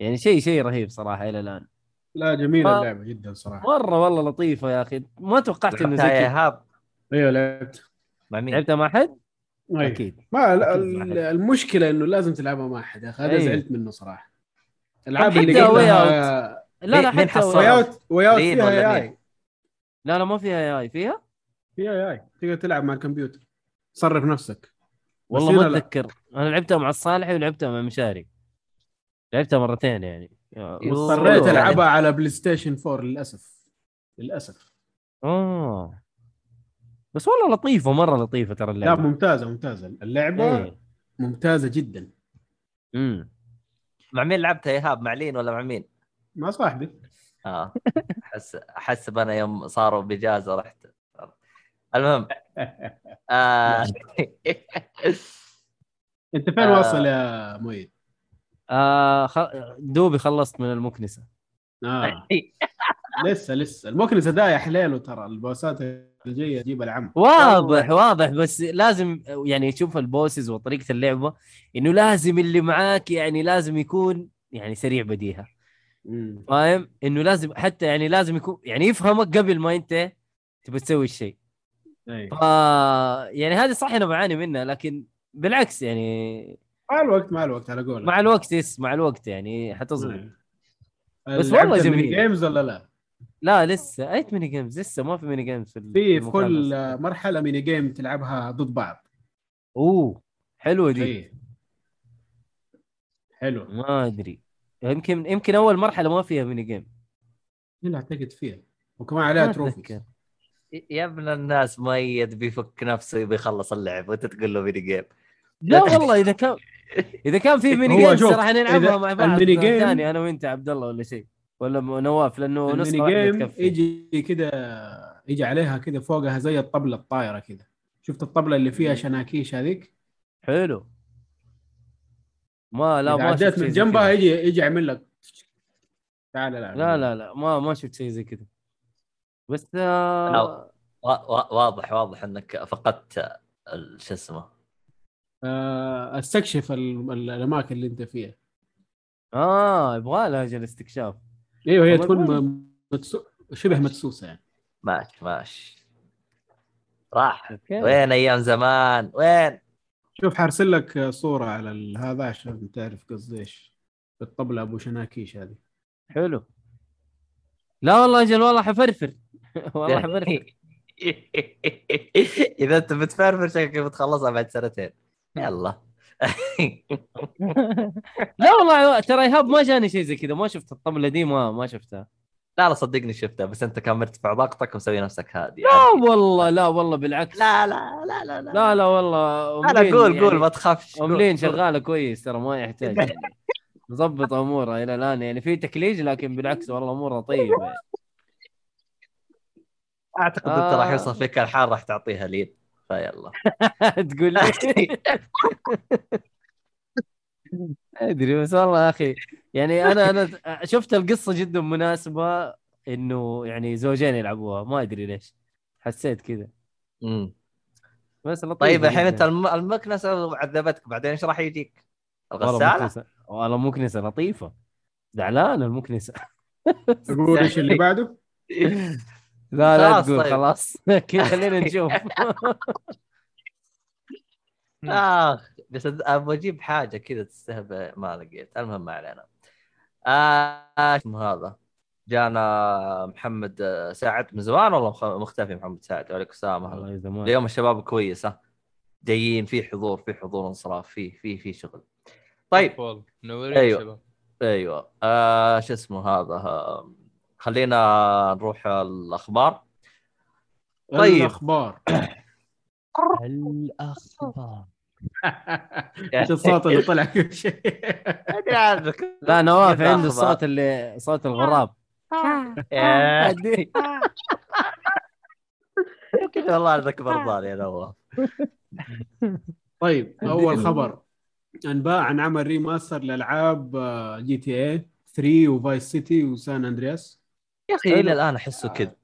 يعني 0.00 0.16
شيء 0.18 0.40
شيء 0.40 0.62
رهيب 0.62 0.90
صراحة 0.90 1.28
إلى 1.28 1.40
الآن 1.40 1.66
لا 2.14 2.34
جميلة 2.34 2.70
آه. 2.70 2.78
اللعبة 2.78 3.04
جدا 3.04 3.32
صراحة 3.34 3.66
مرة 3.66 4.04
والله 4.04 4.22
لطيفة 4.30 4.70
يا 4.70 4.82
أخي 4.82 5.02
ما 5.20 5.40
توقعت 5.40 5.82
إنه 5.82 5.96
زي 5.96 6.02
كذا 6.02 6.12
إيهاب 6.18 6.62
أيوه 7.12 7.30
لعبت 7.30 7.84
مع 8.30 8.40
مين؟ 8.40 8.54
لعبتها 8.54 8.74
مع 8.76 8.88
حد؟ 8.88 9.16
أيوة. 9.70 9.86
أكيد 9.86 10.20
ما 10.32 10.54
ال- 10.54 10.62
أكيد. 10.62 11.16
المشكلة 11.16 11.90
إنه 11.90 12.06
لازم 12.06 12.32
تلعبها 12.34 12.68
مع 12.68 12.80
أحد 12.80 13.02
يا 13.02 13.10
أخي 13.10 13.22
هذا 13.22 13.30
أيوة. 13.32 13.44
زعلت 13.44 13.70
منه 13.70 13.90
صراحة 13.90 14.32
الألعاب 15.08 15.30
حتى 15.30 15.40
اللي 15.40 15.62
واي 15.62 15.90
قبلها 15.90 16.57
لا 16.82 17.02
لا 17.02 17.10
حتى 17.10 17.28
حصلها؟ 17.28 17.56
واي 17.56 17.70
اوت 17.70 18.00
واي 18.10 18.28
اوت 18.28 18.38
لين 18.38 18.56
فيها 18.56 18.96
اي 18.96 19.00
مين؟ 19.00 19.16
لا 20.04 20.18
لا 20.18 20.24
ما 20.24 20.38
فيها 20.38 20.80
اي 20.80 20.88
فيها؟ 20.88 21.22
فيها 21.76 22.10
اي 22.10 22.24
تقدر 22.40 22.54
تلعب 22.54 22.84
مع 22.84 22.94
الكمبيوتر. 22.94 23.40
صرف 23.92 24.24
نفسك. 24.24 24.72
والله 25.28 25.52
ما 25.52 25.62
لا. 25.62 25.78
أتذكر. 25.78 26.14
أنا 26.34 26.48
لعبتها 26.48 26.78
مع 26.78 26.88
الصالحي 26.88 27.34
ولعبتها 27.34 27.70
مع 27.70 27.82
مشاري. 27.82 28.26
لعبتها 29.32 29.58
مرتين 29.58 30.02
يعني. 30.02 30.30
اضطريت. 30.56 31.42
ألعبها 31.42 31.86
على 31.86 32.12
بلاي 32.12 32.28
ستيشن 32.28 32.76
4 32.86 33.04
للأسف. 33.04 33.66
للأسف. 34.18 34.72
آه. 35.24 36.02
بس 37.14 37.28
والله 37.28 37.54
لطيفة 37.54 37.92
مرة 37.92 38.16
لطيفة 38.16 38.54
ترى 38.54 38.66
لا 38.66 38.72
اللعبه 38.72 39.02
ممتازة 39.02 39.48
ممتازة. 39.48 39.86
اللعبة 39.86 40.58
إيه. 40.58 40.78
ممتازة 41.18 41.68
جدا. 41.68 42.10
امم 42.94 43.30
مع 44.12 44.24
مين 44.24 44.40
لعبتها 44.40 44.70
يا 44.70 44.78
إيهاب؟ 44.78 45.02
مع 45.02 45.12
لين 45.12 45.36
ولا 45.36 45.52
مع 45.52 45.62
مين؟ 45.62 45.84
مع 46.38 46.50
صاحبي 46.50 46.90
آه. 47.46 47.72
احس 48.24 48.54
احسب 48.54 49.18
أنا 49.18 49.34
يوم 49.34 49.68
صاروا 49.68 50.02
باجازه 50.02 50.54
رحت. 50.54 50.86
المهم. 51.94 52.28
آه... 53.30 53.82
أنت 56.34 56.50
فين 56.50 56.58
آه. 56.58 56.78
واصل 56.78 57.06
يا 57.06 57.58
مؤيد؟ 57.58 57.90
آه 58.70 59.26
خ... 59.26 59.38
دوبي 59.78 60.18
خلصت 60.18 60.60
من 60.60 60.72
المكنسة. 60.72 61.22
آه. 61.84 62.26
لسه 63.26 63.54
لسه. 63.54 63.88
المكنسة 63.88 64.30
ده 64.30 64.48
يا 64.48 64.58
حليله 64.58 64.98
ترى 64.98 65.26
البوسات 65.26 65.80
الجايه 66.26 66.62
تجيب 66.62 66.82
العم. 66.82 67.12
واضح 67.14 67.90
واضح. 67.90 68.28
بس 68.28 68.60
لازم 68.60 69.22
يعني 69.26 69.72
شوف 69.72 69.96
البوسز 69.96 70.50
وطريقة 70.50 70.92
اللعبة 70.92 71.34
إنه 71.76 71.92
لازم 71.92 72.38
اللي 72.38 72.60
معاك 72.60 73.10
يعني 73.10 73.42
لازم 73.42 73.76
يكون 73.76 74.28
يعني 74.52 74.74
سريع 74.74 75.02
بديهة. 75.02 75.57
فاهم؟ 76.48 76.90
إنه 77.04 77.22
لازم 77.22 77.54
حتى 77.54 77.86
يعني 77.86 78.08
لازم 78.08 78.36
يكون 78.36 78.60
يعني 78.64 78.86
يفهمك 78.86 79.38
قبل 79.38 79.58
ما 79.58 79.74
أنت 79.74 80.12
تبى 80.62 80.78
تسوي 80.80 81.04
الشيء. 81.04 81.36
أي. 82.08 82.28
ف 82.28 82.42
يعني 83.32 83.54
هذه 83.54 83.72
صح 83.72 83.92
أنا 83.92 84.06
بعاني 84.06 84.36
منها 84.36 84.64
لكن 84.64 85.04
بالعكس 85.34 85.82
يعني 85.82 86.58
مع 86.90 87.00
الوقت 87.00 87.32
مع 87.32 87.44
الوقت 87.44 87.70
على 87.70 87.82
قولك. 87.82 88.04
مع 88.06 88.20
الوقت 88.20 88.52
يس 88.52 88.80
مع 88.80 88.94
الوقت 88.94 89.26
يعني 89.26 89.74
حتظبط. 89.74 90.20
أي. 91.28 91.38
بس 91.38 91.52
والله 91.52 91.82
جميل. 91.82 92.16
games 92.16 92.44
ولا 92.44 92.62
لا؟ 92.62 92.88
لا 93.42 93.66
لسه. 93.66 94.12
اي 94.12 94.26
mini 94.32 94.48
games 94.48 94.80
لسه 94.80 95.02
ما 95.02 95.16
في 95.16 95.26
mini 95.26 95.42
games 95.42 95.72
في 95.72 96.20
في 96.20 96.30
كل. 96.30 96.74
مرحلة 97.00 97.40
mini 97.40 97.60
game 97.60 97.92
تلعبها 97.92 98.50
ضد 98.50 98.74
بعض. 98.74 99.06
أوه 99.76 100.22
حلوة 100.58 100.92
دي. 100.92 101.04
اي 101.04 101.32
حلو 103.32 103.64
ما 103.64 104.06
أدري. 104.06 104.47
يمكن 104.82 105.26
يمكن 105.26 105.54
أول 105.54 105.76
مرحلة 105.76 106.08
ما 106.10 106.22
فيها 106.22 106.44
mini 106.44 106.62
game 106.62 106.86
لا 107.82 107.96
اعتقد 107.96 108.32
فيها. 108.32 108.58
وكمان 108.98 109.24
عليها 109.24 109.46
trophy. 109.46 110.00
يا 110.90 111.04
ابن 111.04 111.28
الناس 111.28 111.78
مؤيد 111.78 112.34
بيفك 112.38 112.82
نفسه 112.82 113.18
يبي 113.18 113.34
يخلص 113.34 113.72
اللعب 113.72 114.08
وانت 114.08 114.26
تقول 114.26 114.54
له 114.54 114.60
mini 114.60 114.80
game 114.80 115.04
لا 115.60 115.82
والله 115.82 116.20
إذا 116.20 116.32
كان 116.32 116.56
إذا 117.26 117.38
كان 117.38 117.58
في 117.60 117.76
ميني 117.76 118.16
شوف، 118.16 118.32
راح 118.32 118.48
نلعبها 118.48 118.96
مع 118.96 119.12
بعض. 119.12 119.20
الميني 119.30 119.56
جيم- 119.56 119.78
ثاني 119.78 120.10
أنا 120.10 120.20
وأنت 120.20 120.44
عبد 120.44 120.68
الله 120.68 120.86
ولا 120.86 121.02
شيء؟ 121.02 121.26
ولا 121.60 121.80
نواف 121.80 122.38
لأنه 122.38 122.74
نسخه 122.74 122.94
الميني 122.94 123.14
واحدة 123.16 123.30
جيم 123.38 123.46
تكفي 123.48 123.62
يجي 123.62 124.22
كده 124.22 124.50
يجي 125.28 125.44
عليها 125.44 125.78
كده 125.78 126.00
فوقها 126.00 126.38
زي 126.38 126.58
الطبلة 126.58 126.96
الطايرة 126.96 127.38
كده. 127.38 127.68
شفت 128.02 128.22
الطبلة 128.22 128.56
اللي 128.56 128.72
فيها 128.72 128.94
شناكيش 128.94 129.54
هذيك؟ 129.54 129.92
حلو. 130.42 130.86
ما 132.72 133.02
لا 133.02 133.16
ما 133.16 133.32
شفت 133.36 133.42
عديت 133.42 133.58
من 133.58 133.68
جنبها. 133.68 134.10
يجي 134.10 134.26
يجي 134.30 134.60
يعمل 134.60 134.86
لك. 134.86 135.06
تعال 136.34 136.52
لا 136.52 136.74
لا 136.74 136.96
لا. 136.96 137.14
لا 137.14 137.34
ما 137.34 137.58
ما 137.60 137.74
شفت 137.74 137.94
شيء 137.94 138.08
زي 138.08 138.24
كذا. 138.24 138.46
بس 139.48 139.66
آه 139.74 140.30
لا. 140.30 140.42
وا- 140.42 141.24
وا- 141.30 141.52
واضح 141.54 141.92
واضح 141.92 142.24
إنك 142.24 142.64
فقدت 142.64 143.32
شو 143.96 144.14
اسمه. 144.14 144.48
آه 145.44 146.18
استكشف 146.18 146.72
ال- 146.72 147.12
ال- 147.12 147.30
الأماكن 147.30 147.74
اللي 147.74 147.86
أنت 147.86 148.02
فيها. 148.02 148.34
آه 149.34 149.96
يبغى 149.96 150.28
لها 150.28 150.42
أجل 150.42 150.64
استكشاف. 150.64 151.14
أيوه 151.68 151.86
هي 151.86 151.98
تكون 151.98 152.26
كويس. 152.26 152.40
م- 152.42 152.62
مدسو... 152.92 153.24
شبه 153.52 153.78
مدسوسه 153.78 154.26
يعني. 154.26 154.42
ماشي 154.82 155.24
ماشي. 155.24 155.86
راح. 157.14 157.52
وين 157.70 158.12
أيام 158.12 158.38
زمان؟ 158.40 159.10
وين؟ 159.14 159.58
شوف 160.20 160.34
حارسل 160.34 160.72
لك 160.72 161.08
صورة 161.10 161.44
على 161.44 161.70
ال- 161.70 161.98
هذا 161.98 162.24
عشان 162.24 162.70
تعرف 162.72 163.04
قصدي 163.10 163.38
إيش 163.38 163.74
الطبله 164.22 164.62
أبو 164.62 164.78
شناكيش 164.78 165.36
هذه. 165.36 165.54
حلو. 166.10 166.44
لا 167.82 168.00
والله 168.00 168.22
أجل 168.22 168.42
والله 168.42 168.62
حفرفر. 168.62 169.14
والله 169.74 170.00
حفرفر. 170.00 170.54
إذا 172.60 172.76
أنت 172.76 172.92
بتفرفر 172.92 173.48
شكلك 173.48 173.78
بتخلصها 173.78 174.30
بعد 174.30 174.50
سنتين. 174.50 174.90
يلا. 175.36 175.80
لا 178.38 178.54
والله 178.54 179.00
ترى 179.00 179.22
إيهاب 179.24 179.46
ما 179.46 179.62
جاني 179.62 179.88
شيء 179.88 180.02
زي 180.02 180.16
كذا. 180.16 180.34
ما 180.34 180.48
شفت 180.48 180.72
الطبلة 180.72 181.08
دي 181.08 181.24
ما 181.24 181.50
ما 181.52 181.66
شفتها. 181.66 182.06
لا 182.58 182.68
لا 182.68 182.74
صدقني 182.74 183.12
شفتها 183.12 183.46
بس 183.46 183.62
أنت 183.62 183.78
كان 183.78 183.96
مرتفع 183.96 184.34
ضغطك 184.34 184.74
ومسوي 184.74 185.00
نفسك 185.00 185.36
هادي 185.36 185.62
لا 185.62 186.08
والله 186.08 186.50
لا 186.50 186.66
والله 186.66 186.96
بالعكس 186.96 187.38
لا 187.38 187.66
لا 187.66 188.04
لا 188.06 188.24
لا 188.24 188.42
لا 188.42 188.52
لا 188.52 188.74
لا 188.74 188.84
والله 188.84 189.72
لا, 189.72 189.82
لا 189.82 189.96
قول 189.96 190.14
يعني 190.14 190.26
قول 190.26 190.36
ما 190.36 190.48
تخافش 190.48 190.96
قول. 190.96 191.10
أملين 191.12 191.36
شغالة 191.36 191.78
كويس 191.78 192.22
ترى 192.22 192.38
ما 192.38 192.60
يحتاج 192.60 192.96
يعني. 192.96 193.14
مظبط 193.88 194.32
أمورها 194.32 194.82
إلى 194.82 194.94
الآن 194.94 195.22
يعني 195.22 195.40
في 195.40 195.56
تكليج 195.56 196.00
لكن 196.00 196.36
بالعكس 196.36 196.70
والله 196.70 196.92
أمورها 196.92 197.20
طيبة 197.20 197.64
يعني. 197.64 197.76
أعتقد 200.20 200.48
أنت 200.48 200.74
راح 200.74 200.86
آه. 200.86 200.92
يوصل 200.92 201.14
فيك 201.14 201.38
الحال 201.38 201.68
راح 201.68 201.82
تعطيها 201.82 202.26
لين 202.26 202.54
فيلا 202.88 203.30
تقول 204.10 204.34
لي 204.34 204.98
أدري 208.00 208.42
بس 208.42 208.54
والله 208.54 208.84
يا 208.84 208.90
أخي 208.90 209.14
يعني 209.54 209.92
أنا 209.92 210.10
أنا 210.10 210.64
شفت 210.64 210.94
القصة 210.94 211.32
جدا 211.32 211.60
مناسبة 211.60 212.54
إنه 212.88 213.46
يعني 213.46 213.76
زوجين 213.76 214.14
يلعبوها 214.14 214.64
ما 214.64 214.82
أدري 214.82 215.06
ليش 215.06 215.34
حسيت 215.80 216.20
كذا 216.20 216.48
مم. 217.02 217.32
بس 218.24 218.44
طيب 218.44 218.84
الحين 218.84 219.00
جداً. 219.00 219.08
أنت 219.08 219.22
الم- 219.22 219.46
المكنسة 219.46 220.36
عذبتك 220.36 220.88
بعدين 220.88 221.10
إيش 221.10 221.24
راح 221.24 221.38
يجيك؟ 221.40 221.84
والله 222.32 222.76
الغسالة؟ 222.76 223.06
والله 223.28 223.56
مكنسه 223.56 224.00
لطيفة 224.00 224.52
زعلان 225.14 225.62
المكنسة 225.62 226.12
تقول 227.06 227.38
إيش 227.38 227.58
اللي 227.58 227.74
بعده؟ 227.74 228.16
لا 229.52 229.78
لا 229.78 229.92
خلاص 229.92 230.06
تقول 230.06 230.22
طيب. 230.24 230.32
خلاص 230.32 230.76
كذا 231.08 231.24
خلينا 231.30 231.60
نشوف 231.60 231.92
آخ 234.92 235.50
بس 235.70 235.86
أبغى 235.86 236.36
أجيب 236.36 236.60
حاجة 236.60 236.96
كذا 236.96 237.22
تستهبل 237.22 237.92
ما 237.96 238.16
لقيت. 238.16 238.50
المهم 238.56 238.80
ما 238.84 238.92
علينا. 238.92 239.24
آه 240.06 240.70
اسمه 240.78 241.22
هذا؟ 241.22 241.56
جانا 242.08 243.06
محمد 243.06 243.60
آه، 243.60 243.92
سعد. 243.92 244.26
من 244.34 244.40
زمان 244.42 244.72
والله 244.72 244.88
مخ- 244.90 245.04
مختفي 245.04 245.54
محمد 245.54 245.82
سعد. 245.84 246.12
وعليكم 246.12 246.30
السلام 246.30 246.96
زمان 246.98 247.22
اليوم 247.22 247.44
الشباب 247.44 247.82
كويسه 247.82 248.38
جايين 249.04 249.44
في 249.46 249.62
حضور 249.62 250.02
في 250.02 250.14
حضور 250.14 250.48
انصراف 250.48 250.88
في 250.88 251.10
في 251.10 251.38
في 251.38 251.52
شغل. 251.52 251.82
طيب. 252.50 252.78
والله 252.78 253.02
منورين 253.22 253.58
أيوة. 253.58 253.80
شباب. 253.80 254.00
أيوه. 254.42 254.90
آه 255.02 255.60
شو 255.60 255.72
اسمه 255.72 256.08
هذا؟ 256.08 256.34
آه، 256.34 256.92
خلينا 257.38 258.34
نروح 258.38 258.66
الأخبار. 258.66 259.62
طيب. 260.92 261.14
الأخبار. 261.22 261.80
الأخبار. 263.24 264.64
إيش 266.14 266.30
الصوت 266.30 266.66
اللي 266.66 266.82
طلع 266.82 267.04
كل 267.04 267.32
شيء. 267.32 267.60
لا 269.22 269.42
نواف 269.42 269.80
عنده. 269.80 270.06
الصوت 270.08 270.44
اللي 270.44 270.94
صوت 270.98 271.26
الغراب. 271.26 271.70
كذا 276.32 276.54
والله 276.54 276.70
عندك 276.70 277.02
برضان 277.02 277.44
يا 277.44 277.54
نواف 277.56 277.94
طيب 279.80 280.16
أول 280.22 280.58
خبر 280.58 280.98
أنباء 281.66 281.98
عن 282.00 282.20
عمل 282.20 282.46
remaster 282.46 283.02
لألعاب 283.02 283.76
آه، 283.76 284.20
GTA 284.20 284.88
3 285.14 285.48
و 285.48 285.55
Vice 285.55 285.82
City 285.82 286.24
و 286.24 286.34
San 286.34 286.64
Andreas 286.64 287.20
يا 287.70 287.74
أخي 287.76 287.94
إلى 288.00 288.12
الآن 288.12 288.36
أحسه 288.36 288.68
كذا 288.68 288.94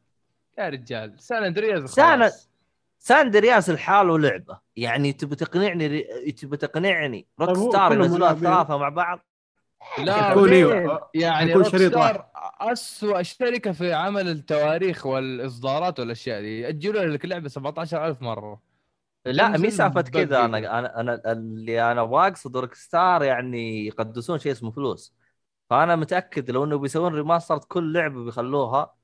يا 0.58 0.68
رجال 0.68 1.14
San 1.20 1.44
Andreas 1.44 1.90
San- 1.90 2.30
San 3.06 3.36
Andreas 3.36 3.70
لحال 3.70 4.22
لعبة. 4.22 4.59
يعني 4.76 5.12
تبي 5.12 5.36
تقنعني 5.36 6.02
تبي 6.32 6.56
تقنعني 6.56 7.26
روك 7.40 7.48
طيب 7.48 7.70
star 7.70 7.92
ينزلوها 7.93 8.32
ملاعبين. 8.32 8.43
ثلاثة 8.43 8.78
مع 8.78 8.89
بعض؟ 8.89 9.26
لا 9.98 11.09
يعني 11.14 11.52
Rockstar 11.52 12.26
اسوء 12.60 13.22
شركة 13.22 13.72
في 13.72 13.93
عمل 13.93 14.28
التواريخ 14.28 15.06
والإصدارات 15.06 16.01
والأشياء 16.01 16.40
دي. 16.40 16.60
ياجلوا 16.60 17.05
لك 17.05 17.24
لعبة 17.24 17.48
17000 17.48 18.22
مرة. 18.22 18.60
لا 19.26 19.48
مي 19.48 19.70
سالفة 19.70 20.02
كذا. 20.02 20.44
أنا. 20.44 20.78
أنا 20.78 21.01
أنا 21.01 21.32
اللي 21.32 21.93
أنا 21.93 22.02
أبغى 22.02 22.28
اقصد 22.28 22.56
Rockstar 22.56 23.22
يعني 23.22 23.86
يقدسون 23.86 24.39
شيء 24.39 24.52
اسمه 24.52 24.70
فلوس. 24.70 25.14
فأنا 25.70 25.97
متأكد 25.97 26.51
لو 26.51 26.64
إنه 26.64 26.78
بيسوون 26.78 27.14
remaster 27.14 27.59
كل 27.59 27.93
لعبة 27.93 28.24
بيخلوها 28.24 28.94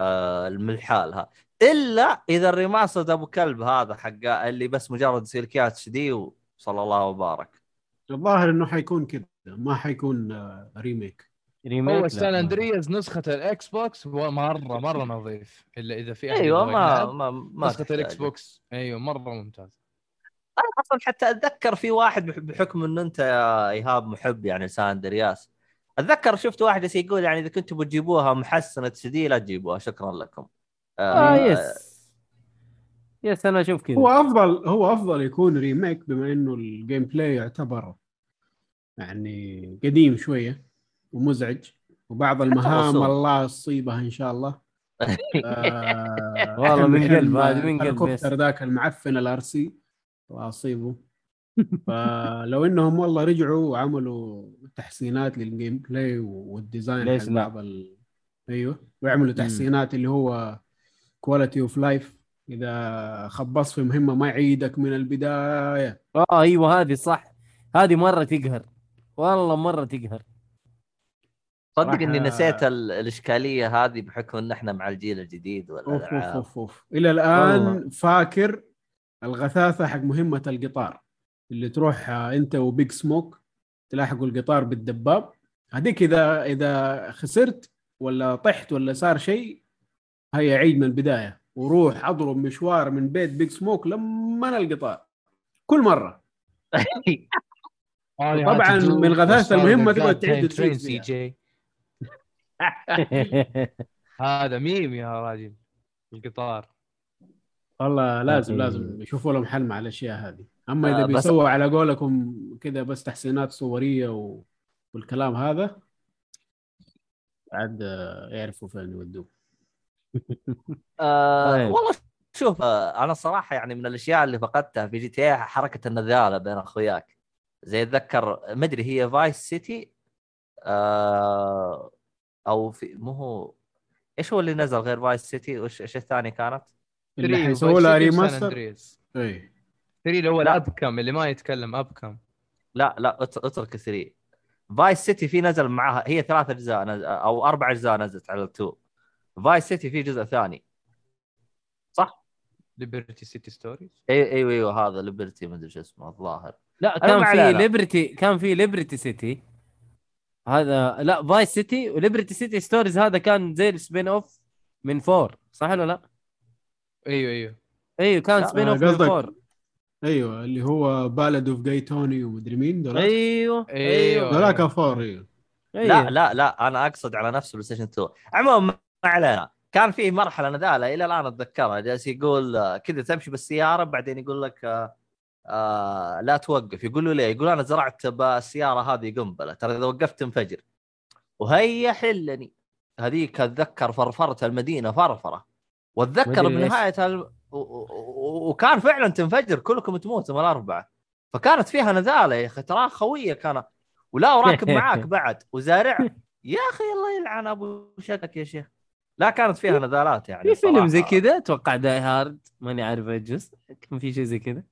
آه 0.00 0.48
من 0.48 0.80
حالها 0.80 1.30
إلا 1.62 2.22
إذا 2.28 2.48
ال 2.48 2.55
remaster 2.55 3.12
أبو 3.12 3.26
كلب 3.26 3.60
هذا 3.62 3.94
حق 3.94 4.26
اللي 4.26 4.68
بس 4.68 4.90
مجرد 4.90 5.22
يصير 5.22 5.42
لك 5.42 5.56
HD 5.56 6.12
وصلى 6.12 6.82
الله 6.82 7.04
وبارك. 7.04 7.62
الظاهر 8.10 8.50
إنه 8.50 8.66
حيكون 8.66 9.06
كذا 9.06 9.24
ما 9.46 9.74
حيكون 9.74 10.32
آه، 10.32 10.70
remake. 10.76 11.30
remake 11.66 11.94
هو 12.02 12.08
San 12.08 12.34
Andreas 12.34 12.90
نسخة 12.90 13.22
ال 13.26 13.68
Xbox 13.68 14.06
هو 14.06 14.30
مرة 14.30 14.58
مرة 14.58 15.04
نظيف 15.04 15.64
إلا 15.78 15.94
إذا 15.94 16.12
في 16.12 16.32
أحد 16.32 16.40
أيوه 16.40 16.64
ما 16.64 17.04
ما 17.04 17.30
ما 17.30 17.66
نسخة. 17.66 17.86
ال 17.94 18.14
Xbox. 18.14 18.62
أيوه 18.72 18.98
مرة 18.98 19.18
ممتاز. 19.18 19.68
أنا 20.58 20.66
أصلا 20.80 20.98
حتى 21.02 21.30
أتذكر 21.30 21.74
في 21.74 21.90
واحد 21.90 22.26
بح- 22.26 22.38
بحكم 22.38 22.84
إنه 22.84 23.02
أنت 23.02 23.18
يا 23.18 23.70
إيهاب 23.70 24.06
محب 24.06 24.46
يعني 24.46 24.68
San 24.68 25.00
Andreas 25.00 25.50
أتذكر 25.98 26.36
شفت 26.36 26.62
واحد 26.62 26.94
يقول 26.96 27.24
يعني 27.24 27.38
إذا 27.40 27.48
كنتوا 27.48 27.76
بتجيبوها 27.76 28.34
محسنة 28.34 28.92
دي 29.04 29.28
لا 29.28 29.38
تجيبوها. 29.38 29.78
شكرا 29.78 30.12
لكم. 30.12 30.46
آه 30.98 31.36
yes. 31.36 31.88
yes 33.22 33.46
أنا 33.46 33.60
أشوف 33.60 33.82
كذا. 33.82 33.96
هو 33.96 34.08
أفضل 34.08 34.68
هو 34.68 34.92
أفضل 34.92 35.22
يكون 35.22 35.58
remake 35.58 36.08
بما 36.08 36.32
إنه 36.32 36.54
ال 36.54 37.04
gameplay 37.04 37.34
يعتبر 37.34 37.94
يعني 38.98 39.78
قديم 39.84 40.16
شوية 40.16 40.64
ومزعج 41.12 41.64
وبعض 42.08 42.42
المهام. 42.42 42.96
الله 42.96 43.44
يصيبها 43.44 43.98
إن 44.00 44.10
شاء 44.10 44.30
الله. 44.30 44.60
آه، 45.44 46.56
والله 46.60 46.86
من 46.86 47.16
قلب، 47.16 47.36
هذه 47.36 47.66
من 47.66 47.78
قلب 47.78 48.08
ذاك 48.34 48.62
المعفن 48.62 49.16
ال 49.16 49.40
RC 49.40 49.74
واصيبه 50.28 50.96
فلو 51.86 52.64
إنهم 52.64 52.98
والله 52.98 53.24
رجعوا 53.24 53.70
وعملوا 53.70 54.50
تحسينات 54.76 55.38
لل 55.38 55.78
gameplay 55.78 56.18
وال 56.18 56.39
design 56.39 57.04
ليش 57.04 57.28
لا؟ 57.28 57.34
بعض 57.34 57.58
ال... 57.58 57.96
أيوه 58.48 58.78
ويعملوا 59.02 59.32
تحسينات 59.32 59.94
اللي 59.94 60.08
هو 60.08 60.58
quality 61.20 61.60
of 61.60 61.76
life 61.78 62.18
إذا 62.48 63.28
خبصت 63.28 63.74
في 63.74 63.82
مهمة 63.82 64.14
ما 64.14 64.28
يعيدك 64.28 64.78
من 64.78 64.94
البداية. 64.94 66.02
آه 66.16 66.40
أيوه 66.40 66.80
هذه 66.80 66.94
صح. 66.94 67.24
هذه 67.76 67.94
مرة 67.96 68.24
تقهر. 68.24 68.66
والله 69.16 69.56
مرة 69.56 69.84
تقهر. 69.84 70.22
صدق 71.76 71.88
راح- 71.90 72.00
اني 72.00 72.18
نسيت 72.18 72.62
ال- 72.62 72.90
الإشكالية 72.90 73.84
هذه 73.84 74.00
بحكم 74.00 74.38
إن 74.38 74.52
إحنا 74.52 74.72
مع 74.72 74.88
الجيل 74.88 75.20
الجديد 75.20 75.70
أوف 75.70 75.88
أوف 75.88 76.12
أوف 76.12 76.58
أوف. 76.58 76.86
إلى 76.92 77.10
الآن 77.10 77.66
والله. 77.66 77.90
فاكر 77.90 78.62
الغثاثة 79.24 79.86
حق 79.86 80.00
مهمة 80.00 80.42
القطار. 80.46 81.00
اللي 81.50 81.68
تروح 81.68 82.10
آه، 82.10 82.32
أنت 82.34 82.54
و 82.54 82.63
Big 82.63 82.92
Smoke 82.92 83.40
تلاحقوا 83.90 84.26
القطار 84.26 84.64
بالدباب. 84.64 85.32
هذيك 85.70 86.02
إذا 86.02 86.42
إذا 86.42 87.10
خسرت 87.10 87.70
ولا 88.00 88.34
طحت 88.36 88.72
ولا 88.72 88.92
صار 88.92 89.18
شيء 89.18 89.62
هيا 90.34 90.58
عيد 90.58 90.76
من 90.78 90.84
البداية. 90.84 91.40
وروح 91.56 92.04
أضرب 92.08 92.36
مشوار 92.36 92.90
من 92.90 93.08
بيت 93.08 93.30
Big 93.30 93.50
Smoke 93.50 93.86
لما 93.86 94.58
القطار 94.58 95.00
كل 95.66 95.82
مرة. 95.82 96.22
طبعاً 98.18 98.78
من 98.78 99.12
غثاثة 99.12 99.54
المهمة 99.54 99.92
تبغى 99.92 100.14
تعيد 100.14 100.52
C. 100.52 100.98
J 100.98 101.36
هذا 104.20 104.58
ميم 104.58 104.94
يا 104.94 105.22
راجل. 105.22 105.54
القطار. 106.12 106.68
والله 107.80 108.22
لازم. 108.22 108.56
لازم 108.56 109.02
يشوفوا 109.02 109.32
لهم 109.32 109.46
حل 109.46 109.62
مع 109.62 109.78
الأشياء 109.78 110.18
هذه. 110.18 110.44
أما 110.68 110.90
إذا 110.90 111.02
آه، 111.02 111.06
بيسووا 111.06 111.48
على 111.48 111.64
قولكم 111.64 112.36
كذا 112.60 112.82
بس 112.82 113.02
تحسينات 113.02 113.52
صورية 113.52 114.08
و... 114.08 114.42
والكلام 114.94 115.36
هذا 115.36 115.78
عاد 117.52 117.82
آه، 117.82 118.28
يعرفوا 118.28 118.68
فين 118.68 118.90
يودوه. 118.90 119.37
آه 121.00 121.52
طيب. 121.52 121.70
والله 121.70 121.92
شوف 122.32 122.62
آه 122.62 123.04
أنا 123.04 123.12
الصراحه 123.12 123.56
يعني 123.56 123.74
من 123.74 123.86
الأشياء 123.86 124.24
اللي 124.24 124.38
فقدتها 124.38 124.86
في 124.86 124.98
GTA 124.98 125.36
حركة 125.36 125.88
النذاله 125.88 126.38
بين 126.38 126.52
أخوياك 126.58 127.16
زي 127.62 127.82
اتذكر 127.82 128.40
ما 128.54 128.64
أدري 128.64 128.84
هي 128.84 129.10
فايس 129.10 129.36
سيتي 129.36 129.90
آه 130.62 131.90
أو 132.48 132.70
في 132.70 132.94
مو 132.94 133.12
هو 133.12 133.54
إيش 134.18 134.32
هو 134.32 134.40
اللي 134.40 134.54
نزل 134.54 134.76
غير 134.78 135.00
فايس 135.00 135.22
سيتي 135.22 135.60
وش 135.60 135.82
إيش 135.82 135.96
الثاني 135.96 136.30
كانت؟ 136.30 136.62
اللي 137.18 137.28
3 137.36 137.44
حيسووا 137.46 137.80
لها 137.80 137.98
ريماستر. 137.98 138.56
اي 138.56 138.74
3 140.04 140.18
اللي 140.18 140.28
هو 140.28 140.42
لا. 140.42 140.50
الأبكم 140.50 140.98
اللي 140.98 141.12
ما 141.12 141.26
يتكلم 141.26 141.76
أبكم 141.76 142.16
لا 142.74 142.94
لا 142.98 143.16
أت- 143.20 143.44
أترك 143.44 143.76
3 143.76 144.10
فايس 144.78 144.98
سيتي 144.98 145.28
في 145.28 145.40
نزل 145.40 145.68
معها 145.68 146.04
هي 146.06 146.22
ثلاث 146.22 146.50
أجزاء 146.50 146.84
نزل 146.84 147.04
أو 147.04 147.46
أربع 147.46 147.70
أجزاء 147.70 147.96
نزلت 147.96 148.30
على 148.30 148.42
التو 148.42 148.74
فايس 149.42 149.68
سيتي 149.68 149.90
في 149.90 150.02
جزء 150.02 150.24
ثاني. 150.24 150.64
صح؟ 151.92 152.24
Liberty 152.78 153.24
City 153.24 153.50
Stories 153.50 154.02
أيوه 154.10 154.30
إيوه 154.30 154.50
إيوه 154.52 154.88
هذا 154.88 155.02
Liberty 155.02 155.46
ما 155.46 155.54
أدري 155.54 155.70
شو 155.70 155.80
اسمه 155.80 156.08
الظاهر. 156.08 156.52
لا 156.80 156.98
كان 156.98 157.24
في. 157.24 157.52
Liberty 157.58 158.08
كان 158.08 158.38
في 158.38 158.54
Liberty 158.54 158.96
City 158.96 159.42
هذا 160.48 160.96
لا 161.00 161.22
Vice 161.22 161.48
City 161.48 161.90
و 161.90 161.95
Liberty 161.95 162.34
City 162.34 162.60
Stories 162.60 162.98
هذا 162.98 163.18
كان 163.18 163.54
زي 163.54 163.68
ال 163.68 164.08
spin-off 164.08 164.40
من 164.84 165.00
فور 165.00 165.36
صح 165.52 165.70
ولا 165.70 165.86
لا؟ 165.86 166.02
إيوه 167.06 167.30
إيوه. 167.30 167.56
إيوه 168.00 168.22
كان 168.22 168.46
spin-off 168.46 168.82
من 168.82 168.96
فور 168.96 169.34
إيوه 170.04 170.44
اللي 170.44 170.64
هو 170.64 171.08
Ballad 171.08 171.48
of 171.48 171.60
Gay 171.60 171.80
Tony 171.80 172.24
ومدري 172.24 172.56
مين 172.56 172.82
دول 172.82 172.98
إيوه 172.98 173.66
أيوه. 173.70 174.32
ذولاك 174.32 174.66
فور 174.66 175.00
إيوه. 175.00 175.26
لا. 175.74 176.10
لا 176.10 176.34
لا 176.34 176.68
أنا 176.68 176.86
أقصد 176.86 177.14
على 177.14 177.30
نفس 177.30 177.52
PlayStation 177.52 177.82
2 177.82 178.08
عموما 178.34 178.78
ما 179.04 179.10
علينا. 179.10 179.50
كان 179.72 179.90
في 179.90 180.10
مرحلة 180.10 180.48
نذاله 180.50 180.94
إلى 180.94 181.04
الآن 181.04 181.26
أتذكرها. 181.26 181.80
جالس 181.80 182.06
يقول 182.06 182.76
كذا 182.78 183.02
تمشي 183.02 183.30
بالسيارة 183.30 183.84
بعدين 183.84 184.18
يقول 184.18 184.42
لك 184.42 184.64
آه 184.64 184.94
آه 185.46 186.20
لا 186.20 186.36
توقف. 186.36 186.84
يقول 186.84 187.04
له 187.04 187.12
ليه؟ 187.12 187.26
يقول 187.26 187.48
أنا 187.48 187.62
زرعت 187.62 188.06
بالسيارة 188.06 188.80
هذه 188.80 189.14
قنبلة. 189.14 189.52
ترى 189.54 189.76
إذا 189.76 189.84
وقفت 189.86 190.18
تنفجر 190.18 190.60
وهيا 191.38 191.92
حلني. 191.92 192.52
هذيك 193.00 193.40
أتذكر 193.40 193.92
فرفرت 193.92 194.44
المدينة 194.44 194.92
فرفرة. 194.92 195.46
وأتذكر. 195.96 196.48
بنهاية 196.48 197.06
الم... 197.06 197.20
و... 197.50 197.58
و... 197.58 198.48
وكان 198.50 198.80
فعلا 198.80 199.08
تنفجر. 199.08 199.58
كلكم 199.58 199.96
تموتوا 199.96 200.40
الأربعة. 200.40 200.90
فكانت 201.32 201.68
فيها 201.68 201.92
نذاله 201.92 202.34
يا 202.34 202.46
أخي 202.46 202.62
تراها 202.62 202.88
خوية 202.88 203.32
كان 203.34 203.62
ولا 204.12 204.34
وراكب 204.34 204.70
معاك 204.80 204.98
بعد. 204.98 205.42
وزارع. 205.52 205.98
يا 206.44 206.58
أخي 206.70 206.84
الله 206.84 207.20
يلعن 207.20 207.46
أبو 207.46 207.90
شكك 207.98 208.36
يا 208.36 208.44
شيخ. 208.44 208.66
لا 209.18 209.30
كانت 209.30 209.56
فيها 209.58 209.78
نذالات 209.78 210.28
يعني 210.28 210.54
في 210.54 210.60
فيلم 210.60 210.86
زي. 210.88 211.02
كذا 211.02 211.36
أتوقع 211.36 211.76
Die 211.76 211.98
Hard 211.98 212.38
ماني 212.60 212.82
عارف 212.82 213.08
إيش 213.08 213.22
جزء 213.22 213.54
كان 213.90 213.98
في 213.98 214.12
شيء 214.12 214.24
زي 214.24 214.38
كذا. 214.38 214.62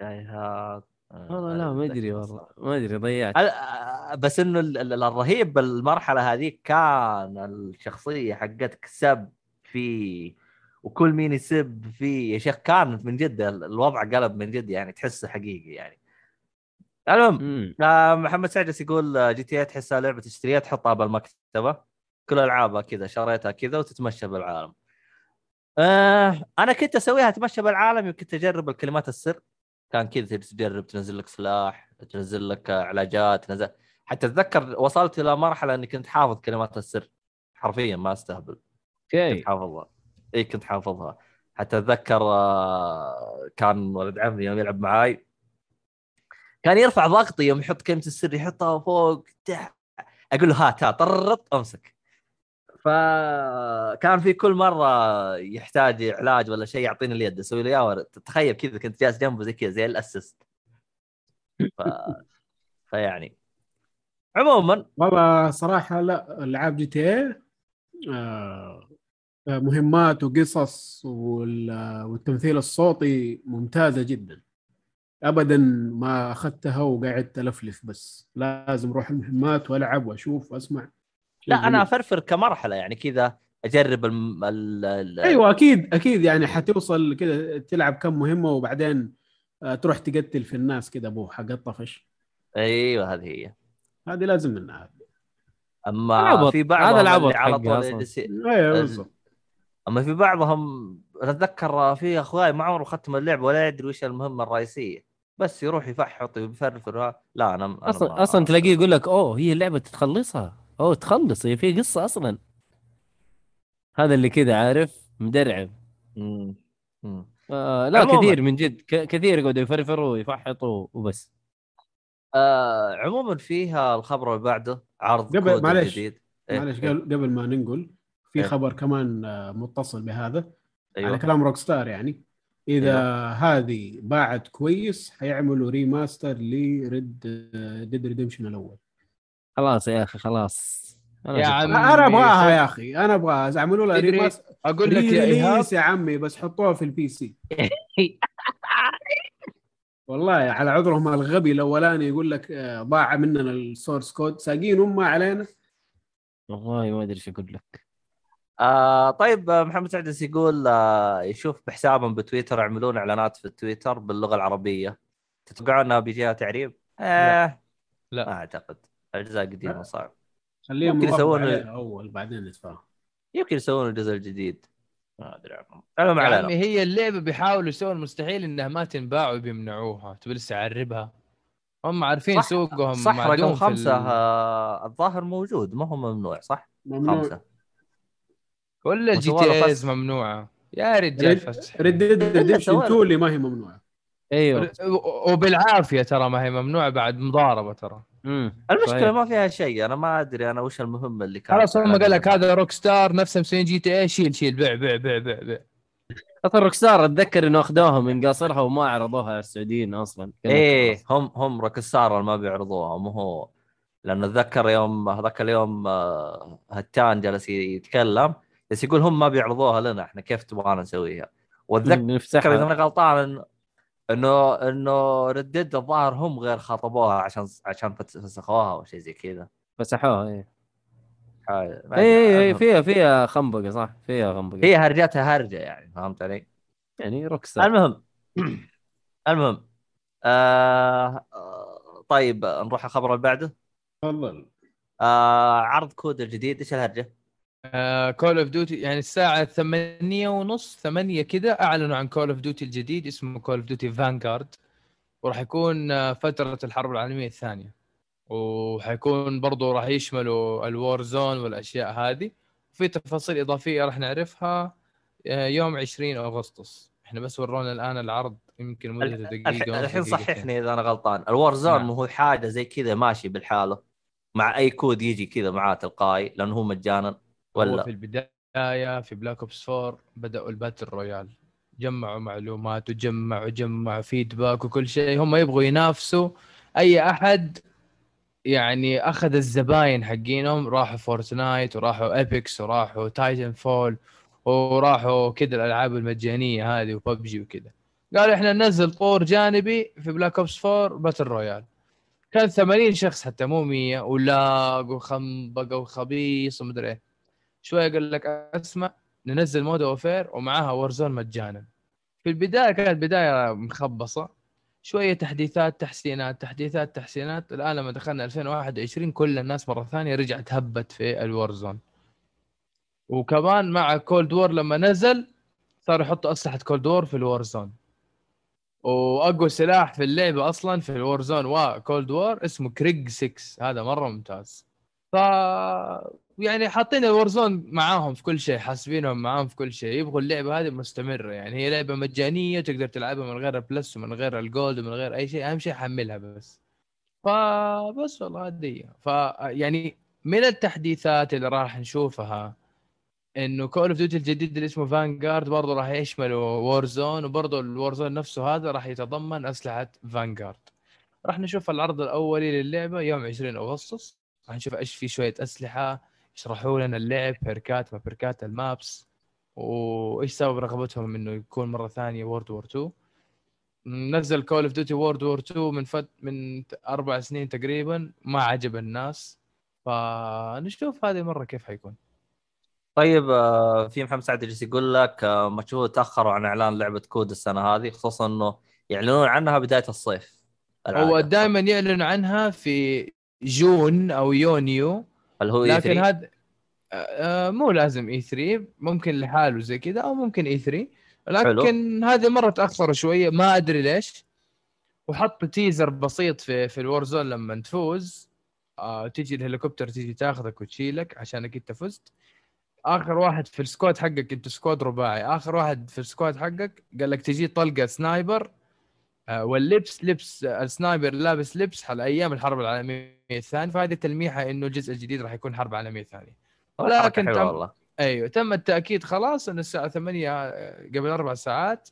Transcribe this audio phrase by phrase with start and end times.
[0.00, 0.82] جاي هذا
[1.12, 3.36] والله لا ما أدري والله ما أدري ضيعت.
[3.36, 9.28] ال- بس إنه ال- ال- الرهيب بالمرحلة هذيك كان الشخصية حقتك سب
[9.64, 10.34] فيه
[10.82, 14.92] وكل مين يسب فيه يا شيخ كان من جد ال- الوضع قلب من جد يعني
[14.92, 15.98] تحسه حقيقي يعني.
[17.08, 17.74] المهم.
[17.80, 21.89] آه، محمد سعدس يقول آه، GTA تحسها لعبة تشتريها تحطها بالمكتبة.
[22.30, 24.72] كل ألعابها كذا شريتها كذا وتتمشى بالعالم.
[25.78, 29.40] آه أنا كنت أسويها أتمشى بالعالم يمكن تجرب الكلمات السر.
[29.92, 33.68] كان كذا تجرب تنزل لك سلاح تنزل لك علاجات تنزل.
[34.04, 37.10] حتى أتذكر وصلت إلى مرحلة إني كنت حافظ كلمات السر.
[37.54, 38.58] حرفيا ما أستهبل.
[39.04, 39.34] أوكي.
[39.34, 39.88] كنت حافظها.
[40.34, 41.18] إي كنت حافظها.
[41.54, 45.26] حتى أتذكر آه، كان ولد عمي يوم يلعب معاي.
[46.62, 49.74] كان يرفع ضغطي يوم يحط كلمة السر يحطها فوق تحت
[50.32, 51.99] أقول له هات هات طرط أمسك.
[52.84, 58.78] فكان في كل مرة يحتاج علاج ولا شيء يعطيني اليد أسوي له اياه تخيل كذا
[58.78, 60.42] كنت جالس جنبه زي كذا زي ال assist
[61.78, 61.82] ف...
[62.86, 63.36] فيعني.
[64.36, 64.86] عموما.
[64.96, 67.40] والله صراحة لا ألعاب GTA
[69.46, 74.42] مهمات وقصص وال- والتمثيل الصوتي ممتازة جدا.
[75.22, 75.56] ابدا
[75.92, 78.28] ما أخذتها وقعدت ألفلف بس.
[78.34, 80.88] لازم أروح المهمات وألعب وأشوف وأسمع.
[81.46, 81.82] لا أنا.
[81.82, 84.44] أفرفر كمرحلة يعني كذا أجرب الم...
[84.44, 84.84] ال...
[84.84, 85.20] ال...
[85.20, 89.12] أيوه أكيد أكيد يعني حتوصل كذا تلعب كم مهمة وبعدين
[89.62, 92.08] آه، تروح تقتل في الناس كذا ابو حق الطفش
[92.56, 93.54] أيوه هذه هي
[94.08, 94.90] هذه لازم منها
[95.88, 96.52] أما العبط.
[96.52, 98.06] في بعضهم هذا العبط اللي على طول
[98.50, 99.10] أيوه بالضبط
[99.88, 100.60] أما في بعضهم
[101.22, 105.04] أنا أتذكر في أخوي ما عمره ختم اللعبة ولا يدري وش المهمة الرئيسية
[105.38, 107.14] بس يروح يفحط ويفرفر.
[107.34, 111.46] لا أنا أنا أصلا ما- أصلا تلاقيه يقول لك أوه هي اللعبة تخلصها أوه تخلص.
[111.46, 112.38] هي في قصة أصلا.
[113.96, 115.70] هذا اللي كذا عارف؟ مدرعم.
[116.16, 116.54] مم.
[117.02, 117.26] مم.
[117.50, 118.18] آه لا عموماً.
[118.20, 118.80] كثير من جد.
[118.80, 121.32] ك- كثير يقعدوا يفرفروا ويفحطوا وبس.
[122.34, 125.92] آه عموما فيها الخبر اللي بعده عرض قبل- كود معليش.
[125.92, 126.18] جديد.
[126.50, 127.90] إيه، معلش إيه، قبل ما ننقل
[128.32, 128.44] في إيه.
[128.46, 130.38] خبر كمان آه، متصل بهذا.
[130.96, 131.16] على أيوه.
[131.18, 132.22] كلام Rockstar يعني.
[132.68, 137.18] إذا هذه باعت كويس حيعملوا remaster ل Red
[137.90, 138.76] Dead Redemption الأول.
[139.56, 140.80] خلاص يا أخي خلاص.
[141.26, 141.52] أنا يا شفت.
[141.52, 143.58] عم أنا أبغاها يا أخي أنا أبغاها.
[143.58, 145.64] اعملوا لها remaster أقول لك يا إيهاب.
[145.72, 147.34] يا عمي بس حطوها في ال PC.
[150.08, 154.40] والله على عذرهم الغبي الأولاني يقول لك آه، ضاع مننا ال source code.
[154.40, 155.46] ساقين امها علينا.
[156.48, 157.86] والله ما أدري إيش أقول لك.
[158.60, 164.34] آه طيب آه، محمد سعدس يقول؟ آه يشوف بحسابهم بتويتر يعملون إعلانات في التويتر باللغة
[164.34, 164.98] العربية.
[165.46, 167.60] تتوقعون انها بيجيها تعريب؟ آه
[168.12, 168.24] لا.
[168.26, 168.76] ما أعتقد.
[169.14, 170.12] الاجزاء قديمه صعب.
[170.68, 172.78] خليهم ممكن يوافقوا يسوون- اول بعدين نتفاهم
[173.34, 174.66] يمكن يسوون الجزء الجديد
[175.18, 175.82] ما أدري عنهم.
[175.98, 180.14] المهم يا علينا عمي هي اللعبة بيحاولوا يسوون المستحيل إنها ما تنباع وبيمنعوها.
[180.20, 181.12] تبي لسه أعربها؟
[181.84, 185.74] هم عارفين صح- سوقهم صح معدوم رقم خمسة ال- آه الظاهر موجود.
[185.74, 187.22] ما هو ممنوع صح؟ ممنوع.
[187.22, 187.40] خمسة.
[188.82, 189.88] كل الجي تي ايز فسخ.
[189.88, 190.48] ممنوعة.
[190.76, 192.84] يا رجال فسح ريد ديد ريدمشن سوالف.
[192.84, 193.80] 2 اللي ما هي ممنوعة.
[194.32, 194.70] أيوه.
[194.82, 198.02] و- وبالعافية ترى ما هي ممنوعة بعد مضاربة ترى.
[198.26, 199.10] امم المشكلة صحيح.
[199.10, 202.28] ما فيها شيء أنا ما أدري أنا وش المهمة اللي كانت خلاص هم قال لك.
[202.28, 205.58] هذا روك ستار نفسه مسوين جي تي اي شيل شيل بيع بيع بيع بيع بيع
[206.44, 211.10] أصلا روك ستار أتذكر إنه اخذوها من قاصرها وما عرضوها على السعوديين أصلا إيه خلاص.
[211.10, 213.48] هم هم روكستار اللي ما بيعرضوها مو هو
[214.04, 218.34] لأنه أتذكر يوم هذاك اليوم آه، هتان جلس يتكلم
[218.70, 221.30] بس يقول هم ما بيعرضوها لنا إحنا كيف تبغانا نسويها
[221.68, 223.42] وأتذكر إذا أنا غلطان
[224.10, 229.48] انه انه ردد الظاهر هم غير خاطبوها عشان عشان فت- فسحوها أو شيء زي كذا.
[231.86, 232.58] أدري إيه إيه عنهم.
[232.58, 234.64] فيها فيها خنبقة صح؟ فيها خنبقة.
[234.64, 236.46] هي هرجتها هرجة يعني فهمت علي؟
[236.98, 238.02] يعني Rockstar المهم
[239.28, 239.66] المهم
[240.24, 241.26] آه...
[241.34, 243.54] آه، طيب نروح الخبر اللي بعده؟
[244.02, 244.46] تفضل.
[245.00, 245.60] آه...
[245.60, 247.12] عرض COD الجديد إيش الهرجة؟
[248.16, 253.06] Call of Duty يعني الساعة 8 ونص 8 كذا أعلنوا عن Call of Duty الجديد
[253.06, 254.54] اسمه Call of Duty Vanguard
[255.22, 257.74] وراح يكون آه، فترة الحرب العالمية الثانية.
[258.28, 262.30] وحيكون برضو راح يشملوا ال Warzone والأشياء هذه.
[262.72, 264.76] في تفاصيل إضافية راح نعرفها
[265.26, 266.92] آه، يوم 20 أغسطس.
[267.06, 270.02] إحنا بس ورونا الآن العرض يمكن مدته دقيقة الحين.
[270.02, 271.24] صححني إذا أنا غلطان.
[271.28, 271.82] ال Warzone.
[271.82, 273.82] مو هو حاجة زي كذا ماشي بالحالة
[274.34, 277.20] مع أي COD يجي كذا معاه تلقائي لأنه هو مجانا.
[277.56, 281.28] هو ولا في البداية في Black Ops 4 بدأوا ال battle royale.
[281.78, 285.22] جمعوا معلومات وجمعوا جمعوا feedback وكل شيء.
[285.22, 286.30] هم يبغوا ينافسوا.
[286.78, 287.58] أي أحد
[288.44, 293.96] يعني أخذ الزباين حقينهم راحوا Fortnite وراحوا Apex وراحوا Titanfall
[294.44, 297.70] وراحوا كذا الألعاب المجانية هذه وببجي وكذا
[298.16, 301.64] قالوا إحنا ننزل طور جانبي في Black Ops 4 battle royale
[302.30, 307.09] كان 80 شخص حتى مو 100 و lag وخنبق وخبيص ومدري إيه.
[307.62, 308.94] شوية قال لك أسمع
[309.26, 311.64] ننزل Modern Warfare ومعاها Warzone مجانا.
[312.24, 314.28] في البداية كانت بداية مخبصة
[314.82, 317.52] شوية تحديثات تحسينات تحديثات تحسينات.
[317.52, 321.80] الآن لما دخلنا 2021 كل الناس مرة ثانية رجعت هبت في ال Warzone
[323.08, 325.26] وكمان مع Cold War لما نزل
[325.80, 327.72] صاروا يحطوا أسلحة Cold War في ال Warzone
[328.82, 333.32] وأقوى سلاح في اللعبة أصلا في ال Warzone و Cold War اسمه Krig 6
[333.70, 334.66] هذا مرة ممتاز.
[335.12, 335.14] ف
[336.38, 339.92] يعني حاطين ال Warzone معاهم في كل شيء حاسبينهم معاهم في كل شيء.
[340.00, 341.32] يبغوا اللعبة هذه مستمرة.
[341.32, 344.88] يعني هي لعبة مجانية تقدر تلعبها من غير ال Plus ومن غير ال Gold ومن
[344.92, 345.50] غير أي شيء.
[345.50, 346.60] أهم شيء حملها بس.
[347.24, 348.84] فبس والله هذه.
[349.00, 349.06] ف
[349.42, 352.56] يعني من التحديثات اللي راح نشوفها
[353.36, 358.14] إنه Call of Duty الجديد اللي اسمه Vanguard برضه راح يشمل Warzone وبرضه ال Warzone
[358.14, 360.56] نفسه هذا راح يتضمن أسلحة Vanguard
[361.26, 364.19] راح نشوف العرض الأولي للعبة يوم 20 أغسطس.
[364.48, 366.02] راح نشوف إيش في شوية أسلحة
[366.36, 369.08] يشرحوا لنا اللعب perk ات ما perk ات ال maps
[369.56, 372.90] وإيش سبب رغبتهم إنه يكون مرة ثانية World War 2
[373.86, 378.76] نزل Call of Duty World War 2 من فت من أربع سنين تقريبا ما عجب
[378.76, 379.40] الناس.
[379.86, 381.94] فنشوف هذه مرة كيف حيكون.
[382.94, 387.30] طيب آه، في محمد سعد جالس يقول لك آه، مشهور تأخروا عن إعلان لعبة COD
[387.30, 388.58] السنة هذه خصوصا إنه
[388.90, 390.40] يعلنون عنها بداية الصيف.
[390.88, 391.20] هو.
[391.20, 393.12] دائما يعلن عنها في
[393.42, 395.04] June أو يونيو
[395.42, 396.04] اللي هو لكن E3.
[396.04, 396.30] هذا
[396.92, 400.86] آه، مو لازم E3 ممكن لحاله زي كذا أو ممكن E3
[401.28, 404.24] لكن هذه مرة تاخروا شوية ما أدري ليش.
[405.08, 408.30] وحطوا teaser بسيط في في ال Warzone لما تفوز.
[408.78, 412.12] آه تيجي الهليكوبتر تيجي تاخذك وتشيلك عشانك انت فزت
[412.84, 415.24] آخر واحد في ال squad حقك أنت squad رباعي.
[415.24, 418.50] آخر واحد في ال squad حقك قال لك تجي طلقة sniper.
[419.28, 423.19] آه، واللبس لبس آه، ال sniper لابس لبس على أيام الحرب العالمية.
[423.38, 426.36] الثانية فهذه تلميحة إنه الجزء الجديد راح يكون حرب عالمية ثانية.
[426.78, 427.70] ولكن تم- والله.
[428.00, 431.88] أيوه تم التأكيد خلاص ان الساعة 8 آه، قبل أربع ساعات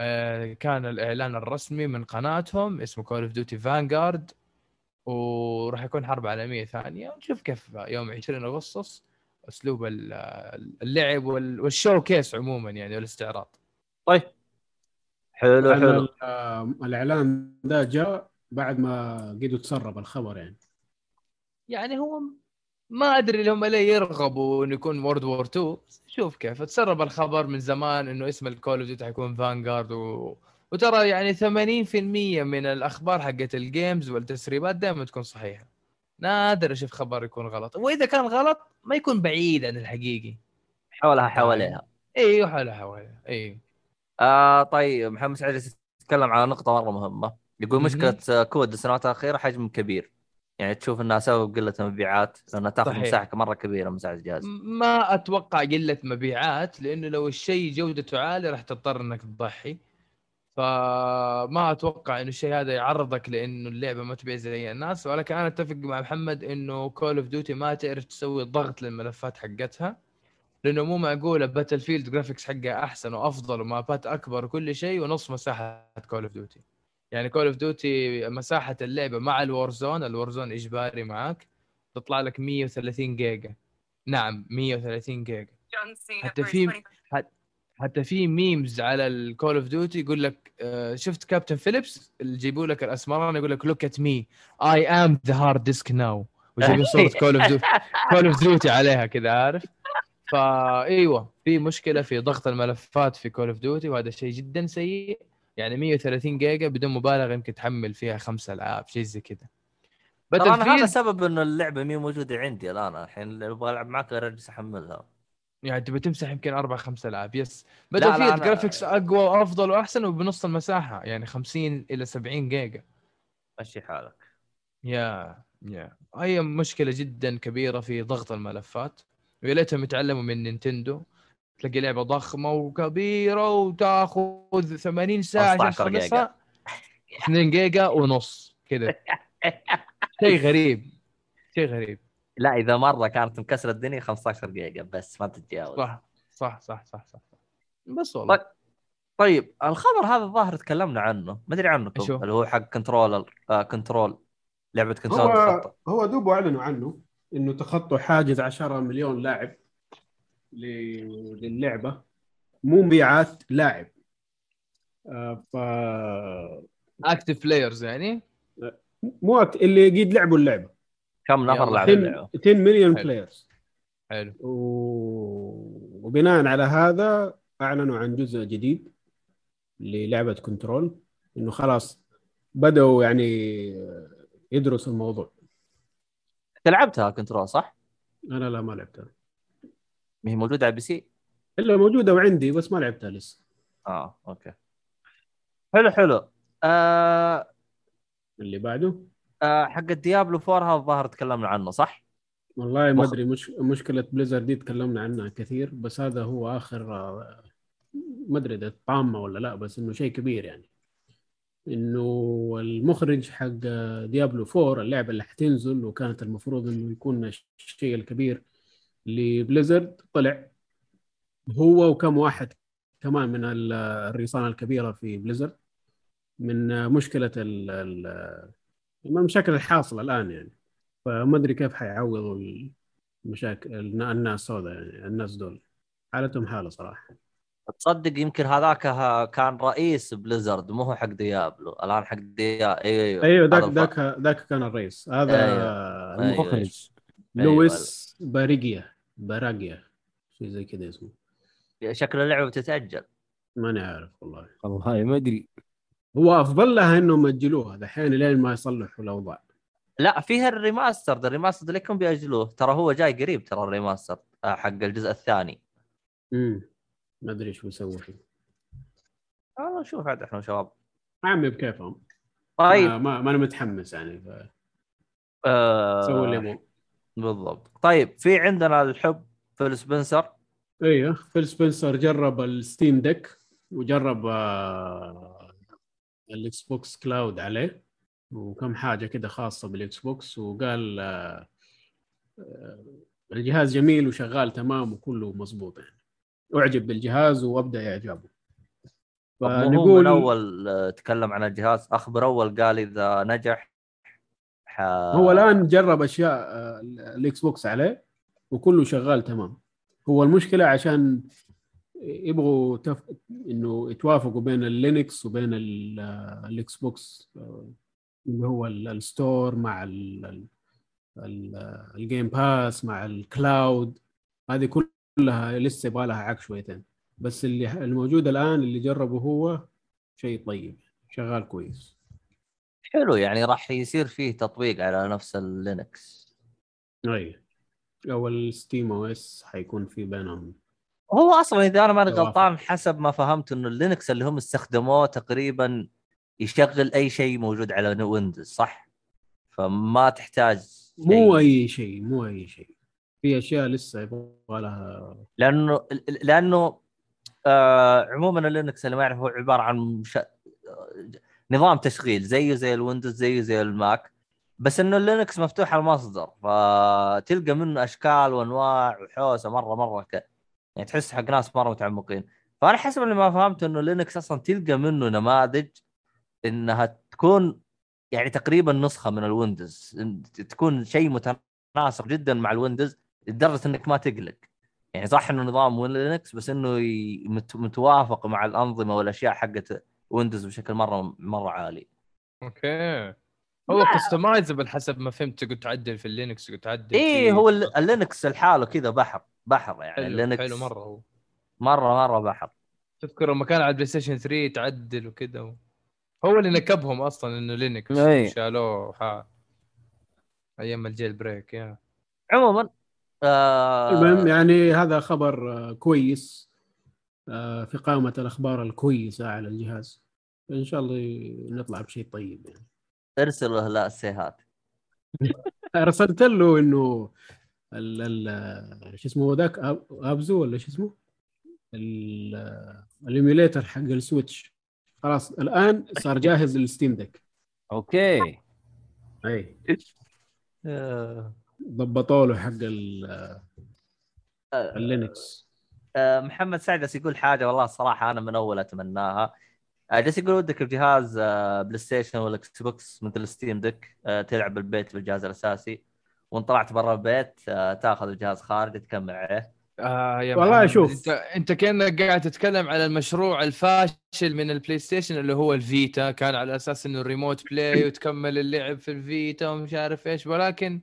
[0.00, 4.30] آه، كان الإعلان الرسمي من قناتهم اسمه Call of Duty Vanguard
[5.06, 7.10] وراح يكون حرب عالمية ثانية.
[7.10, 9.04] ونشوف كيف يوم 20 أغسطس
[9.48, 10.12] أسلوب ال-
[10.82, 13.56] اللعب وال- وال showcase عموما يعني والاستعراض.
[14.06, 14.22] طيب.
[15.32, 15.90] حلو حلو.
[15.90, 20.56] ال- آه، الإعلان ده جاء بعد ما قدروا تسرب الخبر يعني.
[21.68, 22.20] يعني هو
[22.90, 25.76] ما أدري اللي هم ليه يرغبوا إنه يكون World War 2
[26.06, 30.36] شوف كيف تسرب الخبر من زمان إنه اسم ال Call of Duty حيكون Vanguard و...
[30.72, 35.66] وترى يعني 80% من الأخبار حقت ال games والتسريبات دائما تكون صحيحة.
[36.18, 37.76] نادر أشوف خبر يكون غلط.
[37.76, 40.36] وإذا كان غلط ما يكون بعيد عن الحقيقي
[40.90, 41.86] حولها حواليها.
[42.16, 43.58] أيوه حول حول أيوه
[44.20, 47.47] آه طيب محمد سعد جالس يتكلم على نقطة مرة مهمة.
[47.60, 47.82] يقول.
[47.82, 50.10] مشكلة COD السنوات الأخيرة حجم كبير.
[50.58, 53.02] يعني تشوف إنها سبب قلة المبيعات لأنها تاخذ صحيح.
[53.02, 54.44] مساحة مرة كبيرة مساحه الجهاز.
[54.62, 59.78] ما أتوقع قلة مبيعات لأنه لو الشيء جودته عالية راح تضطر إنك تضحي.
[60.56, 65.06] فما أتوقع إنه الشيء هذا يعرضك لأنه اللعبة ما تبيع زي الناس.
[65.06, 69.96] ولكن أنا أتفق مع محمد إنه Call of Duty ما تعرف تسوي ضغط للملفات حقتها.
[70.64, 75.30] لأنه مو معقولة Battlefield graphics حقها أحسن وأفضل و map ات أكبر وكل شيء ونص
[75.30, 76.60] مساحة Call of Duty
[77.12, 81.46] يعني Call of Duty مساحة اللعبة مع ال Warzone ال Warzone إجباري معاك
[81.94, 83.54] تطلع لك 130 جيجا.
[84.06, 85.46] نعم 130 جيجا.
[86.22, 86.82] حتى في
[87.80, 92.34] حتى في memes على ال Call of Duty يقول لك آه، شفت Captain Phillips اللي
[92.34, 94.26] يجيبوا لك الأسمران يقول لك look at me
[94.62, 97.66] I am the hard disk now وجايبين صوره Call of Duty
[98.10, 99.64] Call of Duty عليها كذا عارف؟
[100.32, 105.20] فايوه في مشكلة في ضغط الملفات في Call of Duty وهذا شيء جدا سيء.
[105.58, 109.48] يعني 130 جيجا بدون مبالغة يمكن تحمل فيها خمس ألعاب شيء زي كذا.
[110.32, 114.26] ترى أنا هذا سبب إنه اللعبة مي موجودة عندي الآن الحين أبغى ألعب معك غير
[114.26, 115.04] اجلس أحملها.
[115.62, 117.66] يعني تبي تمسح يمكن أربع خمس ألعاب yes.
[117.90, 122.82] Battlefield أنا- graphics أقوى وأفضل وأحسن وبنص المساحة يعني 50 إلى 70 جيجا.
[123.60, 124.24] مشي حالك.
[124.84, 125.92] yeah yeah.
[126.16, 129.00] هي مشكلة جدا كبيرة في ضغط الملفات.
[129.42, 131.02] ويا ليتهم يتعلموا من Nintendo.
[131.58, 136.06] تلاقي لعبة ضخمة وكبيرة وتاخذ 80 ساعة عشان 15 جيجا.
[136.06, 136.34] تخلصها.
[137.24, 138.94] 2 جيجا ونص كذا.
[140.20, 140.90] شيء غريب.
[141.54, 142.00] شيء غريب.
[142.36, 145.76] لا إذا مرة كانت مكسرة الدنيا 15 جيجا بس ما تتجاوز.
[145.76, 147.20] صح صح صح صح صح.
[147.86, 148.36] بس والله.
[148.36, 148.46] طيب.
[149.16, 151.40] طيب الخبر هذا الظاهر تكلمنا عنه.
[151.48, 154.18] ما أدري هو؟ اللي هو حق controller آه Control
[154.74, 156.98] لعبة Control هو هو دوبوا أعلنوا عنه
[157.34, 159.54] إنه تخطوا حاجز 10 مليون لاعب.
[160.52, 162.02] للعبة.
[162.64, 163.86] مو مبيعات لاعب.
[165.08, 165.56] آه، ف
[167.04, 168.22] active players يعني؟
[169.02, 169.56] مو act...
[169.56, 170.70] اللي قد لعبوا اللعبة.
[171.26, 171.70] كم نفر يلا.
[171.70, 172.94] لعب 10 اللعبه 10 مليون.
[172.94, 173.48] players
[174.10, 174.34] حلو.
[174.40, 174.48] و...
[176.02, 178.92] وبناء على هذا أعلنوا عن جزء جديد
[179.80, 180.98] للعبة Control
[181.36, 182.00] إنه خلاص
[182.54, 183.68] بدأوا يعني
[184.52, 185.32] يدرسوا الموضوع.
[186.56, 187.76] أنت لعبتها Control صح؟
[188.30, 189.17] أنا لا ما لعبتها.
[190.24, 191.06] ما هي موجودة على ال PC؟
[191.58, 193.40] إلا موجودة وعندي بس ما لعبتها لسه.
[193.86, 194.52] آه okay.
[195.74, 196.28] حلو حلو.
[196.64, 197.50] آه
[198.40, 198.94] اللي بعده؟
[199.42, 202.04] آه حق ال Diablo 4 هذا الظاهر تكلمنا عنه صح؟
[202.56, 203.50] والله ما أدري مش...
[203.50, 207.42] مشكلة Blizzard دي تكلمنا عنها كثير بس هذا هو آخر آه،
[208.28, 210.70] ما أدري إذا طامة ولا لا بس إنه شيء كبير يعني.
[211.68, 213.46] إنه المخرج حق
[214.04, 217.24] ديابلو 4 اللعبة اللي حتنزل وكانت المفروض إنه يكون
[217.58, 218.42] الشيء الكبير
[219.08, 220.46] لبليزرد طلع
[221.50, 222.52] هو وكم واحد
[223.00, 223.72] كمان من ال-
[224.12, 225.56] الريصانة الكبيرة في بليزرد
[226.38, 228.52] من مشكلة ال
[229.04, 230.52] من المشاكل الحاصلة الآن يعني.
[231.04, 232.38] فما أدري كيف حيعوضوا
[233.24, 235.60] المشاكل الناس هذا يعني الناس دول.
[236.12, 237.14] حالتهم حالة صراحة.
[237.78, 238.80] تصدق يمكن هذاك
[239.30, 241.72] كان رئيس Blizzard مو هو حق Diablo.
[241.72, 245.08] الآن حق ديا أيوه أيوه ذاك ذاك ذاك كان الرئيس.
[245.08, 246.14] هذا أيوة.
[246.14, 246.90] المخرج.
[247.38, 247.54] أيوة.
[247.54, 248.97] لويس باريجيا.
[249.18, 249.84] باراجيا
[250.30, 251.08] شيء زي كذا اسمه.
[251.92, 253.04] شكل اللعبة بتتأجل.
[253.56, 254.48] ماني عارف والله.
[254.62, 255.48] والله ما أدري.
[256.16, 259.42] هو أفضل لها إنهم ياجلوها دحين لين ما يصلحوا الأوضاع.
[259.98, 262.44] لا فيها ال remaster ده ال remaster اللي كم بيأجلوه.
[262.46, 265.60] ترى هو جاي قريب ترى ال remaster آه، حق الجزء الثاني.
[266.32, 266.62] امم
[267.22, 268.14] ما أدري إيش بيسوي فيه.
[269.58, 270.70] والله نشوف عاد إحنا شباب.
[271.24, 272.02] عمي بكيفهم.
[272.56, 272.90] طيب.
[272.90, 274.50] ما, ما, ما أنا متحمس يعني ف-
[275.46, 276.02] آه.
[276.06, 276.56] سووا اللي يبغوا
[277.20, 277.70] بالضبط.
[277.82, 279.24] طيب في عندنا الحب
[279.54, 280.32] فيل سبنسر.
[280.82, 283.38] أيوه فيل سبنسر جرب ال Steam Deck
[283.70, 285.52] وجرب آه،
[286.30, 287.84] ال Xbox Cloud عليه.
[288.30, 291.48] وكم حاجة كده خاصة بال Xbox وقال آه،
[292.38, 292.84] آه،
[293.32, 295.98] الجهاز جميل وشغال تمام وكله مظبوط يعني.
[296.56, 298.28] أعجب بالجهاز وأبدأ إعجابه.
[299.42, 303.70] هو من فنقول أول تكلم عن الجهاز؟ أخبر أول قال إذا نجح
[305.14, 306.80] هو الآن جرب أشياء آه،
[307.16, 308.04] ال Xbox عليه
[308.50, 309.56] وكله شغال تمام.
[310.08, 311.22] هو المشكلة عشان
[312.02, 313.02] يبغوا تف...
[313.30, 315.54] إنه يتوافقوا بين ال Linux وبين
[316.00, 317.70] آه، ال Xbox آه،
[318.26, 320.46] اللي هو ال- ال store مع ال- ال-
[321.18, 323.98] ال- آه، ال Game Pass مع ال cloud.
[324.50, 326.84] هذه كلها لسه يبغى لها دق شويتين.
[327.18, 329.66] بس اللي الموجود الآن اللي جربه هو
[330.16, 331.97] شيء طيب شغال كويس.
[332.92, 336.36] حلو يعني راح يصير فيه تطبيق على نفس ال Linux
[337.08, 337.42] أي
[338.10, 340.54] أو ال SteamOS حيكون في بينهم
[341.12, 342.10] هو أصلا إذا أنا ماني.
[342.10, 345.88] غلطان حسب ما فهمت إنه ال Linux اللي هم استخدموه تقريبا
[346.40, 348.88] يشغل أي شيء موجود على Windows صح؟
[349.50, 350.58] فما تحتاج
[350.98, 351.36] مو شيء.
[351.38, 352.70] أي شيء مو أي شيء
[353.22, 355.86] في أشياء لسه يبغى لها لأنه
[356.22, 356.80] لأنه
[357.46, 360.18] آه عموما ال Linux اللي ما يعرف هو عبارة عن مش...
[361.50, 364.12] نظام تشغيل زيه زي ال Windows زيه زي ال Mac.
[364.58, 370.12] بس إنه ال Linux مفتوح المصدر فتلقى منه أشكال وأنواع وحوسة مرة مرة ك...
[370.76, 372.24] يعني تحس حق ناس مرة متعمقين.
[372.60, 375.68] فأنا حسب اللي ما فهمت إنه Linux أصلا تلقى منه نماذج
[376.44, 377.60] إنها تكون
[378.12, 380.02] يعني تقريبا نسخة من ال Windows.
[380.34, 382.96] تكون شيء متناسق جدا مع ال Windows
[383.26, 384.36] لدرجة إنك ما تقلق.
[384.94, 386.78] يعني صح إنه نظام Linux بس إنه
[387.54, 391.86] متوافق مع الأنظمة والأشياء حقت Windows بشكل مرة مرة عالي.
[392.42, 393.14] okay.
[393.70, 397.76] هو customizable حسب ما فهمت تقدر تعدل في ال Linux تقدر تعدل في- هو ال-
[397.76, 399.92] ال Linux لحاله كذا بحر بحر يعني.
[399.94, 401.00] حلو لينكس حلو مرة هو.
[401.60, 402.50] مرة مرة بحر.
[403.00, 405.56] تذكر لما كان على البلاي ستيشن 3 تعدل وكذا و...
[406.24, 407.98] هو اللي نكبهم أصلا إنه لينكس.
[407.98, 408.30] أي.
[408.30, 409.24] شالوه ح...
[410.60, 411.78] أيام الجيل بريك يا.
[412.32, 412.68] عموما
[413.22, 416.47] آه المهم يعني هذا خبر آه، كويس.
[417.70, 420.02] في قائمة الأخبار الكويسة على الجهاز.
[420.50, 420.98] إن شاء الله
[421.50, 422.66] نطلع بشيء طيب يعني.
[423.18, 424.42] ارسل له لا السيهات.
[425.76, 427.12] أرسلت له إنه
[427.72, 429.58] ال ال شو اسمه ذاك
[429.90, 430.94] أبزو ولا شو اسمه؟
[431.74, 434.54] ال- ال emulator حق ال Switch.
[435.02, 437.22] خلاص الآن صار جاهز لل Steam Deck.
[437.72, 438.38] okay.
[439.26, 439.58] اي
[440.66, 441.34] آه.
[441.68, 443.40] ضبطوا له حق ال-
[444.54, 445.47] اللينكس آه،
[446.24, 449.34] محمد سعد بس يقول حاجة والله الصراحه أنا من أول أتمناها.
[449.92, 454.94] آه، جالس يقول ودك بجهاز آه، PlayStation ولا Xbox مثل Steam Deck آه، تلعب بالبيت
[454.94, 455.82] بالجهاز الأساسي.
[456.30, 459.52] وإن طلعت برا البيت آه، تأخذ الجهاز خارج تكمل عليه.
[459.80, 460.92] آه يا والله شوف.
[460.92, 466.10] أنت أنت كأنك قاعد تتكلم على المشروع الفاشل من ال PlayStation اللي هو ال Vita
[466.10, 470.26] كان على أساس إنه ال Remote Play وتكمل اللعب في ال Vita ومش عارف إيش.
[470.26, 470.80] ولكن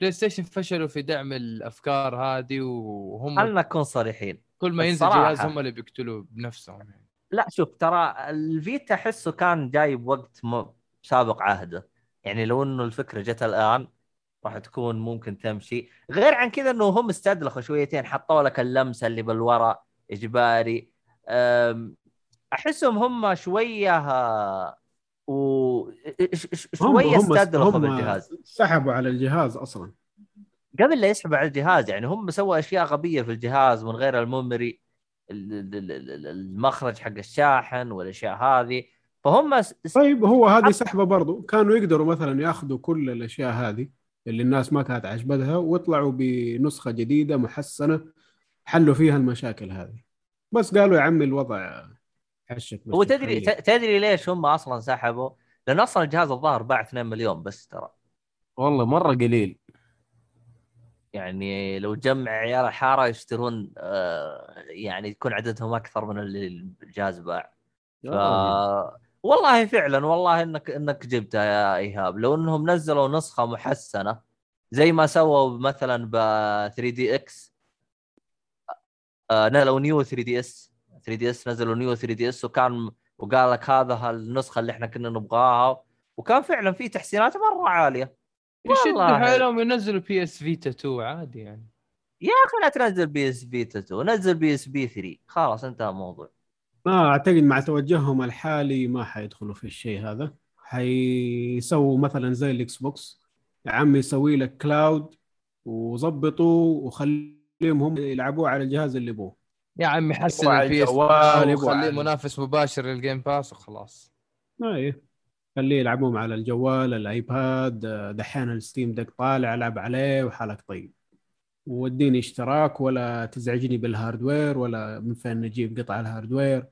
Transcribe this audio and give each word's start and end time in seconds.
PlayStation 0.00 0.42
فشلوا 0.42 0.86
في 0.88 1.02
دعم 1.02 1.32
الأفكار 1.32 2.16
هذه 2.16 2.60
وهم 2.60 3.36
خلنا 3.36 3.60
نكون 3.60 3.82
صريحين 3.82 4.42
كل 4.58 4.72
ما 4.72 4.84
ينزل 4.84 5.08
جهاز 5.08 5.40
هم 5.40 5.58
اللي 5.58 5.70
بيقتلوا 5.70 6.24
بنفسهم 6.30 6.78
يعني. 6.78 7.06
لا 7.30 7.46
شوف 7.50 7.74
ترى 7.74 8.14
ال 8.18 8.33
Vita 8.33 8.94
احسه 8.94 9.32
كان 9.32 9.70
جاي 9.70 9.96
بوقت. 9.96 10.40
سابق 11.02 11.42
عهده 11.42 11.88
يعني 12.24 12.44
لو 12.44 12.62
إنه 12.62 12.84
الفكرة 12.84 13.20
جت 13.20 13.42
الآن 13.42 13.88
راح 14.44 14.58
تكون 14.58 14.98
ممكن 14.98 15.38
تمشي 15.38 15.88
غير 16.10 16.34
عن 16.34 16.50
كذا 16.50 16.70
إنه 16.70 16.84
هم 16.84 17.08
استدلخوا 17.08 17.62
شويتين 17.62 18.06
حطوا 18.06 18.42
لك 18.42 18.60
اللمسة 18.60 19.06
اللي 19.06 19.22
بالورا 19.22 19.82
إجباري 20.10 20.90
أحسهم 22.52 22.98
هم 22.98 23.34
شوية 23.34 23.98
آه، 25.30 25.32
و 25.32 25.90
ش- 26.34 26.46
ش- 26.54 26.68
شوية 26.74 27.16
استدلخوا 27.18 27.78
بالجهاز 27.80 28.28
سحبوا 28.44 28.92
على 28.92 29.08
الجهاز 29.08 29.56
أصلا. 29.56 29.92
قبل 30.80 31.00
لا 31.00 31.08
يسحبوا 31.08 31.36
على 31.36 31.46
الجهاز 31.48 31.90
يعني 31.90 32.06
هم 32.06 32.30
سووا 32.30 32.58
أشياء 32.58 32.84
غبية 32.84 33.22
في 33.22 33.32
الجهاز 33.32 33.84
من 33.84 33.90
غير 33.90 34.22
الميموري 34.22 34.80
ال- 35.30 35.52
ال- 35.52 35.74
ال- 35.92 36.10
ال- 36.10 36.26
المخرج 36.26 36.98
حق 36.98 37.12
الشاحن 37.18 37.90
والأشياء 37.90 38.36
هذه. 38.36 38.84
فهم 39.24 39.62
س- 39.62 39.74
طيب 39.94 40.24
هو 40.24 40.46
هذه 40.46 40.70
سحبة 40.70 41.04
برضو. 41.04 41.42
كانوا 41.42 41.76
يقدروا 41.76 42.06
مثلا 42.06 42.42
يأخذوا 42.42 42.78
كل 42.78 43.10
الأشياء 43.10 43.52
هذه 43.52 43.88
اللي 44.26 44.42
الناس 44.42 44.72
ما 44.72 44.82
كانت 44.82 45.06
عجبتها 45.06 45.56
ويطلعوا 45.56 46.12
بنسخة 46.12 46.90
جديدة 46.90 47.36
محسنة 47.36 48.00
حلوا 48.64 48.94
فيها 48.94 49.16
المشاكل 49.16 49.70
هذه. 49.70 50.00
بس 50.52 50.74
قالوا 50.78 50.96
يا 50.96 51.00
عمي 51.02 51.24
الوضع 51.24 51.84
حشك 52.50 52.80
هو 52.88 53.02
تدري 53.02 53.40
تدري 53.40 53.98
ليش 53.98 54.28
هم 54.28 54.46
أصلا 54.46 54.80
سحبوا؟ 54.80 55.30
لأن 55.66 55.80
أصلا 55.80 56.02
الجهاز 56.02 56.30
الظاهر 56.30 56.62
باع 56.62 56.80
2 56.80 57.06
مليون 57.06 57.42
بس 57.42 57.66
ترى. 57.66 57.90
والله 58.56 58.84
مرة 58.84 59.14
قليل. 59.14 59.58
يعني 61.12 61.78
لو 61.78 61.94
جمع 61.94 62.30
عيال 62.30 62.64
الحارة 62.64 63.06
يشترون 63.06 63.72
آه، 63.78 64.54
يعني 64.68 65.08
يكون 65.08 65.32
عددهم 65.32 65.74
أكثر 65.74 66.04
من 66.04 66.18
اللي 66.18 66.46
الجهاز 66.82 67.18
باع. 67.18 67.54
ف... 68.04 68.14
والله 69.22 69.66
فعلا 69.66 70.06
والله 70.06 70.42
انك 70.42 70.70
إنك 70.70 71.06
جبتها 71.06 71.44
يا 71.44 71.76
إيهاب. 71.76 72.18
لو 72.18 72.34
إنهم 72.34 72.70
نزلوا 72.70 73.08
نسخة 73.08 73.46
محسنة 73.46 74.20
زي 74.70 74.92
ما 74.92 75.06
سووا 75.06 75.58
مثلا 75.58 76.04
ب 76.06 76.12
3DS 76.76 77.54
آه 79.30 79.48
نزلوا 79.48 79.80
نيو 79.80 80.02
3 80.02 80.22
دي 80.22 80.40
اس 80.40 80.69
3 81.04 81.14
دي 81.14 81.30
إس 81.30 81.48
نزلوا 81.48 81.74
New 81.74 81.94
3DS 81.94 82.44
وكان 82.44 82.90
وقال 83.18 83.50
لك 83.50 83.70
هذا 83.70 84.10
النسخه 84.10 84.58
اللي 84.58 84.72
إحنا 84.72 84.86
كنا 84.86 85.08
نبغاها. 85.08 85.82
وكان 86.16 86.42
فعلا 86.42 86.72
في 86.72 86.88
تحسينات 86.88 87.36
مرة 87.36 87.68
عالية. 87.68 88.16
يشدوا 88.64 88.86
والله. 88.86 89.18
حيلهم 89.18 89.60
ينزلوا 89.60 90.00
PS 90.00 90.38
Vita 90.38 90.70
2 90.70 91.00
عادي 91.00 91.38
يعني. 91.38 91.66
يا 92.20 92.32
أخي 92.46 92.56
لا 92.62 92.68
تنزل 92.68 93.06
PSP 93.06 93.62
2 93.62 94.06
نزل 94.06 94.34
PSP 94.34 94.86
3 94.86 95.16
خلاص 95.26 95.64
انتهى 95.64 95.88
الموضوع. 95.88 96.30
ما 96.86 97.08
أعتقد 97.08 97.42
مع 97.42 97.60
توجههم 97.60 98.22
الحالي 98.22 98.86
ما 98.86 99.04
حيدخلوا 99.04 99.54
في 99.54 99.64
الشيء 99.64 100.00
هذا. 100.00 100.34
حيسووا 100.56 101.98
مثلا 101.98 102.32
زي 102.32 102.50
ال 102.50 102.76
Xbox 102.76 103.20
يا 103.66 103.72
عمي 103.72 103.98
يسوي 103.98 104.36
لك 104.36 104.56
cloud 104.56 105.14
وظبطوا 105.64 106.86
وخليهم 106.86 107.82
هم 107.82 107.96
يلعبوه 107.98 108.48
على 108.48 108.64
الجهاز 108.64 108.96
اللي 108.96 109.10
يبوه. 109.10 109.39
يا 109.80 109.86
عمي 109.86 110.14
حسن 110.14 110.46
وخليه 110.46 111.90
على- 111.90 111.94
منافس 111.94 112.38
مباشر 112.38 112.86
لل 112.86 112.97
Game 112.97 113.20
Pass 113.20 113.52
وخلاص. 113.52 114.12
إيه. 114.64 115.00
خليه 115.56 115.80
يلعبوهم 115.80 116.16
على 116.16 116.34
الجوال 116.34 116.94
ال 116.94 117.11
iPad 117.11 117.80
دحين 118.16 118.50
ال 118.50 118.57
Steam 118.57 118.92
Deck 118.92 119.10
طالع 119.10 119.54
ألعب 119.54 119.78
عليه 119.78 120.24
وحالك 120.24 120.60
طيب. 120.68 120.92
واديني 121.66 122.18
اشتراك 122.18 122.80
ولا 122.80 123.26
تزعجني 123.26 123.76
بال 123.76 123.92
hardware 123.92 124.58
ولا 124.58 125.00
من 125.00 125.14
فين 125.14 125.40
نجيب 125.40 125.78
قطع 125.80 126.00
ال 126.00 126.07
hardware. 126.07 126.66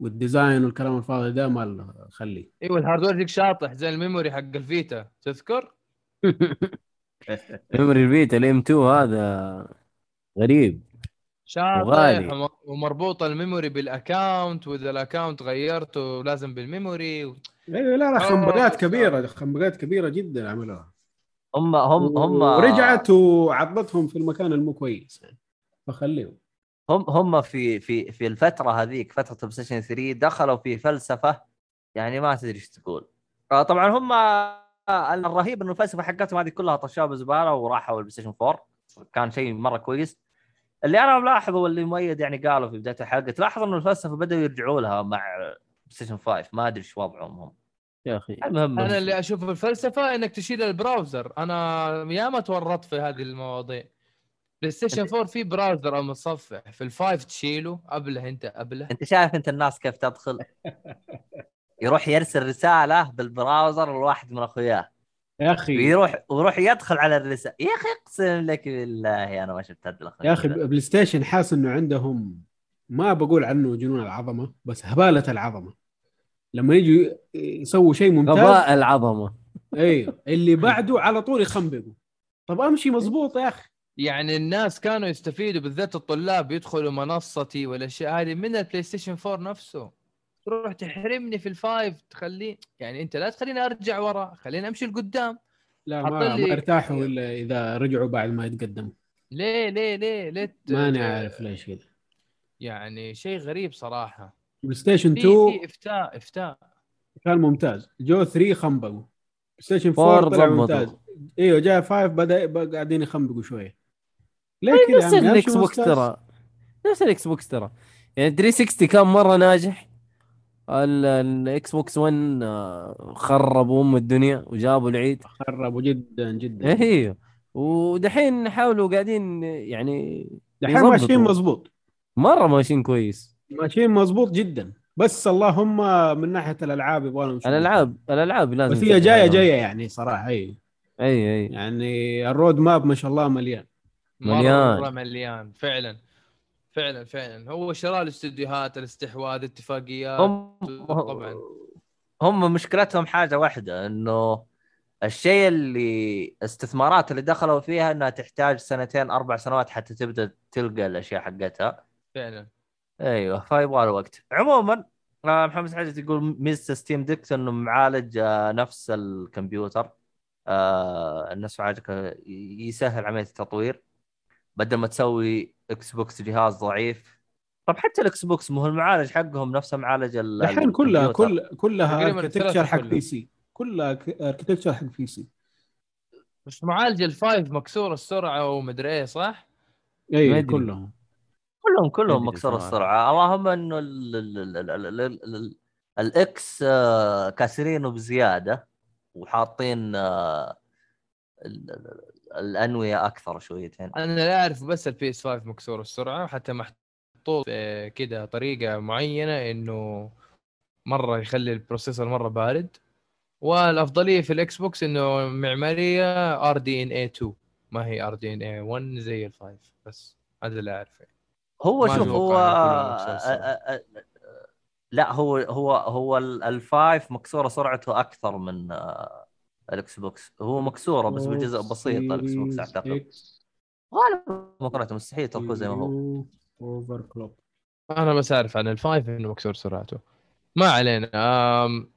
وال 0.00 0.16
design 0.16 0.64
والكلام 0.64 0.98
الفاضي 0.98 1.32
ده 1.32 1.48
ما 1.48 1.94
خليه. 2.10 2.50
أيوه 2.62 2.78
ال 2.78 2.82
hardware 2.82 3.16
ذيك 3.16 3.28
شاطح 3.28 3.72
زي 3.74 3.88
ال 3.88 3.94
memory 3.94 4.30
حق 4.32 4.38
ال 4.38 4.52
Vita 4.52 5.08
تذكر؟ 5.22 5.74
memory 7.74 8.04
ال 8.04 8.10
Vita 8.10 8.36
ال 8.36 8.58
M2 8.58 8.78
هذا 8.80 9.68
غريب. 10.38 10.82
شاطح 11.44 12.48
ومربوط 12.64 13.22
ال 13.22 13.29
memory 13.29 13.68
بال 13.68 13.90
account 13.90 14.68
وإذا 14.68 14.90
ال 14.90 14.97
account 14.97 15.42
غيرته 15.42 16.24
لازم 16.24 16.54
بال 16.54 16.72
memory 16.72 17.24
و... 17.24 17.36
أيوه 17.68 17.96
لا 17.96 18.12
لا 18.12 18.18
خنبقات. 18.18 18.76
كبيرة 18.76 19.26
خنبقات 19.26 19.76
كبيرة 19.76 20.08
جدا 20.08 20.50
عملوها. 20.50 20.92
هم 21.54 21.76
هم 21.76 22.18
هم 22.18 22.42
ورجعت 22.42 23.10
وعضتهم 23.10 24.06
في 24.06 24.18
المكان 24.18 24.52
المو 24.52 24.72
كويس 24.72 25.20
يعني 25.22 25.38
فخليهم. 25.86 26.36
هم 26.90 27.04
هم 27.08 27.42
في 27.42 27.80
في 27.80 28.12
في 28.12 28.26
الفترة 28.26 28.70
هذيك 28.70 29.12
فترة 29.12 29.32
ال 29.32 29.50
PlayStation 29.52 29.80
3 29.80 30.12
دخلوا 30.12 30.56
في 30.56 30.78
فلسفة 30.78 31.40
يعني 31.94 32.20
ما 32.20 32.34
تدري 32.34 32.54
إيش 32.54 32.70
تقول. 32.70 33.08
آه، 33.52 33.62
طبعا 33.62 33.98
هم 33.98 34.12
آه، 34.12 35.14
الرهيب 35.14 35.62
إنه 35.62 35.70
الفلسفة 35.72 36.02
حقتهم 36.02 36.38
هذه 36.40 36.48
كلها 36.48 36.76
طشوها 36.76 37.06
بزباله 37.06 37.54
وراحوا 37.54 37.98
ال 37.98 38.10
PlayStation 38.10 38.34
4 38.42 38.66
كان 39.12 39.30
شيء 39.30 39.54
مرة 39.54 39.76
كويس. 39.76 40.18
اللي 40.84 41.00
أنا 41.00 41.18
ملاحظه 41.18 41.58
واللي 41.58 41.84
مؤيد 41.84 42.20
يعني 42.20 42.36
قالوا 42.36 42.68
في 42.68 42.78
بداية 42.78 42.96
الحلقة 43.00 43.30
تلاحظ 43.30 43.62
إنه 43.62 43.76
الفلسفه 43.76 44.16
بدأوا 44.16 44.40
يرجعوا 44.40 44.80
لها 44.80 45.02
مع 45.02 45.54
ستيشن 45.88 46.18
5 46.18 46.48
ما 46.52 46.68
أدري 46.68 46.78
إيش 46.80 46.98
وضعهم 46.98 47.40
هم. 47.40 47.52
يا 48.06 48.16
أخي. 48.16 48.36
المهم 48.44 48.78
أنا 48.78 48.98
اللي 48.98 49.18
أشوف 49.18 49.44
الفلسفة 49.44 50.14
إنك 50.14 50.30
تشيل 50.30 50.62
ال 50.62 50.70
browser. 50.70 51.32
أنا 51.38 51.88
ياما 52.12 52.40
تورطت 52.40 52.84
في 52.84 52.96
هذه 52.96 53.22
المواضيع. 53.22 53.84
بلاي 54.62 54.70
ستيشن 54.70 55.06
4 55.08 55.24
في 55.24 55.44
browser 55.44 55.96
أو 55.96 56.02
متصفح. 56.02 56.70
في 56.70 56.84
ال 56.84 56.92
five 56.92 57.24
تشيله. 57.24 57.80
قبله 57.90 58.28
أنت 58.28 58.46
قبله. 58.46 58.88
أنت 58.90 59.04
شايف 59.04 59.34
أنت 59.34 59.48
الناس 59.48 59.78
كيف 59.78 59.96
تدخل؟ 59.96 60.38
يروح 61.82 62.08
يرسل 62.08 62.46
رسالة 62.46 63.10
بال 63.10 63.28
browser 63.28 63.92
لواحد 63.92 64.32
من 64.32 64.42
أخوياه. 64.42 64.91
يا 65.42 65.52
أخي. 65.52 65.76
ويروح 65.76 66.24
ويروح 66.28 66.58
يدخل 66.58 66.98
على 66.98 67.16
الرساله 67.16 67.54
يا 67.60 67.66
أخي 67.66 67.88
اقسم 68.02 68.46
لك 68.50 68.68
بالله 68.68 69.44
أنا 69.44 69.54
ما 69.54 69.62
شفت 69.62 69.86
هذا 69.86 70.12
يا 70.24 70.32
أخي. 70.32 70.48
بلاي 70.48 70.80
ستيشن 70.80 71.24
حاس 71.24 71.52
إنه 71.52 71.70
عندهم 71.70 72.42
ما 72.88 73.12
بقول 73.12 73.44
عنه 73.44 73.76
جنون 73.76 74.00
العظمة 74.00 74.52
بس 74.64 74.86
هبالة 74.86 75.24
العظمة. 75.28 75.74
لما 76.54 76.74
يجوا 76.74 77.12
يسووا 77.34 77.92
شيء 77.94 78.12
ممتاز. 78.12 78.38
غباء 78.38 78.74
العظمة. 78.74 79.34
أيوه 79.76 80.18
اللي 80.28 80.56
بعده 80.66 81.00
على 81.00 81.22
طول 81.22 81.42
يخنبقوا. 81.42 81.92
طب 82.46 82.60
أمشي 82.60 82.90
مزبوط 82.90 83.36
يا 83.36 83.48
أخي. 83.48 83.68
يعني 83.96 84.36
الناس 84.36 84.80
كانوا 84.80 85.08
يستفيدوا 85.08 85.60
بالذات 85.60 85.94
الطلاب 85.94 86.52
يدخلوا 86.52 86.90
منصتي 86.90 87.66
والاشياء 87.66 88.20
هذه 88.20 88.34
من 88.34 88.56
البلاي 88.56 88.82
ستيشن 88.82 89.16
4 89.26 89.50
نفسه. 89.50 90.01
تروح 90.44 90.72
تحرمني 90.72 91.38
في 91.38 91.48
ال 91.48 91.59
five 91.59 92.02
تخليه 92.10 92.56
يعني 92.80 93.02
أنت 93.02 93.16
لا 93.16 93.30
تخليني 93.30 93.60
أرجع 93.64 93.98
ورا 93.98 94.34
خليني 94.40 94.68
أمشي 94.68 94.86
لقدام. 94.86 95.38
لا 95.86 96.02
ما, 96.02 96.36
لي- 96.36 96.46
ما 96.46 96.52
ارتاحوا 96.52 97.04
إلا 97.04 97.32
إذا 97.32 97.78
رجعوا 97.78 98.08
بعد 98.08 98.30
ما 98.30 98.46
يتقدموا 98.46 98.90
ليه 99.30 99.68
ليه 99.68 99.96
ليه؟ 99.96 100.30
ليه 100.30 100.56
ماني 100.68 101.02
عارف 101.02 101.40
ليش 101.40 101.66
كذا. 101.66 101.78
يعني 102.60 103.14
شيء 103.14 103.38
غريب 103.38 103.72
صراحة. 103.72 104.36
بلاي 104.62 104.74
ستيشن 104.74 105.14
في 105.14 105.20
2 105.20 105.58
في 105.58 105.64
إفتاء 105.64 106.16
إفتاء. 106.16 106.58
كان 107.24 107.38
ممتاز. 107.38 107.88
جو 108.00 108.24
3 108.24 108.54
خنبقوا. 108.54 108.90
بلاي 108.92 109.06
ستيشن 109.60 109.88
4 109.98 110.20
four 110.20 110.28
طلع. 110.36 110.46
ممتاز. 110.46 110.96
إيوه 111.38 111.58
جاء 111.60 111.80
5 111.80 112.06
بدا 112.06 112.70
قاعدين 112.72 113.02
يخنبقوا 113.02 113.42
شوية. 113.42 113.76
ليه 114.62 114.72
طيب 114.72 114.86
كذا 114.88 114.96
نفس 114.96 115.12
يا 115.12 115.18
عمي؟ 115.18 115.30
الإكس 115.30 115.56
بوكس. 115.56 115.76
ترى. 115.76 116.16
نفس 116.90 117.02
الإكس 117.02 117.28
بوكس 117.28 117.48
ترى. 117.48 117.70
يعني 118.16 118.30
360 118.36 118.88
كان 118.88 119.06
مرة 119.06 119.36
ناجح. 119.36 119.88
الاكس 120.70 121.72
بوكس 121.76 121.98
1 121.98 122.38
آه، 122.42 123.12
خربوا 123.16 123.82
أم 123.82 123.96
الدنيا 123.96 124.44
وجابوا 124.46 124.90
العيد. 124.90 125.24
خربوا 125.24 125.80
جدا 125.82 126.32
جدا. 126.32 126.80
أيوه 126.80 127.16
ودحين 127.54 128.48
حاولوا 128.50 128.88
قاعدين 128.88 129.42
يعني 129.42 130.26
دحين. 130.60 130.80
ماشيين 130.80 131.20
مظبوط. 131.20 131.72
مرة 132.16 132.46
ماشيين 132.46 132.82
كويس. 132.82 133.36
ماشيين 133.50 133.90
مظبوط 133.90 134.30
جدا. 134.30 134.72
بس 134.96 135.26
اللهم 135.26 135.76
من 136.20 136.28
ناحية 136.32 136.56
الألعاب 136.62 137.06
يبغى 137.06 137.26
لهم. 137.26 137.38
الألعاب 137.46 137.96
الألعاب 138.10 138.54
لازم 138.54 138.74
بس 138.74 138.84
هي 138.84 139.00
جاية. 139.00 139.26
جاية 139.26 139.52
يعني 139.52 139.88
صراحة 139.88 140.28
اي 140.28 140.56
اي 141.00 141.34
اي 141.34 141.46
يعني 141.46 142.30
الرود 142.30 142.58
ماب 142.58 142.84
ما 142.86 142.94
شاء 142.94 143.10
الله 143.10 143.28
مليان. 143.28 143.64
مليان. 144.20 144.80
مرة 144.80 144.90
مليان 144.90 145.52
فعلا. 145.52 145.96
فعلا 146.72 147.04
فعلا. 147.04 147.50
هو 147.50 147.72
شراء 147.72 148.02
الاستديوهات 148.02 148.78
الاستحواذ 148.78 149.44
اتفاقيات 149.44 150.20
هم 150.20 150.58
طبعا. 150.86 151.34
هم 152.22 152.52
مشكلتهم 152.52 153.06
حاجة 153.06 153.38
واحدة 153.38 153.86
إنه 153.86 154.44
الشيء 155.02 155.48
اللي 155.48 156.36
استثمارات 156.42 157.10
اللي 157.10 157.22
دخلوا 157.22 157.60
فيها 157.60 157.90
إنها 157.92 158.10
تحتاج 158.10 158.56
سنتين 158.56 159.10
أربع 159.10 159.36
سنوات 159.36 159.70
حتى 159.70 159.94
تبدأ 159.94 160.34
تلقى 160.52 160.86
الأشياء 160.86 161.22
حقتها. 161.22 161.84
فعلا. 162.14 162.48
أيوه 163.00 163.40
فيبغى 163.40 163.86
له 163.86 163.92
وقت. 163.92 164.24
عموما 164.32 164.84
آه، 165.24 165.46
محمد 165.46 165.68
سعيد 165.68 165.98
يقول 165.98 166.36
ميزة 166.38 166.74
ستيم 166.74 167.04
ديك 167.04 167.32
إنه 167.32 167.50
معالج 167.50 168.18
آه، 168.18 168.52
نفس 168.52 168.90
الكمبيوتر. 168.90 169.90
آه 170.46 171.32
الناس 171.32 171.60
عاجك 171.60 172.16
يسهل 172.26 173.06
عملية 173.06 173.22
التطوير. 173.22 173.82
بدل 174.56 174.76
ما 174.76 174.86
تسوي 174.86 175.54
إكس 175.70 175.92
بوكس 175.96 176.22
جهاز 176.22 176.56
ضعيف 176.56 177.20
طب 177.66 177.76
حتى 177.76 178.00
الاكس 178.00 178.24
بوكس 178.24 178.50
مو 178.50 178.60
هو 178.60 178.66
المعالج 178.66 179.10
حقهم 179.10 179.52
نفسه 179.52 179.76
معالج 179.76 180.16
ال- 180.16 180.42
الحين 180.42 180.72
كلها. 180.72 181.12
كل 181.12 181.48
كلها 181.56 182.08
architecture 182.18 182.64
حق 182.66 182.78
كلها. 182.78 182.88
PC 182.90 183.28
كلها 183.52 183.98
architecture 184.20 184.72
حق 184.72 184.84
PC 184.84 185.28
بس 186.46 186.64
معالج 186.64 187.02
ال 187.02 187.12
five 187.12 187.50
مكسور 187.50 187.92
السرعة 187.92 188.50
ومدري 188.50 188.88
إيه 188.90 189.04
صح؟ 189.04 189.48
اي. 190.14 190.42
كلهم 190.42 190.92
كلهم 191.60 191.88
كلهم 191.90 192.28
مكسور. 192.28 192.56
السرعة 192.56 193.10
اللهم 193.10 193.48
إنه 193.48 193.78
ال- 193.78 194.16
ال- 194.16 194.38
ال- 194.38 194.56
ال- 194.70 194.86
ال- 194.86 195.00
ال- 195.00 195.34
ال- 195.36 195.56
الاكس 195.98 196.64
آه، 196.66 197.30
كاسرينه 197.30 197.90
بزيادة 197.90 198.68
وحاطين 199.14 199.94
آه، 199.94 200.56
الأنوية 202.38 203.06
أكثر 203.06 203.38
شويتين. 203.38 203.90
أنا 203.96 204.14
لا 204.14 204.40
أعرف 204.42 204.64
بس 204.64 204.88
ال 204.88 205.10
PS 205.10 205.26
5 205.26 205.44
مكسور 205.44 205.80
السرعة 205.80 206.24
وحتى 206.24 206.52
محطوط 206.52 207.44
في 207.44 207.90
كده 207.90 208.24
طريقة 208.24 208.78
معينة 208.78 209.50
إنه 209.50 210.10
مرة 210.86 211.18
يخلي 211.18 211.52
ال 211.52 211.58
processor 211.58 212.08
مرة 212.08 212.28
بارد. 212.28 212.76
والأفضلية 213.40 214.20
في 214.20 214.32
الاكس 214.32 214.56
بوكس 214.56 214.82
إنه 214.82 215.28
معمارية 215.28 216.34
RDNA 216.50 217.04
2 217.04 217.32
ما 217.70 217.86
هي 217.86 218.02
RDNA 218.02 218.60
1 218.60 218.98
زي 218.98 219.26
ال 219.26 219.35
five 219.35 219.72
بس 219.86 220.16
هذا 220.44 220.58
اللي 220.58 220.70
أعرفه. 220.70 221.06
هو 221.62 221.86
شوف 221.86 222.08
هو 222.08 222.34
آه،. 222.34 222.96
آه، 222.96 223.74
آه، 223.74 223.84
لا 224.92 225.12
هو 225.12 225.36
هو 225.36 225.76
هو 225.76 226.18
ال- 226.18 226.42
ال 226.42 226.56
five 226.56 227.12
مكسورة 227.12 227.48
سرعته 227.48 228.00
أكثر 228.00 228.36
من 228.38 228.72
آه، 228.72 229.21
الإكس 229.72 230.00
بوكس. 230.00 230.32
هو 230.42 230.60
مكسورة 230.60 231.08
بس 231.08 231.24
بجزء 231.26 231.58
بسيط 231.70 232.12
الإكس 232.12 232.34
بوكس 232.34 232.58
أعتقد. 232.58 233.06
غالبا 233.94 234.48
مقارنه 234.60 234.94
مستحيل 234.94 235.28
تركوه 235.28 235.54
زي 235.54 235.68
ما 235.68 235.74
هو. 235.74 236.24
overclock 236.60 237.38
أنا 237.90 238.14
بس 238.14 238.32
اعرف 238.32 238.56
عن 238.56 238.68
ال 238.68 238.76
five 238.76 239.08
إنه 239.08 239.28
مكسور 239.28 239.54
سرعته. 239.54 239.98
ما 240.56 240.70
علينا. 240.70 241.10
آم 241.14 241.92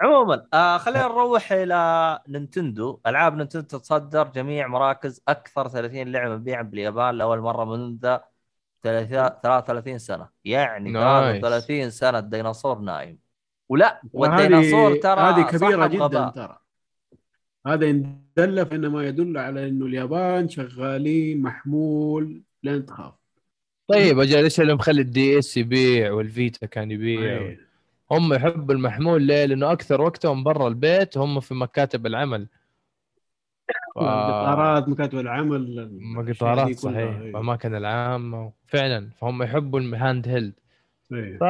عموما 0.00 0.46
آه 0.54 0.78
خلينا 0.78 1.04
نروح 1.08 1.52
إلى 1.52 2.18
نينتندو. 2.28 3.00
ألعاب 3.06 3.36
نينتندو 3.36 3.66
تتصدر 3.78 4.28
جميع 4.28 4.66
مراكز 4.66 5.22
أكثر 5.28 5.68
30 5.68 6.12
لعبة 6.12 6.36
مبيعا 6.36 6.62
باليابان 6.62 7.14
لأول 7.14 7.40
مرة 7.40 7.64
منذ 7.64 8.16
33 8.82 9.98
سنة. 9.98 10.28
يعني 10.44 10.90
nice. 10.90 11.42
33 11.42 11.90
سنة 11.90 12.18
الديناصور 12.18 12.78
نايم. 12.78 13.18
ولا 13.68 14.00
وهذه- 14.12 14.30
والديناصور 14.54 14.96
ترى 14.96 15.20
هذه 15.20 15.42
كبيرة 15.42 15.86
جدا. 15.86 16.28
ترى. 16.28 16.58
هذا 17.66 17.90
إن 17.90 18.20
دل 18.36 18.66
فإنما 18.66 19.04
يدل 19.08 19.38
على 19.38 19.68
إنه 19.68 19.86
اليابان 19.86 20.48
شغالين 20.48 21.42
محمول 21.42 22.42
لين 22.62 22.86
تخاف 22.86 23.14
طيب 23.88 24.18
أجل 24.18 24.44
إيش 24.44 24.60
اللي 24.60 24.74
مخلي 24.74 25.00
ال 25.00 25.38
DS 25.38 25.56
يبيع 25.56 26.12
والفيتا 26.12 26.66
كان 26.66 26.90
يبيع؟ 26.90 27.38
أي. 27.38 27.58
هم 28.10 28.34
يحبوا 28.34 28.74
المحمول 28.74 29.22
ليه؟ 29.22 29.44
لأنه 29.44 29.72
أكثر 29.72 30.00
وقتهم 30.00 30.44
برا 30.44 30.68
البيت 30.68 31.18
هم 31.18 31.40
في 31.40 31.54
مكاتب 31.54 32.06
العمل. 32.06 32.46
ف- 33.94 33.98
قطارات 33.98 34.88
مكاتب 34.88 35.18
العمل 35.18 35.90
قطارات 36.28 36.78
صحيح 36.78 37.16
الأماكن 37.16 37.74
العامة. 37.74 38.52
فعلا 38.66 39.10
فهم 39.20 39.42
يحبوا 39.42 39.80
ال 39.80 40.28
handheld. 40.28 40.54
أي. 41.12 41.38
ف- 41.38 41.42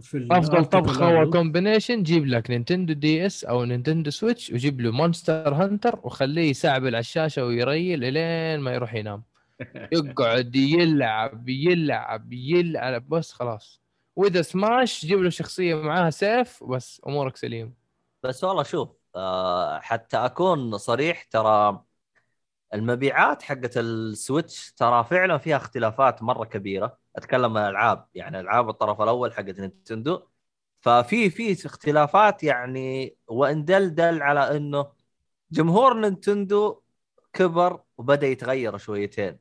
في 0.00 0.28
أفضل 0.30 0.64
طبخة. 0.64 1.22
و 1.22 1.29
combination 1.29 2.02
جيب 2.02 2.26
لك 2.26 2.50
نينتندو 2.50 2.92
DS 2.92 3.44
أو 3.44 3.64
نينتندو 3.64 4.10
سويتش 4.10 4.50
وجيب 4.50 4.80
له 4.80 4.90
مونستر 4.92 5.54
هانتر 5.54 6.00
وخليه 6.04 6.50
يسعبل 6.50 6.86
على 6.88 6.98
الشاشه 7.00 7.44
ويريل 7.44 8.04
إلين 8.04 8.60
ما 8.60 8.72
يروح 8.74 8.94
ينام 8.94 9.22
يقعد 9.92 10.56
يلعب 10.56 11.48
يلعب 11.48 12.32
يلعب 12.32 13.08
بس 13.10 13.32
خلاص 13.32 13.82
واذا 14.16 14.42
سماش 14.42 15.06
جيب 15.06 15.20
له 15.22 15.30
شخصية 15.30 15.74
معاها 15.74 16.10
سيف 16.10 16.64
بس 16.64 17.02
أمورك 17.08 17.36
سليم 17.36 17.74
بس 18.22 18.44
والله 18.44 18.62
شوف 18.62 18.88
آه 19.16 19.80
حتى 19.80 20.16
أكون 20.16 20.78
صريح 20.78 21.22
ترى 21.24 21.84
المبيعات 22.74 23.42
حقت 23.42 23.78
السويتش 23.78 24.72
ترى 24.74 25.04
فعلا 25.04 25.38
فيها 25.38 25.58
اختلافات 25.58 26.24
مرة 26.24 26.46
كبيرة 26.46 26.99
أتكلم 27.16 27.58
عن 27.58 27.64
الألعاب. 27.64 28.06
يعني 28.14 28.40
العاب 28.40 28.68
الطرف 28.68 29.00
الأول 29.00 29.32
حقت 29.34 29.60
نينتندو. 29.60 30.22
ففي 30.80 31.30
في 31.30 31.66
اختلافات 31.66 32.42
يعني 32.42 33.16
وان 33.28 33.64
دل 33.64 33.94
دل 33.94 34.22
على 34.22 34.56
إنه 34.56 34.92
جمهور 35.52 35.94
نينتندو 36.00 36.82
كبر 37.32 37.82
وبدأ 37.98 38.26
يتغير 38.26 38.78
شويتين. 38.78 39.38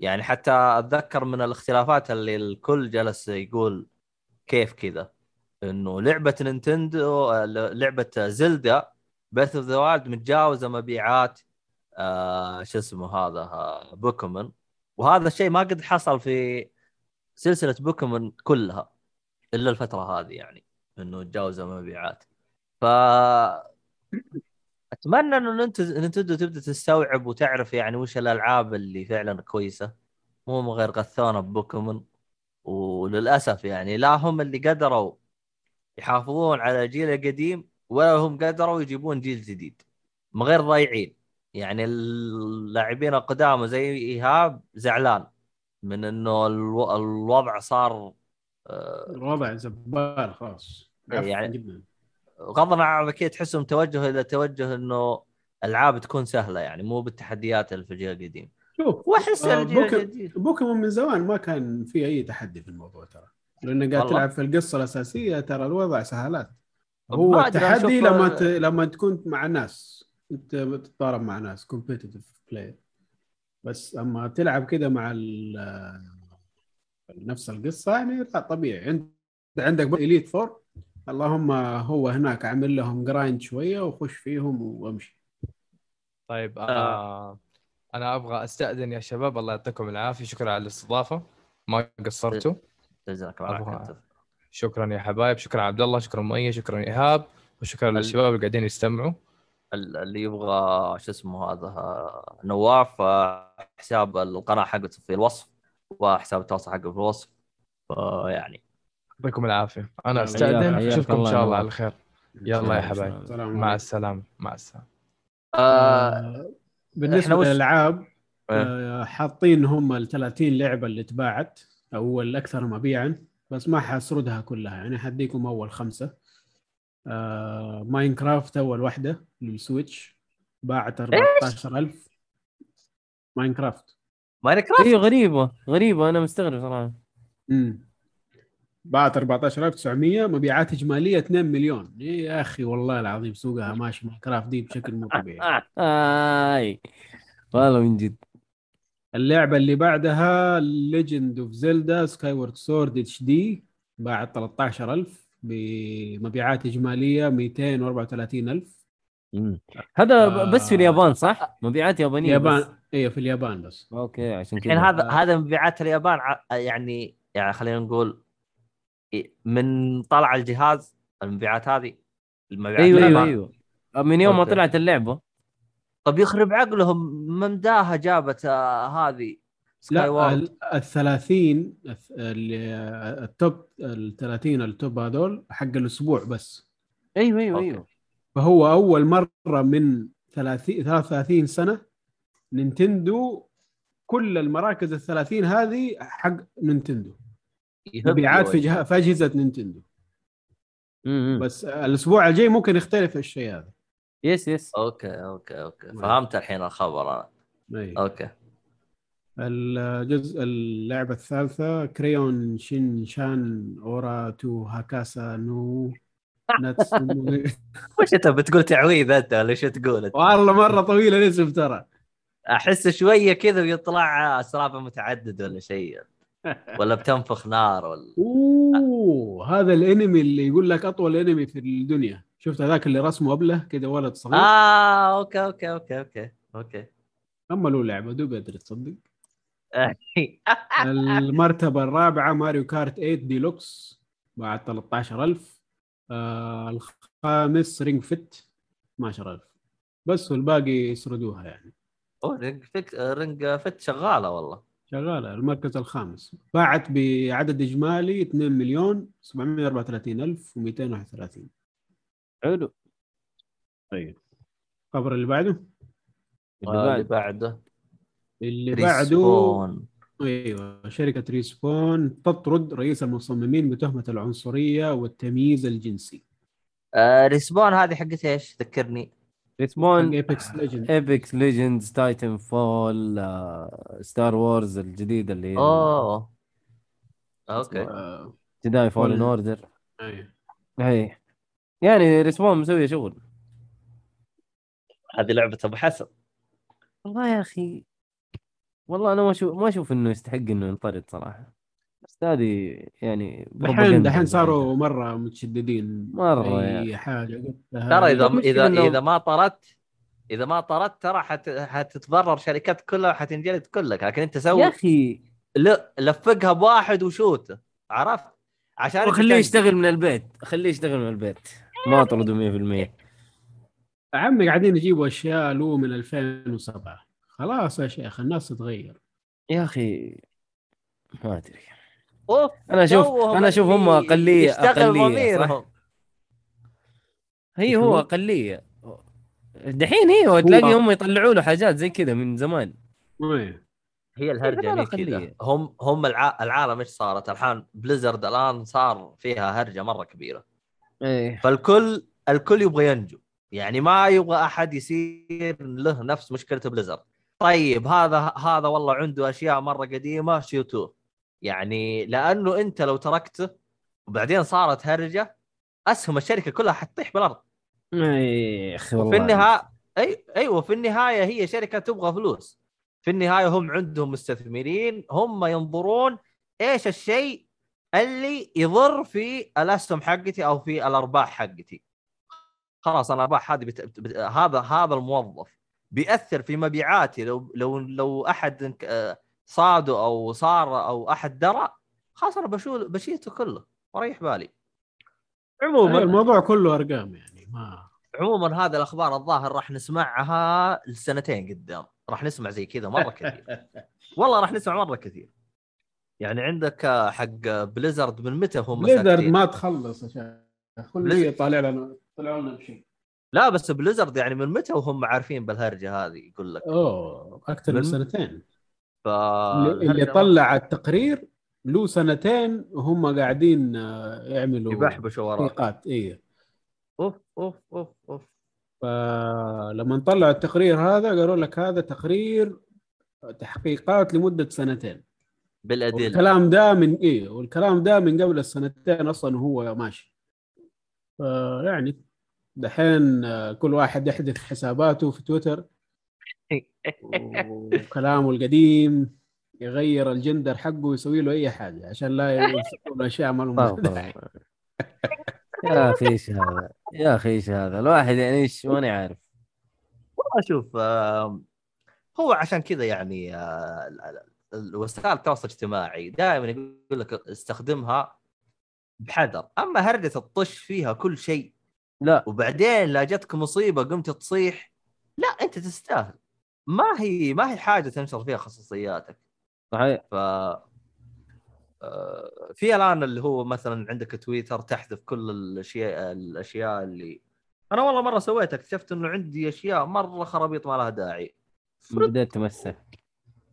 يعني 0.00 0.22
حتى 0.22 0.50
أتذكر 0.52 1.24
من 1.24 1.42
الاختلافات 1.42 2.10
اللي 2.10 2.36
الكل 2.36 2.90
جلس 2.90 3.28
يقول 3.28 3.86
كيف 4.46 4.72
كذا. 4.72 5.12
إنه 5.62 6.02
لعبة 6.02 6.34
نينتندو 6.40 7.32
لعبة 7.72 8.10
زلدا 8.16 8.88
Breath 9.32 9.56
of 9.56 9.64
the 9.64 9.76
Wild 9.76 10.08
متجاوزة 10.08 10.68
مبيعات 10.68 11.40
آه 11.98 12.62
شو 12.62 12.78
اسمه 12.78 13.16
هذا 13.16 13.40
آه 13.40 13.94
بوكيمون 13.94 14.52
وهذا 14.96 15.28
الشيء 15.28 15.50
ما 15.50 15.60
قد 15.60 15.80
حصل 15.82 16.20
في 16.20 16.68
سلسلة 17.40 17.74
بوكيمون 17.80 18.30
كلها 18.44 18.92
إلا 19.54 19.70
الفترة 19.70 20.20
هذه 20.20 20.32
يعني 20.32 20.64
إنه 20.98 21.22
تجاوز 21.22 21.60
مبيعات 21.60 22.24
ف 22.80 22.84
أتمنى 24.92 25.36
إنه 25.36 25.54
نينتندو 25.56 26.34
تبدأ 26.34 26.60
تستوعب 26.60 27.26
وتعرف 27.26 27.72
يعني 27.72 27.96
وش 27.96 28.18
الألعاب 28.18 28.74
اللي 28.74 29.04
فعلا 29.04 29.42
كويسة. 29.42 29.94
مو 30.46 30.74
غير 30.74 30.90
غثونه 30.90 31.40
ببوكيمون. 31.40 32.06
وللأسف 32.64 33.64
يعني 33.64 33.96
لا 33.96 34.16
هم 34.16 34.40
اللي 34.40 34.58
قدروا 34.58 35.16
يحافظون 35.98 36.60
على 36.60 36.84
الجيل 36.84 37.10
القديم 37.10 37.70
ولا 37.88 38.12
هم 38.14 38.38
قدروا 38.38 38.82
يجيبون 38.82 39.20
جيل 39.20 39.42
جديد. 39.42 39.82
من 40.34 40.42
غير 40.42 40.60
ضايعين. 40.60 41.16
يعني 41.54 41.84
اللاعبين 41.84 43.14
القدامى 43.14 43.68
زي 43.68 43.80
إيهاب 43.92 44.62
زعلان. 44.74 45.26
من 45.82 46.04
إنه 46.04 46.46
ألو... 46.46 46.96
الوضع 46.96 47.58
صار 47.58 48.12
آه، 48.66 49.06
الوضع 49.10 49.54
زبال 49.54 50.34
خلاص. 50.34 50.90
يعني- 51.08 51.58
جدا. 51.58 51.82
غضا 52.40 52.82
عن 52.82 53.06
ذكية 53.06 53.28
تحسهم 53.28 53.64
توجه 53.64 54.08
إلى 54.10 54.24
توجه 54.24 54.74
إنه 54.74 55.22
ألعاب 55.64 55.98
تكون 56.00 56.24
سهلة 56.24 56.60
يعني 56.60 56.82
مو 56.82 57.00
بالتحديات 57.02 57.72
اللي 57.72 57.84
في 57.84 57.92
الجيل 57.94 58.10
القديم. 58.10 58.50
شوف 58.76 59.08
وأحس 59.08 59.44
آه، 59.44 59.62
بوكي- 59.62 60.32
بوكيمون 60.36 60.76
من 60.80 60.90
زمان 60.90 61.26
ما 61.26 61.36
كان 61.36 61.84
في 61.84 62.06
أي 62.06 62.22
تحدي 62.22 62.62
في 62.62 62.68
الموضوع 62.68 63.04
ترى. 63.04 63.26
لأنه 63.62 63.96
قاعد. 63.96 64.08
تلعب 64.10 64.30
في 64.30 64.40
القصة 64.40 64.78
الأساسية 64.78 65.40
ترى 65.40 65.66
الوضع 65.66 66.02
سهالات 66.02 66.50
ما 67.10 67.16
هو 67.16 67.40
التحدي 67.40 68.00
لما 68.00 68.28
ت... 68.28 68.42
لما 68.42 68.84
تكون 68.84 69.22
مع 69.26 69.46
ناس 69.46 70.04
أنت 70.32 70.56
تتضارب 70.56 71.20
مع 71.22 71.38
ناس 71.38 71.64
competitive 71.66 72.40
player 72.50 72.74
بس 73.64 73.96
أما 73.96 74.28
تلعب 74.28 74.66
كده 74.66 74.88
مع 74.88 75.10
ال- 75.10 76.10
نفس 77.16 77.50
القصة 77.50 77.92
يعني 77.96 78.26
لا 78.34 78.40
طبيعي. 78.40 78.90
انت 78.90 79.10
عندك 79.58 79.92
Elite 79.94 80.28
Four 80.28 80.60
اللهم 81.08 81.50
هو 81.52 82.08
هناك 82.08 82.44
عامل 82.44 82.76
لهم 82.76 83.04
grind 83.04 83.40
شوية 83.40 83.80
وخش 83.80 84.12
فيهم 84.12 84.62
وامشي. 84.62 85.18
طيب 86.28 86.58
آه. 86.58 87.38
أنا 87.94 88.14
أبغى 88.16 88.44
أستأذن 88.44 88.92
يا 88.92 89.00
شباب 89.00 89.38
الله 89.38 89.52
يعطيكم 89.52 89.88
العافية. 89.88 90.24
شكرا 90.24 90.50
على 90.50 90.62
الاستضافة. 90.62 91.22
ما 91.68 91.88
قصرتوا. 92.06 92.54
جزاك 93.08 93.40
الله 93.40 93.96
شكرا 94.50 94.94
يا 94.94 94.98
حبايب. 94.98 95.38
شكرا 95.38 95.62
عبد 95.62 95.80
الله 95.80 95.98
شكرا 95.98 96.22
مؤيد 96.22 96.50
شكرا 96.52 96.78
إيهاب 96.78 97.24
وشكرا 97.62 97.90
للشباب 97.90 98.26
اللي 98.34 98.38
قاعدين 98.38 98.64
يستمعوا. 98.64 99.12
اللي 99.74 100.22
يبغى 100.22 100.98
شو 100.98 101.10
اسمه 101.10 101.52
هذا 101.52 102.22
نواف 102.44 103.00
آه، 103.00 103.54
حساب 103.78 104.16
القناة 104.16 104.64
حقته 104.64 105.02
في 105.06 105.14
الوصف 105.14 105.48
وحساب 105.90 106.40
التواصل 106.40 106.70
حقه 106.70 106.80
في 106.92 106.96
الوصف. 106.96 107.28
فيعني. 107.88 108.62
يعطيكم 109.20 109.44
العافية. 109.44 109.90
أنا 110.06 110.24
أستأذن 110.24 110.74
أشوفكم 110.74 111.12
إن 111.12 111.18
الله 111.18 111.30
شاء 111.30 111.44
الله. 111.44 111.56
على 111.56 111.70
خير. 111.70 111.92
يلا 112.42 112.74
يا 112.76 112.80
حبايب. 112.80 113.32
مع. 113.32 113.74
السلامة. 113.74 114.22
مع 114.38 114.54
السلامة. 114.54 114.86
آه 115.54 115.58
آه، 115.58 116.50
بالنسبة 116.96 117.34
وش- 117.36 117.46
للألعاب 117.46 117.98
إيه. 118.50 118.62
آه، 118.62 119.04
حاطين 119.04 119.64
هم 119.64 119.92
ال 119.92 120.08
30 120.08 120.58
لعبة 120.58 120.86
اللي 120.86 121.00
اتباعت 121.00 121.60
أو 121.94 122.20
الأكثر 122.20 122.64
مبيعا 122.66 123.24
بس 123.50 123.68
ما 123.68 123.80
حاسردها 123.80 124.40
كلها. 124.40 124.74
يعني 124.76 124.98
حديكم 124.98 125.46
أول 125.46 125.70
خمسة. 125.70 126.10
آه 127.06 127.82
ماينكرافت 127.88 128.56
أول 128.56 128.80
واحدة 128.80 129.24
للسويتش. 129.40 130.16
باعت 130.62 131.00
14000 131.00 132.08
ماينكرافت. 133.36 133.96
ماينكرافت؟ 134.42 134.80
أيوه 134.86 135.00
غريبة 135.00 135.50
غريبة 135.68 136.08
أنا 136.08 136.20
مستغرب 136.20 136.60
صراحة. 136.60 136.92
امم 137.50 137.90
باعت 138.84 139.16
14900 139.16 140.26
مبيعات 140.26 140.72
إجمالية 140.72 141.18
2 141.18 141.46
مليون. 141.46 141.96
إيه 142.00 142.24
يا 142.24 142.40
أخي 142.40 142.64
والله 142.64 143.00
العظيم 143.00 143.34
سوقها 143.34 143.74
ماشي 143.74 144.06
ماينكرافت 144.06 144.46
دي 144.48 144.62
بشكل 144.62 144.94
مو 144.94 145.08
طبيعي. 145.08 145.62
آي 145.78 146.80
والله 147.54 147.80
من 147.80 147.96
جد. 147.96 148.16
اللعبة 149.14 149.56
اللي 149.56 149.74
بعدها 149.76 150.60
Legend 150.60 151.38
of 151.38 151.52
Zelda 151.52 152.06
Skyward 152.06 152.56
Sword 152.56 153.22
HD 153.22 153.64
باعت 153.98 154.34
13000 154.34 155.19
بمبيعات 155.42 156.66
إجمالية 156.66 157.28
234000 157.28 158.86
هذا 159.94 160.24
آه. 160.26 160.50
بس 160.50 160.68
في 160.68 160.74
اليابان 160.74 161.14
صح؟ 161.14 161.58
مبيعات 161.62 162.00
يابانية 162.00 162.28
اليابان. 162.28 162.64
أيوه 162.94 163.10
في 163.10 163.20
اليابان 163.20 163.62
بس 163.62 163.88
أوكي 163.92 164.34
عشان 164.34 164.58
الحين 164.58 164.72
كذا 164.72 164.80
هذا 164.82 165.08
هذا 165.10 165.36
مبيعات 165.36 165.80
اليابان 165.80 166.18
ع- 166.18 166.44
يعني 166.56 167.16
يعني 167.34 167.52
خلينا 167.52 167.78
نقول 167.78 168.22
إيه، 169.12 169.34
من 169.44 170.02
طلع 170.02 170.34
الجهاز 170.34 170.96
المبيعات 171.22 171.68
هذه 171.68 171.94
المبيعات 172.52 172.80
أيوه 172.80 172.98
أيوه 172.98 173.08
اليابان. 173.08 173.28
أيوه 173.28 173.52
من 174.04 174.20
يوم 174.20 174.36
ما. 174.36 174.44
طلعت 174.44 174.74
اللعبة 174.76 175.20
طب 176.04 176.18
يخرب 176.18 176.52
عقلهم 176.52 176.96
ممداها 177.28 177.96
جابت 177.96 178.44
آه، 178.44 178.86
هذه 179.08 179.36
Skyward 179.80 180.32
ال 180.42 180.56
ال 180.74 180.82
30 180.82 181.74
الث- 181.88 182.10
اللي- 182.10 182.74
ال 183.24 183.34
top 183.34 183.66
ال 183.80 184.16
30 184.16 184.62
ال 184.62 184.71
top 184.71 184.98
هذول 184.98 185.44
حق 185.50 185.76
الأسبوع 185.76 186.24
بس. 186.24 186.70
أيوه 187.16 187.40
أيوه 187.40 187.56
أوكي. 187.58 187.70
أيوه. 187.70 187.86
فهو 188.34 188.70
أول 188.72 189.04
مرة 189.04 189.30
من 189.62 190.08
30 190.32 190.84
33 190.84 191.46
سنة 191.46 191.80
نينتندو 192.52 193.46
كل 194.06 194.38
المراكز 194.38 194.92
ال 194.92 195.00
30 195.00 195.44
هذه 195.44 195.96
حق 196.00 196.36
نينتندو. 196.62 197.16
مبيعات 197.94 198.48
في 198.48 198.58
جه... 198.58 198.82
في 198.82 198.96
أجهزة 198.96 199.30
نينتندو. 199.34 199.80
بس 201.40 201.64
الأسبوع 201.64 202.28
الجاي 202.28 202.48
ممكن 202.48 202.76
يختلف 202.76 203.16
الشيء 203.16 203.50
هذا. 203.54 203.68
yes 204.24 204.48
yes 204.48 204.72
أوكي 204.74 205.08
أوكي 205.24 205.62
أوكي. 205.62 205.86
فهمت 205.92 206.34
الحين 206.36 206.62
الخبر 206.62 207.14
أنا. 207.14 207.28
أي. 207.80 207.94
أوكي. 207.98 208.28
الجزء 209.40 210.42
اللعبة 210.42 211.14
الثالثة 211.14 211.86
Crayon 211.86 212.58
Shin-chan 212.58 213.74
ora 213.82 214.30
to 214.30 214.62
hakase 214.62 215.36
no 215.36 215.92
وش 217.98 218.14
أنت 218.14 218.28
بتقول 218.28 218.62
تعويذ 218.62 219.10
أنت 219.10 219.34
ولا 219.34 219.54
شو 219.54 219.68
تقول 219.68 220.04
أنت؟ 220.04 220.14
والله 220.14 220.52
مرة 220.52 220.80
طويلة 220.80 221.18
الاسم 221.18 221.50
ترى. 221.50 221.84
أحس 222.50 222.88
شوية 222.88 223.32
كذا 223.32 223.60
ويطلع 223.62 224.40
سراب 224.40 224.76
متعدد 224.76 225.42
ولا 225.42 225.60
شيء. 225.60 226.00
ولا 226.78 226.94
بتنفخ 226.94 227.46
نار 227.46 227.84
ولا 227.86 228.14
أوه 228.76 229.60
هذا 229.60 229.72
الأنمي 229.72 230.20
اللي 230.20 230.46
يقول 230.46 230.70
لك 230.70 230.84
أطول 230.84 231.16
أنمي 231.16 231.46
في 231.46 231.58
الدنيا. 231.58 232.24
شفت 232.38 232.60
هذاك 232.60 232.86
اللي 232.86 233.00
رسمه 233.00 233.32
ابله 233.32 233.58
كذا 233.58 233.86
ولد 233.86 234.14
صغير. 234.14 234.34
آه. 234.34 234.44
آه 234.44 235.18
أوكي 235.18 235.44
أوكي 235.44 235.70
أوكي 235.70 235.98
أوكي 235.98 236.30
أوكي. 236.54 236.84
اما 237.50 237.68
له 237.68 237.84
لعبه 237.84 238.12
دوب 238.12 238.34
أدري 238.34 238.58
تصدق. 238.58 238.94
المرتبة 240.84 241.84
الرابعة 241.84 242.32
ماريو 242.32 242.66
كارت 242.66 242.96
8 242.96 243.14
ديلوكس 243.14 244.00
باعت 244.36 244.64
13000 244.64 245.60
آه 246.10 246.70
الخامس 246.70 247.82
Ring 247.82 248.02
Fit 248.04 248.46
12000 248.94 249.40
بس 250.06 250.32
والباقي 250.32 250.70
يسردوها 250.70 251.44
يعني. 251.44 251.72
أوه 252.24 252.38
Ring 252.38 252.62
Fit 252.62 252.94
Ring 252.94 253.46
Fit 253.56 253.80
شغالة 253.80 254.30
والله. 254.30 254.62
شغالة 254.86 255.34
المركز 255.34 255.76
الخامس. 255.76 256.36
باعت 256.54 256.86
بعدد 256.90 257.62
إجمالي 257.62 258.22
2 258.22 258.52
مليون 258.52 259.08
734231 259.22 261.48
حلو. 262.42 262.72
طيب. 263.90 264.18
الخبر 264.94 265.14
اللي 265.14 265.26
بعده؟ 265.26 265.64
اللي 266.62 266.76
بعد. 266.76 267.08
بعده. 267.08 267.60
اللي 268.42 268.74
بعده 268.74 268.98
Respawn. 269.00 269.86
أيوه 270.22 270.88
شركة 270.88 271.24
Respawn 271.30 272.22
تطرد 272.22 272.74
رئيس 272.74 273.02
المصممين 273.02 273.70
بتهمة 273.70 274.04
العنصرية 274.08 274.92
والتمييز 274.92 275.66
الجنسي. 275.66 276.22
آه 276.94 277.26
Respawn 277.26 277.74
هذه 277.74 277.94
حقت 277.94 278.24
إيش؟ 278.24 278.56
ذكرني. 278.60 279.10
Respawn 279.60 280.12
Apex 280.14 280.54
Legend 280.54 280.90
Apex 280.90 281.34
Legends 281.34 281.92
Titanfall 281.92 283.18
Star 284.00 284.34
Wars 284.34 284.78
الجديده 284.78 285.34
اللي 285.34 285.48
هي 285.52 285.56
أوه. 285.56 286.30
أوكي. 287.50 287.86
Jedi 288.66 288.90
Fallen 288.90 289.12
Fall- 289.16 289.22
Order 289.22 289.68
أيوه 290.00 290.32
أي. 290.80 291.16
يعني 291.82 292.22
Respawn 292.22 292.58
مسويه 292.58 292.86
شغل. 292.86 293.20
هذه 295.18 295.32
لعبة 295.32 295.58
أبو 295.64 295.76
حسن. 295.76 296.06
والله 297.04 297.28
يا 297.28 297.40
أخي 297.40 297.84
والله 298.90 299.12
أنا 299.12 299.22
ما 299.22 299.30
أشوف 299.30 299.54
ما 299.54 299.68
أشوف 299.68 299.92
إنه 299.92 300.10
يستحق 300.10 300.34
إنه 300.36 300.66
ينطرد 300.66 301.04
صراحة. 301.10 301.52
بس 302.02 302.18
هذه 302.22 302.76
يعني 303.02 303.48
دحين 303.52 304.02
propaganda 304.02 304.04
دحين 304.04 304.26
صاروا 304.26 304.76
مرة 304.76 305.16
متشددين. 305.16 306.10
مرة 306.14 306.62
يا 306.64 306.80
اي 306.80 306.96
حاجة 306.96 307.34
قلتها. 307.34 307.88
ترى 307.88 308.12
اذا 308.12 308.26
اذا 308.26 308.68
إنه- 308.68 308.78
إذا 308.78 309.00
ما 309.00 309.18
طردت 309.18 309.76
إذا 310.30 310.44
ما 310.44 310.60
طردت 310.60 311.02
ترى 311.02 311.22
حت... 311.22 311.48
حتتضرر 311.50 312.36
شركات 312.36 312.80
كلها 312.80 313.10
وحتنجلد 313.10 313.66
كلك. 313.66 314.04
لكن 314.04 314.22
أنت 314.22 314.34
يا 314.36 314.40
سوي 314.40 314.68
أخي. 314.68 315.22
لا 315.56 315.92
لفقها 315.98 316.52
بواحد 316.52 317.02
وشوت. 317.02 317.58
عرفت؟ 317.90 318.24
عشان 318.78 319.00
أنت 319.00 319.10
خليه 319.10 319.28
تنجز. 319.28 319.46
يشتغل 319.46 319.76
من 319.76 319.84
البيت. 319.88 320.24
خليه 320.42 320.70
يشتغل 320.70 320.98
من 320.98 321.08
البيت. 321.08 321.48
ما 321.86 322.02
اطرده 322.02 322.34
100% 322.34 322.90
عمي 324.14 324.48
قاعدين 324.48 324.76
يجيبوا 324.76 325.06
أشياء 325.06 325.52
له 325.52 325.76
من 325.76 325.92
2007 325.92 327.09
خلاص 327.40 327.78
يا 327.78 327.88
شيخ 327.88 328.20
الناس 328.20 328.48
تتغير. 328.48 329.00
يا 329.50 329.64
أخي 329.64 330.20
ما 331.24 331.36
أدري. 331.36 331.60
أوف، 332.30 332.50
أنا 332.70 332.84
أشوف 332.84 333.06
أنا 333.36 333.48
أشوف 333.48 333.66
هم 333.66 333.88
اقليه 333.88 334.50
أقلية 334.50 334.90
ضميرهم. 334.90 335.62
صح؟ 335.62 335.66
هي؟ 337.56 337.76
هو 337.76 337.98
أقلية. 337.98 338.66
دحين 339.54 340.10
أيوه 340.10 340.40
تلاقي 340.40 340.74
هم 340.74 340.90
يطلعوا 340.90 341.34
له 341.34 341.42
حاجات 341.42 341.76
زي 341.76 341.90
كذا 341.90 342.14
من 342.14 342.36
زمان. 342.36 342.74
إيه. 343.22 343.66
هي 344.16 344.30
الهرجة 344.30 344.84
كذا. 344.84 345.34
هم 345.42 345.76
هم 345.80 346.06
الع... 346.06 346.38
العالم 346.40 346.78
إيش 346.78 346.88
صارت؟ 346.88 347.28
الحين 347.28 347.66
بليزرد 347.74 348.24
الآن 348.24 348.64
صار 348.64 349.14
فيها 349.18 349.62
هرجة 349.62 349.82
مرة 349.82 350.04
كبيرة. 350.04 350.44
إيه. 351.02 351.40
فالكل 351.40 352.06
الكل 352.28 352.62
يبغى 352.62 352.88
ينجو. 352.88 353.18
يعني 353.52 353.80
ما 353.80 354.08
يبغى 354.08 354.44
أحد 354.44 354.74
يصير 354.74 355.56
له 355.60 356.02
نفس 356.02 356.32
مشكلة 356.32 356.60
بليزرد 356.64 357.09
طيب 357.40 357.86
هذا 357.86 358.32
هذا 358.36 358.68
والله 358.68 358.94
عنده 358.94 359.30
أشياء 359.30 359.60
مرة 359.60 359.86
قديمة 359.86 360.40
شيوتوه 360.40 360.94
يعني 361.42 362.06
لأنه 362.06 362.60
أنت 362.60 362.82
لو 362.82 362.96
تركته 362.96 363.50
وبعدين 364.06 364.42
صارت 364.42 364.86
هرجة 364.86 365.36
أسهم 365.86 366.16
الشركة 366.16 366.50
كلها 366.50 366.72
حتطيح 366.72 367.12
بالأرض. 367.12 367.36
يا 367.92 368.76
أخي 368.76 368.96
والله 368.96 369.08
وفي 369.08 369.16
النهاية 369.16 369.70
أي 369.98 370.24
أيوه 370.36 370.60
في 370.60 370.72
النهاية 370.72 371.24
هي 371.24 371.46
شركة 371.46 371.78
تبغى 371.78 372.12
فلوس. 372.12 372.60
في 373.02 373.10
النهاية 373.10 373.48
هم 373.48 373.70
عندهم 373.70 374.10
مستثمرين 374.10 375.04
هم 375.10 375.44
ينظرون 375.44 376.18
إيش 376.60 376.86
الشيء 376.86 377.46
اللي 377.94 378.52
يضر 378.56 379.04
في 379.04 379.52
الأسهم 379.58 380.00
حقتي 380.00 380.46
أو 380.46 380.58
في 380.58 380.86
الأرباح 380.86 381.30
حقتي. 381.30 381.82
خلاص 382.80 383.10
أنا 383.10 383.20
الأرباح 383.20 383.52
هذه 383.52 383.64
بت... 383.64 383.80
بت... 384.00 384.16
هذا 384.16 384.60
هذا 384.60 384.94
الموظف. 384.94 385.59
بيأثر 385.90 386.42
في 386.42 386.56
مبيعاتي 386.56 387.24
لو 387.24 387.52
لو 387.54 387.78
لو 387.78 388.26
أحد 388.26 388.76
آه، 388.84 389.18
صاده 389.46 390.04
أو 390.04 390.32
صار 390.32 390.86
أو 390.88 391.10
أحد 391.10 391.38
درى 391.38 391.68
خلاص 392.14 392.38
أنا 392.38 392.46
بشول 392.46 392.88
بشيته 392.88 393.30
كله 393.30 393.64
وريح 393.94 394.20
بالي. 394.22 394.48
أيوة، 395.62 395.78
عموما 395.78 395.98
الموضوع 395.98 396.40
كله 396.40 396.74
أرقام 396.74 397.14
يعني 397.14 397.48
ما 397.52 397.88
عموما 398.20 398.66
هذه 398.66 398.76
الأخبار 398.76 399.16
الظاهر 399.16 399.52
راح 399.52 399.70
نسمعها 399.70 400.80
لسنتين 400.86 401.48
قدام. 401.48 401.84
راح 402.10 402.24
نسمع 402.24 402.50
زي 402.50 402.66
كذا 402.66 402.88
مرة 402.88 403.10
كثير. 403.18 403.66
والله 404.16 404.40
راح 404.40 404.52
نسمع 404.52 404.84
مرة 404.84 404.96
كثير. 404.96 405.28
يعني 406.20 406.40
عندك 406.40 406.84
آه، 406.84 407.10
حق 407.10 407.62
بليزرد 407.64 408.20
من 408.20 408.36
متى 408.40 408.58
هم 408.58 408.80
بليزرد؟ 408.80 409.20
ما 409.20 409.44
تخلص 409.44 410.04
عشان 410.04 410.44
كل 410.92 411.02
بليزرد. 411.02 411.22
شيء 411.22 411.38
طالع 411.38 411.60
لنا 411.60 411.96
طلعوا 412.16 412.40
لنا 412.40 412.50
بشيء. 412.54 412.84
لا 413.32 413.48
بس 413.48 413.70
بليزرد 413.70 414.16
يعني 414.16 414.34
من 414.34 414.48
متى 414.48 414.72
وهم 414.72 415.04
عارفين 415.04 415.46
بالهرجة 415.46 416.06
هذه؟ 416.06 416.18
يقول 416.28 416.54
لك. 416.54 416.62
أوه 416.62 417.40
أكثر 417.48 417.72
من 417.72 417.78
من- 417.78 417.84
سنتين. 417.84 418.42
ف 419.04 419.08
اللي 419.08 420.04
طلع 420.04 420.56
التقرير 420.56 421.28
له 421.64 421.86
سنتين 421.86 422.64
وهم 422.72 423.18
قاعدين 423.18 423.76
آه، 423.76 424.22
يعملوا 424.22 424.72
يبحبشوا 424.72 425.24
وراه 425.24 425.36
تحقيقات 425.48 425.86
إيه. 425.86 426.20
أوف 427.00 427.14
أوف 427.38 427.54
أوف 427.72 427.88
أوف. 428.10 428.22
فلما 428.82 430.02
طلعوا 430.06 430.32
التقرير 430.32 430.80
هذا 430.80 431.08
قالوا 431.08 431.36
لك 431.36 431.58
هذا 431.58 431.80
تقرير 431.80 432.58
تحقيقات 433.38 434.14
لمدة 434.14 434.48
سنتين. 434.48 435.02
بالأدلة. 435.64 436.04
والكلام 436.04 436.50
ده 436.50 436.74
من 436.74 436.94
إيه 436.94 437.28
والكلام 437.28 437.82
ده 437.82 438.00
من 438.00 438.22
قبل 438.22 438.38
السنتين 438.38 439.06
أصلا 439.06 439.38
هو 439.38 439.74
ماشي. 439.74 440.14
يعني 441.64 442.00
دحين 442.56 443.24
آه، 443.24 443.52
كل 443.52 443.74
واحد 443.74 444.06
يحذف 444.06 444.38
حساباته 444.38 445.10
في 445.10 445.22
تويتر 445.22 445.64
وكلامه 447.46 448.30
القديم 448.30 449.20
يغير 449.60 450.12
الجندر 450.12 450.56
حقه 450.56 450.84
ويسوي 450.84 451.20
له 451.20 451.32
أي 451.32 451.50
حاجة 451.50 451.88
عشان 451.88 452.08
لا 452.08 452.34
يقول 452.34 452.62
أشياء 453.02 453.32
ما 453.32 453.44
لهم. 453.44 453.82
يا 455.64 455.90
أخي 455.90 456.08
إيش 456.08 456.30
هذا؟ 456.30 456.70
يا 456.92 457.16
أخي 457.16 457.28
إيش 457.28 457.50
هذا؟ 457.50 457.78
الواحد 457.80 458.14
يعني 458.14 458.36
إيش؟ 458.36 458.66
ماني 458.66 458.90
عارف. 458.90 459.18
والله 460.16 460.48
شوف 460.48 460.76
هو 462.20 462.32
عشان 462.32 462.58
كذا 462.58 462.84
يعني 462.84 463.36
آه، 463.36 464.24
وسائل 464.74 465.12
التواصل 465.12 465.48
الاجتماعي 465.48 466.10
دائما 466.10 466.48
يقول 466.50 467.00
لك 467.00 467.12
استخدمها 467.12 468.18
بحذر. 469.00 469.48
أما 469.58 469.80
هرجة 469.80 470.12
الطش 470.16 470.58
فيها 470.58 470.92
كل 470.92 471.18
شيء 471.18 471.54
لا. 472.00 472.24
وبعدين 472.26 472.88
لا 472.88 473.04
جتك 473.04 473.34
مصيبة 473.34 473.82
قمت 473.82 474.10
تصيح. 474.10 474.72
لا 475.16 475.28
أنت 475.28 475.58
تستاهل. 475.58 476.14
ما 476.66 477.00
هي 477.00 477.34
ما 477.34 477.52
هي 477.52 477.56
حاجة 477.56 477.88
تنشر 477.88 478.24
فيها 478.24 478.36
خصوصياتك. 478.36 479.18
صحيح. 479.72 480.04
ف 480.10 480.14
آه، 481.82 482.52
في 482.54 482.76
الآن 482.76 483.02
اللي 483.02 483.22
هو 483.22 483.44
مثلا 483.44 483.86
عندك 483.90 484.24
تويتر 484.24 484.60
تحذف 484.60 485.00
كل 485.04 485.30
الأشياء 485.30 486.12
الأشياء 486.12 486.82
اللي 486.82 487.22
أنا 487.72 487.82
والله 487.82 488.02
مرة 488.02 488.18
سويتها 488.18 488.56
اكتشفت 488.56 488.92
إنه 488.92 489.08
عندي 489.08 489.48
أشياء 489.48 489.84
مرة 489.84 490.24
خرابيط 490.24 490.66
ما 490.66 490.76
لها 490.76 490.90
داعي. 490.90 491.34
بديت 491.90 492.32
تمسح 492.32 492.74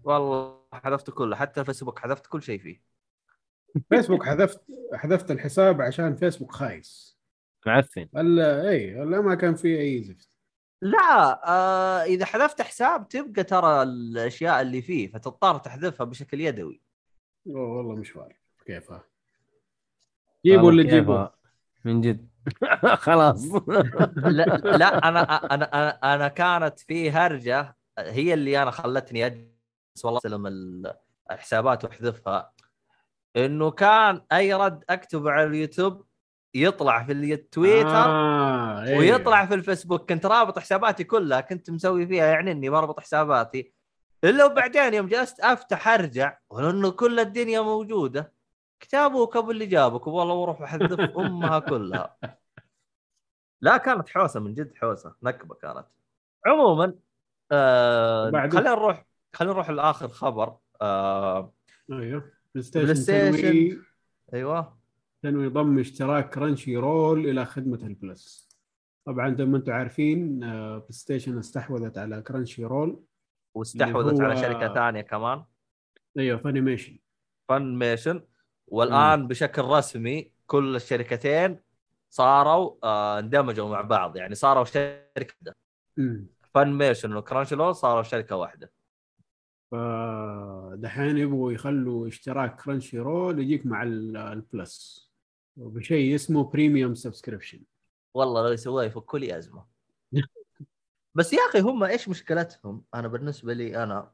والله 0.04 0.62
حذفت 0.74 1.10
كله 1.10 1.36
حتى 1.36 1.62
الفيسبوك 1.62 2.00
حذفت 2.00 2.28
كل 2.28 2.42
شيء 2.42 2.60
فيه. 2.60 2.82
فيسبوك 3.90 4.24
حذفت 4.24 4.62
حذفت 4.94 5.32
الحساب 5.32 5.82
عشان 5.82 6.16
فيسبوك 6.16 6.52
خايس. 6.52 7.17
معفن. 7.68 8.08
الا 8.18 8.70
اي 8.70 9.04
الا 9.04 9.22
ما 9.22 9.36
كان 9.36 9.56
في 9.56 9.80
أي 9.80 10.04
زفت. 10.04 10.30
لا 10.82 11.42
آه 11.50 12.04
إذا 12.04 12.26
حذفت 12.26 12.62
حساب 12.62 13.08
تبقى 13.08 13.44
ترى 13.44 13.84
الأشياء 13.84 14.62
اللي 14.62 14.82
فيه 14.82 15.08
فتضطر 15.12 15.58
تحذفها 15.58 16.06
بشكل 16.06 16.42
يدوي. 16.42 16.82
أوه 17.48 17.78
والله 17.78 17.96
مشوار 17.96 18.36
كيفها 18.66 19.04
جيبوا 20.46 20.72
اللي 20.72 20.84
كيفها. 20.84 21.36
من 21.86 22.02
جد. 22.02 22.28
خلاص. 23.08 23.46
لا 24.18 24.46
لا 24.78 24.98
أنا 25.10 25.20
أنا 25.22 25.54
أنا, 25.54 25.90
أنا 26.16 26.28
كانت 26.28 26.80
في 26.80 27.12
هرجة 27.12 27.76
هي 28.00 28.34
اللي 28.34 28.62
أنا 28.62 28.72
خلتني 28.72 29.26
أجلس 29.26 30.06
والله 30.06 30.18
أسلم 30.20 30.48
ال- 30.48 30.94
الحسابات 31.32 31.84
وأحذفها. 31.86 32.54
إنه 33.36 33.72
كان 33.72 34.22
أي 34.32 34.54
رد 34.54 34.84
أكتبه 34.90 35.32
على 35.32 35.48
اليوتيوب 35.48 36.07
يطلع 36.62 37.04
في 37.04 37.12
التويتر 37.12 37.88
آه 37.90 38.84
إيه. 38.84 38.98
ويطلع 38.98 39.46
في 39.46 39.54
الفيسبوك. 39.54 40.10
كنت 40.10 40.26
رابط 40.26 40.60
حساباتي 40.60 41.04
كلها 41.04 41.42
كنت 41.42 41.70
مسوي 41.72 42.08
فيها 42.08 42.26
يعني 42.26 42.52
إني 42.52 42.70
بربط 42.70 43.00
حساباتي. 43.00 43.74
إلا 44.24 44.46
وبعدين 44.46 44.94
يوم 44.94 45.08
جلست 45.08 45.40
أفتح 45.40 45.88
أرجع 45.88 46.38
ولأنه 46.50 46.92
كل 46.92 47.20
الدنيا 47.20 47.62
موجودة. 47.62 48.34
كتبك 48.80 49.36
أبو 49.38 49.52
اللي 49.52 49.66
جابك 49.66 50.08
والله 50.08 50.34
وأروح 50.34 50.62
أحذف 50.62 51.00
أمها 51.20 51.60
كلها. 51.60 52.18
لا 53.62 53.78
كانت 53.78 54.10
حوسة 54.10 54.40
من 54.40 54.54
جد 54.54 54.76
حوسة 54.76 55.16
نكبة 55.24 55.56
كانت. 55.56 55.86
عموما 56.46 56.94
آه؟ 57.52 58.32
خلينا 58.32 58.60
نروح 58.72 59.06
خلينا 59.34 59.54
نروح 59.54 59.70
لآخر 59.70 60.08
خبر. 60.08 60.58
آه 60.82 61.54
أيوه 61.92 62.32
بلاي 62.56 62.96
ستيشن 62.96 63.84
أيوه. 64.34 64.77
تنوي 65.24 65.48
ضم 65.48 65.80
اشتراك 65.80 66.30
Crunchyroll 66.34 67.30
إلى 67.30 67.46
خدمة 67.46 67.78
ال 67.88 68.00
Plus 68.00 68.50
طبعا 69.08 69.36
زي 69.36 69.46
ما 69.46 69.58
أنتم 69.58 69.72
عارفين 69.74 70.44
آه، 70.44 70.78
بلاي 70.78 70.92
ستيشن 70.92 71.38
استحوذت 71.38 71.98
على 71.98 72.22
Crunchyroll 72.22 73.04
واستحوذت 73.56 74.22
على 74.22 74.38
شركة 74.38 74.74
ثانية 74.74 75.02
كمان. 75.02 75.44
أيوه 76.18 76.38
Funimation 76.38 77.00
Funimation 77.50 78.22
والان 78.68 79.28
بشكل 79.28 79.62
رسمي 79.62 80.32
كل 80.46 80.76
الشركتين 80.76 81.60
صاروا 82.10 82.76
آه 82.84 83.20
اندمجوا 83.20 83.70
مع 83.70 83.82
بعض. 83.82 84.18
يعني 84.18 84.36
صاروا 84.36 84.64
شركة 84.64 85.04
واحدة. 85.18 85.56
امم 86.00 86.28
Funimation 86.54 86.74
و 86.74 87.16
Crunchyroll 87.16 87.76
صاروا 87.76 88.04
شركة 88.04 88.36
واحدة. 88.36 88.72
فدحين 89.72 91.18
يبغوا 91.18 91.52
يخلوا 91.52 92.08
اشتراك 92.08 92.62
Crunchyroll 92.62 93.40
يجيك 93.40 93.66
مع 93.66 93.84
ال- 93.84 94.18
ال 94.18 94.35
Plus 94.35 95.07
وبشيء 95.58 96.16
اسمه 96.16 96.44
premium 96.44 96.96
subscription 96.96 97.60
والله 98.14 98.42
لو 98.48 98.52
يسووها 98.54 98.84
يفكوا 98.86 99.20
لي 99.20 99.38
ازمه 99.38 99.66
بس 101.16 101.34
يا 101.34 101.40
أخي 101.50 101.60
هم 101.60 101.84
إيش 101.84 102.10
مشكلتهم؟ 102.10 102.84
أنا 102.96 103.08
بالنسبة 103.08 103.54
لي 103.54 103.84
أنا 103.84 104.12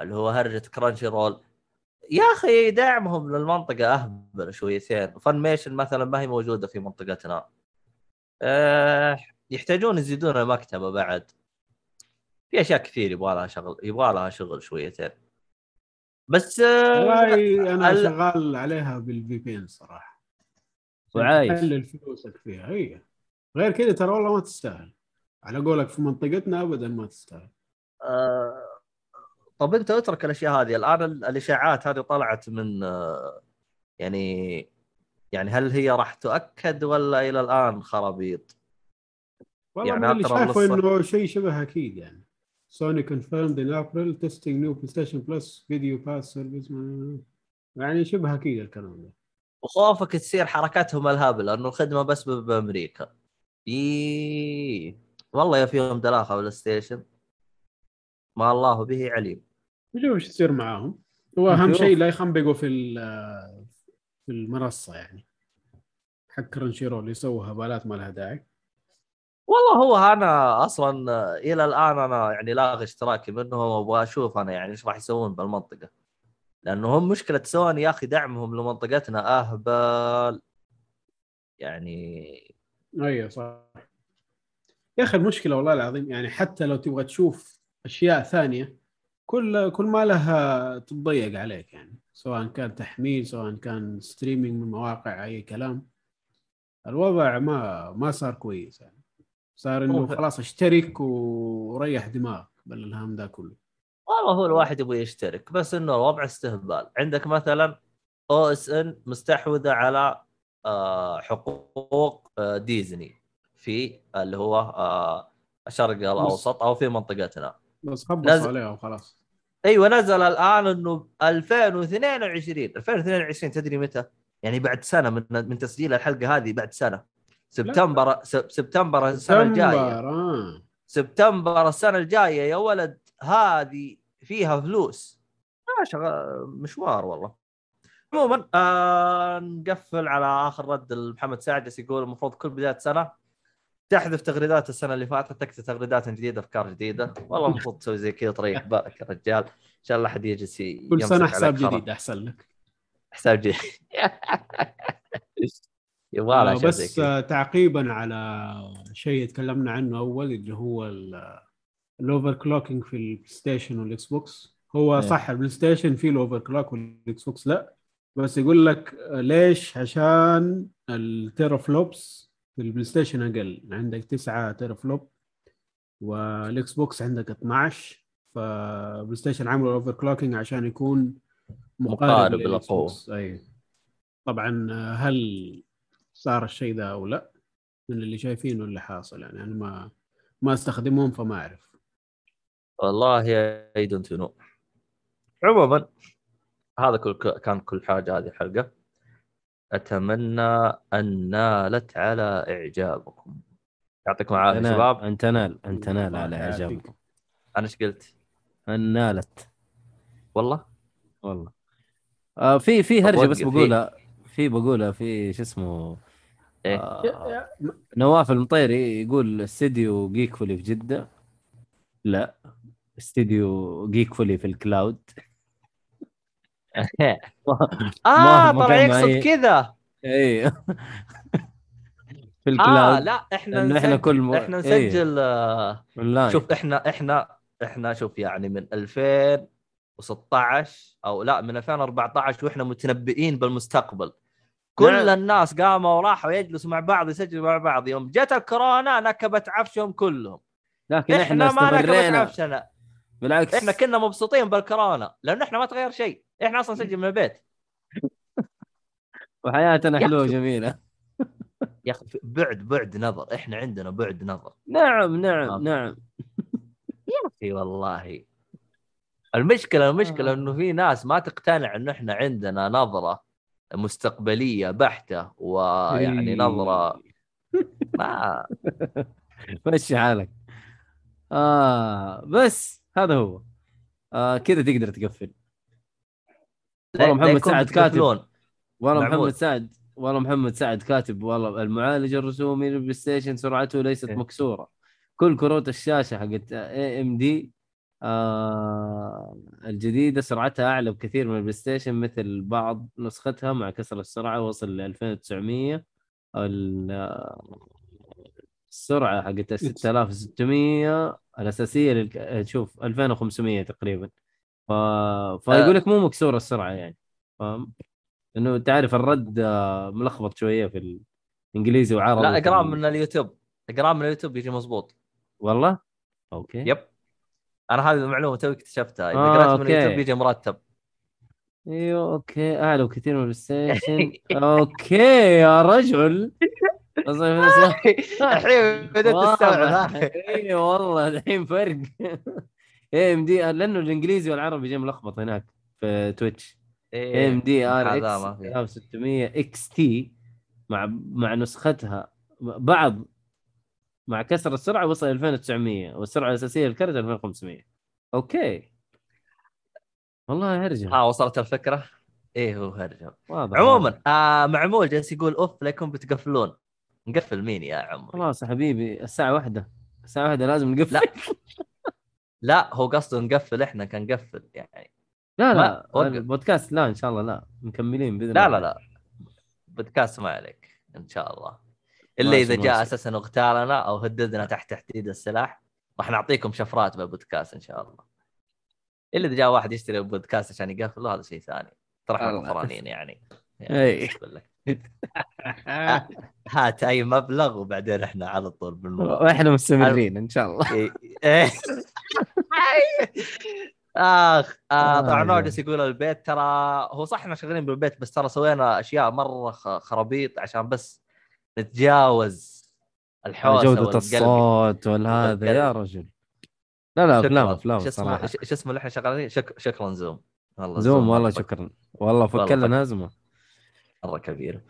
اللي 0.00 0.14
هو 0.14 0.28
هرجة 0.28 0.58
Crunchyroll 0.68 1.40
يا 2.10 2.22
أخي 2.22 2.70
دعمهم 2.70 3.36
للمنطقة 3.36 3.94
أهبل 3.94 4.54
شويتين 4.54 5.18
Funimation 5.18 5.74
مثلا 5.74 6.04
ما 6.04 6.20
هي 6.20 6.26
موجودة 6.26 6.66
في 6.66 6.78
منطقتنا. 6.78 7.48
أه 8.42 9.18
يحتاجون 9.50 9.98
يزيدون 9.98 10.36
المكتبة 10.36 10.90
بعد. 10.90 11.30
في 12.50 12.60
أشياء 12.60 12.82
كثير 12.82 13.10
يبغى 13.10 13.34
لها 13.34 13.46
شغل 13.46 13.76
يبغى 13.82 14.12
لها 14.12 14.30
شغل 14.30 14.62
شويتين 14.62 15.10
بس 16.28 16.60
آه، 16.60 16.98
والله 17.00 17.74
أنا 17.74 17.90
ال- 17.90 18.02
شغال 18.04 18.56
عليها 18.56 18.98
بال 18.98 19.38
VPN 19.38 19.66
صراحة. 19.66 20.11
وعايش. 21.16 21.52
تحلل 21.52 21.84
فلوسك 21.86 22.36
فيها. 22.36 22.68
هي 22.68 23.00
غير 23.56 23.72
كذا 23.72 23.92
ترى 23.92 24.10
والله 24.10 24.34
ما 24.34 24.40
تستاهل. 24.40 24.92
على 25.44 25.58
قولك 25.58 25.88
في 25.88 26.02
منطقتنا 26.02 26.62
ابدا 26.62 26.88
ما 26.88 27.06
تستاهل. 27.06 27.48
آه، 28.04 28.62
طب 29.58 29.74
أنت 29.74 29.90
أترك 29.90 30.24
الأشياء 30.24 30.60
هذه. 30.60 30.76
الآن 30.76 31.02
ال- 31.02 31.24
الإشاعات 31.24 31.86
هذه 31.86 32.00
طلعت 32.00 32.48
من 32.48 32.82
آه، 32.82 33.42
يعني 33.98 34.68
يعني 35.32 35.50
هل 35.50 35.70
هي 35.70 35.90
راح 35.90 36.14
تؤكد 36.14 36.84
ولا 36.84 37.28
إلى 37.28 37.40
الآن 37.40 37.82
خرابيط؟ 37.82 38.56
والله 39.74 39.92
يعني 39.92 40.10
اللي 40.10 40.28
شايفه 40.28 40.64
إنه 40.64 41.02
شيء 41.02 41.26
شبه 41.26 41.62
أكيد 41.62 41.96
يعني. 41.96 42.24
سوني 42.68 43.02
confirmed 43.02 43.56
in 43.56 43.68
April 43.84 44.26
testing 44.26 44.56
new 44.64 44.74
PlayStation 44.74 45.18
Plus 45.26 45.64
video 45.72 45.98
pass 46.06 46.32
service. 46.34 46.72
يعني 47.76 48.04
شبه 48.04 48.34
أكيد 48.34 48.58
الكلام 48.58 49.02
ده. 49.02 49.12
وخوفك 49.62 50.12
تصير 50.12 50.46
حركاتهم 50.46 51.08
الهبل 51.08 51.46
لأنه 51.46 51.68
الخدمة 51.68 52.02
بس 52.02 52.28
بأمريكا. 52.28 53.12
إيه 53.68 54.96
والله 55.32 55.58
يا 55.58 55.66
فيهم 55.66 56.00
دلاخه 56.00 56.36
بلاي 56.36 56.50
ستيشن 56.50 57.04
ما 58.36 58.52
الله 58.52 58.84
به 58.84 59.12
عليم. 59.12 59.44
نشوف 59.94 60.14
إيش 60.14 60.28
يصير 60.28 60.52
معاهم 60.52 60.98
هو 61.38 61.50
أهم. 61.50 61.72
شيء 61.72 61.96
لا 61.96 62.08
يخنبقوا 62.08 62.52
في 62.54 62.66
ال- 62.66 63.64
في 64.26 64.32
المنصة 64.32 64.94
يعني 64.96 65.26
حق 66.28 66.42
Crunchyroll 66.42 67.08
يسووا 67.10 67.46
هبالات 67.46 67.86
ما 67.86 67.94
لها 67.94 68.10
داعي 68.10 68.46
والله 69.46 69.84
هو 69.84 69.96
أنا 70.12 70.64
أصلا 70.64 70.90
إلى 71.38 71.64
الآن 71.64 71.98
أنا 71.98 72.32
يعني 72.32 72.52
لاغي 72.54 72.84
اشتراكي 72.84 73.32
منهم 73.32 73.60
وابغى 73.60 74.02
أشوف 74.02 74.38
أنا 74.38 74.52
يعني 74.52 74.70
إيش 74.70 74.86
راح 74.86 74.96
يسوون 74.96 75.34
بالمنطقة 75.34 75.88
لأنه 76.62 76.98
هم 76.98 77.08
مشكلة 77.08 77.42
سوني 77.44 77.82
يا 77.82 77.90
أخي 77.90 78.06
دعمهم 78.06 78.54
لمنطقتنا 78.56 79.40
أهبل. 79.40 80.40
يعني 81.58 82.38
أيوه 83.00 83.28
صح. 83.28 83.72
يا 84.98 85.04
أخي 85.04 85.16
المشكلة 85.16 85.56
والله 85.56 85.72
العظيم 85.72 86.10
يعني 86.10 86.30
حتى 86.30 86.66
لو 86.66 86.76
تبغى 86.76 87.04
تشوف 87.04 87.60
أشياء 87.84 88.22
ثانية 88.22 88.76
كل 89.26 89.70
كل 89.70 89.84
ما 89.84 90.04
لها 90.04 90.78
تضيق 90.78 91.40
عليك 91.40 91.72
يعني 91.72 91.98
سواء 92.12 92.46
كان 92.46 92.74
تحميل 92.74 93.26
سواء 93.26 93.54
كان 93.54 94.00
streaming 94.00 94.62
من 94.62 94.70
مواقع 94.70 95.24
أي 95.24 95.42
كلام. 95.42 95.86
الوضع 96.86 97.38
ما 97.38 97.90
ما 97.90 98.10
صار 98.10 98.34
كويس 98.34 98.80
يعني. 98.80 98.98
صار 99.56 99.84
إنه 99.84 100.06
خلاص 100.06 100.38
أشترك 100.38 101.00
وريح 101.00 102.06
دماغك 102.06 102.48
بل 102.66 102.84
الهم 102.84 103.16
ذا 103.16 103.26
كله. 103.26 103.61
والله 104.06 104.32
هو 104.34 104.46
الواحد 104.46 104.80
يبغى 104.80 105.00
يشترك 105.00 105.52
بس 105.52 105.74
إنه 105.74 105.94
الوضع 105.94 106.24
استهبال. 106.24 106.86
عندك 106.98 107.26
مثلا 107.26 107.78
OSN 108.30 108.98
مستحوذة 109.06 109.70
على 109.72 110.20
آه، 110.66 111.20
حقوق 111.20 112.30
آه، 112.38 112.56
ديزني 112.58 113.22
في 113.56 114.00
اللي 114.16 114.36
هو 114.36 114.58
آه، 114.58 115.28
الشرق 115.66 115.96
الأوسط 115.96 116.62
أو 116.62 116.74
في 116.74 116.88
منطقتنا. 116.88 117.54
بس 117.82 118.04
خبصوا 118.04 118.32
نزل- 118.36 118.48
عليها 118.48 118.68
وخلاص. 118.68 119.22
أيوه 119.64 119.88
نزل 119.88 120.22
الآن 120.22 120.66
إنه 120.66 121.06
2022 121.22 122.72
2022 122.76 123.52
تدري 123.52 123.78
متى؟ 123.78 124.04
يعني 124.42 124.58
بعد 124.58 124.84
سنة 124.84 125.10
من 125.10 125.24
من 125.30 125.58
تسجيل 125.58 125.94
الحلقة 125.94 126.36
هذه 126.36 126.52
بعد 126.52 126.72
سنة. 126.72 127.02
سبتمبر 127.50 128.18
سب- 128.22 128.50
سبتمبر 128.50 129.08
السنة 129.08 129.42
الجاية. 129.42 130.00
سبتمبر 130.86 131.68
السنة 131.68 131.98
الجاية 131.98 132.42
يا 132.50 132.56
ولد 132.56 132.98
هذه 133.24 133.96
فيها 134.20 134.60
فلوس. 134.60 135.20
آه 135.80 135.84
شغال 135.84 136.48
مشوار 136.48 137.04
والله. 137.04 137.34
عموما 138.12 138.48
آه 138.54 139.38
نقفل 139.38 140.08
على 140.08 140.48
آخر 140.48 140.68
رد 140.68 140.92
محمد 140.92 141.40
سعد 141.40 141.72
يقول 141.78 142.02
المفروض 142.02 142.34
كل 142.34 142.50
بداية 142.50 142.78
سنة 142.78 143.10
تحذف 143.88 144.20
تغريدات 144.20 144.68
السنة 144.68 144.94
اللي 144.94 145.06
فاتت 145.06 145.40
تكتب 145.40 145.64
تغريدات 145.64 146.08
جديدة 146.08 146.40
أفكار 146.40 146.70
جديدة. 146.70 147.14
والله 147.28 147.48
المفروض 147.48 147.78
تسوي 147.78 147.98
زي 147.98 148.12
كذا 148.12 148.30
تريح 148.32 148.62
بالك 148.68 149.00
يا 149.00 149.06
رجال 149.06 149.44
إن 149.44 149.50
شاء 149.82 149.98
الله 149.98 150.08
حد 150.08 150.24
يجلس 150.24 150.62
كل 150.90 151.02
سنة 151.02 151.26
حساب. 151.26 151.54
جديد 151.54 151.88
أحسن 151.88 152.14
لك. 152.24 152.46
حساب 153.10 153.38
جديد. 153.40 153.54
يبغى 156.12 156.36
آه، 156.36 156.54
بس 156.54 156.98
آه، 156.98 157.20
تعقيبا 157.20 157.92
على 157.92 158.54
شيء 158.92 159.28
تكلمنا 159.28 159.72
عنه 159.72 159.98
أول 159.98 160.32
اللي 160.32 160.54
هو 160.54 160.90
ال 162.02 162.34
overclocking 162.34 162.84
في 162.84 162.96
البلاي 162.96 163.26
ستيشن 163.26 163.78
والاكس 163.78 164.06
بوكس 164.06 164.56
هو 164.76 164.94
إيه. 164.94 165.00
صح 165.00 165.30
البلاي 165.30 165.48
ستيشن 165.48 165.96
فيه 165.96 166.10
ال 166.10 166.38
overclock 166.38 166.72
والاكس 166.72 167.24
بوكس 167.24 167.46
لا. 167.46 167.74
بس 168.16 168.38
يقول 168.38 168.66
لك 168.66 168.94
ليش؟ 169.10 169.76
عشان 169.76 170.66
ال 170.90 171.56
teraflops 171.56 172.32
في 172.56 172.62
البلاي 172.62 172.84
ستيشن 172.84 173.22
أقل. 173.22 173.62
عندك 173.70 174.04
9 174.04 174.52
teraflop 174.52 175.08
والاكس 176.00 176.72
بوكس 176.72 177.02
عندك 177.02 177.30
12 177.30 178.04
فبلاي 178.34 179.16
ستيشن 179.16 179.48
عملوا 179.48 179.68
ال 179.68 179.92
overclocking 179.92 180.34
عشان 180.34 180.64
يكون 180.66 181.14
مقارب. 181.78 182.60
بوكس. 182.68 183.10
أي. 183.10 183.40
طبعا 184.24 184.68
هل 184.96 185.62
صار 186.14 186.44
الشيء 186.44 186.74
ده 186.76 186.92
أو 186.92 187.06
لا؟ 187.06 187.30
من 187.88 188.02
اللي 188.02 188.18
شايفينه 188.18 188.64
اللي 188.64 188.80
حاصل 188.80 189.22
يعني. 189.22 189.42
أنا 189.42 189.54
ما 189.54 189.90
ما 190.42 190.52
أستخدمهم 190.52 191.10
فما 191.10 191.34
أعرف. 191.34 191.71
والله 192.78 193.24
I 193.76 193.86
don't 193.86 194.12
know 194.12 194.34
عموما 195.44 195.88
هذا 196.78 196.96
كل 196.96 197.12
كان 197.38 197.60
كل 197.60 197.84
حاجة 197.84 198.18
هذه 198.18 198.26
الحلقة. 198.26 198.70
أتمنى 199.72 200.72
أن 200.92 201.30
نالت 201.30 201.96
على 201.96 202.44
إعجابكم. 202.48 203.40
يعطيكم 204.06 204.34
العافية 204.34 204.62
شباب. 204.62 205.00
أن 205.00 205.16
تنال 205.16 205.66
أن 205.66 205.80
تنال 205.80 206.16
على. 206.16 206.36
إعجابكم. 206.36 206.94
أنا 207.56 207.66
إيش 207.66 207.76
قلت؟ 207.76 208.14
أن 208.68 208.80
نالت. 208.92 209.48
والله؟ 210.34 210.66
والله. 211.22 211.52
آه 212.38 212.58
في 212.58 212.82
في 212.82 213.02
هرجة 213.02 213.26
بس 213.26 213.42
وقف، 213.42 213.54
بقولها. 213.54 213.96
في 214.26 214.48
بقولها 214.48 214.92
في 214.92 215.32
شو 215.32 215.42
اسمه 215.42 215.96
إيه؟ 216.66 216.76
آه 216.76 217.48
نواف 217.96 218.30
المطيري 218.30 219.02
يقول 219.02 219.40
استديو 219.40 220.12
جيك 220.12 220.36
فولي 220.36 220.56
في 220.56 220.62
جدة. 220.62 221.08
لا. 222.04 222.34
استديو 223.02 223.90
جيك 223.90 224.14
فولي 224.14 224.38
في 224.38 224.46
الكلاود 224.46 224.98
آه 228.06 228.50
طلع 228.52 228.76
يقصد. 228.76 229.18
كذا. 229.24 229.74
اي 230.04 230.50
في 232.44 232.50
آه 232.50 232.52
ال 232.52 232.60
cloud 232.60 233.02
لا 233.02 233.26
إحنا 233.34 233.64
نسجل 233.64 233.96
كل 233.96 234.20
م- 234.20 234.34
إحنا. 234.34 234.58
نسجل 234.58 235.18
آه، 235.18 235.84
اونلاين 235.98 236.30
شوف 236.30 236.52
إحنا 236.52 236.88
إحنا 236.88 237.28
إحنا 237.62 237.94
شوف 237.94 238.18
يعني 238.18 238.48
من 238.48 238.66
2016 238.72 240.96
أو 241.04 241.22
لا 241.22 241.40
من 241.40 241.56
2014 241.56 242.46
وإحنا 242.46 242.64
متنبئين 242.64 243.36
بالمستقبل. 243.38 244.12
كل 244.74 245.06
نعم. 245.06 245.18
الناس 245.18 245.54
قاموا 245.60 245.90
وراحوا 245.90 246.32
يجلسوا 246.32 246.70
مع 246.70 246.80
بعض 246.80 247.08
يسجلوا 247.10 247.44
مع 247.46 247.58
بعض. 247.58 247.88
يوم 247.88 248.10
جت 248.10 248.32
الكورونا 248.32 249.00
نكبت 249.00 249.48
عفشهم 249.48 249.92
كلهم. 249.92 250.38
لكن 250.90 251.14
إحنا 251.14 251.48
إحنا 251.48 251.70
ما 251.70 251.78
نكبت 251.80 252.14
عفشنا. 252.14 252.66
بالعكس. 253.22 253.54
إحنا 253.54 253.72
كنا 253.72 253.98
مبسوطين 253.98 254.44
بالكورونا 254.50 255.14
لأنه 255.22 255.44
إحنا 255.44 255.58
ما 255.58 255.66
تغير 255.66 255.90
شيء. 255.90 256.22
إحنا 256.42 256.60
أصلا 256.60 256.74
نسجل 256.74 256.96
من 256.96 257.04
البيت. 257.04 257.42
وحياتنا 259.44 260.00
يا 260.00 260.06
حلوة 260.06 260.20
أخي. 260.24 260.28
وجميلة. 260.28 260.78
يا 261.84 261.92
أخي 261.92 262.04
بعد 262.22 262.58
بعد 262.58 262.96
نظر. 262.96 263.34
إحنا 263.34 263.56
عندنا 263.56 263.90
بعد 263.90 264.24
نظر. 264.24 264.52
نعم 264.68 265.16
نعم 265.16 265.50
آه. 265.50 265.58
نعم. 265.58 265.96
اي 267.42 267.52
والله. 267.52 268.24
المشكلة 269.34 269.90
المشكلة 269.90 270.32
إنه 270.32 270.54
في 270.54 270.72
ناس 270.72 271.06
ما 271.06 271.18
تقتنع 271.18 271.76
انه 271.76 271.92
إحنا 271.92 272.14
عندنا 272.14 272.68
نظرة 272.68 273.22
مستقبلية 273.74 274.70
بحتة 274.70 275.32
ويعني. 275.36 276.34
نظرة 276.36 277.00
ما 277.98 278.46
مشي 279.66 279.96
حالك. 279.98 280.30
آه 281.32 282.24
بس 282.26 282.81
هذا 282.96 283.14
هو. 283.14 283.42
آه 284.12 284.38
كذا 284.38 284.62
تقدر 284.62 284.90
تقفل. 284.90 285.30
والله 286.98 287.14
محمد 287.14 287.44
سعد 287.44 287.70
كاتب. 287.70 288.00
والله. 288.00 288.26
محمد 289.08 289.30
سعد 289.30 289.76
والله 289.96 290.20
محمد 290.20 290.54
سعد 290.54 290.82
كاتب. 290.82 291.22
والله 291.22 291.62
المعالج 291.62 292.14
الرسومي 292.14 292.70
للبلاي 292.70 292.92
ستيشن 292.92 293.36
سرعته 293.36 293.82
ليست 293.82 294.08
إيه. 294.08 294.16
مكسورة. 294.16 294.68
كل 295.16 295.36
كروت 295.36 295.68
الشاشة 295.68 296.18
حقت 296.18 296.52
AMD 296.52 297.52
الجديدة 299.64 300.20
سرعتها 300.20 300.66
أعلى 300.66 300.90
بكثير 300.90 301.28
من 301.28 301.36
البلاي 301.36 301.52
ستيشن 301.52 301.94
مثل 301.94 302.40
بعض 302.42 302.88
نسختها 302.98 303.52
مع 303.52 303.70
كسر 303.70 304.00
السرعة 304.00 304.40
وصل 304.40 304.76
ل 304.76 304.80
2900 304.80 305.84
ال- 306.36 306.90
آه، 306.90 307.68
السرعة 308.70 309.22
حقت 309.22 309.52
ال 309.52 309.58
6600 309.60 311.18
الأساسية 311.38 311.92
للك... 311.92 312.42
شوف 312.46 312.82
2500 312.84 313.62
تقريبا. 313.62 314.10
ف... 314.68 314.72
فيقول 315.44 315.74
لك 315.74 315.88
مو 315.88 316.00
مكسورة 316.06 316.36
السرعة 316.36 316.70
يعني 316.70 316.96
فاهم؟ 317.38 317.72
انه 318.36 318.58
تعرف 318.58 318.94
الرد 318.94 319.38
آه، 319.38 319.90
ملخبط 319.90 320.36
شوية 320.36 320.66
في 320.66 320.98
الانجليزي 321.54 321.94
وعربي 321.94 322.22
لا 322.22 322.40
في 322.40 322.48
أقرأ 322.48 322.60
ال- 322.60 322.66
من 322.66 322.84
اليوتيوب. 322.84 323.34
أقرأ 323.70 323.92
من 323.92 324.02
اليوتيوب 324.02 324.36
يجي 324.36 324.50
مزبوط 324.50 324.96
والله؟ 325.38 325.78
أوكي. 326.32 326.58
يب. 326.68 326.78
أنا 327.70 327.90
هذه 327.90 327.96
المعلومة 327.96 328.36
توي 328.36 328.52
اكتشفتها. 328.52 329.10
إذا 329.10 329.18
آه، 329.18 329.32
قرأت 329.32 329.60
من. 329.60 329.66
اليوتيوب 329.66 329.98
يجي 329.98 330.14
مرتب. 330.14 330.56
أيوه 331.68 332.12
okay. 332.12 332.60
أعلى 332.62 332.84
بكثير 332.84 333.14
من 333.14 333.20
البلاي 333.20 333.34
ستيشن 333.34 334.12
okay 334.42 334.94
يا 335.40 335.62
رجل. 335.62 336.32
الحين 336.98 338.86
بدأت. 338.86 339.14
تستوعب 339.14 339.94
اي 340.28 340.54
والله 340.54 341.08
الحين 341.08 341.46
فرق. 341.46 341.78
AMD 342.94 343.52
لأنه 343.52 343.78
الإنجليزي 343.78 344.30
والعربي 344.30 344.68
جاي 344.68 344.78
ملخبط 344.78 345.18
هناك 345.18 345.46
في 345.80 346.12
تويتش. 346.12 346.58
AMD 346.94 347.66
RX 347.66 348.22
ما 348.24 348.34
في. 348.34 348.42
3600 348.42 349.26
XT 349.40 350.12
مع 350.68 350.86
مع 351.12 351.34
نسختها. 351.34 352.12
بعض 352.40 353.04
مع 354.08 354.22
كسر 354.22 354.54
السرعة 354.54 354.86
وصل 354.86 355.06
2900 355.06 355.94
والسرعة 355.94 356.28
الأساسية 356.28 356.66
للكرت 356.66 356.96
2500 356.96 357.58
okay. 358.14 358.72
والله 360.28 360.66
هرجة. 360.66 360.88
ها 360.88 361.02
وصلت 361.02 361.38
الفكرة؟ 361.38 361.84
إيه 362.36 362.56
هو 362.56 362.68
هرجة. 362.68 363.16
واضح 363.28 363.58
عموما 363.58 364.00
آه 364.06 364.46
معمول 364.46 364.88
جالس 364.88 365.12
يقول 365.12 365.34
أوف 365.34 365.62
لكم 365.62 365.90
بتقفلون. 365.90 366.52
نقفل 367.06 367.42
مين 367.42 367.62
يا 367.62 367.76
عمري 367.76 368.12
خلاص 368.12 368.42
يا 368.42 368.46
حبيبي 368.48 369.02
الساعة 369.02 369.34
واحدة 369.34 369.68
الساعة 370.04 370.24
واحدة 370.24 370.46
لازم 370.46 370.74
نقفل 370.74 370.94
لا. 370.94 371.00
لا 372.42 372.74
هو 372.74 372.86
قصده 372.86 373.20
نقفل 373.20 373.62
إحنا 373.62 373.84
كان 373.84 374.06
نقفل 374.06 374.42
يعني 374.54 374.90
لا 375.38 375.54
لا. 375.54 375.86
البودكاست 376.06 376.72
لا 376.72 376.86
إن 376.86 376.94
شاء 376.94 377.10
الله 377.10 377.22
لا 377.22 377.44
مكملين 377.62 378.18
بإذن 378.18 378.32
لا 378.32 378.46
الله 378.46 378.58
لا 378.58 378.66
لا 378.66 378.78
بودكاست 379.68 380.20
ما 380.20 380.30
عليك 380.30 380.80
إن 380.96 381.08
شاء 381.08 381.34
الله 381.34 381.58
الا 382.20 382.36
إذا 382.36 382.54
جاء 382.54 382.78
ماشي. 382.78 382.82
أساسا 382.82 383.10
اغتالنا 383.10 383.78
أو 383.80 383.96
هددنا 383.96 384.46
تحت 384.46 384.70
تحديد 384.70 385.08
السلاح 385.08 385.62
راح 385.98 386.10
نعطيكم 386.10 386.52
شفرات 386.52 386.96
بالبودكاست 386.96 387.54
إن 387.54 387.60
شاء 387.60 387.82
الله 387.82 388.04
الا 389.14 389.26
إذا 389.26 389.34
جاء 389.34 389.50
واحد 389.50 389.72
يشتري 389.72 390.00
بودكاست 390.00 390.50
عشان 390.50 390.70
يقفله 390.70 391.14
هذا 391.14 391.22
شيء 391.22 391.40
ثاني 391.40 391.70
ترى 392.06 392.16
إحنا. 392.16 392.30
غفرانين 392.30 392.86
يعني. 392.86 393.22
يعني 393.60 394.08
لك. 394.22 394.51
هات 396.50 396.84
أي 396.84 397.04
مبلغ 397.04 397.58
وبعدين 397.58 398.02
إحنا 398.02 398.28
على 398.28 398.50
طول 398.50 398.74
بالموضوع 398.74 399.22
وإحنا 399.22 399.50
مستمرين 399.50 400.16
إن 400.16 400.28
شاء 400.28 400.46
الله 400.46 400.72
إيه. 400.72 400.92
إيه. 401.24 401.50
آخ 403.96 404.56
آه 404.70 404.74
آه، 404.74 405.00
طبعا. 405.00 405.24
نورجس 405.24 405.58
يقول 405.58 405.80
البيت 405.80 406.26
ترى 406.26 406.40
هو 406.92 407.04
صح 407.04 407.20
إحنا 407.20 407.34
شغالين 407.34 407.66
بالبيت 407.66 408.00
بس 408.00 408.10
ترى 408.10 408.28
سوينا 408.28 408.80
أشياء 408.80 409.10
مرة 409.10 409.50
خ- 409.50 409.78
خرابيط 409.78 410.38
عشان 410.38 410.68
بس 410.68 411.02
نتجاوز 411.58 412.62
الحوسة 413.26 413.74
جودة. 413.74 413.98
الصوت 413.98 414.86
والهذا 414.86 415.52
يا. 415.52 415.72
رجل 415.72 416.06
لا 416.96 417.06
لا 417.06 417.20
افلام. 417.20 417.48
افلام 417.48 417.80
شو 417.80 417.88
اسمه 417.88 418.04
صراحة 418.04 418.26
ش- 418.26 418.32
شو 418.42 418.54
اسمه 418.54 418.70
اللي 418.70 418.78
إحنا 418.78 418.90
شغالين 418.90 419.28
شك... 419.28 419.58
شكرا 419.58 419.92
زوم 419.92 420.20
والله 420.58 420.80
زوم 420.80 421.08
والله 421.08 421.30
مرة- 421.30 421.34
شكرا 421.34 421.70
والله 421.94 422.26
فك 422.26 422.34
والله 422.34 422.54
لنا 422.66 422.82
ازمه 422.82 423.10
مرة 424.04 424.18
كبيرة. 424.18 424.60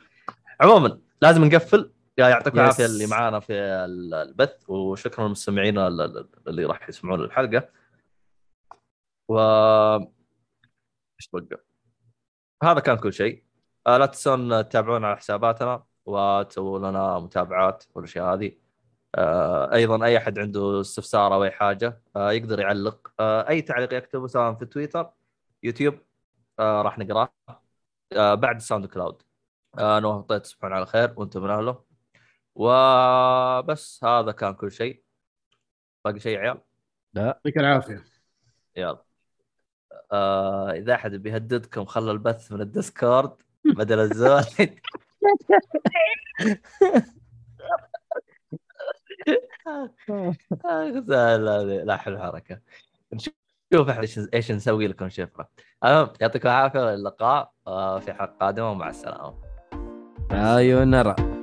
عموما 0.61 1.01
لازم 1.23 1.45
نقفل. 1.45 1.93
يا 2.19 2.29
يعطيكم. 2.29 2.59
العافية 2.61 2.87
اللي 2.87 3.07
معانا 3.07 3.41
في 3.41 3.53
ال- 3.53 4.15
البث 4.15 4.71
وشكرا 4.71 5.25
للمستمعين 5.25 5.79
ال- 5.79 6.01
ال- 6.01 6.29
اللي 6.49 6.65
راح 6.65 6.89
يسمعون 6.89 7.21
الحلقة. 7.21 7.69
و 9.29 9.39
إيش 11.21 11.31
بقى؟ 11.33 11.65
هذا 12.63 12.81
كان 12.81 12.97
كل 12.97 13.13
شيء. 13.13 13.45
آه، 13.87 13.97
لا 13.99 14.07
تنسون 14.07 14.69
تتابعونا 14.69 15.07
على 15.07 15.17
حساباتنا 15.17 15.85
وتسووا 16.07 16.79
لنا 16.79 17.19
متابعات 17.19 17.85
والأشياء 17.95 18.35
هذه. 18.35 18.53
آه، 19.15 19.73
أيضا 19.75 20.05
أي 20.05 20.17
أحد 20.19 20.39
عنده 20.39 20.81
استفسار 20.81 21.35
أو 21.35 21.45
أي 21.45 21.51
حاجة 21.51 22.03
آه، 22.17 22.33
يقدر 22.33 22.61
يعلق. 22.61 23.13
أي 23.21 23.63
تعليق 23.63 23.95
يكتبه 23.95 24.27
سواء 24.27 24.55
في 24.55 24.67
تويتر 24.67 25.11
يوتيوب 25.63 25.99
راح 26.61 26.99
نقراه. 26.99 27.33
آه، 28.17 28.35
بعد 28.35 28.61
SoundCloud. 28.61 29.23
آه، 29.79 30.01
نوح 30.01 30.21
طيب 30.21 30.43
تصبحون 30.43 30.73
على 30.73 30.87
خير 30.87 31.15
وأنتم 31.17 31.43
من 31.43 31.51
أهله. 31.51 31.85
وبس 32.55 34.05
هذا 34.05 34.33
كان 34.33 34.55
كل 34.55 34.73
شيء. 34.73 35.03
باقي 36.05 36.21
شيء 36.21 36.33
يا 36.33 36.39
عيال 36.39 36.61
يعطيك 37.15 37.59
العافية. 37.59 38.05
يلا. 38.77 39.05
آه 40.13 40.71
إذا 40.71 40.95
أحد 40.95 41.15
بيهددكم 41.15 41.85
خلى 41.85 42.11
البث 42.11 42.53
من 42.53 42.61
ال 42.61 42.69
Discord. 42.69 43.33
بدل 43.79 43.99
الزول. 43.99 44.45
لا 51.07 51.39
لا 51.39 51.85
لا 51.85 51.97
حلو 51.97 52.17
الحركه 52.17 52.61
نشوف 53.13 53.42
إحنا 53.75 54.29
إيش 54.35 54.53
نسوي 54.53 54.87
لكم 54.87 55.09
شفره 55.09 55.49
المهم 55.85 56.09
يعطيكم 56.21 56.49
العافية 56.49 56.81
واللقاء 56.81 57.53
آه، 57.67 57.99
في 57.99 58.13
حلقة 58.13 58.37
قادمة 58.41 58.71
ومع 58.71 58.89
السلامة. 58.89 59.35
أيوه 60.33 60.85
نرى. 60.85 61.42